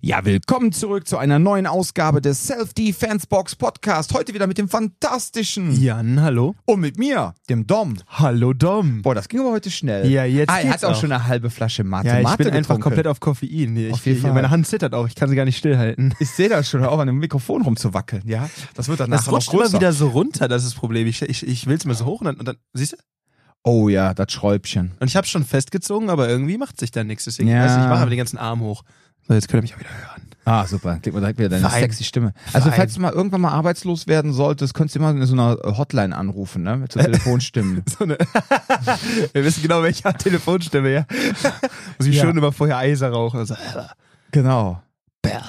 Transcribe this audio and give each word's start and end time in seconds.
Ja, 0.00 0.24
willkommen 0.24 0.72
zurück 0.72 1.08
zu 1.08 1.16
einer 1.18 1.38
neuen 1.38 1.66
Ausgabe 1.66 2.20
des 2.20 2.46
Self-Defense 2.46 3.26
Box 3.28 3.56
Podcast. 3.56 4.12
Heute 4.14 4.34
wieder 4.34 4.46
mit 4.46 4.56
dem 4.58 4.68
fantastischen 4.68 5.80
Jan, 5.80 6.20
hallo. 6.20 6.54
und 6.66 6.80
mit 6.80 6.98
mir, 6.98 7.34
dem 7.48 7.66
Dom. 7.66 7.96
Hallo 8.06 8.52
Dom. 8.52 9.02
Boah, 9.02 9.14
das 9.14 9.28
ging 9.28 9.40
aber 9.40 9.50
heute 9.50 9.70
schnell. 9.70 10.08
Ja, 10.10 10.24
jetzt 10.24 10.50
Ah, 10.50 10.58
er 10.58 10.62
geht's 10.64 10.74
hat 10.74 10.84
auch 10.84 10.90
auch. 10.94 11.00
schon 11.00 11.10
eine 11.12 11.26
halbe 11.26 11.50
Flasche 11.50 11.82
Mate. 11.82 12.08
Ja, 12.08 12.18
ich 12.18 12.24
Mate 12.24 12.36
bin 12.44 12.48
einfach 12.48 12.60
getrunken. 12.76 12.82
komplett 12.82 13.06
auf 13.08 13.20
Koffein. 13.20 13.76
Ich, 13.76 13.92
Auf 13.92 14.06
jeden 14.06 14.20
Fall. 14.20 14.32
Meine 14.34 14.50
Hand 14.50 14.66
zittert 14.68 14.94
auch, 14.94 15.08
ich 15.08 15.14
kann 15.14 15.28
sie 15.30 15.34
gar 15.34 15.44
nicht 15.46 15.56
stillhalten. 15.58 16.14
Ich 16.20 16.30
sehe 16.30 16.48
das 16.50 16.68
schon, 16.68 16.84
auf 16.84 17.00
an 17.00 17.06
dem 17.08 17.18
Mikrofon 17.18 17.62
rumzuwackeln. 17.62 18.22
Ja, 18.26 18.48
das 18.74 18.88
wird 18.88 19.00
dann 19.00 19.10
nachher 19.10 19.26
noch 19.30 19.38
rutscht 19.38 19.52
immer 19.52 19.62
größer. 19.62 19.78
wieder 19.78 19.92
so 19.92 20.08
runter, 20.08 20.46
das 20.46 20.62
ist 20.62 20.72
das 20.74 20.78
Problem. 20.78 21.06
Ich, 21.08 21.22
ich, 21.22 21.44
ich 21.46 21.66
will 21.66 21.76
es 21.76 21.84
mal 21.84 21.94
so 21.94 22.04
hoch 22.04 22.20
und 22.20 22.26
dann, 22.26 22.36
und 22.36 22.46
dann 22.46 22.56
siehst 22.74 22.92
du? 22.92 22.96
Oh 23.64 23.88
ja, 23.88 24.14
das 24.14 24.30
Schräubchen. 24.30 24.92
Und 25.00 25.08
ich 25.08 25.16
habe 25.16 25.26
schon 25.26 25.44
festgezogen, 25.44 26.08
aber 26.10 26.28
irgendwie 26.28 26.56
macht 26.58 26.78
sich 26.78 26.92
da 26.92 27.02
nichts. 27.02 27.24
Deswegen, 27.24 27.48
Ja. 27.48 27.64
ich, 27.66 27.72
ich 27.72 27.88
mache 27.88 28.02
aber 28.02 28.10
den 28.10 28.18
ganzen 28.18 28.38
Arm 28.38 28.60
hoch. 28.60 28.84
So, 29.28 29.34
jetzt 29.34 29.48
könnt 29.48 29.60
ihr 29.60 29.62
mich 29.62 29.74
auch 29.74 29.80
wieder 29.80 29.90
hören. 29.90 30.22
Ah, 30.44 30.64
super. 30.64 30.98
Klick 31.02 31.12
mal 31.12 31.18
direkt 31.20 31.40
wieder 31.40 31.48
deine 31.48 31.68
Fein. 31.68 31.80
sexy 31.82 32.04
Stimme. 32.04 32.32
Also, 32.52 32.68
Fein. 32.68 32.76
falls 32.78 32.94
du 32.94 33.00
mal 33.00 33.12
irgendwann 33.12 33.40
mal 33.40 33.50
arbeitslos 33.50 34.06
werden 34.06 34.32
solltest, 34.32 34.74
könntest 34.74 34.94
du 34.94 35.00
immer 35.00 35.10
in 35.10 35.26
so 35.26 35.32
einer 35.32 35.56
Hotline 35.76 36.14
anrufen, 36.16 36.62
ne? 36.62 36.76
Mit 36.76 36.92
so 36.92 37.00
Telefonstimmen. 37.02 37.82
So 37.88 38.04
eine 38.04 38.16
Wir 39.32 39.44
wissen 39.44 39.62
genau, 39.62 39.82
welche 39.82 40.04
Telefonstimme, 40.14 40.92
ja. 40.92 41.06
Muss 41.98 42.06
ich 42.06 42.14
Ja. 42.14 42.22
schön 42.24 42.36
immer 42.36 42.52
vorher 42.52 42.76
Eiser 42.78 43.10
rauchen. 43.10 43.40
Also, 43.40 43.56
genau. 44.30 44.80
Perle. 45.22 45.44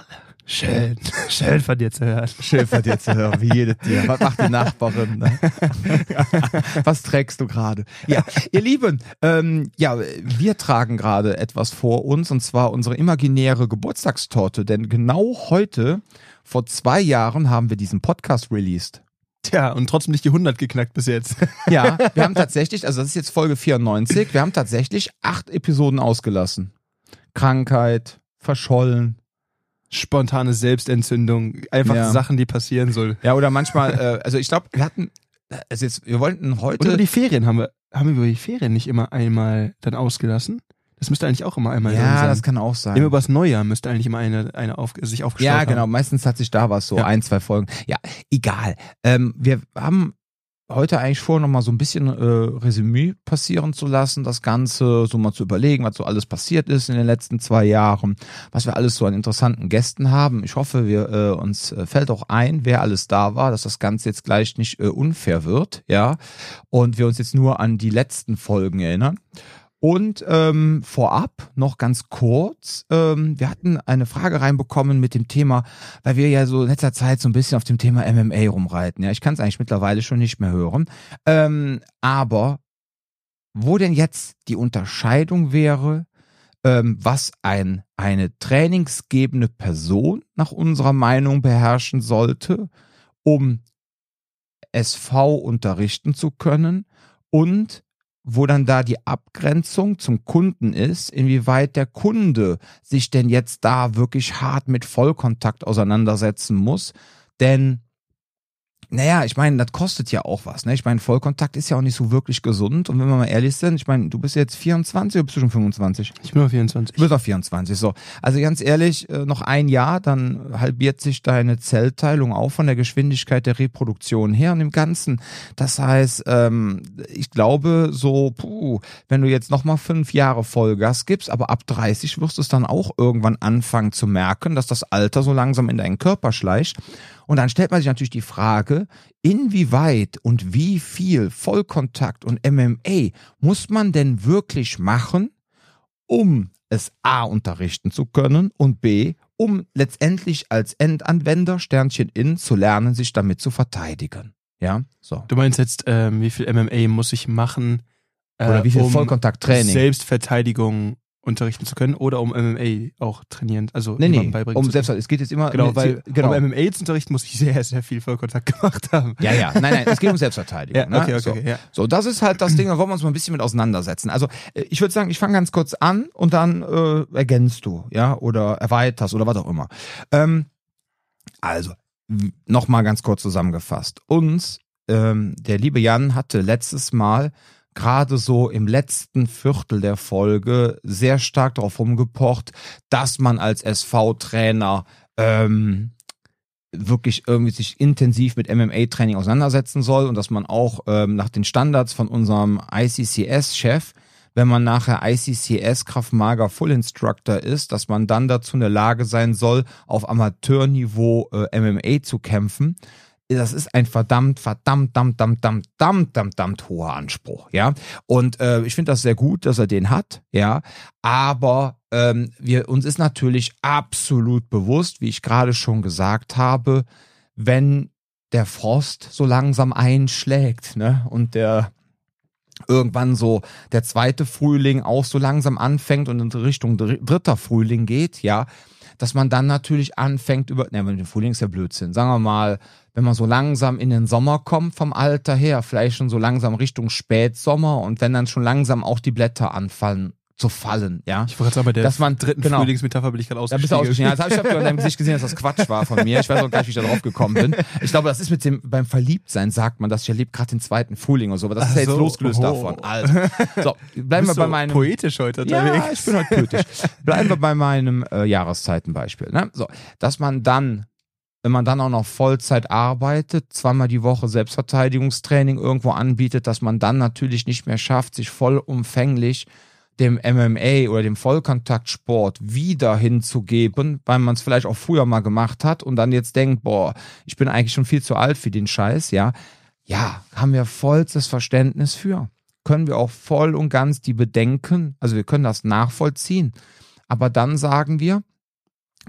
Schön. 0.50 0.96
Schön 1.30 1.60
von 1.60 1.78
dir 1.78 1.92
zu 1.92 2.06
hören. 2.06 2.30
Schön 2.40 2.66
von 2.66 2.82
dir 2.82 2.98
zu 2.98 3.14
hören, 3.14 3.42
wie 3.42 3.54
jedes 3.54 3.78
Tier. 3.80 4.08
Was 4.08 4.22
macht 4.22 4.40
die 4.42 4.50
Nachbarin? 4.50 5.20
Ne? 5.20 5.38
Was 6.86 7.04
trägst 7.04 7.42
du 7.42 7.48
gerade? 7.48 7.84
Ja, 8.08 8.23
ihr 8.54 8.62
Lieben, 8.62 9.02
ähm, 9.22 9.72
ja, 9.76 10.00
wir 10.00 10.58
tragen 10.58 10.96
gerade 10.96 11.38
etwas 11.38 11.72
vor 11.72 12.06
uns 12.06 12.32
und 12.32 12.40
zwar 12.40 12.72
unsere 12.72 12.96
imaginäre 12.96 13.68
Geburtstagstorte, 13.68 14.64
denn 14.64 14.88
genau 14.88 15.36
heute, 15.50 16.02
vor 16.46 16.66
zwei 16.66 17.02
Jahren, 17.02 17.50
haben 17.50 17.70
wir 17.70 17.76
diesen 17.76 18.00
Podcast 18.00 18.50
released. 18.50 19.02
Tja, 19.44 19.73
und 19.73 19.90
trotzdem 19.90 20.14
nicht 20.14 20.23
die 20.23 20.30
100 20.30 20.58
geknackt 20.58 20.94
bis 20.94 21.08
jetzt. 21.08 21.36
Ja, 21.70 21.98
wir 22.14 22.23
haben 22.23 22.36
tatsächlich, 22.36 22.88
also 22.88 23.02
das 23.02 23.09
ist 23.09 23.16
jetzt 23.16 23.31
Folge 23.31 23.58
94, 23.58 24.34
wir 24.34 24.40
haben 24.40 24.53
tatsächlich 24.53 25.09
acht 25.22 25.50
Episoden 25.50 26.00
ausgelassen. 26.00 26.72
Krankheit, 27.34 28.22
verschollen. 28.40 29.18
Spontane 29.90 30.54
Selbstentzündung. 30.54 31.62
Einfach 31.72 31.96
Ja. 31.96 32.12
Sachen, 32.12 32.38
die 32.38 32.46
passieren 32.46 32.92
soll. 32.92 33.18
Ja, 33.24 33.34
oder 33.34 33.50
manchmal, 33.50 33.94
äh, 33.94 34.20
also 34.24 34.38
ich 34.38 34.48
glaube, 34.48 34.68
wir 34.72 34.84
hatten, 34.84 35.12
also 35.70 35.86
jetzt, 35.86 36.06
wir 36.06 36.20
wollten 36.20 36.54
Und 36.54 36.62
heute. 36.62 36.88
über 36.88 36.98
die 36.98 37.08
Ferien 37.08 37.46
haben 37.46 37.58
wir, 37.60 37.72
haben 37.94 38.10
wir 38.10 38.16
über 38.16 38.26
die 38.26 38.36
Ferien 38.36 38.74
nicht 38.74 38.88
immer 38.88 39.14
einmal 39.14 39.76
dann 39.82 39.96
ausgelassen? 39.96 40.62
Das 41.00 41.10
müsste 41.12 41.28
eigentlich 41.28 41.44
auch 41.44 41.58
immer 41.58 41.70
einmal 41.70 41.94
ja, 41.94 42.18
sein. 42.18 42.28
das 42.28 42.42
kann 42.42 42.58
auch 42.58 42.74
sein. 42.74 42.98
Immer 42.98 43.06
übers 43.06 43.30
Neujahr 43.30 43.64
müsste 43.64 43.90
eigentlich 43.90 44.08
immer 44.08 44.18
eine, 44.18 44.54
eine 44.56 44.80
auf, 44.80 44.94
sich 45.02 45.24
aufgeschrieben 45.24 45.54
Ja, 45.54 45.60
haben. 45.62 45.70
genau. 45.70 45.86
Meistens 45.88 46.26
hat 46.26 46.38
sich 46.38 46.50
da 46.50 46.70
was 46.72 46.88
so 46.88 46.98
Ja. 46.98 47.06
ein, 47.06 47.22
zwei 47.22 47.40
Folgen. 47.40 47.68
Ja, 47.86 47.98
egal. 48.32 48.76
Ähm, 49.04 49.34
wir 49.38 49.62
haben 49.78 50.16
heute 50.70 51.00
eigentlich 51.00 51.20
vor, 51.20 51.40
noch 51.40 51.48
mal 51.48 51.62
so 51.62 51.72
ein 51.72 51.78
bisschen 51.78 52.08
äh, 52.08 52.12
Resümee 52.12 53.14
passieren 53.26 53.73
zu 53.73 53.88
lassen, 53.88 54.23
das 54.23 54.42
Ganze 54.42 55.08
so 55.08 55.18
mal 55.18 55.32
zu 55.32 55.44
überlegen, 55.44 55.84
was 55.84 55.96
so 55.96 56.04
alles 56.04 56.26
passiert 56.26 56.70
ist 56.70 56.90
in 56.90 56.96
den 56.96 57.06
letzten 57.06 57.40
zwei 57.40 57.64
Jahren, 57.64 58.16
was 58.52 58.66
wir 58.66 58.76
alles 58.76 58.96
so 58.96 59.06
an 59.06 59.14
interessanten 59.14 59.70
Gästen 59.70 60.12
haben. 60.12 60.44
Ich 60.44 60.56
hoffe, 60.56 60.88
wir 60.88 61.09
äh, 61.09 61.32
uns 61.40 61.72
äh, 61.72 61.86
fällt 61.86 62.12
auch 62.12 62.24
ein, 62.28 62.66
wer 62.66 62.82
alles 62.82 63.08
da 63.08 63.36
war, 63.36 63.52
dass 63.52 63.64
das 63.64 63.80
Ganze 63.80 64.09
jetzt 64.09 64.24
gleich 64.24 64.58
nicht 64.58 64.80
äh, 64.80 64.88
unfair 64.88 65.46
wird, 65.46 65.84
ja, 65.88 66.18
und 66.70 66.98
wir 66.98 67.08
uns 67.08 67.18
jetzt 67.18 67.36
nur 67.36 67.59
an 67.59 67.78
die 67.78 67.90
letzten 67.90 68.36
Folgen 68.36 68.80
erinnern. 68.80 69.20
Und 69.80 70.25
ähm, 70.28 70.81
vorab 70.83 71.52
noch 71.56 71.78
ganz 71.78 72.09
kurz, 72.09 72.86
ähm, 72.89 73.39
wir 73.39 73.50
hatten 73.50 73.78
eine 73.78 74.08
Frage 74.08 74.42
reinbekommen 74.42 75.00
mit 75.00 75.14
dem 75.14 75.28
Thema, 75.28 75.64
weil 76.03 76.16
wir 76.16 76.30
ja 76.30 76.47
so 76.47 76.64
in 76.64 76.69
letzter 76.69 76.94
Zeit 76.94 77.19
so 77.19 77.30
ein 77.30 77.34
bisschen 77.34 77.58
auf 77.58 77.64
dem 77.64 77.78
Thema 77.78 78.11
MMA 78.11 78.50
rumreiten. 78.50 79.03
Ja, 79.03 79.11
ich 79.11 79.22
kann 79.22 79.36
es 79.36 79.39
eigentlich 79.39 79.59
mittlerweile 79.59 80.02
schon 80.02 80.17
nicht 80.17 80.39
mehr 80.39 80.52
hören. 80.52 80.86
Ähm, 81.28 81.81
aber 82.02 82.59
wo 83.53 83.78
denn 83.78 83.94
jetzt 83.94 84.35
die 84.47 84.56
Unterscheidung 84.56 85.52
wäre, 85.52 86.06
ähm, 86.63 86.97
was 87.00 87.31
ein, 87.44 87.84
eine 87.97 88.38
trainingsgebende 88.40 89.47
Person 89.47 90.23
nach 90.35 90.52
unserer 90.52 90.94
Meinung 90.94 91.41
beherrschen 91.41 92.02
sollte, 92.02 92.69
um 93.23 93.62
SV 94.72 95.35
unterrichten 95.35 96.13
zu 96.13 96.31
können 96.31 96.85
und 97.29 97.84
wo 98.30 98.46
dann 98.46 98.66
da 98.66 98.84
die 98.84 99.08
Abgrenzung 99.08 100.00
zum 100.00 100.26
Kunden 100.26 100.74
ist, 100.74 101.10
inwieweit 101.10 101.78
der 101.78 101.86
Kunde 101.86 102.58
sich 102.84 103.10
denn 103.10 103.30
jetzt 103.30 103.64
da 103.64 103.96
wirklich 103.96 104.42
hart 104.42 104.68
mit 104.68 104.84
Vollkontakt 104.84 105.66
auseinandersetzen 105.66 106.58
muss. 106.58 106.92
Denn, 107.40 107.80
naja, 108.90 109.25
ich 109.25 109.36
meine, 109.36 109.58
das 109.58 109.74
kostet 109.74 110.14
ja 110.14 110.24
auch 110.24 110.46
was. 110.46 110.66
Ne? 110.66 110.74
Ich 110.74 110.86
meine, 110.86 111.02
Vollkontakt 111.02 111.58
ist 111.58 111.70
ja 111.70 111.75
auch 111.75 111.81
nicht 111.81 111.96
so 111.96 112.09
wirklich 112.09 112.42
gesund. 112.42 112.90
Und 112.90 113.00
wenn 113.00 113.09
wir 113.09 113.18
mal 113.18 113.25
ehrlich 113.25 113.58
sind, 113.58 113.75
ich 113.75 113.86
meine, 113.86 114.08
du 114.08 114.18
bist 114.18 114.36
jetzt 114.36 114.56
24 114.56 115.20
oder 115.20 115.25
bist 115.25 115.36
du 115.36 115.42
schon 115.42 115.50
25? 115.50 116.14
Ich 116.24 116.31
bin 116.31 116.42
auf 116.42 116.52
24. 116.52 116.96
Du 116.96 117.02
bist 117.02 117.12
auf 117.12 117.22
24, 117.22 117.78
so. 117.78 117.94
Also 118.22 118.40
ganz 118.40 118.62
ehrlich, 118.62 119.09
äh, 119.09 119.26
noch 119.26 119.42
ein 119.42 119.68
Jahr, 119.68 120.00
dann 120.00 120.58
halbiert 120.58 121.02
sich 121.02 121.22
deine 121.22 121.59
Zellteilung 121.59 122.31
auch 122.31 122.50
von 122.50 122.66
der 122.66 122.78
Geschwindigkeit 122.78 123.46
der 123.46 123.59
Reproduktion 123.59 124.34
her 124.34 124.53
und 124.53 124.62
im 124.62 124.72
Ganzen. 124.72 125.22
Das 125.58 125.80
heißt, 125.80 126.24
ähm, 126.26 126.84
ich 127.09 127.30
glaube 127.30 127.90
so, 127.92 128.31
puh, 128.31 128.80
wenn 129.09 129.22
du 129.22 129.28
jetzt 129.28 129.52
nochmal 129.52 129.78
fünf 129.78 130.14
Jahre 130.14 130.46
Vollgas 130.46 131.06
gibst, 131.06 131.30
aber 131.30 131.50
ab 131.50 131.68
30 131.68 132.22
wirst 132.22 132.38
du 132.38 132.42
es 132.42 132.47
dann 132.47 132.66
auch 132.66 132.92
irgendwann 132.97 133.36
anfangen 133.42 133.92
zu 133.92 134.08
merken, 134.08 134.56
dass 134.56 134.68
das 134.68 134.84
Alter 134.84 135.24
so 135.24 135.34
langsam 135.34 135.68
in 135.68 135.76
deinen 135.76 135.97
Körper 135.97 136.31
schleicht. 136.31 136.78
Und 137.28 137.38
dann 137.38 137.50
stellt 137.50 137.72
man 137.72 137.82
sich 137.82 137.88
natürlich 137.88 138.10
die 138.10 138.22
Frage, 138.22 138.88
inwieweit 139.22 140.18
und 140.24 140.54
wie 140.54 140.80
viel 140.80 141.30
Vollkontakt 141.30 142.26
und 142.26 142.40
MMA 142.46 143.10
muss 143.40 143.70
man 143.70 143.92
denn 143.92 144.26
wirklich 144.26 144.80
machen, 144.80 145.30
um 146.08 146.50
es 146.70 146.92
A 147.04 147.24
unterrichten 147.24 147.92
zu 147.92 148.06
können 148.06 148.52
und 148.58 148.82
B, 148.82 149.14
um 149.38 149.66
letztendlich 149.74 150.52
als 150.52 150.74
Endanwender 150.74 151.60
Sternchen 151.60 152.10
in 152.14 152.38
zu 152.38 152.56
lernen, 152.56 152.96
sich 152.96 153.14
damit 153.14 153.40
zu 153.40 153.52
verteidigen. 153.52 154.34
Ja, 154.59 154.82
so. 155.00 155.24
Du 155.28 155.36
meinst 155.36 155.59
jetzt, 155.59 155.84
ähm, 155.86 156.22
wie 156.22 156.32
viel 156.32 156.52
MMA 156.52 156.88
muss 156.88 157.14
ich 157.14 157.28
machen, 157.28 157.84
äh, 158.38 158.48
Oder 158.48 158.64
wie 158.64 158.72
viel 158.72 158.82
um 158.82 158.92
Vollkontakttraining? 158.92 159.74
Selbstverteidigung 159.74 160.98
unterrichten 161.28 161.66
zu 161.66 161.76
können 161.76 161.94
oder 161.94 162.22
um 162.22 162.30
MMA 162.30 162.90
auch 163.00 163.24
trainieren, 163.30 163.70
also 163.74 163.96
Nee, 164.00 164.10
nee, 164.10 164.28
beibringen 164.28 164.58
um 164.58 164.72
selbst, 164.72 164.90
es 164.90 165.08
geht 165.08 165.20
jetzt 165.20 165.32
immer, 165.32 165.50
Genau, 165.52 165.76
weil 165.76 166.02
genau. 166.06 166.34
um 166.34 166.48
MMA 166.50 166.72
zu 166.72 166.80
unterrichten 166.82 167.14
muss 167.14 167.24
ich 167.24 167.38
sehr, 167.38 167.64
sehr 167.64 167.84
viel 167.84 168.02
Vollkontakt 168.02 168.54
gemacht 168.54 168.92
haben. 168.92 169.16
ja, 169.20 169.34
ja, 169.34 169.52
nein, 169.54 169.74
nein, 169.74 169.86
es 169.88 170.00
geht 170.00 170.10
um 170.10 170.18
Selbstverteidigung. 170.18 170.82
Ja, 170.82 170.88
okay, 170.88 171.12
ne? 171.12 171.18
okay, 171.18 171.20
so. 171.20 171.32
okay, 171.32 171.50
ja. 171.50 171.60
So, 171.72 171.88
das 171.88 172.06
ist 172.06 172.22
halt 172.22 172.42
das 172.42 172.56
Ding, 172.56 172.68
da 172.68 172.78
wollen 172.78 172.90
wir 172.90 172.94
uns 172.94 173.04
mal 173.04 173.10
ein 173.10 173.14
bisschen 173.14 173.34
mit 173.34 173.42
auseinandersetzen. 173.42 174.10
Also, 174.10 174.28
äh, 174.54 174.62
ich 174.70 174.82
würde 174.82 174.94
sagen, 174.94 175.10
ich 175.10 175.20
fange 175.20 175.34
ganz 175.34 175.52
kurz 175.52 175.74
an 175.74 176.06
und 176.14 176.34
dann 176.34 176.64
äh, 176.64 177.06
ergänzt 177.16 177.66
du, 177.66 177.86
ja, 177.92 178.18
oder 178.18 178.54
erweiterst 178.56 179.14
oder 179.14 179.28
was 179.28 179.38
auch 179.38 179.50
immer. 179.50 179.68
Ähm, 180.12 180.46
also, 181.42 181.74
nochmal 182.46 182.84
ganz 182.84 183.04
kurz 183.04 183.22
zusammengefasst. 183.22 184.02
Uns, 184.08 184.59
ähm, 184.88 185.36
der 185.38 185.58
liebe 185.58 185.80
Jan 185.80 186.16
hatte 186.16 186.42
letztes 186.42 186.94
Mal 186.94 187.32
gerade 187.78 188.18
so 188.18 188.50
im 188.50 188.68
letzten 188.68 189.28
Viertel 189.28 189.82
der 189.82 189.98
Folge 189.98 190.80
sehr 190.82 191.20
stark 191.20 191.56
darauf 191.56 191.78
rumgepocht, 191.78 192.52
dass 192.90 193.20
man 193.20 193.38
als 193.38 193.62
SV-Trainer 193.62 194.84
ähm, 195.16 195.92
wirklich 196.72 197.24
irgendwie 197.28 197.52
sich 197.52 197.80
intensiv 197.80 198.36
mit 198.36 198.54
MMA-Training 198.54 199.16
auseinandersetzen 199.16 199.84
soll 199.84 200.08
und 200.08 200.16
dass 200.16 200.32
man 200.32 200.48
auch 200.48 200.80
ähm, 200.88 201.16
nach 201.16 201.30
den 201.30 201.44
Standards 201.44 201.94
von 201.94 202.08
unserem 202.08 202.60
ICCS-Chef, 202.74 203.94
wenn 204.34 204.48
man 204.48 204.64
nachher 204.64 205.02
ICCS 205.04 205.86
Kraftmager 205.86 206.50
Full 206.50 206.72
Instructor 206.72 207.38
ist, 207.38 207.72
dass 207.72 207.88
man 207.88 208.08
dann 208.08 208.28
dazu 208.28 208.56
in 208.56 208.62
der 208.62 208.70
Lage 208.70 209.06
sein 209.06 209.36
soll, 209.36 209.66
auf 209.86 210.09
Amateurniveau 210.09 211.30
äh, 211.32 211.59
MMA 211.59 212.02
zu 212.02 212.18
kämpfen. 212.18 212.76
Das 213.29 213.52
ist 213.52 213.74
ein 213.74 213.85
verdammt, 213.85 214.40
verdammt, 214.40 214.91
verdammt, 214.94 215.18
verdammt, 215.18 215.68
verdammt, 215.78 216.14
verdammt, 216.14 216.70
hoher 216.70 216.94
Anspruch, 216.94 217.50
ja. 217.52 217.74
Und 218.06 218.40
äh, 218.40 218.62
ich 218.62 218.74
finde 218.74 218.94
das 218.94 219.02
sehr 219.02 219.16
gut, 219.16 219.46
dass 219.46 219.59
er 219.59 219.68
den 219.68 219.90
hat, 219.90 220.22
ja. 220.32 220.62
Aber 221.02 221.79
ähm, 221.91 222.32
wir 222.40 222.70
uns 222.70 222.85
ist 222.85 223.00
natürlich 223.00 223.52
absolut 223.62 224.50
bewusst, 224.50 225.02
wie 225.02 225.09
ich 225.09 225.22
gerade 225.22 225.53
schon 225.53 225.82
gesagt 225.82 226.38
habe, 226.38 226.85
wenn 227.35 227.90
der 228.32 228.46
Frost 228.46 229.09
so 229.12 229.26
langsam 229.26 229.73
einschlägt, 229.73 230.78
ne, 230.78 231.06
und 231.09 231.35
der 231.35 231.72
irgendwann 232.68 233.16
so 233.16 233.41
der 233.72 233.84
zweite 233.84 234.26
Frühling 234.26 234.82
auch 234.82 235.06
so 235.06 235.18
langsam 235.18 235.58
anfängt 235.58 236.09
und 236.09 236.20
in 236.20 236.32
Richtung 236.32 236.78
dr- 236.78 236.97
dritter 237.02 237.38
Frühling 237.38 237.85
geht, 237.85 238.23
ja, 238.23 238.47
dass 238.97 239.14
man 239.14 239.29
dann 239.29 239.47
natürlich 239.47 239.97
anfängt 239.97 240.49
über, 240.49 240.67
ne, 240.72 240.85
wenn 240.85 240.97
der 240.97 241.05
Frühling 241.05 241.32
ist 241.32 241.41
ja 241.41 241.47
Blödsinn, 241.47 241.94
sagen 241.94 242.09
wir 242.09 242.20
mal, 242.20 242.59
wenn 242.94 243.03
man 243.03 243.14
so 243.14 243.26
langsam 243.26 243.79
in 243.79 243.90
den 243.90 244.08
Sommer 244.08 244.40
kommt 244.40 244.76
vom 244.76 244.94
Alter 244.94 245.35
her, 245.35 245.61
vielleicht 245.61 245.97
schon 245.97 246.09
so 246.09 246.17
langsam 246.17 246.55
Richtung 246.55 246.90
Spätsommer 246.90 247.82
und 247.82 248.02
wenn 248.02 248.14
dann 248.14 248.28
schon 248.28 248.44
langsam 248.44 248.84
auch 248.84 248.99
die 248.99 249.11
Blätter 249.11 249.53
anfangen 249.53 250.14
zu 250.37 250.49
fallen, 250.49 251.01
ja. 251.07 251.25
Ich 251.28 251.31
wollte 251.39 251.45
gerade 251.45 251.55
sagen, 251.55 251.66
bei 251.66 251.73
der 251.73 251.84
Dass 251.84 251.97
man- 251.97 252.16
dritten 252.16 252.41
genau. 252.41 252.59
Frühlingsmetapher 252.59 253.11
bin 253.11 253.19
ich 253.19 253.28
gerade 253.28 253.39
Da 253.49 253.57
bist 253.57 253.72
du 253.72 253.75
ausgestiegen. 253.75 254.11
ausgestiegen. 254.11 254.11
Ja, 254.11 254.16
das 254.16 254.37
habe 254.37 254.47
ich 254.49 254.55
an 254.55 254.63
deinem 254.63 254.78
Gesicht 254.78 254.97
gesehen, 254.99 255.13
dass 255.13 255.23
das 255.23 255.35
Quatsch 255.35 255.67
war 255.67 255.84
von 255.87 256.03
mir. 256.03 256.19
Ich 256.19 256.29
weiß 256.29 256.43
auch 256.43 256.51
gar 256.51 256.60
nicht, 256.60 256.67
wie 256.67 256.72
ich 256.72 256.75
da 256.75 256.84
drauf 256.84 257.01
gekommen 257.01 257.34
bin. 257.34 257.55
Ich 257.81 257.89
glaube, 257.89 258.07
das 258.07 258.19
ist 258.19 258.29
mit 258.29 258.45
dem, 258.45 258.62
beim 258.63 258.86
Verliebtsein 258.86 259.50
sagt 259.50 259.79
man 259.79 259.89
das, 259.89 260.03
ich 260.03 260.10
erlebe 260.10 260.29
gerade 260.31 260.50
den 260.51 260.60
zweiten 260.60 260.95
Frühling 260.95 261.31
und 261.31 261.39
so, 261.39 261.48
aber 261.48 261.55
das 261.55 261.65
ist 261.65 261.72
Ach 261.72 261.75
ja 261.77 261.81
jetzt 261.81 261.89
so. 261.91 261.98
losgelöst 261.98 262.39
Oh. 262.39 262.43
davon. 262.43 262.79
Also, 262.84 263.13
so, 263.63 263.75
bleiben 263.95 264.27
wir 264.27 264.36
bei 264.36 264.45
meinem. 264.48 264.72
poetisch 264.72 265.17
heute 265.17 265.43
Ja, 265.48 265.60
unterwegs. 265.60 266.00
ich 266.00 266.05
bin 266.05 266.15
halt 266.15 266.29
poetisch. 266.29 266.65
Bleiben 267.03 267.29
wir 267.29 267.38
bei 267.38 267.55
meinem 267.55 268.05
äh, 268.12 268.25
Jahreszeitenbeispiel. 268.25 269.29
Ne? 269.31 269.50
So, 269.53 269.65
dass 269.98 270.19
man 270.19 270.43
dann, 270.43 270.86
wenn 271.41 271.51
man 271.51 271.65
dann 271.65 271.81
auch 271.81 271.89
noch 271.89 272.05
Vollzeit 272.05 272.69
arbeitet, 272.69 273.53
zweimal 273.53 273.88
die 273.88 274.03
Woche 274.03 274.27
Selbstverteidigungstraining 274.27 275.57
irgendwo 275.57 275.89
anbietet, 275.91 276.45
dass 276.45 276.62
man 276.62 276.77
dann 276.77 277.00
natürlich 277.00 277.48
nicht 277.48 277.65
mehr 277.65 277.79
schafft, 277.79 278.13
sich 278.13 278.29
vollumfänglich 278.29 279.48
dem 280.00 280.15
MMA 280.15 280.89
oder 280.89 281.03
dem 281.03 281.15
Vollkontaktsport 281.15 282.39
wieder 282.41 282.96
hinzugeben, 282.98 284.01
weil 284.05 284.20
man 284.20 284.36
es 284.36 284.41
vielleicht 284.41 284.65
auch 284.65 284.75
früher 284.75 285.05
mal 285.05 285.22
gemacht 285.22 285.63
hat 285.63 285.84
und 285.84 285.96
dann 285.96 286.12
jetzt 286.12 286.36
denkt, 286.36 286.63
boah, 286.63 286.94
ich 287.25 287.36
bin 287.36 287.48
eigentlich 287.48 287.74
schon 287.74 287.86
viel 287.86 288.03
zu 288.03 288.15
alt 288.15 288.38
für 288.38 288.51
den 288.51 288.67
Scheiß, 288.67 289.12
ja. 289.12 289.34
Ja, 289.84 290.24
haben 290.36 290.53
wir 290.53 290.65
vollstes 290.65 291.27
Verständnis 291.27 291.96
für. 291.96 292.29
Können 292.63 292.88
wir 292.88 292.98
auch 292.98 293.10
voll 293.10 293.55
und 293.55 293.70
ganz 293.70 294.01
die 294.01 294.13
Bedenken, 294.13 294.96
also 295.00 295.15
wir 295.15 295.24
können 295.24 295.46
das 295.46 295.63
nachvollziehen. 295.63 296.51
Aber 297.08 297.29
dann 297.29 297.58
sagen 297.58 298.00
wir, 298.00 298.24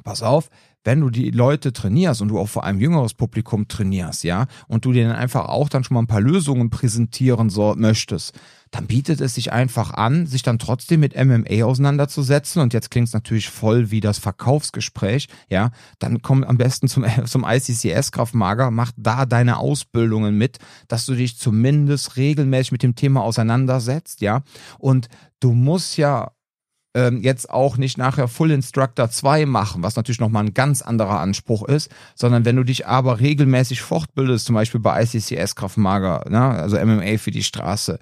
pass 0.04 0.22
auf, 0.22 0.48
wenn 0.88 1.02
du 1.02 1.10
die 1.10 1.30
Leute 1.30 1.74
trainierst 1.74 2.22
und 2.22 2.28
du 2.28 2.38
auch 2.38 2.48
vor 2.48 2.64
einem 2.64 2.80
jüngeres 2.80 3.12
Publikum 3.12 3.68
trainierst, 3.68 4.24
ja, 4.24 4.46
und 4.68 4.86
du 4.86 4.92
denen 4.94 5.12
einfach 5.12 5.44
auch 5.44 5.68
dann 5.68 5.84
schon 5.84 5.96
mal 5.96 6.00
ein 6.00 6.06
paar 6.06 6.22
Lösungen 6.22 6.70
präsentieren 6.70 7.50
so, 7.50 7.74
möchtest, 7.76 8.32
dann 8.70 8.86
bietet 8.86 9.20
es 9.20 9.34
sich 9.34 9.52
einfach 9.52 9.92
an, 9.92 10.26
sich 10.26 10.42
dann 10.42 10.58
trotzdem 10.58 11.00
mit 11.00 11.14
MMA 11.14 11.62
auseinanderzusetzen. 11.62 12.62
Und 12.62 12.72
jetzt 12.72 12.90
klingt 12.90 13.08
es 13.08 13.12
natürlich 13.12 13.50
voll 13.50 13.90
wie 13.90 14.00
das 14.00 14.16
Verkaufsgespräch, 14.16 15.28
ja. 15.50 15.72
Dann 15.98 16.22
komm 16.22 16.42
am 16.42 16.56
besten 16.56 16.88
zum, 16.88 17.04
zum 17.26 17.44
ICCS 17.46 18.10
Kraftmager, 18.10 18.70
mach 18.70 18.92
da 18.96 19.26
deine 19.26 19.58
Ausbildungen 19.58 20.38
mit, 20.38 20.56
dass 20.88 21.04
du 21.04 21.14
dich 21.14 21.36
zumindest 21.36 22.16
regelmäßig 22.16 22.72
mit 22.72 22.82
dem 22.82 22.94
Thema 22.94 23.22
auseinandersetzt, 23.24 24.22
ja. 24.22 24.42
Und 24.78 25.08
du 25.40 25.52
musst 25.52 25.98
ja 25.98 26.30
ähm, 26.94 27.20
jetzt 27.22 27.50
auch 27.50 27.76
nicht 27.76 27.98
nachher 27.98 28.28
Full 28.28 28.50
Instructor 28.50 29.10
2 29.10 29.46
machen, 29.46 29.82
was 29.82 29.96
natürlich 29.96 30.20
nochmal 30.20 30.44
ein 30.44 30.54
ganz 30.54 30.82
anderer 30.82 31.20
Anspruch 31.20 31.64
ist, 31.68 31.90
sondern 32.14 32.44
wenn 32.44 32.56
du 32.56 32.64
dich 32.64 32.86
aber 32.86 33.20
regelmäßig 33.20 33.82
fortbildest, 33.82 34.46
zum 34.46 34.54
Beispiel 34.54 34.80
bei 34.80 35.02
ICCS 35.02 35.54
Kraftmager, 35.54 36.24
ne, 36.28 36.40
also 36.40 36.76
MMA 36.78 37.18
für 37.18 37.30
die 37.30 37.42
Straße, 37.42 37.98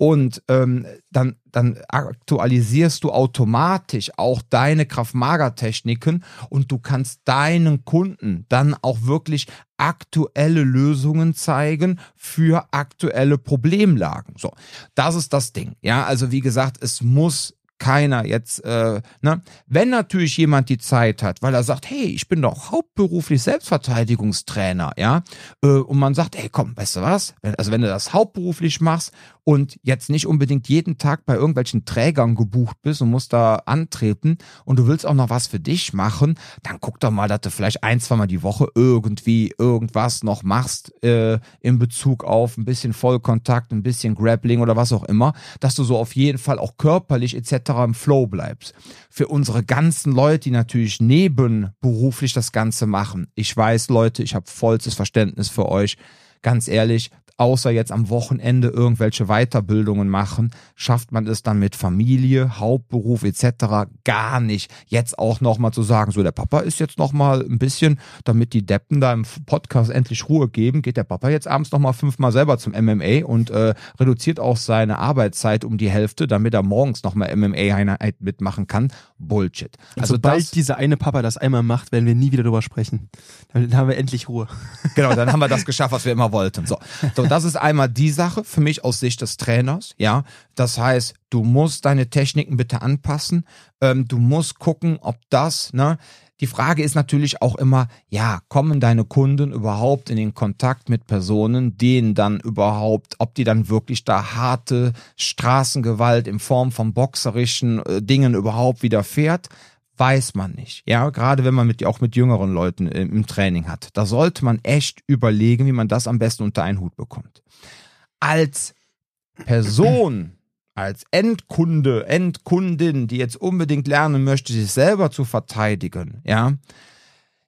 und 0.00 0.42
ähm, 0.48 0.86
dann, 1.10 1.36
dann 1.44 1.78
aktualisierst 1.88 3.04
du 3.04 3.12
automatisch 3.12 4.10
auch 4.16 4.40
deine 4.48 4.86
Kraftmager-Techniken 4.86 6.24
und 6.48 6.72
du 6.72 6.78
kannst 6.78 7.20
deinen 7.26 7.84
Kunden 7.84 8.46
dann 8.48 8.74
auch 8.80 9.02
wirklich 9.02 9.46
aktuelle 9.76 10.62
Lösungen 10.62 11.34
zeigen 11.34 12.00
für 12.16 12.66
aktuelle 12.70 13.36
Problemlagen. 13.36 14.36
So, 14.38 14.52
das 14.94 15.16
ist 15.16 15.34
das 15.34 15.52
Ding. 15.52 15.76
Ja, 15.82 16.04
also 16.04 16.32
wie 16.32 16.40
gesagt, 16.40 16.78
es 16.82 17.02
muss 17.02 17.54
keiner 17.80 18.24
jetzt, 18.24 18.64
äh, 18.64 19.00
ne? 19.22 19.42
Wenn 19.66 19.90
natürlich 19.90 20.36
jemand 20.36 20.68
die 20.68 20.78
Zeit 20.78 21.24
hat, 21.24 21.42
weil 21.42 21.54
er 21.54 21.64
sagt, 21.64 21.90
hey, 21.90 22.04
ich 22.04 22.28
bin 22.28 22.42
doch 22.42 22.70
hauptberuflich 22.70 23.42
Selbstverteidigungstrainer, 23.42 24.92
ja, 24.96 25.22
äh, 25.64 25.68
und 25.68 25.98
man 25.98 26.14
sagt, 26.14 26.36
hey, 26.38 26.48
komm, 26.48 26.76
weißt 26.76 26.96
du 26.96 27.00
was? 27.00 27.34
Also 27.58 27.72
wenn 27.72 27.80
du 27.80 27.88
das 27.88 28.12
hauptberuflich 28.12 28.80
machst 28.80 29.12
und 29.50 29.80
jetzt 29.82 30.10
nicht 30.10 30.28
unbedingt 30.28 30.68
jeden 30.68 30.96
Tag 30.96 31.26
bei 31.26 31.34
irgendwelchen 31.34 31.84
Trägern 31.84 32.36
gebucht 32.36 32.76
bist 32.82 33.02
und 33.02 33.10
musst 33.10 33.32
da 33.32 33.56
antreten 33.66 34.38
und 34.64 34.78
du 34.78 34.86
willst 34.86 35.04
auch 35.04 35.14
noch 35.14 35.28
was 35.28 35.48
für 35.48 35.58
dich 35.58 35.92
machen, 35.92 36.36
dann 36.62 36.76
guck 36.78 37.00
doch 37.00 37.10
mal, 37.10 37.26
dass 37.26 37.40
du 37.40 37.50
vielleicht 37.50 37.82
ein, 37.82 37.98
zweimal 37.98 38.28
die 38.28 38.44
Woche 38.44 38.68
irgendwie 38.76 39.52
irgendwas 39.58 40.22
noch 40.22 40.44
machst 40.44 41.02
äh, 41.02 41.40
in 41.58 41.80
Bezug 41.80 42.22
auf 42.22 42.58
ein 42.58 42.64
bisschen 42.64 42.92
Vollkontakt, 42.92 43.72
ein 43.72 43.82
bisschen 43.82 44.14
Grappling 44.14 44.60
oder 44.60 44.76
was 44.76 44.92
auch 44.92 45.02
immer, 45.02 45.32
dass 45.58 45.74
du 45.74 45.82
so 45.82 45.98
auf 45.98 46.14
jeden 46.14 46.38
Fall 46.38 46.60
auch 46.60 46.76
körperlich 46.76 47.34
etc. 47.34 47.70
im 47.82 47.94
Flow 47.94 48.28
bleibst. 48.28 48.72
Für 49.10 49.26
unsere 49.26 49.64
ganzen 49.64 50.12
Leute, 50.12 50.44
die 50.44 50.50
natürlich 50.52 51.00
nebenberuflich 51.00 52.32
das 52.34 52.52
Ganze 52.52 52.86
machen. 52.86 53.26
Ich 53.34 53.56
weiß, 53.56 53.88
Leute, 53.88 54.22
ich 54.22 54.36
habe 54.36 54.46
vollstes 54.48 54.94
Verständnis 54.94 55.48
für 55.48 55.68
euch. 55.68 55.96
Ganz 56.42 56.68
ehrlich, 56.68 57.10
außer 57.40 57.70
jetzt 57.70 57.90
am 57.90 58.10
Wochenende 58.10 58.68
irgendwelche 58.68 59.26
Weiterbildungen 59.26 60.10
machen, 60.10 60.50
schafft 60.76 61.10
man 61.10 61.26
es 61.26 61.42
dann 61.42 61.58
mit 61.58 61.74
Familie, 61.74 62.60
Hauptberuf 62.60 63.24
etc. 63.24 63.88
gar 64.04 64.40
nicht. 64.40 64.70
Jetzt 64.86 65.18
auch 65.18 65.40
nochmal 65.40 65.72
zu 65.72 65.82
sagen, 65.82 66.12
so 66.12 66.22
der 66.22 66.32
Papa 66.32 66.60
ist 66.60 66.80
jetzt 66.80 66.98
nochmal 66.98 67.40
ein 67.40 67.58
bisschen, 67.58 67.98
damit 68.24 68.52
die 68.52 68.66
Deppen 68.66 69.00
da 69.00 69.14
im 69.14 69.24
Podcast 69.46 69.90
endlich 69.90 70.28
Ruhe 70.28 70.48
geben, 70.48 70.82
geht 70.82 70.98
der 70.98 71.04
Papa 71.04 71.30
jetzt 71.30 71.48
abends 71.48 71.72
nochmal 71.72 71.94
fünfmal 71.94 72.30
selber 72.30 72.58
zum 72.58 72.74
MMA 72.74 73.24
und 73.24 73.48
äh, 73.48 73.72
reduziert 73.98 74.38
auch 74.38 74.58
seine 74.58 74.98
Arbeitszeit 74.98 75.64
um 75.64 75.78
die 75.78 75.90
Hälfte, 75.90 76.26
damit 76.26 76.52
er 76.52 76.62
morgens 76.62 77.02
nochmal 77.02 77.34
MMA-Einheit 77.34 78.20
mitmachen 78.20 78.66
kann. 78.66 78.92
Bullshit. 79.20 79.76
Also 79.98 80.14
Sobald 80.14 80.42
das, 80.42 80.50
dieser 80.50 80.76
eine 80.76 80.96
Papa 80.96 81.22
das 81.22 81.36
einmal 81.36 81.62
macht, 81.62 81.92
werden 81.92 82.06
wir 82.06 82.14
nie 82.14 82.32
wieder 82.32 82.42
drüber 82.42 82.62
sprechen. 82.62 83.08
Dann 83.52 83.74
haben 83.76 83.88
wir 83.88 83.96
endlich 83.96 84.28
Ruhe. 84.28 84.48
Genau, 84.94 85.14
dann 85.14 85.32
haben 85.32 85.38
wir 85.40 85.48
das 85.48 85.64
geschafft, 85.64 85.92
was 85.92 86.04
wir 86.04 86.12
immer 86.12 86.32
wollten. 86.32 86.66
So, 86.66 86.78
so 87.14 87.24
das 87.24 87.44
ist 87.44 87.56
einmal 87.56 87.88
die 87.88 88.10
Sache 88.10 88.44
für 88.44 88.60
mich 88.60 88.82
aus 88.84 88.98
Sicht 88.98 89.20
des 89.20 89.36
Trainers. 89.36 89.94
Ja, 89.98 90.24
das 90.54 90.78
heißt, 90.78 91.14
du 91.30 91.44
musst 91.44 91.84
deine 91.84 92.10
Techniken 92.10 92.56
bitte 92.56 92.82
anpassen. 92.82 93.44
Ähm, 93.80 94.08
du 94.08 94.18
musst 94.18 94.58
gucken, 94.58 94.98
ob 95.00 95.16
das, 95.30 95.72
ne, 95.72 95.98
die 96.40 96.46
Frage 96.46 96.82
ist 96.82 96.94
natürlich 96.94 97.42
auch 97.42 97.56
immer, 97.56 97.88
ja, 98.08 98.40
kommen 98.48 98.80
deine 98.80 99.04
Kunden 99.04 99.52
überhaupt 99.52 100.10
in 100.10 100.16
den 100.16 100.34
Kontakt 100.34 100.88
mit 100.88 101.06
Personen, 101.06 101.76
denen 101.76 102.14
dann 102.14 102.40
überhaupt, 102.40 103.16
ob 103.18 103.34
die 103.34 103.44
dann 103.44 103.68
wirklich 103.68 104.04
da 104.04 104.34
harte 104.34 104.92
Straßengewalt 105.16 106.26
in 106.26 106.38
Form 106.38 106.72
von 106.72 106.94
boxerischen 106.94 107.84
äh, 107.84 108.02
Dingen 108.02 108.34
überhaupt 108.34 108.82
widerfährt? 108.82 109.48
weiß 110.00 110.34
man 110.34 110.52
nicht. 110.52 110.82
Ja, 110.86 111.10
gerade 111.10 111.44
wenn 111.44 111.52
man 111.52 111.66
mit, 111.66 111.84
auch 111.84 112.00
mit 112.00 112.16
jüngeren 112.16 112.54
Leuten 112.54 112.88
im, 112.88 113.12
im 113.12 113.26
Training 113.26 113.68
hat. 113.68 113.90
Da 113.92 114.06
sollte 114.06 114.46
man 114.46 114.58
echt 114.62 115.02
überlegen, 115.06 115.66
wie 115.66 115.72
man 115.72 115.88
das 115.88 116.08
am 116.08 116.18
besten 116.18 116.42
unter 116.42 116.62
einen 116.62 116.80
Hut 116.80 116.96
bekommt. 116.96 117.42
Als 118.18 118.74
Person, 119.44 120.32
als 120.80 121.04
Endkunde, 121.10 122.06
Endkundin, 122.06 123.06
die 123.06 123.18
jetzt 123.18 123.36
unbedingt 123.36 123.86
lernen 123.86 124.24
möchte, 124.24 124.52
sich 124.52 124.72
selber 124.72 125.10
zu 125.10 125.24
verteidigen, 125.24 126.22
ja, 126.24 126.54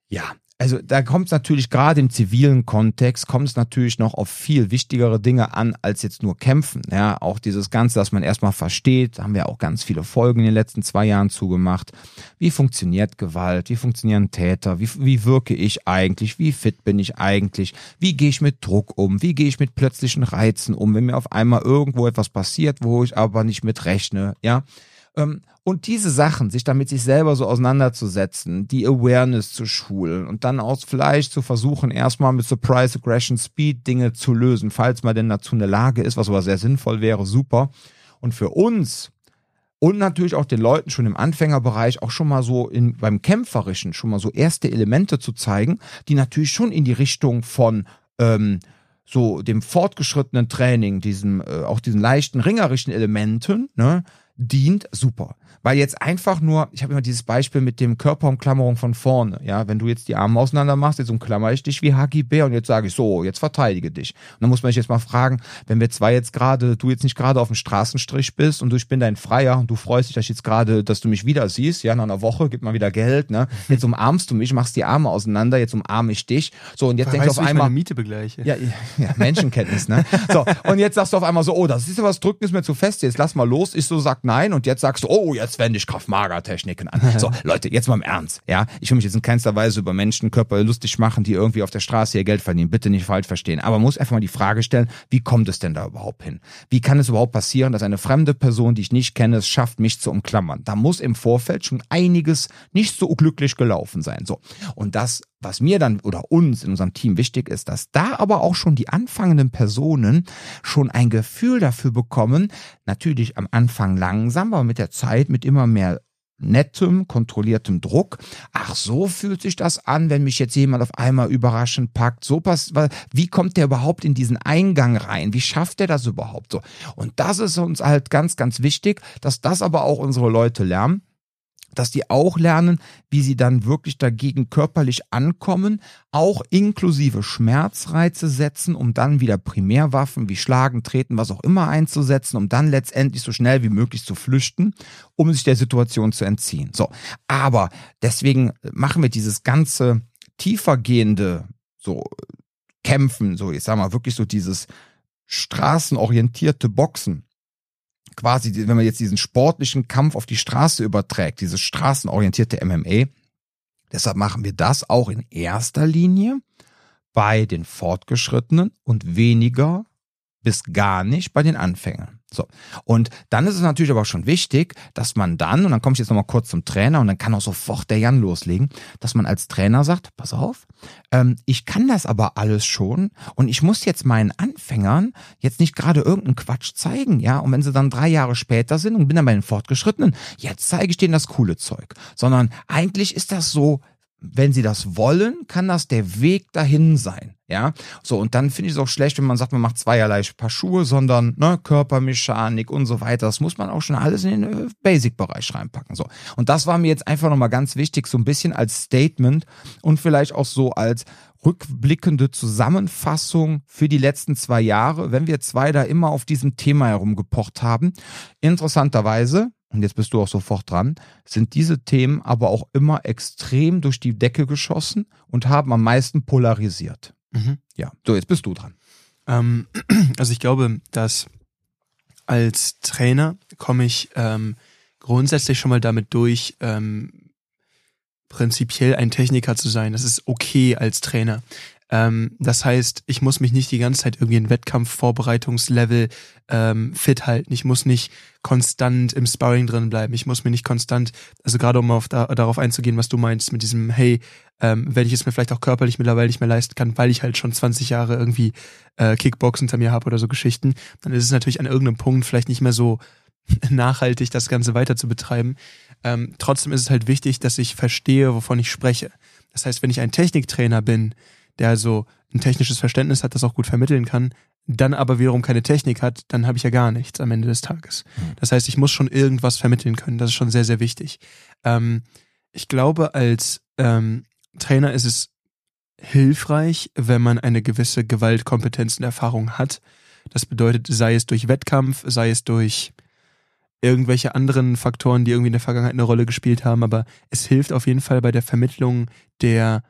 ja, 0.08 0.24
also 0.58 0.78
da 0.80 1.02
kommt 1.02 1.26
es 1.26 1.32
natürlich 1.32 1.70
gerade 1.70 2.00
im 2.00 2.10
zivilen 2.10 2.64
Kontext, 2.64 3.26
kommt 3.26 3.48
es 3.48 3.56
natürlich 3.56 3.98
noch 3.98 4.14
auf 4.14 4.28
viel 4.28 4.70
wichtigere 4.70 5.18
Dinge 5.18 5.54
an, 5.54 5.74
als 5.82 6.02
jetzt 6.02 6.22
nur 6.22 6.36
kämpfen. 6.36 6.82
Ja, 6.90 7.16
auch 7.20 7.38
dieses 7.38 7.70
Ganze, 7.70 7.98
dass 7.98 8.12
man 8.12 8.22
erstmal 8.22 8.52
versteht, 8.52 9.18
haben 9.18 9.34
wir 9.34 9.48
auch 9.48 9.58
ganz 9.58 9.82
viele 9.82 10.04
Folgen 10.04 10.40
in 10.40 10.46
den 10.46 10.54
letzten 10.54 10.82
zwei 10.82 11.04
Jahren 11.06 11.30
zugemacht. 11.30 11.92
Wie 12.38 12.50
funktioniert 12.50 13.18
Gewalt? 13.18 13.70
Wie 13.70 13.76
funktionieren 13.76 14.30
Täter? 14.30 14.78
Wie, 14.78 14.88
wie 14.98 15.24
wirke 15.24 15.54
ich 15.54 15.88
eigentlich? 15.88 16.38
Wie 16.38 16.52
fit 16.52 16.84
bin 16.84 16.98
ich 16.98 17.16
eigentlich? 17.16 17.74
Wie 17.98 18.16
gehe 18.16 18.28
ich 18.28 18.40
mit 18.40 18.64
Druck 18.64 18.96
um? 18.96 19.20
Wie 19.20 19.34
gehe 19.34 19.48
ich 19.48 19.58
mit 19.58 19.74
plötzlichen 19.74 20.22
Reizen 20.22 20.74
um, 20.74 20.94
wenn 20.94 21.06
mir 21.06 21.16
auf 21.16 21.32
einmal 21.32 21.62
irgendwo 21.62 22.06
etwas 22.06 22.28
passiert, 22.28 22.78
wo 22.82 23.02
ich 23.02 23.16
aber 23.16 23.42
nicht 23.42 23.64
mit 23.64 23.84
rechne? 23.84 24.34
Ja, 24.42 24.62
und 25.64 25.86
diese 25.86 26.10
Sachen, 26.10 26.50
sich 26.50 26.64
damit 26.64 26.88
sich 26.88 27.02
selber 27.02 27.36
so 27.36 27.46
auseinanderzusetzen, 27.46 28.66
die 28.66 28.86
Awareness 28.86 29.52
zu 29.52 29.66
schulen 29.66 30.26
und 30.26 30.44
dann 30.44 30.58
auch 30.58 30.78
vielleicht 30.86 31.32
zu 31.32 31.42
versuchen, 31.42 31.90
erstmal 31.90 32.32
mit 32.32 32.46
Surprise, 32.46 32.98
Aggression, 32.98 33.36
Speed 33.36 33.86
Dinge 33.86 34.12
zu 34.12 34.32
lösen, 34.32 34.70
falls 34.70 35.02
man 35.02 35.14
denn 35.14 35.28
dazu 35.28 35.54
in 35.54 35.58
der 35.58 35.68
Lage 35.68 36.02
ist, 36.02 36.16
was 36.16 36.28
aber 36.28 36.42
sehr 36.42 36.58
sinnvoll 36.58 37.00
wäre, 37.00 37.26
super. 37.26 37.70
Und 38.20 38.34
für 38.34 38.50
uns 38.50 39.12
und 39.78 39.98
natürlich 39.98 40.36
auch 40.36 40.44
den 40.44 40.60
Leuten 40.60 40.90
schon 40.90 41.06
im 41.06 41.16
Anfängerbereich 41.16 42.02
auch 42.02 42.12
schon 42.12 42.28
mal 42.28 42.44
so 42.44 42.68
in, 42.68 42.96
beim 42.96 43.20
Kämpferischen 43.20 43.92
schon 43.92 44.10
mal 44.10 44.20
so 44.20 44.30
erste 44.30 44.70
Elemente 44.70 45.18
zu 45.18 45.32
zeigen, 45.32 45.80
die 46.08 46.14
natürlich 46.14 46.52
schon 46.52 46.70
in 46.70 46.84
die 46.84 46.92
Richtung 46.92 47.42
von 47.42 47.88
ähm, 48.18 48.60
so 49.04 49.42
dem 49.42 49.60
fortgeschrittenen 49.60 50.48
Training, 50.48 51.00
diesem, 51.00 51.40
äh, 51.40 51.64
auch 51.64 51.80
diesen 51.80 52.00
leichten 52.00 52.40
ringerischen 52.40 52.92
Elementen, 52.92 53.70
ne, 53.74 54.04
dient, 54.36 54.86
super. 54.92 55.36
Weil 55.62 55.76
jetzt 55.78 56.00
einfach 56.02 56.40
nur, 56.40 56.68
ich 56.72 56.82
habe 56.82 56.92
immer 56.92 57.02
dieses 57.02 57.22
Beispiel 57.22 57.60
mit 57.60 57.80
dem 57.80 57.98
Körperumklammerung 57.98 58.76
von 58.76 58.94
vorne, 58.94 59.40
ja, 59.44 59.66
wenn 59.68 59.78
du 59.78 59.88
jetzt 59.88 60.08
die 60.08 60.16
Arme 60.16 60.38
auseinander 60.38 60.76
machst, 60.76 60.98
jetzt 60.98 61.10
umklammer 61.10 61.52
ich 61.52 61.62
dich 61.62 61.82
wie 61.82 61.94
Hagi 61.94 62.22
Bär 62.22 62.46
und 62.46 62.52
jetzt 62.52 62.66
sage 62.66 62.88
ich 62.88 62.94
so, 62.94 63.24
jetzt 63.24 63.38
verteidige 63.38 63.90
dich. 63.90 64.14
Und 64.34 64.42
dann 64.42 64.50
muss 64.50 64.62
man 64.62 64.70
sich 64.70 64.76
jetzt 64.76 64.88
mal 64.88 64.98
fragen, 64.98 65.40
wenn 65.66 65.80
wir 65.80 65.90
zwei 65.90 66.12
jetzt 66.12 66.32
gerade, 66.32 66.76
du 66.76 66.90
jetzt 66.90 67.02
nicht 67.02 67.16
gerade 67.16 67.40
auf 67.40 67.48
dem 67.48 67.56
Straßenstrich 67.56 68.36
bist 68.36 68.62
und 68.62 68.72
ich 68.74 68.88
bin 68.88 69.00
dein 69.00 69.16
Freier 69.16 69.58
und 69.58 69.70
du 69.70 69.76
freust 69.76 70.08
dich, 70.08 70.14
dass 70.14 70.24
ich 70.24 70.30
jetzt 70.30 70.44
gerade, 70.44 70.84
dass 70.84 71.00
du 71.00 71.08
mich 71.08 71.24
wieder 71.24 71.48
siehst, 71.48 71.82
ja, 71.82 71.94
nach 71.94 72.04
einer 72.04 72.20
Woche, 72.20 72.48
gib 72.48 72.62
mal 72.62 72.74
wieder 72.74 72.90
Geld, 72.90 73.30
ne, 73.30 73.48
jetzt 73.68 73.84
umarmst 73.84 74.30
du 74.30 74.34
mich, 74.34 74.52
machst 74.52 74.76
die 74.76 74.84
Arme 74.84 75.08
auseinander, 75.08 75.58
jetzt 75.58 75.74
umarme 75.74 76.12
ich 76.12 76.26
dich, 76.26 76.52
so 76.76 76.88
und 76.88 76.98
jetzt 76.98 77.12
denkst 77.12 77.26
du 77.26 77.30
auf 77.30 77.38
einmal, 77.38 77.70
Miete 77.70 77.94
begleiche. 77.94 78.42
ja, 78.42 78.56
ja, 78.98 79.10
Menschenkenntnis, 79.16 79.88
ne? 79.88 80.04
So, 80.32 80.44
und 80.64 80.78
jetzt 80.78 80.94
sagst 80.94 81.12
du 81.12 81.16
auf 81.16 81.22
einmal 81.22 81.42
so, 81.44 81.54
oh, 81.54 81.66
das 81.66 81.88
ist 81.88 81.98
ja 81.98 82.04
was 82.04 82.20
drücken 82.20 82.44
ist 82.44 82.52
mir 82.52 82.62
zu 82.62 82.74
fest, 82.74 83.02
jetzt 83.02 83.18
lass 83.18 83.34
mal 83.34 83.48
los. 83.48 83.74
Ich 83.74 83.86
so 83.86 83.98
sag 83.98 84.24
nein 84.24 84.52
und 84.52 84.66
jetzt 84.66 84.80
sagst 84.80 85.04
du, 85.04 85.08
oh, 85.08 85.34
jetzt 85.34 85.51
ich 85.58 85.86
Kraft-Mager-Techniken 85.86 86.88
an. 86.88 87.18
So, 87.18 87.30
Leute, 87.42 87.72
jetzt 87.72 87.88
mal 87.88 87.94
im 87.94 88.02
Ernst, 88.02 88.40
ja? 88.46 88.66
Ich 88.80 88.90
will 88.90 88.96
mich 88.96 89.04
jetzt 89.04 89.14
in 89.14 89.22
keinster 89.22 89.54
Weise 89.54 89.80
über 89.80 89.92
Menschenkörper 89.92 90.62
lustig 90.62 90.98
machen, 90.98 91.24
die 91.24 91.32
irgendwie 91.32 91.62
auf 91.62 91.70
der 91.70 91.80
Straße 91.80 92.18
ihr 92.18 92.24
Geld 92.24 92.42
verdienen. 92.42 92.70
Bitte 92.70 92.90
nicht 92.90 93.04
falsch 93.04 93.26
verstehen. 93.26 93.60
Aber 93.60 93.76
man 93.76 93.82
muss 93.82 93.98
einfach 93.98 94.12
mal 94.12 94.20
die 94.20 94.28
Frage 94.28 94.62
stellen, 94.62 94.88
wie 95.10 95.20
kommt 95.20 95.48
es 95.48 95.58
denn 95.58 95.74
da 95.74 95.86
überhaupt 95.86 96.22
hin? 96.22 96.40
Wie 96.70 96.80
kann 96.80 96.98
es 96.98 97.08
überhaupt 97.08 97.32
passieren, 97.32 97.72
dass 97.72 97.82
eine 97.82 97.98
fremde 97.98 98.34
Person, 98.34 98.74
die 98.74 98.82
ich 98.82 98.92
nicht 98.92 99.14
kenne, 99.14 99.36
es 99.36 99.48
schafft, 99.48 99.80
mich 99.80 100.00
zu 100.00 100.10
umklammern? 100.10 100.62
Da 100.64 100.76
muss 100.76 101.00
im 101.00 101.14
Vorfeld 101.14 101.64
schon 101.64 101.82
einiges 101.88 102.48
nicht 102.72 102.98
so 102.98 103.08
glücklich 103.08 103.56
gelaufen 103.56 104.02
sein. 104.02 104.24
So. 104.26 104.40
Und 104.74 104.94
das 104.94 105.22
was 105.42 105.60
mir 105.60 105.78
dann 105.78 106.00
oder 106.00 106.30
uns 106.30 106.64
in 106.64 106.70
unserem 106.70 106.94
Team 106.94 107.16
wichtig 107.16 107.48
ist, 107.48 107.68
dass 107.68 107.90
da 107.90 108.16
aber 108.18 108.40
auch 108.40 108.54
schon 108.54 108.74
die 108.74 108.88
anfangenden 108.88 109.50
Personen 109.50 110.26
schon 110.62 110.90
ein 110.90 111.10
Gefühl 111.10 111.60
dafür 111.60 111.90
bekommen, 111.90 112.52
natürlich 112.86 113.36
am 113.38 113.48
Anfang 113.50 113.96
langsam, 113.96 114.54
aber 114.54 114.64
mit 114.64 114.78
der 114.78 114.90
Zeit 114.90 115.28
mit 115.28 115.44
immer 115.44 115.66
mehr 115.66 116.00
nettem, 116.42 117.06
kontrolliertem 117.06 117.80
Druck. 117.80 118.18
Ach, 118.52 118.74
so 118.74 119.06
fühlt 119.06 119.40
sich 119.40 119.56
das 119.56 119.86
an, 119.86 120.10
wenn 120.10 120.24
mich 120.24 120.38
jetzt 120.38 120.56
jemand 120.56 120.82
auf 120.82 120.94
einmal 120.98 121.30
überraschend 121.30 121.94
packt. 121.94 122.24
So 122.24 122.40
passt, 122.40 122.72
wie 123.12 123.28
kommt 123.28 123.56
der 123.56 123.64
überhaupt 123.64 124.04
in 124.04 124.14
diesen 124.14 124.36
Eingang 124.36 124.96
rein? 124.96 125.32
Wie 125.32 125.40
schafft 125.40 125.80
der 125.80 125.86
das 125.86 126.06
überhaupt 126.06 126.52
so? 126.52 126.60
Und 126.96 127.12
das 127.16 127.38
ist 127.38 127.58
uns 127.58 127.80
halt 127.80 128.10
ganz, 128.10 128.36
ganz 128.36 128.60
wichtig, 128.60 129.00
dass 129.20 129.40
das 129.40 129.62
aber 129.62 129.84
auch 129.84 129.98
unsere 129.98 130.30
Leute 130.30 130.64
lernen 130.64 131.02
dass 131.74 131.90
die 131.90 132.08
auch 132.10 132.38
lernen, 132.38 132.78
wie 133.10 133.22
sie 133.22 133.36
dann 133.36 133.64
wirklich 133.64 133.98
dagegen 133.98 134.50
körperlich 134.50 135.00
ankommen, 135.10 135.80
auch 136.10 136.42
inklusive 136.50 137.22
Schmerzreize 137.22 138.28
setzen, 138.28 138.74
um 138.74 138.94
dann 138.94 139.20
wieder 139.20 139.38
Primärwaffen 139.38 140.28
wie 140.28 140.36
Schlagen, 140.36 140.82
Treten, 140.82 141.16
was 141.16 141.30
auch 141.30 141.42
immer 141.42 141.68
einzusetzen, 141.68 142.36
um 142.36 142.48
dann 142.48 142.68
letztendlich 142.68 143.22
so 143.22 143.32
schnell 143.32 143.62
wie 143.62 143.70
möglich 143.70 144.04
zu 144.04 144.14
flüchten, 144.14 144.74
um 145.16 145.32
sich 145.32 145.44
der 145.44 145.56
Situation 145.56 146.12
zu 146.12 146.24
entziehen. 146.24 146.70
So, 146.74 146.90
aber 147.28 147.68
deswegen 148.02 148.52
machen 148.72 149.02
wir 149.02 149.10
dieses 149.10 149.42
ganze 149.42 150.02
tiefergehende 150.38 151.48
so 151.78 152.04
Kämpfen, 152.84 153.36
so 153.36 153.52
ich 153.52 153.62
sag 153.62 153.76
mal 153.76 153.92
wirklich 153.92 154.14
so 154.14 154.24
dieses 154.24 154.66
straßenorientierte 155.26 156.68
Boxen 156.68 157.24
quasi, 158.16 158.54
wenn 158.54 158.76
man 158.76 158.84
jetzt 158.84 159.00
diesen 159.00 159.16
sportlichen 159.16 159.88
Kampf 159.88 160.16
auf 160.16 160.26
die 160.26 160.36
Straße 160.36 160.84
überträgt, 160.84 161.40
dieses 161.40 161.60
straßenorientierte 161.60 162.64
MMA, 162.64 163.06
deshalb 163.92 164.16
machen 164.16 164.44
wir 164.44 164.52
das 164.52 164.88
auch 164.88 165.08
in 165.08 165.24
erster 165.30 165.86
Linie 165.86 166.40
bei 167.12 167.46
den 167.46 167.64
Fortgeschrittenen 167.64 168.72
und 168.84 169.16
weniger 169.16 169.84
bis 170.42 170.64
gar 170.64 171.04
nicht 171.04 171.32
bei 171.32 171.42
den 171.42 171.56
Anfängern. 171.56 172.21
So. 172.32 172.48
Und 172.84 173.10
dann 173.30 173.46
ist 173.46 173.54
es 173.54 173.60
natürlich 173.60 173.90
aber 173.90 174.04
schon 174.04 174.26
wichtig, 174.26 174.74
dass 174.94 175.16
man 175.16 175.38
dann, 175.38 175.64
und 175.64 175.70
dann 175.70 175.82
komme 175.82 175.94
ich 175.94 175.98
jetzt 175.98 176.08
nochmal 176.08 176.24
kurz 176.24 176.48
zum 176.48 176.64
Trainer 176.64 177.00
und 177.00 177.06
dann 177.06 177.18
kann 177.18 177.34
auch 177.34 177.40
sofort 177.40 177.90
der 177.90 177.98
Jan 177.98 178.20
loslegen, 178.20 178.70
dass 179.00 179.14
man 179.14 179.26
als 179.26 179.48
Trainer 179.48 179.84
sagt, 179.84 180.16
pass 180.16 180.32
auf, 180.32 180.66
ähm, 181.10 181.36
ich 181.44 181.66
kann 181.66 181.88
das 181.88 182.06
aber 182.06 182.38
alles 182.38 182.64
schon 182.64 183.10
und 183.34 183.48
ich 183.48 183.62
muss 183.62 183.84
jetzt 183.84 184.04
meinen 184.04 184.32
Anfängern 184.36 185.12
jetzt 185.40 185.60
nicht 185.60 185.76
gerade 185.76 186.00
irgendeinen 186.00 186.36
Quatsch 186.36 186.72
zeigen, 186.74 187.20
ja, 187.20 187.38
und 187.38 187.52
wenn 187.52 187.62
sie 187.62 187.72
dann 187.72 187.90
drei 187.90 188.08
Jahre 188.08 188.34
später 188.34 188.78
sind 188.78 188.96
und 188.96 189.08
bin 189.08 189.16
dann 189.16 189.24
bei 189.24 189.32
den 189.32 189.42
Fortgeschrittenen, 189.42 190.16
jetzt 190.38 190.68
zeige 190.68 190.90
ich 190.90 190.96
denen 190.96 191.12
das 191.12 191.26
coole 191.26 191.56
Zeug. 191.56 191.94
Sondern 192.16 192.50
eigentlich 192.66 193.14
ist 193.14 193.32
das 193.32 193.52
so, 193.52 193.80
wenn 194.22 194.52
sie 194.52 194.62
das 194.62 194.96
wollen, 194.96 195.46
kann 195.48 195.68
das 195.68 195.88
der 195.88 196.20
Weg 196.20 196.52
dahin 196.52 196.96
sein. 196.96 197.34
Ja, 197.48 197.74
so 198.02 198.18
und 198.18 198.34
dann 198.34 198.50
finde 198.50 198.68
ich 198.68 198.76
es 198.76 198.78
auch 198.78 198.88
schlecht, 198.88 199.18
wenn 199.18 199.26
man 199.26 199.36
sagt, 199.36 199.52
man 199.52 199.60
macht 199.60 199.76
zweierlei 199.76 200.22
Paar 200.36 200.48
Schuhe, 200.48 200.86
sondern 200.86 201.34
ne, 201.36 201.58
Körpermechanik 201.62 202.70
und 202.70 202.86
so 202.86 203.02
weiter. 203.02 203.26
Das 203.26 203.40
muss 203.40 203.58
man 203.58 203.68
auch 203.68 203.82
schon 203.82 203.96
alles 203.96 204.24
in 204.24 204.42
den 204.42 204.66
äh, 204.68 204.68
Basic-Bereich 204.82 205.54
reinpacken. 205.54 205.94
So 205.94 206.06
und 206.36 206.48
das 206.48 206.66
war 206.66 206.78
mir 206.78 206.88
jetzt 206.88 207.06
einfach 207.06 207.28
nochmal 207.28 207.50
ganz 207.50 207.76
wichtig, 207.76 208.06
so 208.06 208.16
ein 208.16 208.24
bisschen 208.24 208.54
als 208.54 208.84
Statement 208.84 209.44
und 209.82 210.00
vielleicht 210.00 210.34
auch 210.34 210.46
so 210.46 210.70
als 210.70 211.04
rückblickende 211.44 212.30
Zusammenfassung 212.30 213.62
für 213.66 213.88
die 213.88 213.98
letzten 213.98 214.36
zwei 214.36 214.60
Jahre, 214.60 215.12
wenn 215.12 215.26
wir 215.26 215.40
zwei 215.40 215.72
da 215.72 215.82
immer 215.82 216.10
auf 216.10 216.24
diesem 216.24 216.56
Thema 216.56 216.88
herumgepocht 216.88 217.62
haben. 217.62 217.92
Interessanterweise 218.40 219.48
und 219.72 219.82
jetzt 219.82 219.96
bist 219.96 220.12
du 220.12 220.20
auch 220.20 220.28
sofort 220.28 220.70
dran, 220.70 220.94
sind 221.24 221.54
diese 221.54 221.84
Themen 221.84 222.20
aber 222.22 222.50
auch 222.50 222.68
immer 222.72 223.04
extrem 223.04 223.80
durch 223.80 224.00
die 224.00 224.18
Decke 224.18 224.46
geschossen 224.46 225.06
und 225.28 225.48
haben 225.48 225.72
am 225.72 225.82
meisten 225.82 226.24
polarisiert. 226.24 227.14
Mhm. 227.30 227.58
Ja, 227.76 227.92
so 228.06 228.14
jetzt 228.14 228.28
bist 228.28 228.46
du 228.46 228.54
dran. 228.54 228.74
Ähm, 229.26 229.66
also 230.18 230.32
ich 230.32 230.40
glaube, 230.40 230.80
dass 230.90 231.26
als 232.26 232.80
Trainer 232.80 233.36
komme 233.56 233.84
ich 233.84 234.10
ähm, 234.14 234.56
grundsätzlich 235.00 235.58
schon 235.58 235.70
mal 235.70 235.80
damit 235.80 236.14
durch, 236.14 236.56
ähm, 236.60 237.30
prinzipiell 238.28 238.94
ein 238.96 239.10
Techniker 239.10 239.56
zu 239.56 239.68
sein. 239.68 239.92
Das 239.92 240.04
ist 240.04 240.22
okay 240.26 240.76
als 240.76 241.00
Trainer. 241.00 241.42
Ähm, 241.92 242.36
das 242.38 242.64
heißt, 242.64 243.02
ich 243.04 243.20
muss 243.20 243.38
mich 243.38 243.52
nicht 243.52 243.70
die 243.70 243.78
ganze 243.78 244.02
Zeit 244.02 244.16
irgendwie 244.16 244.36
in 244.36 244.48
Wettkampfvorbereitungslevel 244.48 246.08
ähm, 246.48 246.94
fit 246.94 247.26
halten. 247.26 247.52
Ich 247.52 247.66
muss 247.66 247.84
nicht 247.84 248.10
konstant 248.40 249.12
im 249.12 249.26
Sparring 249.26 249.66
drin 249.66 249.90
bleiben. 249.90 250.14
Ich 250.14 250.24
muss 250.24 250.42
mir 250.42 250.50
nicht 250.50 250.64
konstant, 250.64 251.12
also 251.44 251.58
gerade 251.58 251.78
um 251.78 251.90
auf 251.90 252.08
da, 252.08 252.26
darauf 252.28 252.58
einzugehen, 252.58 252.96
was 252.96 253.10
du 253.10 253.18
meinst, 253.18 253.52
mit 253.52 253.60
diesem, 253.60 253.90
hey, 253.90 254.20
ähm, 254.60 254.86
wenn 254.88 255.06
ich 255.06 255.12
es 255.12 255.26
mir 255.26 255.32
vielleicht 255.32 255.52
auch 255.52 255.60
körperlich 255.60 255.98
mittlerweile 255.98 256.28
nicht 256.28 256.40
mehr 256.40 256.48
leisten 256.48 256.74
kann, 256.74 256.96
weil 256.96 257.10
ich 257.10 257.22
halt 257.22 257.36
schon 257.36 257.52
20 257.52 257.90
Jahre 257.90 258.16
irgendwie 258.16 258.52
äh, 258.96 259.14
Kickbox 259.14 259.60
hinter 259.60 259.76
mir 259.76 259.92
habe 259.92 260.06
oder 260.06 260.18
so 260.18 260.28
Geschichten, 260.28 260.74
dann 261.02 261.12
ist 261.12 261.24
es 261.24 261.30
natürlich 261.30 261.60
an 261.60 261.66
irgendeinem 261.66 261.98
Punkt 261.98 262.24
vielleicht 262.24 262.48
nicht 262.48 262.62
mehr 262.62 262.72
so 262.72 263.00
nachhaltig, 263.68 264.30
das 264.30 264.48
Ganze 264.48 264.72
weiter 264.72 264.96
zu 264.96 265.08
betreiben. 265.08 265.56
Ähm, 266.04 266.36
trotzdem 266.38 266.72
ist 266.72 266.80
es 266.80 266.90
halt 266.90 267.06
wichtig, 267.06 267.38
dass 267.38 267.58
ich 267.58 267.74
verstehe, 267.74 268.34
wovon 268.34 268.58
ich 268.58 268.70
spreche. 268.70 269.12
Das 269.52 269.66
heißt, 269.66 269.82
wenn 269.82 269.90
ich 269.90 270.00
ein 270.00 270.10
Techniktrainer 270.10 270.80
bin, 270.80 271.14
der 271.58 271.68
also 271.68 272.06
ein 272.34 272.40
technisches 272.40 272.78
Verständnis 272.78 273.22
hat, 273.24 273.34
das 273.34 273.44
auch 273.44 273.54
gut 273.54 273.66
vermitteln 273.66 274.04
kann, 274.04 274.34
dann 274.66 274.94
aber 274.94 275.18
wiederum 275.18 275.42
keine 275.42 275.62
Technik 275.62 276.02
hat, 276.02 276.22
dann 276.28 276.46
habe 276.46 276.56
ich 276.56 276.62
ja 276.62 276.70
gar 276.70 276.92
nichts 276.92 277.20
am 277.20 277.30
Ende 277.30 277.48
des 277.48 277.60
Tages. 277.60 278.04
Mhm. 278.16 278.36
Das 278.36 278.52
heißt, 278.52 278.68
ich 278.68 278.76
muss 278.76 278.90
schon 278.90 279.08
irgendwas 279.08 279.58
vermitteln 279.58 279.96
können. 279.96 280.18
Das 280.18 280.30
ist 280.30 280.34
schon 280.34 280.50
sehr, 280.50 280.64
sehr 280.64 280.80
wichtig. 280.80 281.18
Ähm, 281.64 282.02
ich 282.52 282.68
glaube, 282.68 283.14
als 283.14 283.60
ähm, 283.78 284.24
Trainer 284.58 284.92
ist 284.92 285.04
es 285.04 285.30
hilfreich, 286.00 286.90
wenn 286.94 287.22
man 287.22 287.38
eine 287.38 287.62
gewisse 287.62 288.04
Gewaltkompetenz 288.04 288.98
und 288.98 289.04
Erfahrung 289.04 289.52
hat. 289.52 289.80
Das 290.30 290.46
bedeutet, 290.46 290.86
sei 290.88 291.14
es 291.14 291.26
durch 291.26 291.48
Wettkampf, 291.48 292.04
sei 292.06 292.30
es 292.30 292.44
durch 292.44 292.92
irgendwelche 293.80 294.34
anderen 294.34 294.76
Faktoren, 294.76 295.24
die 295.24 295.32
irgendwie 295.32 295.48
in 295.48 295.54
der 295.54 295.60
Vergangenheit 295.60 295.94
eine 295.94 296.04
Rolle 296.04 296.24
gespielt 296.24 296.64
haben, 296.64 296.84
aber 296.84 297.04
es 297.30 297.46
hilft 297.46 297.72
auf 297.72 297.86
jeden 297.86 298.00
Fall 298.00 298.20
bei 298.20 298.30
der 298.30 298.42
Vermittlung 298.42 299.10
der 299.40 299.82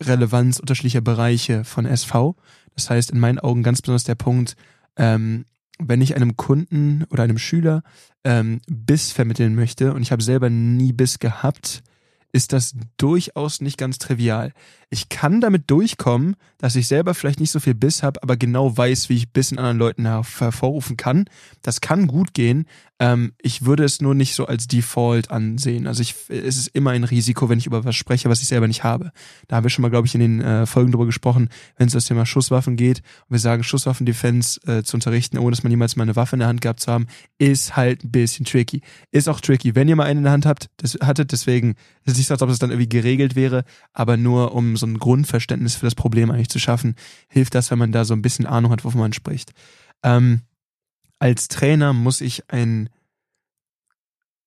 Relevanz 0.00 0.58
unterschiedlicher 0.58 1.00
Bereiche 1.00 1.64
von 1.64 1.86
SV. 1.86 2.36
Das 2.74 2.90
heißt, 2.90 3.10
in 3.10 3.20
meinen 3.20 3.38
Augen 3.38 3.62
ganz 3.62 3.80
besonders 3.82 4.04
der 4.04 4.16
Punkt, 4.16 4.56
ähm, 4.96 5.44
wenn 5.78 6.00
ich 6.00 6.16
einem 6.16 6.36
Kunden 6.36 7.04
oder 7.10 7.24
einem 7.24 7.38
Schüler 7.38 7.82
ähm, 8.24 8.60
Biss 8.68 9.12
vermitteln 9.12 9.54
möchte 9.54 9.92
und 9.92 10.02
ich 10.02 10.12
habe 10.12 10.22
selber 10.22 10.50
nie 10.50 10.92
Biss 10.92 11.18
gehabt, 11.18 11.82
ist 12.32 12.52
das 12.52 12.74
durchaus 12.96 13.60
nicht 13.60 13.78
ganz 13.78 13.98
trivial. 13.98 14.52
Ich 14.94 15.08
kann 15.08 15.40
damit 15.40 15.72
durchkommen, 15.72 16.36
dass 16.58 16.76
ich 16.76 16.86
selber 16.86 17.14
vielleicht 17.14 17.40
nicht 17.40 17.50
so 17.50 17.58
viel 17.58 17.74
Biss 17.74 18.04
habe, 18.04 18.22
aber 18.22 18.36
genau 18.36 18.76
weiß, 18.76 19.08
wie 19.08 19.16
ich 19.16 19.32
Biss 19.32 19.50
in 19.50 19.58
anderen 19.58 19.76
Leuten 19.76 20.06
hervorrufen 20.06 20.96
kann. 20.96 21.24
Das 21.62 21.80
kann 21.80 22.06
gut 22.06 22.32
gehen, 22.32 22.66
ähm, 23.00 23.32
ich 23.42 23.64
würde 23.64 23.84
es 23.84 24.00
nur 24.00 24.14
nicht 24.14 24.34
so 24.34 24.46
als 24.46 24.68
Default 24.68 25.30
ansehen. 25.30 25.88
Also 25.88 26.00
ich, 26.00 26.14
es 26.28 26.56
ist 26.56 26.68
immer 26.68 26.92
ein 26.92 27.02
Risiko, 27.02 27.48
wenn 27.48 27.58
ich 27.58 27.66
über 27.66 27.84
was 27.84 27.96
spreche, 27.96 28.28
was 28.28 28.40
ich 28.40 28.46
selber 28.46 28.68
nicht 28.68 28.84
habe. 28.84 29.10
Da 29.48 29.56
haben 29.56 29.64
wir 29.64 29.70
schon 29.70 29.82
mal, 29.82 29.90
glaube 29.90 30.06
ich, 30.06 30.14
in 30.14 30.20
den 30.20 30.40
äh, 30.40 30.64
Folgen 30.64 30.92
drüber 30.92 31.06
gesprochen, 31.06 31.48
wenn 31.76 31.88
es 31.88 31.94
um 31.94 31.98
das 31.98 32.06
Thema 32.06 32.24
Schusswaffen 32.24 32.76
geht. 32.76 32.98
Und 32.98 33.32
wir 33.32 33.38
sagen, 33.40 33.64
Schusswaffendefense 33.64 34.60
äh, 34.66 34.82
zu 34.84 34.96
unterrichten, 34.96 35.38
ohne 35.38 35.50
dass 35.50 35.64
man 35.64 35.70
niemals 35.70 35.96
mal 35.96 36.04
eine 36.04 36.14
Waffe 36.14 36.36
in 36.36 36.40
der 36.40 36.48
Hand 36.48 36.60
gehabt 36.60 36.80
zu 36.80 36.92
haben, 36.92 37.06
ist 37.38 37.74
halt 37.74 38.04
ein 38.04 38.12
bisschen 38.12 38.46
tricky. 38.46 38.80
Ist 39.10 39.28
auch 39.28 39.40
tricky, 39.40 39.74
wenn 39.74 39.88
ihr 39.88 39.96
mal 39.96 40.04
eine 40.04 40.20
in 40.20 40.24
der 40.24 40.32
Hand 40.32 40.46
habt, 40.46 40.70
das 40.76 40.96
hattet, 41.02 41.32
deswegen, 41.32 41.74
es 42.04 42.12
ist 42.12 42.18
nicht 42.18 42.28
so, 42.28 42.34
als 42.34 42.42
ob 42.42 42.50
es 42.50 42.60
dann 42.60 42.70
irgendwie 42.70 42.88
geregelt 42.88 43.34
wäre, 43.34 43.64
aber 43.92 44.16
nur 44.16 44.54
um 44.54 44.76
so 44.76 44.83
ein 44.84 44.98
Grundverständnis 44.98 45.74
für 45.74 45.86
das 45.86 45.94
Problem 45.94 46.30
eigentlich 46.30 46.48
zu 46.48 46.58
schaffen, 46.58 46.94
hilft 47.28 47.54
das, 47.54 47.70
wenn 47.70 47.78
man 47.78 47.92
da 47.92 48.04
so 48.04 48.14
ein 48.14 48.22
bisschen 48.22 48.46
Ahnung 48.46 48.70
hat, 48.70 48.84
wovon 48.84 49.00
man 49.00 49.12
spricht. 49.12 49.52
Ähm, 50.02 50.42
als 51.18 51.48
Trainer 51.48 51.92
muss 51.92 52.20
ich 52.20 52.50
ein 52.50 52.88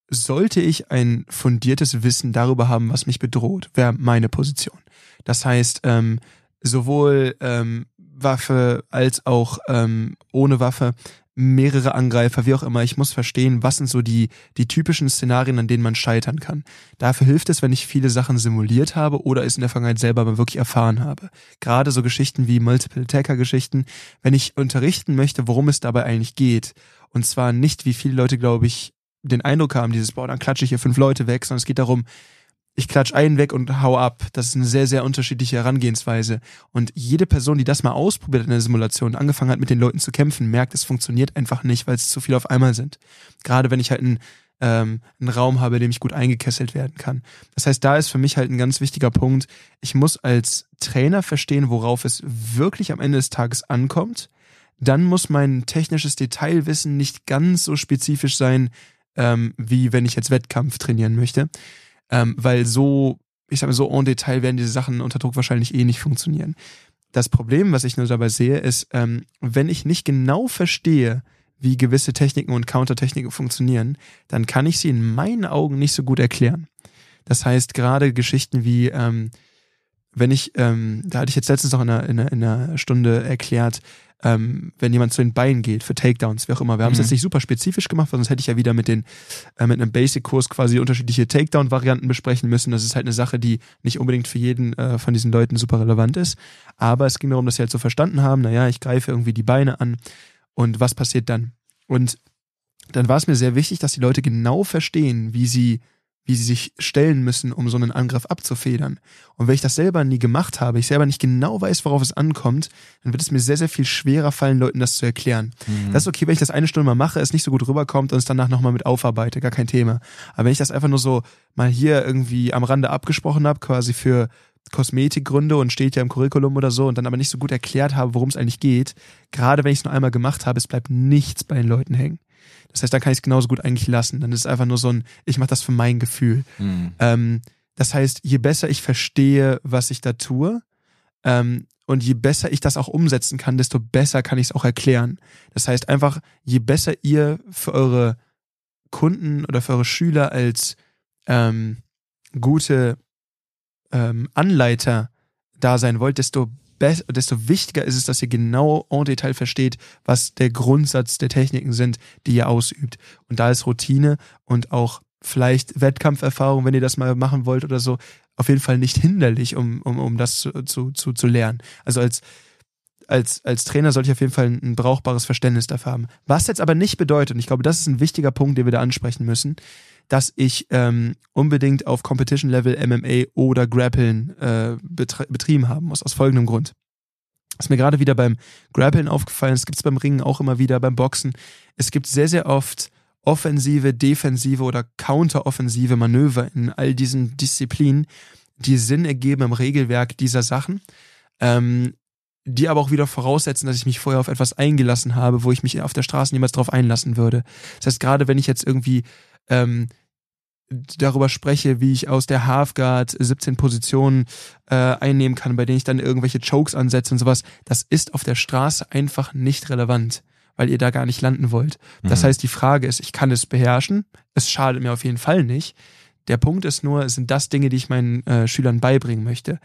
sollte 0.09 0.61
ich 0.61 0.89
ein 0.89 1.25
fundiertes 1.27 2.01
Wissen 2.03 2.31
darüber 2.31 2.69
haben, 2.69 2.91
was 2.91 3.07
mich 3.07 3.19
bedroht, 3.19 3.69
wäre 3.73 3.93
meine 3.93 4.29
Position. 4.29 4.79
Das 5.25 5.45
heißt, 5.45 5.81
ähm, 5.83 6.19
sowohl 6.61 7.35
ähm, 7.41 7.87
Waffe 7.97 8.85
als 8.89 9.25
auch 9.25 9.59
ähm, 9.67 10.15
ohne 10.31 10.59
Waffe 10.59 10.93
mehrere 11.39 11.93
Angreifer, 11.93 12.47
wie 12.47 12.55
auch 12.55 12.63
immer. 12.63 12.81
Ich 12.81 12.97
muss 12.97 13.13
verstehen, 13.13 13.61
was 13.61 13.77
sind 13.77 13.87
so 13.87 14.01
die, 14.01 14.29
die 14.57 14.67
typischen 14.67 15.07
Szenarien, 15.07 15.59
an 15.59 15.67
denen 15.67 15.83
man 15.83 15.93
scheitern 15.93 16.39
kann. 16.39 16.63
Dafür 16.97 17.27
hilft 17.27 17.49
es, 17.49 17.61
wenn 17.61 17.71
ich 17.71 17.85
viele 17.85 18.09
Sachen 18.09 18.39
simuliert 18.39 18.95
habe 18.95 19.23
oder 19.23 19.45
es 19.45 19.55
in 19.55 19.61
der 19.61 19.69
Vergangenheit 19.69 19.99
selber 19.99 20.25
mal 20.25 20.39
wirklich 20.39 20.57
erfahren 20.57 20.99
habe. 20.99 21.29
Gerade 21.59 21.91
so 21.91 22.01
Geschichten 22.01 22.47
wie 22.47 22.59
Multiple-Attacker-Geschichten, 22.59 23.85
wenn 24.23 24.33
ich 24.33 24.57
unterrichten 24.57 25.13
möchte, 25.13 25.47
worum 25.47 25.69
es 25.69 25.79
dabei 25.79 26.05
eigentlich 26.05 26.33
geht. 26.33 26.73
Und 27.09 27.23
zwar 27.23 27.53
nicht, 27.53 27.85
wie 27.85 27.93
viele 27.93 28.15
Leute, 28.15 28.39
glaube 28.39 28.65
ich, 28.65 28.95
den 29.21 29.41
Eindruck 29.41 29.75
haben, 29.75 29.93
dieses, 29.93 30.13
boah, 30.13 30.27
dann 30.27 30.39
klatsche 30.39 30.65
ich 30.65 30.69
hier 30.69 30.79
fünf 30.79 30.97
Leute 30.97 31.27
weg, 31.27 31.45
sondern 31.45 31.59
es 31.59 31.65
geht 31.65 31.77
darum, 31.77 32.05
ich 32.77 32.87
klatsch 32.87 33.13
einen 33.13 33.37
weg 33.37 33.53
und 33.53 33.81
hau 33.81 33.97
ab. 33.97 34.23
Das 34.33 34.49
ist 34.49 34.55
eine 34.55 34.65
sehr, 34.65 34.85
sehr 34.85 35.03
unterschiedliche 35.03 35.57
Herangehensweise. 35.57 36.39
Und 36.71 36.91
jede 36.93 37.25
Person, 37.25 37.57
die 37.57 37.63
das 37.63 37.81
mal 37.81 37.91
ausprobiert 37.91 38.43
in 38.43 38.51
der 38.51 38.61
Simulation 38.61 39.13
und 39.13 39.15
angefangen 39.15 39.49
hat, 39.49 39.59
mit 39.59 39.71
den 39.71 39.79
Leuten 39.79 39.97
zu 39.97 40.11
kämpfen, 40.11 40.51
merkt, 40.51 40.75
es 40.75 40.83
funktioniert 40.83 41.35
einfach 41.35 41.63
nicht, 41.63 41.87
weil 41.87 41.95
es 41.95 42.07
zu 42.07 42.21
viel 42.21 42.35
auf 42.35 42.51
einmal 42.51 42.75
sind. 42.75 42.99
Gerade 43.43 43.71
wenn 43.71 43.79
ich 43.79 43.89
halt 43.89 44.01
einen, 44.01 44.19
ähm, 44.61 45.01
einen 45.19 45.29
Raum 45.29 45.59
habe, 45.59 45.77
in 45.77 45.81
dem 45.81 45.91
ich 45.91 45.99
gut 45.99 46.13
eingekesselt 46.13 46.75
werden 46.75 46.93
kann. 46.99 47.23
Das 47.55 47.65
heißt, 47.65 47.83
da 47.83 47.97
ist 47.97 48.09
für 48.09 48.19
mich 48.19 48.37
halt 48.37 48.51
ein 48.51 48.59
ganz 48.59 48.79
wichtiger 48.79 49.09
Punkt. 49.09 49.47
Ich 49.81 49.95
muss 49.95 50.17
als 50.17 50.67
Trainer 50.79 51.23
verstehen, 51.23 51.69
worauf 51.69 52.05
es 52.05 52.21
wirklich 52.23 52.91
am 52.91 52.99
Ende 52.99 53.17
des 53.17 53.31
Tages 53.31 53.63
ankommt. 53.63 54.29
Dann 54.79 55.03
muss 55.03 55.29
mein 55.29 55.65
technisches 55.65 56.15
Detailwissen 56.15 56.95
nicht 56.95 57.25
ganz 57.25 57.63
so 57.63 57.75
spezifisch 57.75 58.37
sein, 58.37 58.69
ähm, 59.15 59.55
wie 59.57 59.93
wenn 59.93 60.05
ich 60.05 60.15
jetzt 60.15 60.29
Wettkampf 60.29 60.77
trainieren 60.77 61.15
möchte 61.15 61.49
ähm, 62.09 62.35
weil 62.37 62.65
so, 62.65 63.19
ich 63.49 63.59
sag 63.59 63.67
mal, 63.67 63.73
so 63.73 63.89
en 63.89 64.05
Detail 64.05 64.41
werden 64.41 64.57
diese 64.57 64.71
Sachen 64.71 65.01
unter 65.01 65.19
Druck 65.19 65.35
wahrscheinlich 65.35 65.73
eh 65.73 65.83
nicht 65.83 65.99
funktionieren. 65.99 66.55
Das 67.11 67.29
Problem, 67.29 67.71
was 67.71 67.83
ich 67.83 67.97
nur 67.97 68.05
dabei 68.05 68.29
sehe, 68.29 68.57
ist, 68.57 68.87
ähm, 68.91 69.23
wenn 69.39 69.69
ich 69.69 69.85
nicht 69.85 70.05
genau 70.05 70.47
verstehe, 70.47 71.23
wie 71.59 71.77
gewisse 71.77 72.13
Techniken 72.13 72.51
und 72.51 72.67
Countertechniken 72.67 73.31
funktionieren, 73.31 73.97
dann 74.27 74.45
kann 74.45 74.65
ich 74.65 74.79
sie 74.79 74.89
in 74.89 75.15
meinen 75.15 75.45
Augen 75.45 75.79
nicht 75.79 75.93
so 75.93 76.03
gut 76.03 76.19
erklären. 76.19 76.67
Das 77.25 77.45
heißt, 77.45 77.73
gerade 77.73 78.13
Geschichten 78.13 78.63
wie, 78.63 78.89
ähm, 78.89 79.31
wenn 80.19 80.31
ich, 80.31 80.51
ähm, 80.55 81.03
da 81.05 81.19
hatte 81.19 81.29
ich 81.29 81.35
jetzt 81.35 81.49
letztens 81.49 81.73
noch 81.73 81.81
in 81.81 81.89
einer, 81.89 82.09
in 82.09 82.19
einer, 82.19 82.31
in 82.31 82.43
einer 82.43 82.77
Stunde 82.77 83.23
erklärt, 83.23 83.81
ähm, 84.23 84.73
wenn 84.79 84.93
jemand 84.93 85.13
zu 85.13 85.21
den 85.21 85.33
Beinen 85.33 85.61
geht, 85.61 85.83
für 85.83 85.93
Takedowns, 85.93 86.47
wie 86.47 86.53
auch 86.53 86.61
immer. 86.61 86.79
Wir 86.79 86.85
haben 86.85 86.93
es 86.93 86.97
mhm. 86.97 87.03
jetzt 87.03 87.11
nicht 87.11 87.21
super 87.21 87.39
spezifisch 87.39 87.87
gemacht, 87.87 88.11
weil 88.11 88.17
sonst 88.17 88.29
hätte 88.29 88.39
ich 88.39 88.47
ja 88.47 88.57
wieder 88.57 88.73
mit 88.73 88.87
den, 88.87 89.05
äh, 89.57 89.67
mit 89.67 89.79
einem 89.79 89.91
Basic-Kurs 89.91 90.49
quasi 90.49 90.79
unterschiedliche 90.79 91.27
Takedown-Varianten 91.27 92.07
besprechen 92.07 92.49
müssen. 92.49 92.71
Das 92.71 92.83
ist 92.83 92.95
halt 92.95 93.05
eine 93.05 93.13
Sache, 93.13 93.37
die 93.37 93.59
nicht 93.83 93.99
unbedingt 93.99 94.27
für 94.27 94.39
jeden 94.39 94.73
äh, 94.73 94.97
von 94.97 95.13
diesen 95.13 95.31
Leuten 95.31 95.55
super 95.55 95.79
relevant 95.79 96.17
ist. 96.17 96.35
Aber 96.77 97.05
es 97.05 97.19
ging 97.19 97.29
darum, 97.29 97.45
dass 97.45 97.57
sie 97.57 97.61
halt 97.61 97.71
so 97.71 97.77
verstanden 97.77 98.21
haben, 98.21 98.41
naja, 98.41 98.67
ich 98.67 98.79
greife 98.79 99.11
irgendwie 99.11 99.33
die 99.33 99.43
Beine 99.43 99.79
an 99.79 99.97
und 100.55 100.79
was 100.79 100.95
passiert 100.95 101.29
dann? 101.29 101.51
Und 101.85 102.17
dann 102.91 103.07
war 103.07 103.17
es 103.17 103.27
mir 103.27 103.35
sehr 103.35 103.55
wichtig, 103.55 103.79
dass 103.79 103.93
die 103.93 103.99
Leute 103.99 104.21
genau 104.21 104.63
verstehen, 104.63 105.33
wie 105.33 105.45
sie 105.45 105.81
wie 106.27 106.35
sie 106.35 106.43
sich 106.43 106.73
stellen 106.77 107.23
müssen, 107.23 107.53
um 107.53 107.69
so 107.69 107.77
einen 107.77 107.91
Angriff 107.91 108.25
abzufedern. 108.25 108.99
Und 109.35 109.47
wenn 109.47 109.55
ich 109.55 109.61
das 109.61 109.75
selber 109.75 110.03
nie 110.03 110.19
gemacht 110.19 110.59
habe, 110.59 110.77
ich 110.77 110.87
selber 110.87 111.05
nicht 111.05 111.21
genau 111.21 111.61
weiß, 111.61 111.85
worauf 111.85 112.01
es 112.01 112.11
ankommt, 112.11 112.69
dann 113.03 113.13
wird 113.13 113.21
es 113.21 113.31
mir 113.31 113.39
sehr, 113.39 113.55
sehr 113.55 113.69
viel 113.69 113.85
schwerer 113.85 114.33
fallen, 114.33 114.59
Leuten 114.59 114.79
das 114.79 114.95
zu 114.95 115.05
erklären. 115.05 115.53
Mhm. 115.65 115.93
Das 115.93 116.03
ist 116.03 116.07
okay, 116.07 116.27
wenn 116.27 116.33
ich 116.33 116.39
das 116.39 116.51
eine 116.51 116.67
Stunde 116.67 116.85
mal 116.85 116.95
mache, 116.95 117.21
es 117.21 117.31
nicht 117.31 117.43
so 117.43 117.51
gut 117.51 117.65
rüberkommt 117.65 118.11
und 118.11 118.19
es 118.19 118.25
danach 118.25 118.49
nochmal 118.49 118.73
mit 118.73 118.85
aufarbeite, 118.85 119.39
gar 119.39 119.51
kein 119.51 119.67
Thema. 119.67 120.01
Aber 120.33 120.45
wenn 120.45 120.51
ich 120.51 120.57
das 120.57 120.69
einfach 120.69 120.89
nur 120.89 120.99
so 120.99 121.23
mal 121.55 121.69
hier 121.69 122.05
irgendwie 122.05 122.53
am 122.53 122.65
Rande 122.65 122.89
abgesprochen 122.89 123.47
habe, 123.47 123.59
quasi 123.59 123.93
für 123.93 124.27
Kosmetikgründe 124.71 125.55
und 125.55 125.71
steht 125.71 125.95
ja 125.95 126.01
im 126.01 126.09
Curriculum 126.09 126.57
oder 126.57 126.71
so 126.71 126.87
und 126.87 126.97
dann 126.97 127.07
aber 127.07 127.15
nicht 127.15 127.29
so 127.29 127.37
gut 127.37 127.51
erklärt 127.51 127.95
habe, 127.95 128.13
worum 128.13 128.27
es 128.27 128.35
eigentlich 128.35 128.59
geht, 128.59 128.95
gerade 129.31 129.63
wenn 129.63 129.71
ich 129.71 129.79
es 129.79 129.85
nur 129.85 129.93
einmal 129.93 130.11
gemacht 130.11 130.45
habe, 130.45 130.57
es 130.57 130.67
bleibt 130.67 130.89
nichts 130.89 131.45
bei 131.45 131.55
den 131.55 131.69
Leuten 131.69 131.93
hängen. 131.93 132.19
Das 132.71 132.83
heißt, 132.83 132.93
dann 132.93 133.01
kann 133.01 133.11
ich 133.11 133.19
es 133.19 133.23
genauso 133.23 133.47
gut 133.47 133.63
eigentlich 133.63 133.87
lassen. 133.87 134.19
Dann 134.19 134.31
ist 134.31 134.41
es 134.41 134.45
einfach 134.45 134.65
nur 134.65 134.77
so 134.77 134.89
ein, 134.89 135.03
ich 135.25 135.37
mache 135.37 135.49
das 135.49 135.61
für 135.61 135.71
mein 135.71 135.99
Gefühl. 135.99 136.43
Mhm. 136.57 136.93
Ähm, 136.99 137.41
das 137.75 137.93
heißt, 137.93 138.21
je 138.23 138.37
besser 138.37 138.69
ich 138.69 138.81
verstehe, 138.81 139.59
was 139.63 139.91
ich 139.91 140.01
da 140.01 140.13
tue, 140.13 140.61
ähm, 141.23 141.67
und 141.87 142.03
je 142.03 142.13
besser 142.13 142.51
ich 142.51 142.59
das 142.59 142.77
auch 142.77 142.89
umsetzen 142.89 143.37
kann, 143.37 143.57
desto 143.57 143.79
besser 143.79 144.21
kann 144.21 144.37
ich 144.37 144.47
es 144.47 144.51
auch 144.51 144.65
erklären. 144.65 145.19
Das 145.53 145.67
heißt 145.67 145.87
einfach, 145.89 146.19
je 146.43 146.59
besser 146.59 146.93
ihr 147.01 147.39
für 147.49 147.73
eure 147.73 148.17
Kunden 148.91 149.45
oder 149.45 149.61
für 149.61 149.73
eure 149.73 149.85
Schüler 149.85 150.31
als 150.31 150.75
ähm, 151.27 151.77
gute 152.39 152.97
ähm, 153.91 154.27
Anleiter 154.33 155.09
da 155.59 155.77
sein 155.77 155.99
wollt, 155.99 156.17
desto 156.17 156.49
desto 156.79 157.47
wichtiger 157.47 157.83
ist 157.83 157.95
es, 157.95 158.03
dass 158.03 158.21
ihr 158.21 158.27
genau 158.27 158.85
en 158.89 159.05
Detail 159.05 159.33
versteht, 159.33 159.77
was 160.05 160.33
der 160.33 160.49
Grundsatz 160.49 161.17
der 161.17 161.29
Techniken 161.29 161.73
sind, 161.73 161.97
die 162.25 162.35
ihr 162.35 162.49
ausübt. 162.49 162.97
Und 163.29 163.39
da 163.39 163.49
ist 163.51 163.65
Routine 163.65 164.17
und 164.45 164.71
auch 164.71 165.01
vielleicht 165.21 165.81
Wettkampferfahrung, 165.81 166.65
wenn 166.65 166.73
ihr 166.73 166.81
das 166.81 166.97
mal 166.97 167.15
machen 167.15 167.45
wollt 167.45 167.63
oder 167.63 167.79
so, 167.79 167.97
auf 168.35 168.49
jeden 168.49 168.61
Fall 168.61 168.77
nicht 168.77 168.97
hinderlich, 168.97 169.55
um, 169.55 169.81
um, 169.81 169.99
um 169.99 170.17
das 170.17 170.39
zu, 170.39 170.91
zu, 170.91 170.91
zu, 170.91 171.27
lernen. 171.27 171.59
Also 171.85 172.01
als, 172.01 172.21
als, 173.07 173.43
als 173.43 173.63
Trainer 173.65 173.91
sollte 173.91 174.09
ich 174.09 174.11
auf 174.11 174.21
jeden 174.21 174.33
Fall 174.33 174.45
ein, 174.45 174.59
ein 174.61 174.75
brauchbares 174.75 175.25
Verständnis 175.25 175.67
dafür 175.67 175.91
haben. 175.91 176.07
Was 176.27 176.47
jetzt 176.47 176.61
aber 176.61 176.75
nicht 176.75 176.97
bedeutet, 176.97 177.35
und 177.35 177.39
ich 177.39 177.47
glaube, 177.47 177.63
das 177.63 177.79
ist 177.79 177.87
ein 177.87 177.99
wichtiger 177.99 178.31
Punkt, 178.31 178.57
den 178.57 178.65
wir 178.65 178.71
da 178.71 178.79
ansprechen 178.79 179.25
müssen, 179.25 179.55
dass 180.07 180.31
ich 180.35 180.67
ähm, 180.69 181.15
unbedingt 181.33 181.87
auf 181.87 182.03
Competition-Level 182.03 182.85
MMA 182.87 183.31
oder 183.33 183.67
Grappeln 183.67 184.37
äh, 184.39 184.77
betrieben 184.81 185.67
haben 185.67 185.87
muss, 185.87 186.03
aus 186.03 186.13
folgendem 186.13 186.45
Grund. 186.45 186.73
Ist 187.59 187.69
mir 187.69 187.77
gerade 187.77 187.99
wieder 187.99 188.15
beim 188.15 188.37
Grappeln 188.73 189.07
aufgefallen, 189.07 189.53
es 189.53 189.65
gibt 189.65 189.77
es 189.77 189.83
beim 189.83 189.97
Ringen 189.97 190.21
auch 190.21 190.39
immer 190.39 190.59
wieder, 190.59 190.79
beim 190.79 190.95
Boxen. 190.95 191.33
Es 191.75 191.91
gibt 191.91 192.07
sehr, 192.07 192.27
sehr 192.27 192.45
oft 192.45 192.91
offensive, 193.23 193.93
defensive 193.93 194.63
oder 194.63 194.85
counteroffensive 194.95 195.97
Manöver 195.97 196.49
in 196.55 196.71
all 196.71 196.95
diesen 196.95 197.35
Disziplinen, 197.35 198.07
die 198.57 198.77
Sinn 198.77 199.03
ergeben 199.03 199.41
im 199.41 199.51
Regelwerk 199.51 200.17
dieser 200.17 200.43
Sachen, 200.43 200.81
ähm, 201.41 201.93
die 202.45 202.69
aber 202.69 202.79
auch 202.79 202.89
wieder 202.89 203.05
voraussetzen, 203.05 203.67
dass 203.67 203.75
ich 203.75 203.85
mich 203.85 203.99
vorher 203.99 204.21
auf 204.21 204.29
etwas 204.29 204.53
eingelassen 204.53 205.15
habe, 205.15 205.43
wo 205.43 205.51
ich 205.51 205.61
mich 205.61 205.81
auf 205.81 205.91
der 205.91 206.03
Straße 206.03 206.33
niemals 206.33 206.53
drauf 206.53 206.71
einlassen 206.71 207.17
würde. 207.17 207.43
Das 207.79 207.87
heißt, 207.87 207.99
gerade 207.99 208.29
wenn 208.29 208.37
ich 208.37 208.47
jetzt 208.47 208.65
irgendwie 208.65 209.03
ähm, 209.49 209.87
darüber 210.69 211.29
spreche, 211.29 211.79
wie 211.79 211.93
ich 211.93 212.09
aus 212.09 212.25
der 212.25 212.45
Halfguard 212.45 213.15
17 213.17 213.55
Positionen 213.55 214.25
äh, 214.69 214.75
einnehmen 214.75 215.35
kann, 215.35 215.55
bei 215.55 215.65
denen 215.65 215.77
ich 215.77 215.83
dann 215.83 215.99
irgendwelche 215.99 216.39
Chokes 216.39 216.75
ansetze 216.75 217.13
und 217.13 217.19
sowas, 217.19 217.43
das 217.65 217.85
ist 217.89 218.13
auf 218.13 218.23
der 218.23 218.35
Straße 218.35 218.91
einfach 218.91 219.33
nicht 219.33 219.69
relevant, 219.69 220.23
weil 220.55 220.69
ihr 220.69 220.77
da 220.77 220.89
gar 220.89 221.05
nicht 221.05 221.21
landen 221.21 221.51
wollt. 221.51 221.77
Das 222.03 222.21
mhm. 222.21 222.27
heißt, 222.27 222.43
die 222.43 222.49
Frage 222.49 222.87
ist, 222.87 222.99
ich 222.99 223.11
kann 223.11 223.31
es 223.31 223.45
beherrschen, 223.45 224.05
es 224.33 224.49
schadet 224.49 224.83
mir 224.83 224.91
auf 224.91 225.05
jeden 225.05 225.17
Fall 225.17 225.43
nicht. 225.43 225.75
Der 226.27 226.37
Punkt 226.37 226.65
ist 226.65 226.83
nur, 226.83 227.07
sind 227.09 227.31
das 227.31 227.49
Dinge, 227.49 227.69
die 227.69 227.77
ich 227.77 227.89
meinen 227.89 228.25
äh, 228.27 228.47
Schülern 228.47 228.79
beibringen 228.79 229.23
möchte. 229.23 229.59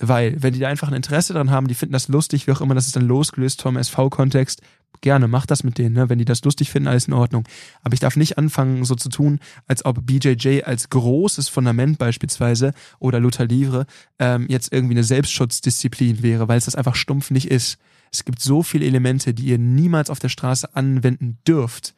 Weil, 0.00 0.40
wenn 0.42 0.52
die 0.52 0.60
da 0.60 0.68
einfach 0.68 0.88
ein 0.88 0.94
Interesse 0.94 1.32
dran 1.32 1.50
haben, 1.50 1.66
die 1.66 1.74
finden 1.74 1.92
das 1.92 2.08
lustig, 2.08 2.46
wie 2.46 2.52
auch 2.52 2.60
immer, 2.60 2.74
das 2.74 2.86
ist 2.86 2.96
dann 2.96 3.06
losgelöst 3.06 3.62
vom 3.62 3.76
SV-Kontext, 3.76 4.62
gerne, 5.00 5.28
mach 5.28 5.46
das 5.46 5.64
mit 5.64 5.78
denen, 5.78 5.94
ne? 5.94 6.08
wenn 6.08 6.18
die 6.18 6.24
das 6.24 6.42
lustig 6.44 6.70
finden, 6.70 6.88
alles 6.88 7.06
in 7.06 7.12
Ordnung. 7.12 7.44
Aber 7.82 7.94
ich 7.94 8.00
darf 8.00 8.16
nicht 8.16 8.38
anfangen, 8.38 8.84
so 8.84 8.94
zu 8.94 9.08
tun, 9.08 9.40
als 9.66 9.84
ob 9.84 10.04
BJJ 10.06 10.62
als 10.64 10.88
großes 10.90 11.48
Fundament 11.48 11.98
beispielsweise 11.98 12.72
oder 12.98 13.20
Luther 13.20 13.46
Livre 13.46 13.86
ähm, 14.18 14.46
jetzt 14.48 14.72
irgendwie 14.72 14.94
eine 14.94 15.04
Selbstschutzdisziplin 15.04 16.22
wäre, 16.22 16.48
weil 16.48 16.58
es 16.58 16.64
das 16.64 16.74
einfach 16.74 16.96
stumpf 16.96 17.30
nicht 17.30 17.50
ist. 17.50 17.78
Es 18.12 18.24
gibt 18.24 18.40
so 18.40 18.62
viele 18.62 18.86
Elemente, 18.86 19.34
die 19.34 19.46
ihr 19.46 19.58
niemals 19.58 20.10
auf 20.10 20.18
der 20.18 20.30
Straße 20.30 20.74
anwenden 20.74 21.38
dürft, 21.46 21.94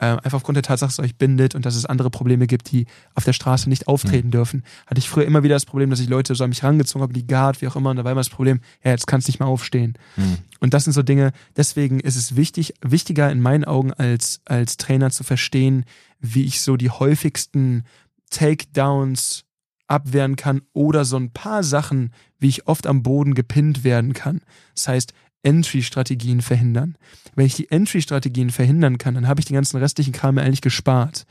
einfach 0.00 0.34
aufgrund 0.34 0.56
der 0.56 0.62
Tatsache, 0.62 0.88
dass 0.88 0.98
es 0.98 1.04
euch 1.04 1.16
bindet 1.16 1.54
und 1.54 1.66
dass 1.66 1.76
es 1.76 1.84
andere 1.84 2.10
Probleme 2.10 2.46
gibt, 2.46 2.70
die 2.72 2.86
auf 3.14 3.24
der 3.24 3.32
Straße 3.32 3.68
nicht 3.68 3.86
auftreten 3.86 4.28
mhm. 4.28 4.32
dürfen. 4.32 4.64
Hatte 4.86 4.98
ich 4.98 5.08
früher 5.08 5.26
immer 5.26 5.42
wieder 5.42 5.54
das 5.54 5.66
Problem, 5.66 5.90
dass 5.90 6.00
ich 6.00 6.08
Leute 6.08 6.34
so 6.34 6.42
an 6.42 6.50
mich 6.50 6.62
rangezogen 6.62 7.02
habe, 7.02 7.12
die 7.12 7.26
Guard, 7.26 7.60
wie 7.60 7.68
auch 7.68 7.76
immer, 7.76 7.90
und 7.90 7.96
da 7.96 8.04
war 8.04 8.12
immer 8.12 8.20
das 8.20 8.30
Problem, 8.30 8.60
ja, 8.82 8.92
jetzt 8.92 9.06
kannst 9.06 9.28
du 9.28 9.30
nicht 9.30 9.40
mehr 9.40 9.48
aufstehen. 9.48 9.94
Mhm. 10.16 10.38
Und 10.60 10.74
das 10.74 10.84
sind 10.84 10.94
so 10.94 11.02
Dinge, 11.02 11.32
deswegen 11.56 12.00
ist 12.00 12.16
es 12.16 12.36
wichtig, 12.36 12.74
wichtiger 12.80 13.30
in 13.30 13.40
meinen 13.40 13.64
Augen 13.64 13.92
als, 13.92 14.40
als 14.46 14.78
Trainer 14.78 15.10
zu 15.10 15.22
verstehen, 15.22 15.84
wie 16.18 16.44
ich 16.44 16.60
so 16.62 16.76
die 16.76 16.90
häufigsten 16.90 17.84
Takedowns 18.30 19.44
abwehren 19.86 20.36
kann 20.36 20.62
oder 20.72 21.04
so 21.04 21.16
ein 21.16 21.32
paar 21.32 21.62
Sachen, 21.62 22.12
wie 22.38 22.48
ich 22.48 22.68
oft 22.68 22.86
am 22.86 23.02
Boden 23.02 23.34
gepinnt 23.34 23.84
werden 23.84 24.12
kann. 24.12 24.40
Das 24.74 24.88
heißt, 24.88 25.12
Entry-Strategien 25.42 26.42
verhindern. 26.42 26.96
Wenn 27.34 27.46
ich 27.46 27.54
die 27.54 27.70
Entry-Strategien 27.70 28.50
verhindern 28.50 28.98
kann, 28.98 29.14
dann 29.14 29.28
habe 29.28 29.40
ich 29.40 29.46
den 29.46 29.54
ganzen 29.54 29.78
restlichen 29.78 30.12
Kram 30.12 30.38
eigentlich 30.38 30.60
gespart. 30.60 31.24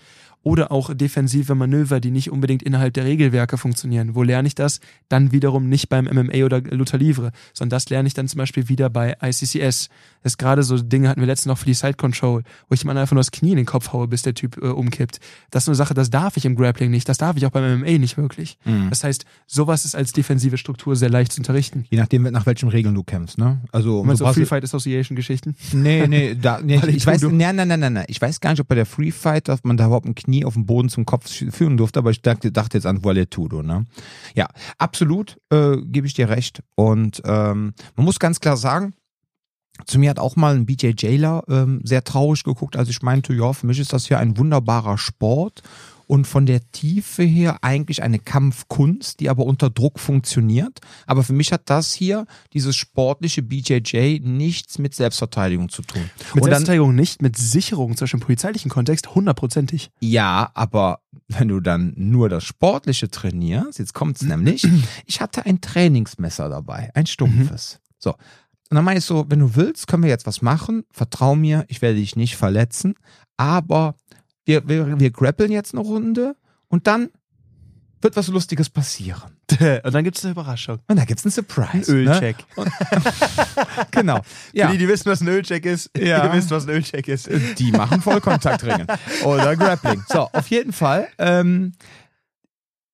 Oder 0.44 0.72
auch 0.72 0.94
defensive 0.94 1.54
Manöver, 1.54 2.00
die 2.00 2.12
nicht 2.12 2.32
unbedingt 2.32 2.64
innerhalb 2.64 2.94
der 2.94 3.06
Regelwerke 3.06 3.58
funktionieren. 3.58 4.16
Wo 4.16 4.24
lerne 4.24 4.48
ich 4.48 4.56
das? 4.56 4.80
Dann 5.10 5.32
wiederum 5.32 5.68
nicht 5.68 5.90
beim 5.90 6.06
MMA 6.06 6.46
oder 6.46 6.62
Luther 6.62 6.98
Livre, 6.98 7.32
sondern 7.54 7.72
das 7.72 7.90
lerne 7.90 8.08
ich 8.08 8.14
dann 8.14 8.28
zum 8.28 8.38
Beispiel 8.38 8.70
wieder 8.70 8.90
bei 8.90 9.18
ICCS. 9.22 9.90
Das 10.22 10.34
ist 10.34 10.38
gerade 10.38 10.64
so 10.64 10.78
Dinge 10.78 11.10
hatten 11.10 11.20
wir 11.20 11.28
letztens 11.28 11.48
noch 11.48 11.58
für 11.58 11.66
die 11.66 11.74
Side 11.74 11.96
Control, 11.96 12.44
wo 12.68 12.74
ich 12.74 12.82
jemand 12.82 13.00
einfach 13.00 13.14
nur 13.14 13.22
das 13.22 13.32
Knie 13.32 13.52
in 13.52 13.58
den 13.58 13.66
Kopf 13.66 13.92
haue, 13.94 14.08
bis 14.08 14.22
der 14.22 14.34
Typ 14.34 14.58
äh, 14.58 14.68
umkippt. 14.68 15.20
Das 15.52 15.64
ist 15.64 15.70
eine 15.70 15.76
Sache, 15.76 15.94
das 15.94 16.10
darf 16.10 16.38
ich 16.38 16.46
im 16.46 16.56
Grappling 16.56 16.92
nicht, 16.92 17.08
das 17.10 17.18
darf 17.18 17.36
ich 17.38 17.46
auch 17.46 17.52
beim 17.52 17.80
MMA 17.80 17.98
nicht 17.98 18.18
wirklich. 18.18 18.58
Mhm. 18.66 18.90
Das 18.90 19.04
heißt, 19.04 19.26
sowas 19.46 19.86
ist 19.86 19.96
als 19.96 20.14
defensive 20.14 20.58
Struktur 20.58 20.96
sehr 20.96 21.10
leicht 21.10 21.34
zu 21.34 21.42
unterrichten. 21.42 21.86
Je 21.90 21.98
nachdem, 21.98 22.24
nach 22.24 22.46
welchen 22.46 22.70
Regeln 22.70 22.96
du 22.96 23.04
kämpfst, 23.04 23.38
ne? 23.38 23.62
Also, 23.72 24.04
Meinst 24.04 24.20
so 24.20 24.26
du 24.26 24.34
Free 24.34 24.46
Fight 24.46 24.64
Association 24.64 25.16
Geschichten? 25.16 25.56
Nee, 25.74 26.08
nee, 26.08 26.36
da, 26.36 26.60
nee 26.62 26.76
ich, 26.88 26.98
ich 26.98 27.08
weiß, 27.08 27.22
nein, 27.24 27.56
nein, 27.56 27.68
nein, 27.68 27.94
nein. 27.94 28.06
Ich 28.08 28.22
weiß 28.22 28.40
gar 28.40 28.52
nicht, 28.52 28.62
ob 28.62 28.68
bei 28.68 28.76
der 28.76 28.86
Free 28.86 29.12
Fight, 29.12 29.48
dass 29.48 29.64
man 29.64 29.78
da 29.78 29.86
überhaupt 29.86 30.06
ein 30.06 30.16
Knie 30.16 30.29
auf 30.46 30.54
dem 30.54 30.66
Boden 30.66 30.90
zum 30.90 31.06
Kopf 31.06 31.30
führen 31.30 31.78
durfte, 31.78 32.00
aber 32.00 32.12
ich 32.12 32.22
dachte, 32.22 32.52
dachte 32.52 32.78
jetzt 32.78 32.86
an 32.86 33.04
Valetudo, 33.04 33.62
ne? 33.64 33.86
Ja, 34.36 34.48
absolut, 34.78 35.38
äh, 35.50 35.78
gebe 35.84 36.08
ich 36.08 36.14
dir 36.14 36.30
recht. 36.30 36.64
Und 36.76 37.22
ähm, 37.26 37.74
man 37.96 38.06
muss 38.06 38.20
ganz 38.20 38.40
klar 38.40 38.58
sagen, 38.58 38.94
zu 39.86 40.00
mir 40.00 40.10
hat 40.10 40.20
auch 40.20 40.36
mal 40.36 40.56
ein 40.56 40.66
BJ 40.66 40.92
Jailer 40.98 41.44
ähm, 41.48 41.82
sehr 41.84 42.04
traurig 42.04 42.44
geguckt, 42.44 42.76
als 42.76 42.90
ich 42.90 43.02
meinte, 43.02 43.34
ja, 43.34 43.54
für 43.54 43.68
mich 43.68 43.80
ist 43.80 43.94
das 43.94 44.08
hier 44.08 44.20
ein 44.20 44.38
wunderbarer 44.38 44.98
Sport 44.98 45.62
und 46.10 46.26
von 46.26 46.48
der 46.48 46.72
Tiefe 46.72 47.22
her 47.22 47.60
eigentlich 47.62 48.02
eine 48.02 48.18
Kampfkunst, 48.18 49.20
die 49.20 49.30
aber 49.30 49.46
unter 49.46 49.70
Druck 49.70 50.00
funktioniert. 50.00 50.80
Aber 51.06 51.24
für 51.24 51.34
mich 51.34 51.54
hat 51.54 51.70
das 51.70 51.94
hier, 51.94 52.26
dieses 52.52 52.76
sportliche 52.76 53.44
BJJ, 53.44 54.20
nichts 54.24 54.80
mit 54.80 54.96
Selbstverteidigung 54.96 55.70
zu 55.70 55.84
tun. 55.84 56.02
Mit 56.02 56.10
und 56.34 56.42
dann, 56.42 56.50
Selbstverteidigung 56.50 56.96
nicht, 56.96 57.22
mit 57.22 57.38
Sicherung, 57.38 57.96
zum 57.96 58.06
Beispiel 58.06 58.22
im 58.22 58.26
polizeilichen 58.26 58.72
Kontext, 58.72 59.14
hundertprozentig. 59.14 59.92
ja, 60.00 60.50
aber 60.56 61.02
wenn 61.28 61.48
du 61.48 61.60
dann 61.60 61.94
nur 61.96 62.28
das 62.28 62.44
Sportliche 62.44 63.12
trainierst, 63.12 63.78
jetzt 63.78 63.94
kommt's 63.94 64.24
nämlich, 64.24 64.68
ich 65.06 65.22
hatte 65.22 65.46
ein 65.46 65.62
Trainingsmesser 65.62 66.50
dabei, 66.50 66.90
ein 66.96 67.06
stumpfes. 67.06 67.82
So. 68.00 68.14
Und 68.14 68.76
dann 68.76 68.84
meine 68.84 68.98
ich 68.98 69.06
so, 69.06 69.26
wenn 69.30 69.40
du 69.40 69.56
willst, 69.56 69.86
können 69.86 70.02
wir 70.02 70.10
jetzt 70.10 70.26
was 70.26 70.42
machen. 70.42 70.86
Vertrau 70.92 71.36
mir, 71.36 71.66
ich 71.68 71.84
werde 71.84 71.98
dich 71.98 72.16
nicht 72.16 72.36
verletzen. 72.36 72.96
Aber 73.38 73.94
wir, 74.50 74.68
wir, 74.68 75.00
wir 75.00 75.12
grappeln 75.12 75.52
jetzt 75.52 75.74
eine 75.74 75.82
Runde 75.82 76.36
und 76.70 76.88
dann 76.88 77.10
wird 78.02 78.16
was 78.16 78.28
Lustiges 78.30 78.70
passieren. 78.70 79.34
Und 79.84 79.94
dann 79.94 80.06
gibt 80.06 80.18
es 80.18 80.24
eine 80.24 80.32
Überraschung. 80.32 80.80
Und 80.88 80.98
da 80.98 81.04
gibt's 81.04 81.26
einen 81.26 81.32
Surprise. 81.34 81.94
Ne? 81.94 82.12
Ölcheck. 82.12 82.38
Genau. 83.92 84.22
Ja. 84.54 84.68
Für 84.68 84.72
die, 84.74 84.78
die 84.78 84.88
wissen, 84.88 85.12
was 85.12 85.20
ein 85.22 85.28
Ölcheck 85.28 85.66
ist, 85.66 85.90
Ja. 85.98 86.26
ihr 86.26 86.34
wisst, 86.34 86.50
was 86.52 86.66
ein 86.66 86.70
Ölcheck 86.76 87.08
ist. 87.10 87.30
Die 87.58 87.72
machen 87.72 88.02
Vollkontaktringen 88.02 88.88
oder 89.26 89.56
Grappling. 89.58 90.02
So, 90.08 90.30
auf 90.32 90.48
jeden 90.48 90.72
Fall. 90.72 91.10
Ähm, 91.18 91.74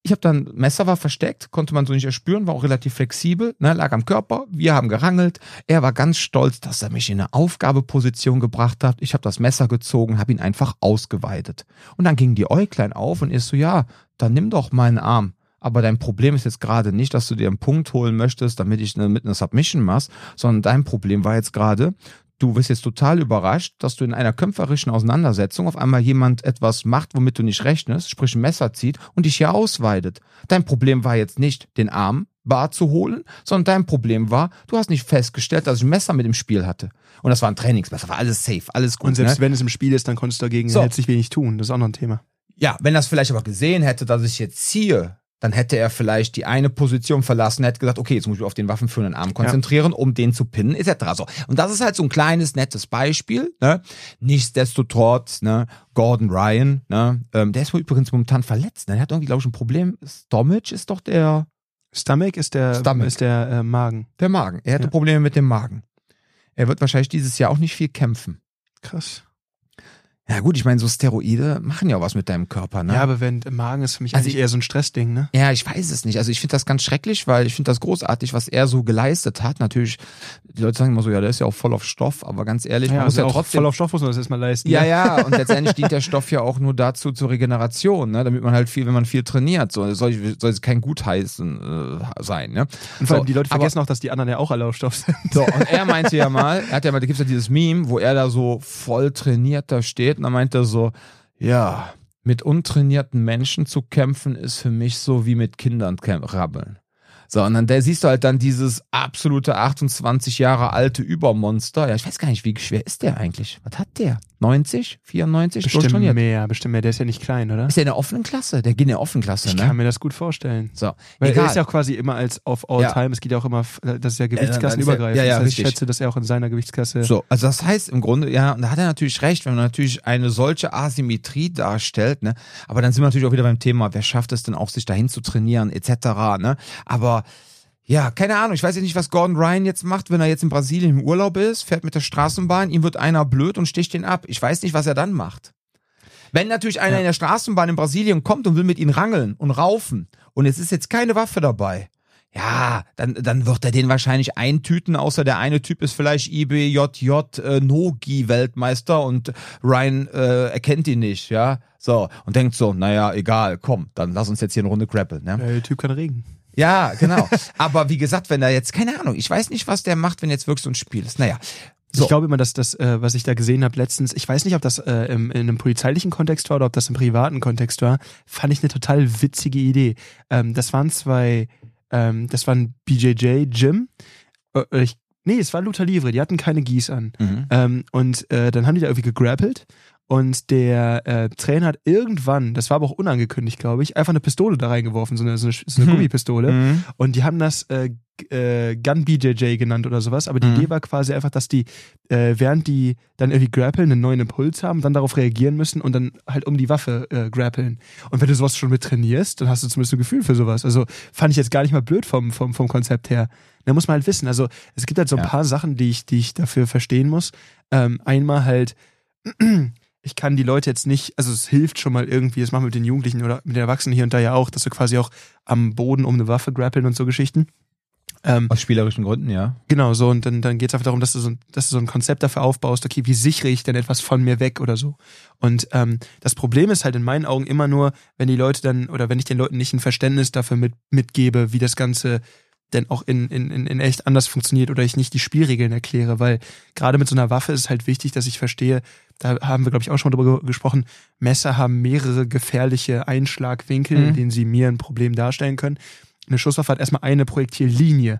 ich 0.05 0.11
habe 0.11 0.21
dann, 0.21 0.47
Messer 0.53 0.85
war 0.85 0.97
versteckt, 0.97 1.49
konnte 1.49 1.73
man 1.73 1.87
so 1.87 1.93
nicht 1.93 2.05
erspüren, 2.05 2.45
war 2.45 2.53
auch 2.53 2.61
relativ 2.61 2.93
flexibel, 2.93 3.55
ne, 3.57 3.73
lag 3.73 3.91
am 3.91 4.05
Körper. 4.05 4.45
Wir 4.51 4.75
haben 4.75 4.87
gerangelt. 4.87 5.39
Er 5.65 5.81
war 5.81 5.93
ganz 5.93 6.19
stolz, 6.19 6.59
dass 6.59 6.83
er 6.83 6.91
mich 6.91 7.09
in 7.09 7.19
eine 7.19 7.33
Aufgabeposition 7.33 8.39
gebracht 8.39 8.83
hat. 8.83 8.97
Ich 8.99 9.15
habe 9.15 9.23
das 9.23 9.39
Messer 9.39 9.67
gezogen, 9.67 10.19
habe 10.19 10.31
ihn 10.31 10.39
einfach 10.39 10.75
ausgeweitet. 10.79 11.65
Und 11.97 12.05
dann 12.05 12.15
ging 12.15 12.35
die 12.35 12.47
Äuglein 12.51 12.93
auf 12.93 13.23
und 13.23 13.31
ist 13.31 13.47
so, 13.47 13.55
ja, 13.55 13.87
dann 14.19 14.33
nimm 14.33 14.51
doch 14.51 14.71
meinen 14.71 14.99
Arm. 14.99 15.33
Aber 15.59 15.81
dein 15.81 15.97
Problem 15.97 16.35
ist 16.35 16.45
jetzt 16.45 16.61
gerade 16.61 16.93
nicht, 16.93 17.15
dass 17.15 17.27
du 17.27 17.33
dir 17.33 17.47
einen 17.47 17.57
Punkt 17.57 17.91
holen 17.93 18.15
möchtest, 18.15 18.59
damit 18.59 18.81
ich 18.81 18.95
eine, 18.95 19.09
mit 19.09 19.25
einer 19.25 19.33
Submission 19.33 19.81
machst, 19.81 20.11
sondern 20.35 20.61
dein 20.61 20.83
Problem 20.83 21.23
war 21.23 21.33
jetzt 21.33 21.51
gerade, 21.51 21.95
du 22.39 22.55
wirst 22.55 22.69
jetzt 22.69 22.81
total 22.81 23.19
überrascht, 23.19 23.75
dass 23.79 23.95
du 23.95 24.03
in 24.03 24.13
einer 24.13 24.33
kämpferischen 24.33 24.91
Auseinandersetzung 24.91 25.67
auf 25.67 25.77
einmal 25.77 26.01
jemand 26.01 26.43
etwas 26.43 26.85
macht, 26.85 27.15
womit 27.15 27.39
du 27.39 27.43
nicht 27.43 27.63
rechnest, 27.63 28.09
sprich 28.09 28.35
ein 28.35 28.41
Messer 28.41 28.73
zieht 28.73 28.97
und 29.15 29.25
dich 29.25 29.37
hier 29.37 29.53
ausweitet. 29.53 30.19
Dein 30.47 30.65
Problem 30.65 31.03
war 31.03 31.15
jetzt 31.15 31.39
nicht, 31.39 31.67
den 31.77 31.89
Arm 31.89 32.27
bar 32.43 32.71
zu 32.71 32.89
holen, 32.89 33.23
sondern 33.43 33.65
dein 33.65 33.85
Problem 33.85 34.29
war, 34.29 34.51
du 34.67 34.77
hast 34.77 34.89
nicht 34.89 35.07
festgestellt, 35.07 35.67
dass 35.67 35.79
ich 35.79 35.83
ein 35.83 35.89
Messer 35.89 36.13
mit 36.13 36.25
im 36.25 36.33
Spiel 36.33 36.65
hatte. 36.65 36.89
Und 37.23 37.31
das 37.31 37.41
war 37.41 37.49
ein 37.49 37.55
Trainingsmesser, 37.55 38.07
war 38.07 38.17
alles 38.17 38.45
safe, 38.45 38.63
alles 38.73 38.97
gut. 38.99 39.09
Und 39.09 39.15
selbst 39.15 39.39
ne? 39.39 39.45
wenn 39.45 39.53
es 39.53 39.61
im 39.61 39.69
Spiel 39.69 39.93
ist, 39.93 40.07
dann 40.07 40.15
konntest 40.15 40.41
du 40.41 40.45
dagegen 40.45 40.69
So. 40.69 40.81
herzlich 40.81 41.07
wenig 41.07 41.29
tun. 41.29 41.57
Das 41.57 41.67
ist 41.67 41.71
auch 41.71 41.77
noch 41.77 41.87
ein 41.87 41.93
Thema. 41.93 42.21
Ja, 42.55 42.77
wenn 42.79 42.95
er 42.95 42.99
es 42.99 43.07
vielleicht 43.07 43.31
aber 43.31 43.41
gesehen 43.41 43.83
hätte, 43.83 44.05
dass 44.05 44.23
ich 44.23 44.39
jetzt 44.39 44.57
ziehe, 44.57 45.17
dann 45.39 45.51
hätte 45.51 45.77
er 45.77 45.89
vielleicht 45.89 46.37
die 46.37 46.45
eine 46.45 46.69
Position 46.69 47.21
verlassen, 47.21 47.63
hätte 47.65 47.79
gesagt, 47.79 47.99
okay, 47.99 48.15
jetzt 48.15 48.27
muss 48.27 48.37
ich 48.37 48.41
mich 48.41 48.47
auf 48.47 48.53
den 48.53 48.67
waffenführenden 48.67 49.13
Arm 49.13 49.33
konzentrieren, 49.33 49.91
um 49.93 50.13
den 50.13 50.33
zu 50.33 50.45
pinnen, 50.45 50.75
etc. 50.75 51.05
So. 51.15 51.25
Und 51.47 51.59
das 51.59 51.71
ist 51.71 51.81
halt 51.81 51.95
so 51.95 52.03
ein 52.03 52.09
kleines, 52.09 52.55
nettes 52.55 52.87
Beispiel. 52.87 53.53
Ne? 53.59 53.81
Nichtsdestotrotz, 54.19 55.41
ne, 55.41 55.67
Gordon 55.93 56.29
Ryan, 56.29 56.81
ne, 56.87 57.21
ähm, 57.33 57.51
der 57.51 57.61
ist 57.63 57.73
wohl 57.73 57.81
übrigens 57.81 58.11
momentan 58.11 58.43
verletzt. 58.43 58.87
Ne? 58.87 58.95
Der 58.95 59.01
hat 59.01 59.11
irgendwie, 59.11 59.27
glaube 59.27 59.41
ich, 59.41 59.45
ein 59.45 59.51
Problem. 59.51 59.97
Stomach 60.05 60.71
ist 60.71 60.89
doch 60.89 61.01
der, 61.01 61.47
Stomach 61.91 62.33
ist 62.35 62.53
der, 62.53 62.75
Stomach. 62.75 63.05
Ist 63.05 63.21
der 63.21 63.49
äh, 63.49 63.63
Magen. 63.63 64.07
der 64.19 64.29
Magen. 64.29 64.61
Er 64.63 64.75
hatte 64.75 64.85
Ja. 64.85 64.89
Probleme 64.89 65.19
mit 65.19 65.35
dem 65.35 65.45
Magen. 65.45 65.83
Er 66.55 66.67
wird 66.69 66.79
wahrscheinlich 66.79 67.09
dieses 67.09 67.37
Jahr 67.37 67.51
auch 67.51 67.57
nicht 67.57 67.75
viel 67.75 67.89
kämpfen. 67.89 68.39
Krass. 68.81 69.23
Ja 70.27 70.39
gut, 70.39 70.57
ich 70.57 70.65
meine, 70.65 70.79
so 70.79 70.87
Steroide 70.87 71.59
machen 71.61 71.87
ja 71.87 71.97
auch 71.97 72.01
was 72.01 72.15
mit 72.15 72.29
deinem 72.29 72.49
Körper, 72.49 72.83
ne? 72.83 72.95
Ja, 72.95 73.03
aber 73.03 73.19
wenn 73.19 73.41
Magen 73.51 73.83
ist 73.83 73.97
für 73.97 74.03
mich 74.03 74.15
Also 74.15 74.25
eigentlich 74.25 74.37
eher 74.37 74.47
so 74.47 74.57
ein 74.57 74.63
Stressding, 74.63 75.13
ne? 75.13 75.29
Ja, 75.35 75.51
ich 75.51 75.63
weiß 75.63 75.91
es 75.91 76.03
nicht. 76.03 76.17
Also 76.17 76.31
ich 76.31 76.39
finde 76.39 76.53
das 76.53 76.65
ganz 76.65 76.81
schrecklich, 76.81 77.27
weil 77.27 77.45
ich 77.45 77.53
finde 77.53 77.69
das 77.69 77.79
großartig, 77.79 78.33
was 78.33 78.47
er 78.47 78.65
so 78.65 78.81
geleistet 78.81 79.43
hat. 79.43 79.59
Natürlich, 79.59 79.97
die 80.43 80.63
Leute 80.63 80.79
sagen 80.79 80.93
immer 80.93 81.03
so, 81.03 81.11
ja, 81.11 81.21
der 81.21 81.29
ist 81.29 81.41
ja 81.41 81.45
auch 81.45 81.53
voll 81.53 81.75
auf 81.75 81.83
Stoff, 81.83 82.25
aber 82.25 82.43
ganz 82.43 82.65
ehrlich, 82.65 82.89
man 82.89 83.05
muss 83.05 83.17
also 83.19 83.21
ja 83.21 83.27
trotzdem. 83.31 83.59
voll 83.59 83.65
auf 83.67 83.75
Stoff 83.75 83.93
muss 83.93 84.01
man 84.01 84.09
das 84.09 84.17
erstmal 84.17 84.39
leisten. 84.39 84.67
ja, 84.67 84.81
ne? 84.81 84.87
ja, 84.89 85.21
und 85.23 85.29
letztendlich 85.37 85.75
dient 85.75 85.91
der 85.91 86.01
Stoff 86.01 86.31
ja 86.31 86.41
auch 86.41 86.57
nur 86.57 86.73
dazu 86.73 87.11
zur 87.11 87.29
Regeneration, 87.29 88.09
ne? 88.09 88.23
damit 88.23 88.41
man 88.41 88.55
halt 88.55 88.67
viel, 88.67 88.87
wenn 88.87 88.93
man 88.95 89.05
viel 89.05 89.21
trainiert, 89.21 89.71
so 89.71 89.93
soll, 89.93 90.11
soll 90.39 90.49
es 90.49 90.61
kein 90.61 90.81
Gutheißen 90.81 91.99
äh, 92.01 92.23
sein. 92.23 92.51
Ne? 92.51 92.61
Und 92.99 93.05
vor 93.05 93.17
allem 93.17 93.21
So, 93.21 93.25
die 93.25 93.33
Leute 93.33 93.51
aber- 93.51 93.59
vergessen 93.59 93.77
auch, 93.77 93.85
dass 93.85 93.99
die 93.99 94.09
anderen 94.09 94.29
ja 94.29 94.37
auch 94.39 94.49
alle 94.49 94.65
auf 94.65 94.75
Stoff 94.75 94.95
sind. 94.95 95.15
So, 95.31 95.43
und 95.43 95.69
er 95.71 95.85
meinte 95.85 96.17
ja 96.17 96.29
mal, 96.29 96.63
er 96.67 96.77
hat 96.77 96.85
ja 96.85 96.91
mal, 96.91 96.99
da 96.99 97.05
gibt's 97.05 97.19
ja 97.19 97.25
dieses 97.25 97.47
Meme, 97.49 97.87
wo 97.89 97.99
er 97.99 98.15
da 98.15 98.27
so 98.31 98.59
voll 98.63 99.11
trainiert 99.11 99.71
da 99.71 99.83
steht 100.15 100.17
und 100.17 100.23
dann 100.23 100.33
meinte 100.33 100.59
er 100.59 100.65
so, 100.65 100.91
ja, 101.37 101.93
mit 102.23 102.41
untrainierten 102.41 103.23
Menschen 103.23 103.65
zu 103.65 103.81
kämpfen 103.81 104.35
ist 104.35 104.59
für 104.59 104.71
mich 104.71 104.97
so 104.97 105.25
wie 105.25 105.35
mit 105.35 105.57
Kindern 105.57 105.97
rabbeln. 105.99 106.79
So, 107.27 107.43
und 107.43 107.53
dann 107.53 107.67
der 107.67 107.81
siehst 107.81 108.03
du 108.03 108.07
halt 108.07 108.23
dann 108.23 108.39
dieses 108.39 108.83
absolute 108.91 109.55
28 109.55 110.39
Jahre 110.39 110.73
alte 110.73 111.01
Übermonster. 111.01 111.87
Ja, 111.89 111.95
ich 111.95 112.05
weiß 112.05 112.19
gar 112.19 112.27
nicht, 112.29 112.45
wie 112.45 112.55
schwer 112.57 112.85
ist 112.85 113.01
der 113.03 113.17
eigentlich? 113.17 113.59
Was 113.63 113.79
hat 113.79 113.87
der? 113.97 114.19
90? 114.39 114.99
94? 115.03 115.63
Bestimmt 115.63 116.13
mehr, 116.13 116.47
bestimmt 116.47 116.73
mehr. 116.73 116.81
Der 116.81 116.89
ist 116.89 116.99
ja 116.99 117.05
nicht 117.05 117.21
klein, 117.21 117.49
oder? 117.51 117.67
Ist 117.67 117.77
der 117.77 117.83
in 117.83 117.85
der 117.87 117.97
offenen 117.97 118.21
Klasse? 118.21 118.61
Der 118.61 118.73
geht 118.73 118.81
in 118.81 118.89
der 118.89 118.99
offenen 118.99 119.23
Klasse, 119.23 119.47
Ich 119.47 119.55
ne? 119.55 119.63
kann 119.65 119.75
mir 119.75 119.85
das 119.85 119.99
gut 119.99 120.13
vorstellen. 120.13 120.69
So, 120.73 120.91
Weil 121.19 121.31
egal. 121.31 121.45
er 121.45 121.49
ist 121.49 121.55
ja 121.55 121.63
auch 121.63 121.67
quasi 121.69 121.93
immer 121.93 122.15
als 122.15 122.45
auf 122.45 122.69
all 122.69 122.81
Ja. 122.81 122.91
time. 122.91 123.09
Es 123.11 123.21
geht 123.21 123.31
ja 123.31 123.37
auch 123.37 123.45
immer, 123.45 123.63
das 123.81 124.13
ist 124.13 124.19
ja 124.19 124.27
gewichtsklassenübergreifend. 124.27 125.17
er- 125.17 125.23
ja, 125.23 125.29
ja, 125.29 125.35
das 125.39 125.47
heißt, 125.47 125.59
ich 125.59 125.67
schätze, 125.67 125.85
dass 125.85 126.01
er 126.01 126.09
auch 126.09 126.17
in 126.17 126.23
seiner 126.23 126.49
Gewichtsklasse. 126.49 127.03
So, 127.03 127.23
also 127.29 127.47
das 127.47 127.63
heißt 127.63 127.89
im 127.89 128.01
Grunde, 128.01 128.29
ja, 128.29 128.51
und 128.51 128.61
da 128.61 128.69
hat 128.71 128.77
er 128.77 128.85
natürlich 128.85 129.21
recht, 129.21 129.45
wenn 129.45 129.55
man 129.55 129.63
natürlich 129.63 130.05
eine 130.05 130.29
solche 130.29 130.73
Asymmetrie 130.73 131.51
darstellt, 131.51 132.21
ne, 132.21 132.35
aber 132.67 132.81
dann 132.81 132.91
sind 132.91 133.01
wir 133.01 133.07
natürlich 133.07 133.25
auch 133.25 133.31
wieder 133.31 133.43
beim 133.43 133.59
Thema, 133.59 133.93
wer 133.93 134.01
schafft 134.01 134.31
es 134.33 134.43
denn 134.43 134.53
auch, 134.53 134.69
sich 134.69 134.85
dahin 134.85 135.09
zu 135.09 135.21
trainieren, 135.21 135.71
etc., 135.71 136.37
ne, 136.39 136.57
aber 136.85 137.14
ja, 137.83 138.09
keine 138.11 138.37
Ahnung, 138.37 138.53
ich 138.53 138.63
weiß 138.63 138.75
jetzt 138.75 138.83
nicht, 138.83 138.95
was 138.95 139.09
Gordon 139.11 139.35
Ryan 139.37 139.65
jetzt 139.65 139.83
macht, 139.83 140.09
wenn 140.09 140.19
er 140.19 140.27
jetzt 140.27 140.41
in 140.43 140.49
Brasilien 140.49 140.99
im 140.99 141.03
Urlaub 141.05 141.37
ist, 141.37 141.61
fährt 141.63 141.83
mit 141.83 141.93
der 141.93 141.99
Straßenbahn, 141.99 142.71
ihm 142.71 142.81
wird 142.83 142.97
einer 142.97 143.25
blöd 143.25 143.57
und 143.59 143.67
sticht 143.67 143.93
ihn 143.93 144.05
ab. 144.05 144.25
Ich 144.27 144.41
weiß 144.41 144.63
nicht, 144.63 144.73
was 144.73 144.87
er 144.87 144.95
dann 144.95 145.13
macht. 145.13 145.53
Wenn 146.31 146.47
natürlich 146.47 146.81
einer 146.81 146.93
Ja. 146.93 146.99
in 146.99 147.05
der 147.05 147.13
Straßenbahn 147.13 147.69
in 147.69 147.75
Brasilien 147.75 148.23
kommt 148.23 148.47
und 148.47 148.55
will 148.55 148.63
mit 148.63 148.79
ihm 148.79 148.89
rangeln 148.89 149.35
und 149.37 149.51
raufen 149.51 150.07
und 150.33 150.47
es 150.47 150.57
ist 150.57 150.71
jetzt 150.71 150.89
keine 150.89 151.13
Waffe 151.15 151.41
dabei, 151.41 151.89
ja, 152.33 152.83
dann, 152.97 153.13
dann 153.13 153.45
wird 153.45 153.63
er 153.63 153.71
den 153.71 153.87
wahrscheinlich 153.87 154.35
eintüten, 154.37 154.95
außer 154.97 155.23
der 155.23 155.37
eine 155.37 155.61
Typ 155.61 155.81
ist 155.81 155.93
vielleicht 155.93 156.29
IBJJ 156.33 157.09
äh, 157.41 157.59
Nogi-Weltmeister 157.61 159.01
und 159.03 159.31
Ryan 159.63 160.07
äh, 160.07 160.47
erkennt 160.47 160.87
ihn 160.87 160.99
nicht, 160.99 161.29
ja. 161.29 161.59
So, 161.77 162.09
und 162.25 162.35
denkt 162.35 162.55
so, 162.55 162.73
naja, 162.73 163.13
egal, 163.13 163.57
komm, 163.57 163.89
dann 163.95 164.13
lass 164.13 164.27
uns 164.27 164.41
jetzt 164.41 164.53
hier 164.53 164.61
eine 164.63 164.69
Runde 164.69 164.87
grappeln, 164.87 165.23
ne? 165.23 165.37
Der 165.37 165.63
Typ 165.63 165.77
kann 165.77 165.91
regen. 165.91 166.23
Ja, 166.55 166.93
genau. 166.93 167.29
Aber 167.57 167.89
wie 167.89 167.97
gesagt, 167.97 168.29
wenn 168.29 168.41
er 168.41 168.49
jetzt, 168.49 168.73
keine 168.73 168.99
Ahnung, 168.99 169.15
ich 169.15 169.29
weiß 169.29 169.49
nicht, 169.49 169.67
was 169.67 169.83
der 169.83 169.95
macht, 169.95 170.21
wenn 170.21 170.29
jetzt 170.29 170.47
wirklich 170.47 170.63
so 170.63 170.69
ein 170.69 170.75
Spiel 170.75 171.05
ist. 171.05 171.19
Naja. 171.19 171.39
So. 171.95 172.03
Ich 172.03 172.07
glaube 172.09 172.25
immer, 172.25 172.37
dass 172.37 172.53
das, 172.53 172.73
äh, 172.73 173.01
was 173.01 173.15
ich 173.15 173.23
da 173.23 173.33
gesehen 173.33 173.63
habe 173.63 173.77
letztens, 173.77 174.13
ich 174.13 174.27
weiß 174.27 174.43
nicht, 174.43 174.55
ob 174.55 174.61
das 174.61 174.79
äh, 174.79 175.05
im, 175.05 175.31
in 175.31 175.41
einem 175.41 175.57
polizeilichen 175.57 176.11
Kontext 176.11 176.49
war 176.49 176.57
oder 176.57 176.65
ob 176.65 176.73
das 176.73 176.89
im 176.89 176.95
privaten 176.95 177.39
Kontext 177.39 177.81
war, 177.81 177.99
fand 178.25 178.51
ich 178.51 178.61
eine 178.61 178.69
total 178.69 179.21
witzige 179.21 179.59
Idee. 179.59 179.95
Ähm, 180.29 180.53
das 180.53 180.73
waren 180.73 180.89
zwei, 180.89 181.47
ähm, 181.91 182.27
das 182.27 182.47
waren 182.47 182.73
BJJ 182.83 183.45
Jim. 183.49 183.87
Äh, 184.53 184.83
ich, 184.83 184.97
nee, 185.23 185.39
es 185.39 185.53
war 185.53 185.61
Luther 185.61 185.85
Livre, 185.85 186.11
die 186.11 186.19
hatten 186.19 186.35
keine 186.35 186.61
Gieß 186.61 186.89
an. 186.89 187.13
Mhm. 187.17 187.45
Ähm, 187.49 187.83
und 187.93 188.29
äh, 188.29 188.51
dann 188.51 188.67
haben 188.67 188.75
die 188.75 188.81
da 188.81 188.87
irgendwie 188.87 189.01
gegrappelt 189.01 189.65
und 190.07 190.49
der 190.51 191.01
äh, 191.05 191.29
Trainer 191.29 191.67
hat 191.67 191.79
irgendwann, 191.83 192.53
das 192.53 192.69
war 192.69 192.75
aber 192.75 192.85
auch 192.85 192.91
unangekündigt, 192.91 193.57
glaube 193.59 193.81
ich, 193.83 193.97
einfach 193.97 194.11
eine 194.11 194.19
Pistole 194.19 194.57
da 194.57 194.67
reingeworfen, 194.67 195.17
so 195.17 195.23
eine, 195.23 195.37
so 195.37 195.47
eine, 195.47 195.53
so 195.65 195.81
eine 195.81 195.85
Hm. 195.89 195.95
Gummipistole. 195.97 196.51
Mhm. 196.51 196.83
Und 196.97 197.15
die 197.15 197.23
haben 197.23 197.39
das 197.39 197.63
äh, 197.63 197.89
äh, 198.29 198.75
Gun 198.77 199.03
BJJ 199.03 199.57
genannt 199.57 199.85
oder 199.87 199.99
sowas, 200.01 200.27
aber 200.27 200.39
die 200.39 200.47
Mhm. 200.47 200.55
Idee 200.55 200.69
war 200.69 200.79
quasi 200.79 201.11
einfach, 201.13 201.31
dass 201.31 201.47
die, 201.47 201.65
äh, 202.09 202.35
während 202.37 202.67
die 202.67 202.95
dann 203.17 203.31
irgendwie 203.31 203.49
grappeln, 203.51 203.91
einen 203.91 203.99
neuen 203.99 204.19
Impuls 204.21 204.61
haben, 204.63 204.79
dann 204.81 204.93
darauf 204.93 205.17
reagieren 205.17 205.57
müssen 205.57 205.81
und 205.81 205.93
dann 205.93 206.11
halt 206.29 206.45
um 206.45 206.55
die 206.55 206.69
Waffe 206.69 207.07
äh, 207.09 207.29
grappeln. 207.31 207.79
Und 208.11 208.21
wenn 208.21 208.27
du 208.27 208.35
sowas 208.35 208.55
schon 208.55 208.69
mit 208.69 208.83
trainierst, 208.83 209.41
dann 209.41 209.49
hast 209.49 209.63
du 209.63 209.67
zumindest 209.67 209.93
ein 209.95 209.97
Gefühl 209.99 210.23
für 210.23 210.35
sowas. 210.35 210.63
Also 210.65 210.85
fand 211.11 211.31
ich 211.31 211.37
jetzt 211.37 211.51
gar 211.51 211.63
nicht 211.63 211.71
mal 211.73 211.81
blöd 211.81 212.05
vom, 212.05 212.31
vom, 212.31 212.53
vom 212.53 212.67
Konzept 212.67 213.09
her. 213.09 213.27
Da 213.65 213.73
muss 213.73 213.87
man 213.87 213.95
halt 213.95 214.07
wissen. 214.07 214.27
Also 214.27 214.47
es 214.75 214.85
gibt 214.85 214.99
halt 214.99 215.09
so 215.09 215.15
ein 215.17 215.23
Ja. 215.23 215.27
paar 215.29 215.43
Sachen, 215.43 215.75
die 215.75 215.89
ich, 215.89 216.05
die 216.05 216.19
ich 216.19 216.33
dafür 216.35 216.67
verstehen 216.67 217.09
muss. 217.09 217.31
Ähm, 217.71 217.99
einmal 218.05 218.45
halt, 218.45 218.75
ich 220.05 220.15
kann 220.15 220.37
die 220.37 220.43
Leute 220.43 220.69
jetzt 220.69 220.85
nicht, 220.87 221.13
also 221.17 221.31
es 221.33 221.47
hilft 221.47 221.79
schon 221.79 221.91
mal 221.91 222.05
irgendwie, 222.07 222.41
das 222.41 222.51
machen 222.51 222.61
wir 222.63 222.67
mit 222.67 222.75
den 222.75 222.85
Jugendlichen 222.85 223.23
oder 223.23 223.41
mit 223.43 223.55
den 223.55 223.61
Erwachsenen 223.61 223.93
hier 223.95 224.03
und 224.03 224.13
da 224.13 224.19
ja 224.19 224.33
auch, 224.35 224.49
dass 224.51 224.63
wir 224.65 224.69
quasi 224.69 224.97
auch 224.99 225.09
am 225.45 225.73
Boden 225.75 226.05
um 226.05 226.13
eine 226.13 226.27
Waffe 226.27 226.53
grappeln 226.53 226.85
und 226.85 226.95
so 226.95 227.05
Geschichten. 227.05 227.47
Ähm, 228.23 228.49
Aus 228.49 228.61
spielerischen 228.61 229.03
Gründen, 229.03 229.29
ja. 229.29 229.55
genau, 229.67 229.93
so, 229.93 230.09
und 230.09 230.25
dann, 230.25 230.41
dann 230.41 230.57
geht 230.57 230.69
es 230.69 230.73
einfach 230.73 230.85
darum, 230.85 230.99
dass 230.99 231.13
du, 231.13 231.19
so, 231.19 231.29
ein- 231.29 231.39
dass 231.51 231.69
du 231.69 231.73
so 231.73 231.77
ein 231.79 231.85
Konzept 231.85 232.23
dafür 232.23 232.41
aufbaust, 232.43 232.85
okay, 232.85 233.01
wie 233.05 233.13
sichere 233.13 233.49
ich 233.49 233.63
denn 233.63 233.75
etwas 233.75 233.99
von 234.01 234.23
mir 234.23 234.39
weg 234.39 234.61
oder 234.61 234.77
so. 234.77 234.95
Und 235.39 235.67
ähm, 235.73 235.99
das 236.21 236.33
Problem 236.33 236.71
ist 236.71 236.85
halt 236.85 236.95
in 236.95 237.03
meinen 237.03 237.25
Augen 237.25 237.45
immer 237.45 237.67
nur, 237.67 237.93
wenn 238.17 238.27
die 238.27 238.35
Leute 238.35 238.61
dann, 238.63 238.87
oder 238.89 239.09
wenn 239.09 239.19
ich 239.19 239.25
den 239.25 239.37
Leuten 239.37 239.57
nicht 239.57 239.73
ein 239.73 239.79
Verständnis 239.79 240.31
dafür 240.31 240.57
mit, 240.57 240.73
mitgebe, 240.89 241.51
wie 241.53 241.59
das 241.59 241.75
Ganze 241.75 242.21
denn 242.75 242.89
auch 242.91 243.01
in, 243.07 243.27
in, 243.29 243.49
in 243.65 243.79
echt 243.79 244.05
anders 244.05 244.27
funktioniert 244.27 244.69
oder 244.69 244.83
ich 244.83 244.95
nicht 244.97 245.13
die 245.13 245.19
Spielregeln 245.19 245.71
erkläre, 245.71 246.19
weil 246.19 246.39
gerade 246.75 246.97
mit 246.99 247.07
so 247.07 247.15
einer 247.15 247.29
Waffe 247.31 247.53
ist 247.53 247.61
es 247.61 247.69
halt 247.71 247.87
wichtig, 247.87 248.11
dass 248.11 248.27
ich 248.27 248.37
verstehe, 248.37 248.81
da 249.17 249.39
haben 249.41 249.65
wir, 249.65 249.71
glaube 249.71 249.81
ich, 249.81 249.89
auch 249.89 249.97
schon 249.97 250.11
mal 250.11 250.17
drüber 250.17 250.37
ge- 250.39 250.45
gesprochen, 250.47 250.85
Messer 251.19 251.57
haben 251.57 251.81
mehrere 251.81 252.27
gefährliche 252.27 253.07
Einschlagwinkel, 253.07 253.97
Mhm. 253.97 254.07
in 254.09 254.13
denen 254.13 254.31
sie 254.31 254.45
mir 254.45 254.67
ein 254.67 254.77
Problem 254.77 255.15
darstellen 255.15 255.55
können. 255.55 255.79
Eine 256.27 256.37
Schusswaffe 256.37 256.71
hat 256.71 256.79
erstmal 256.79 257.01
eine 257.03 257.25
Projektillinie. 257.25 258.19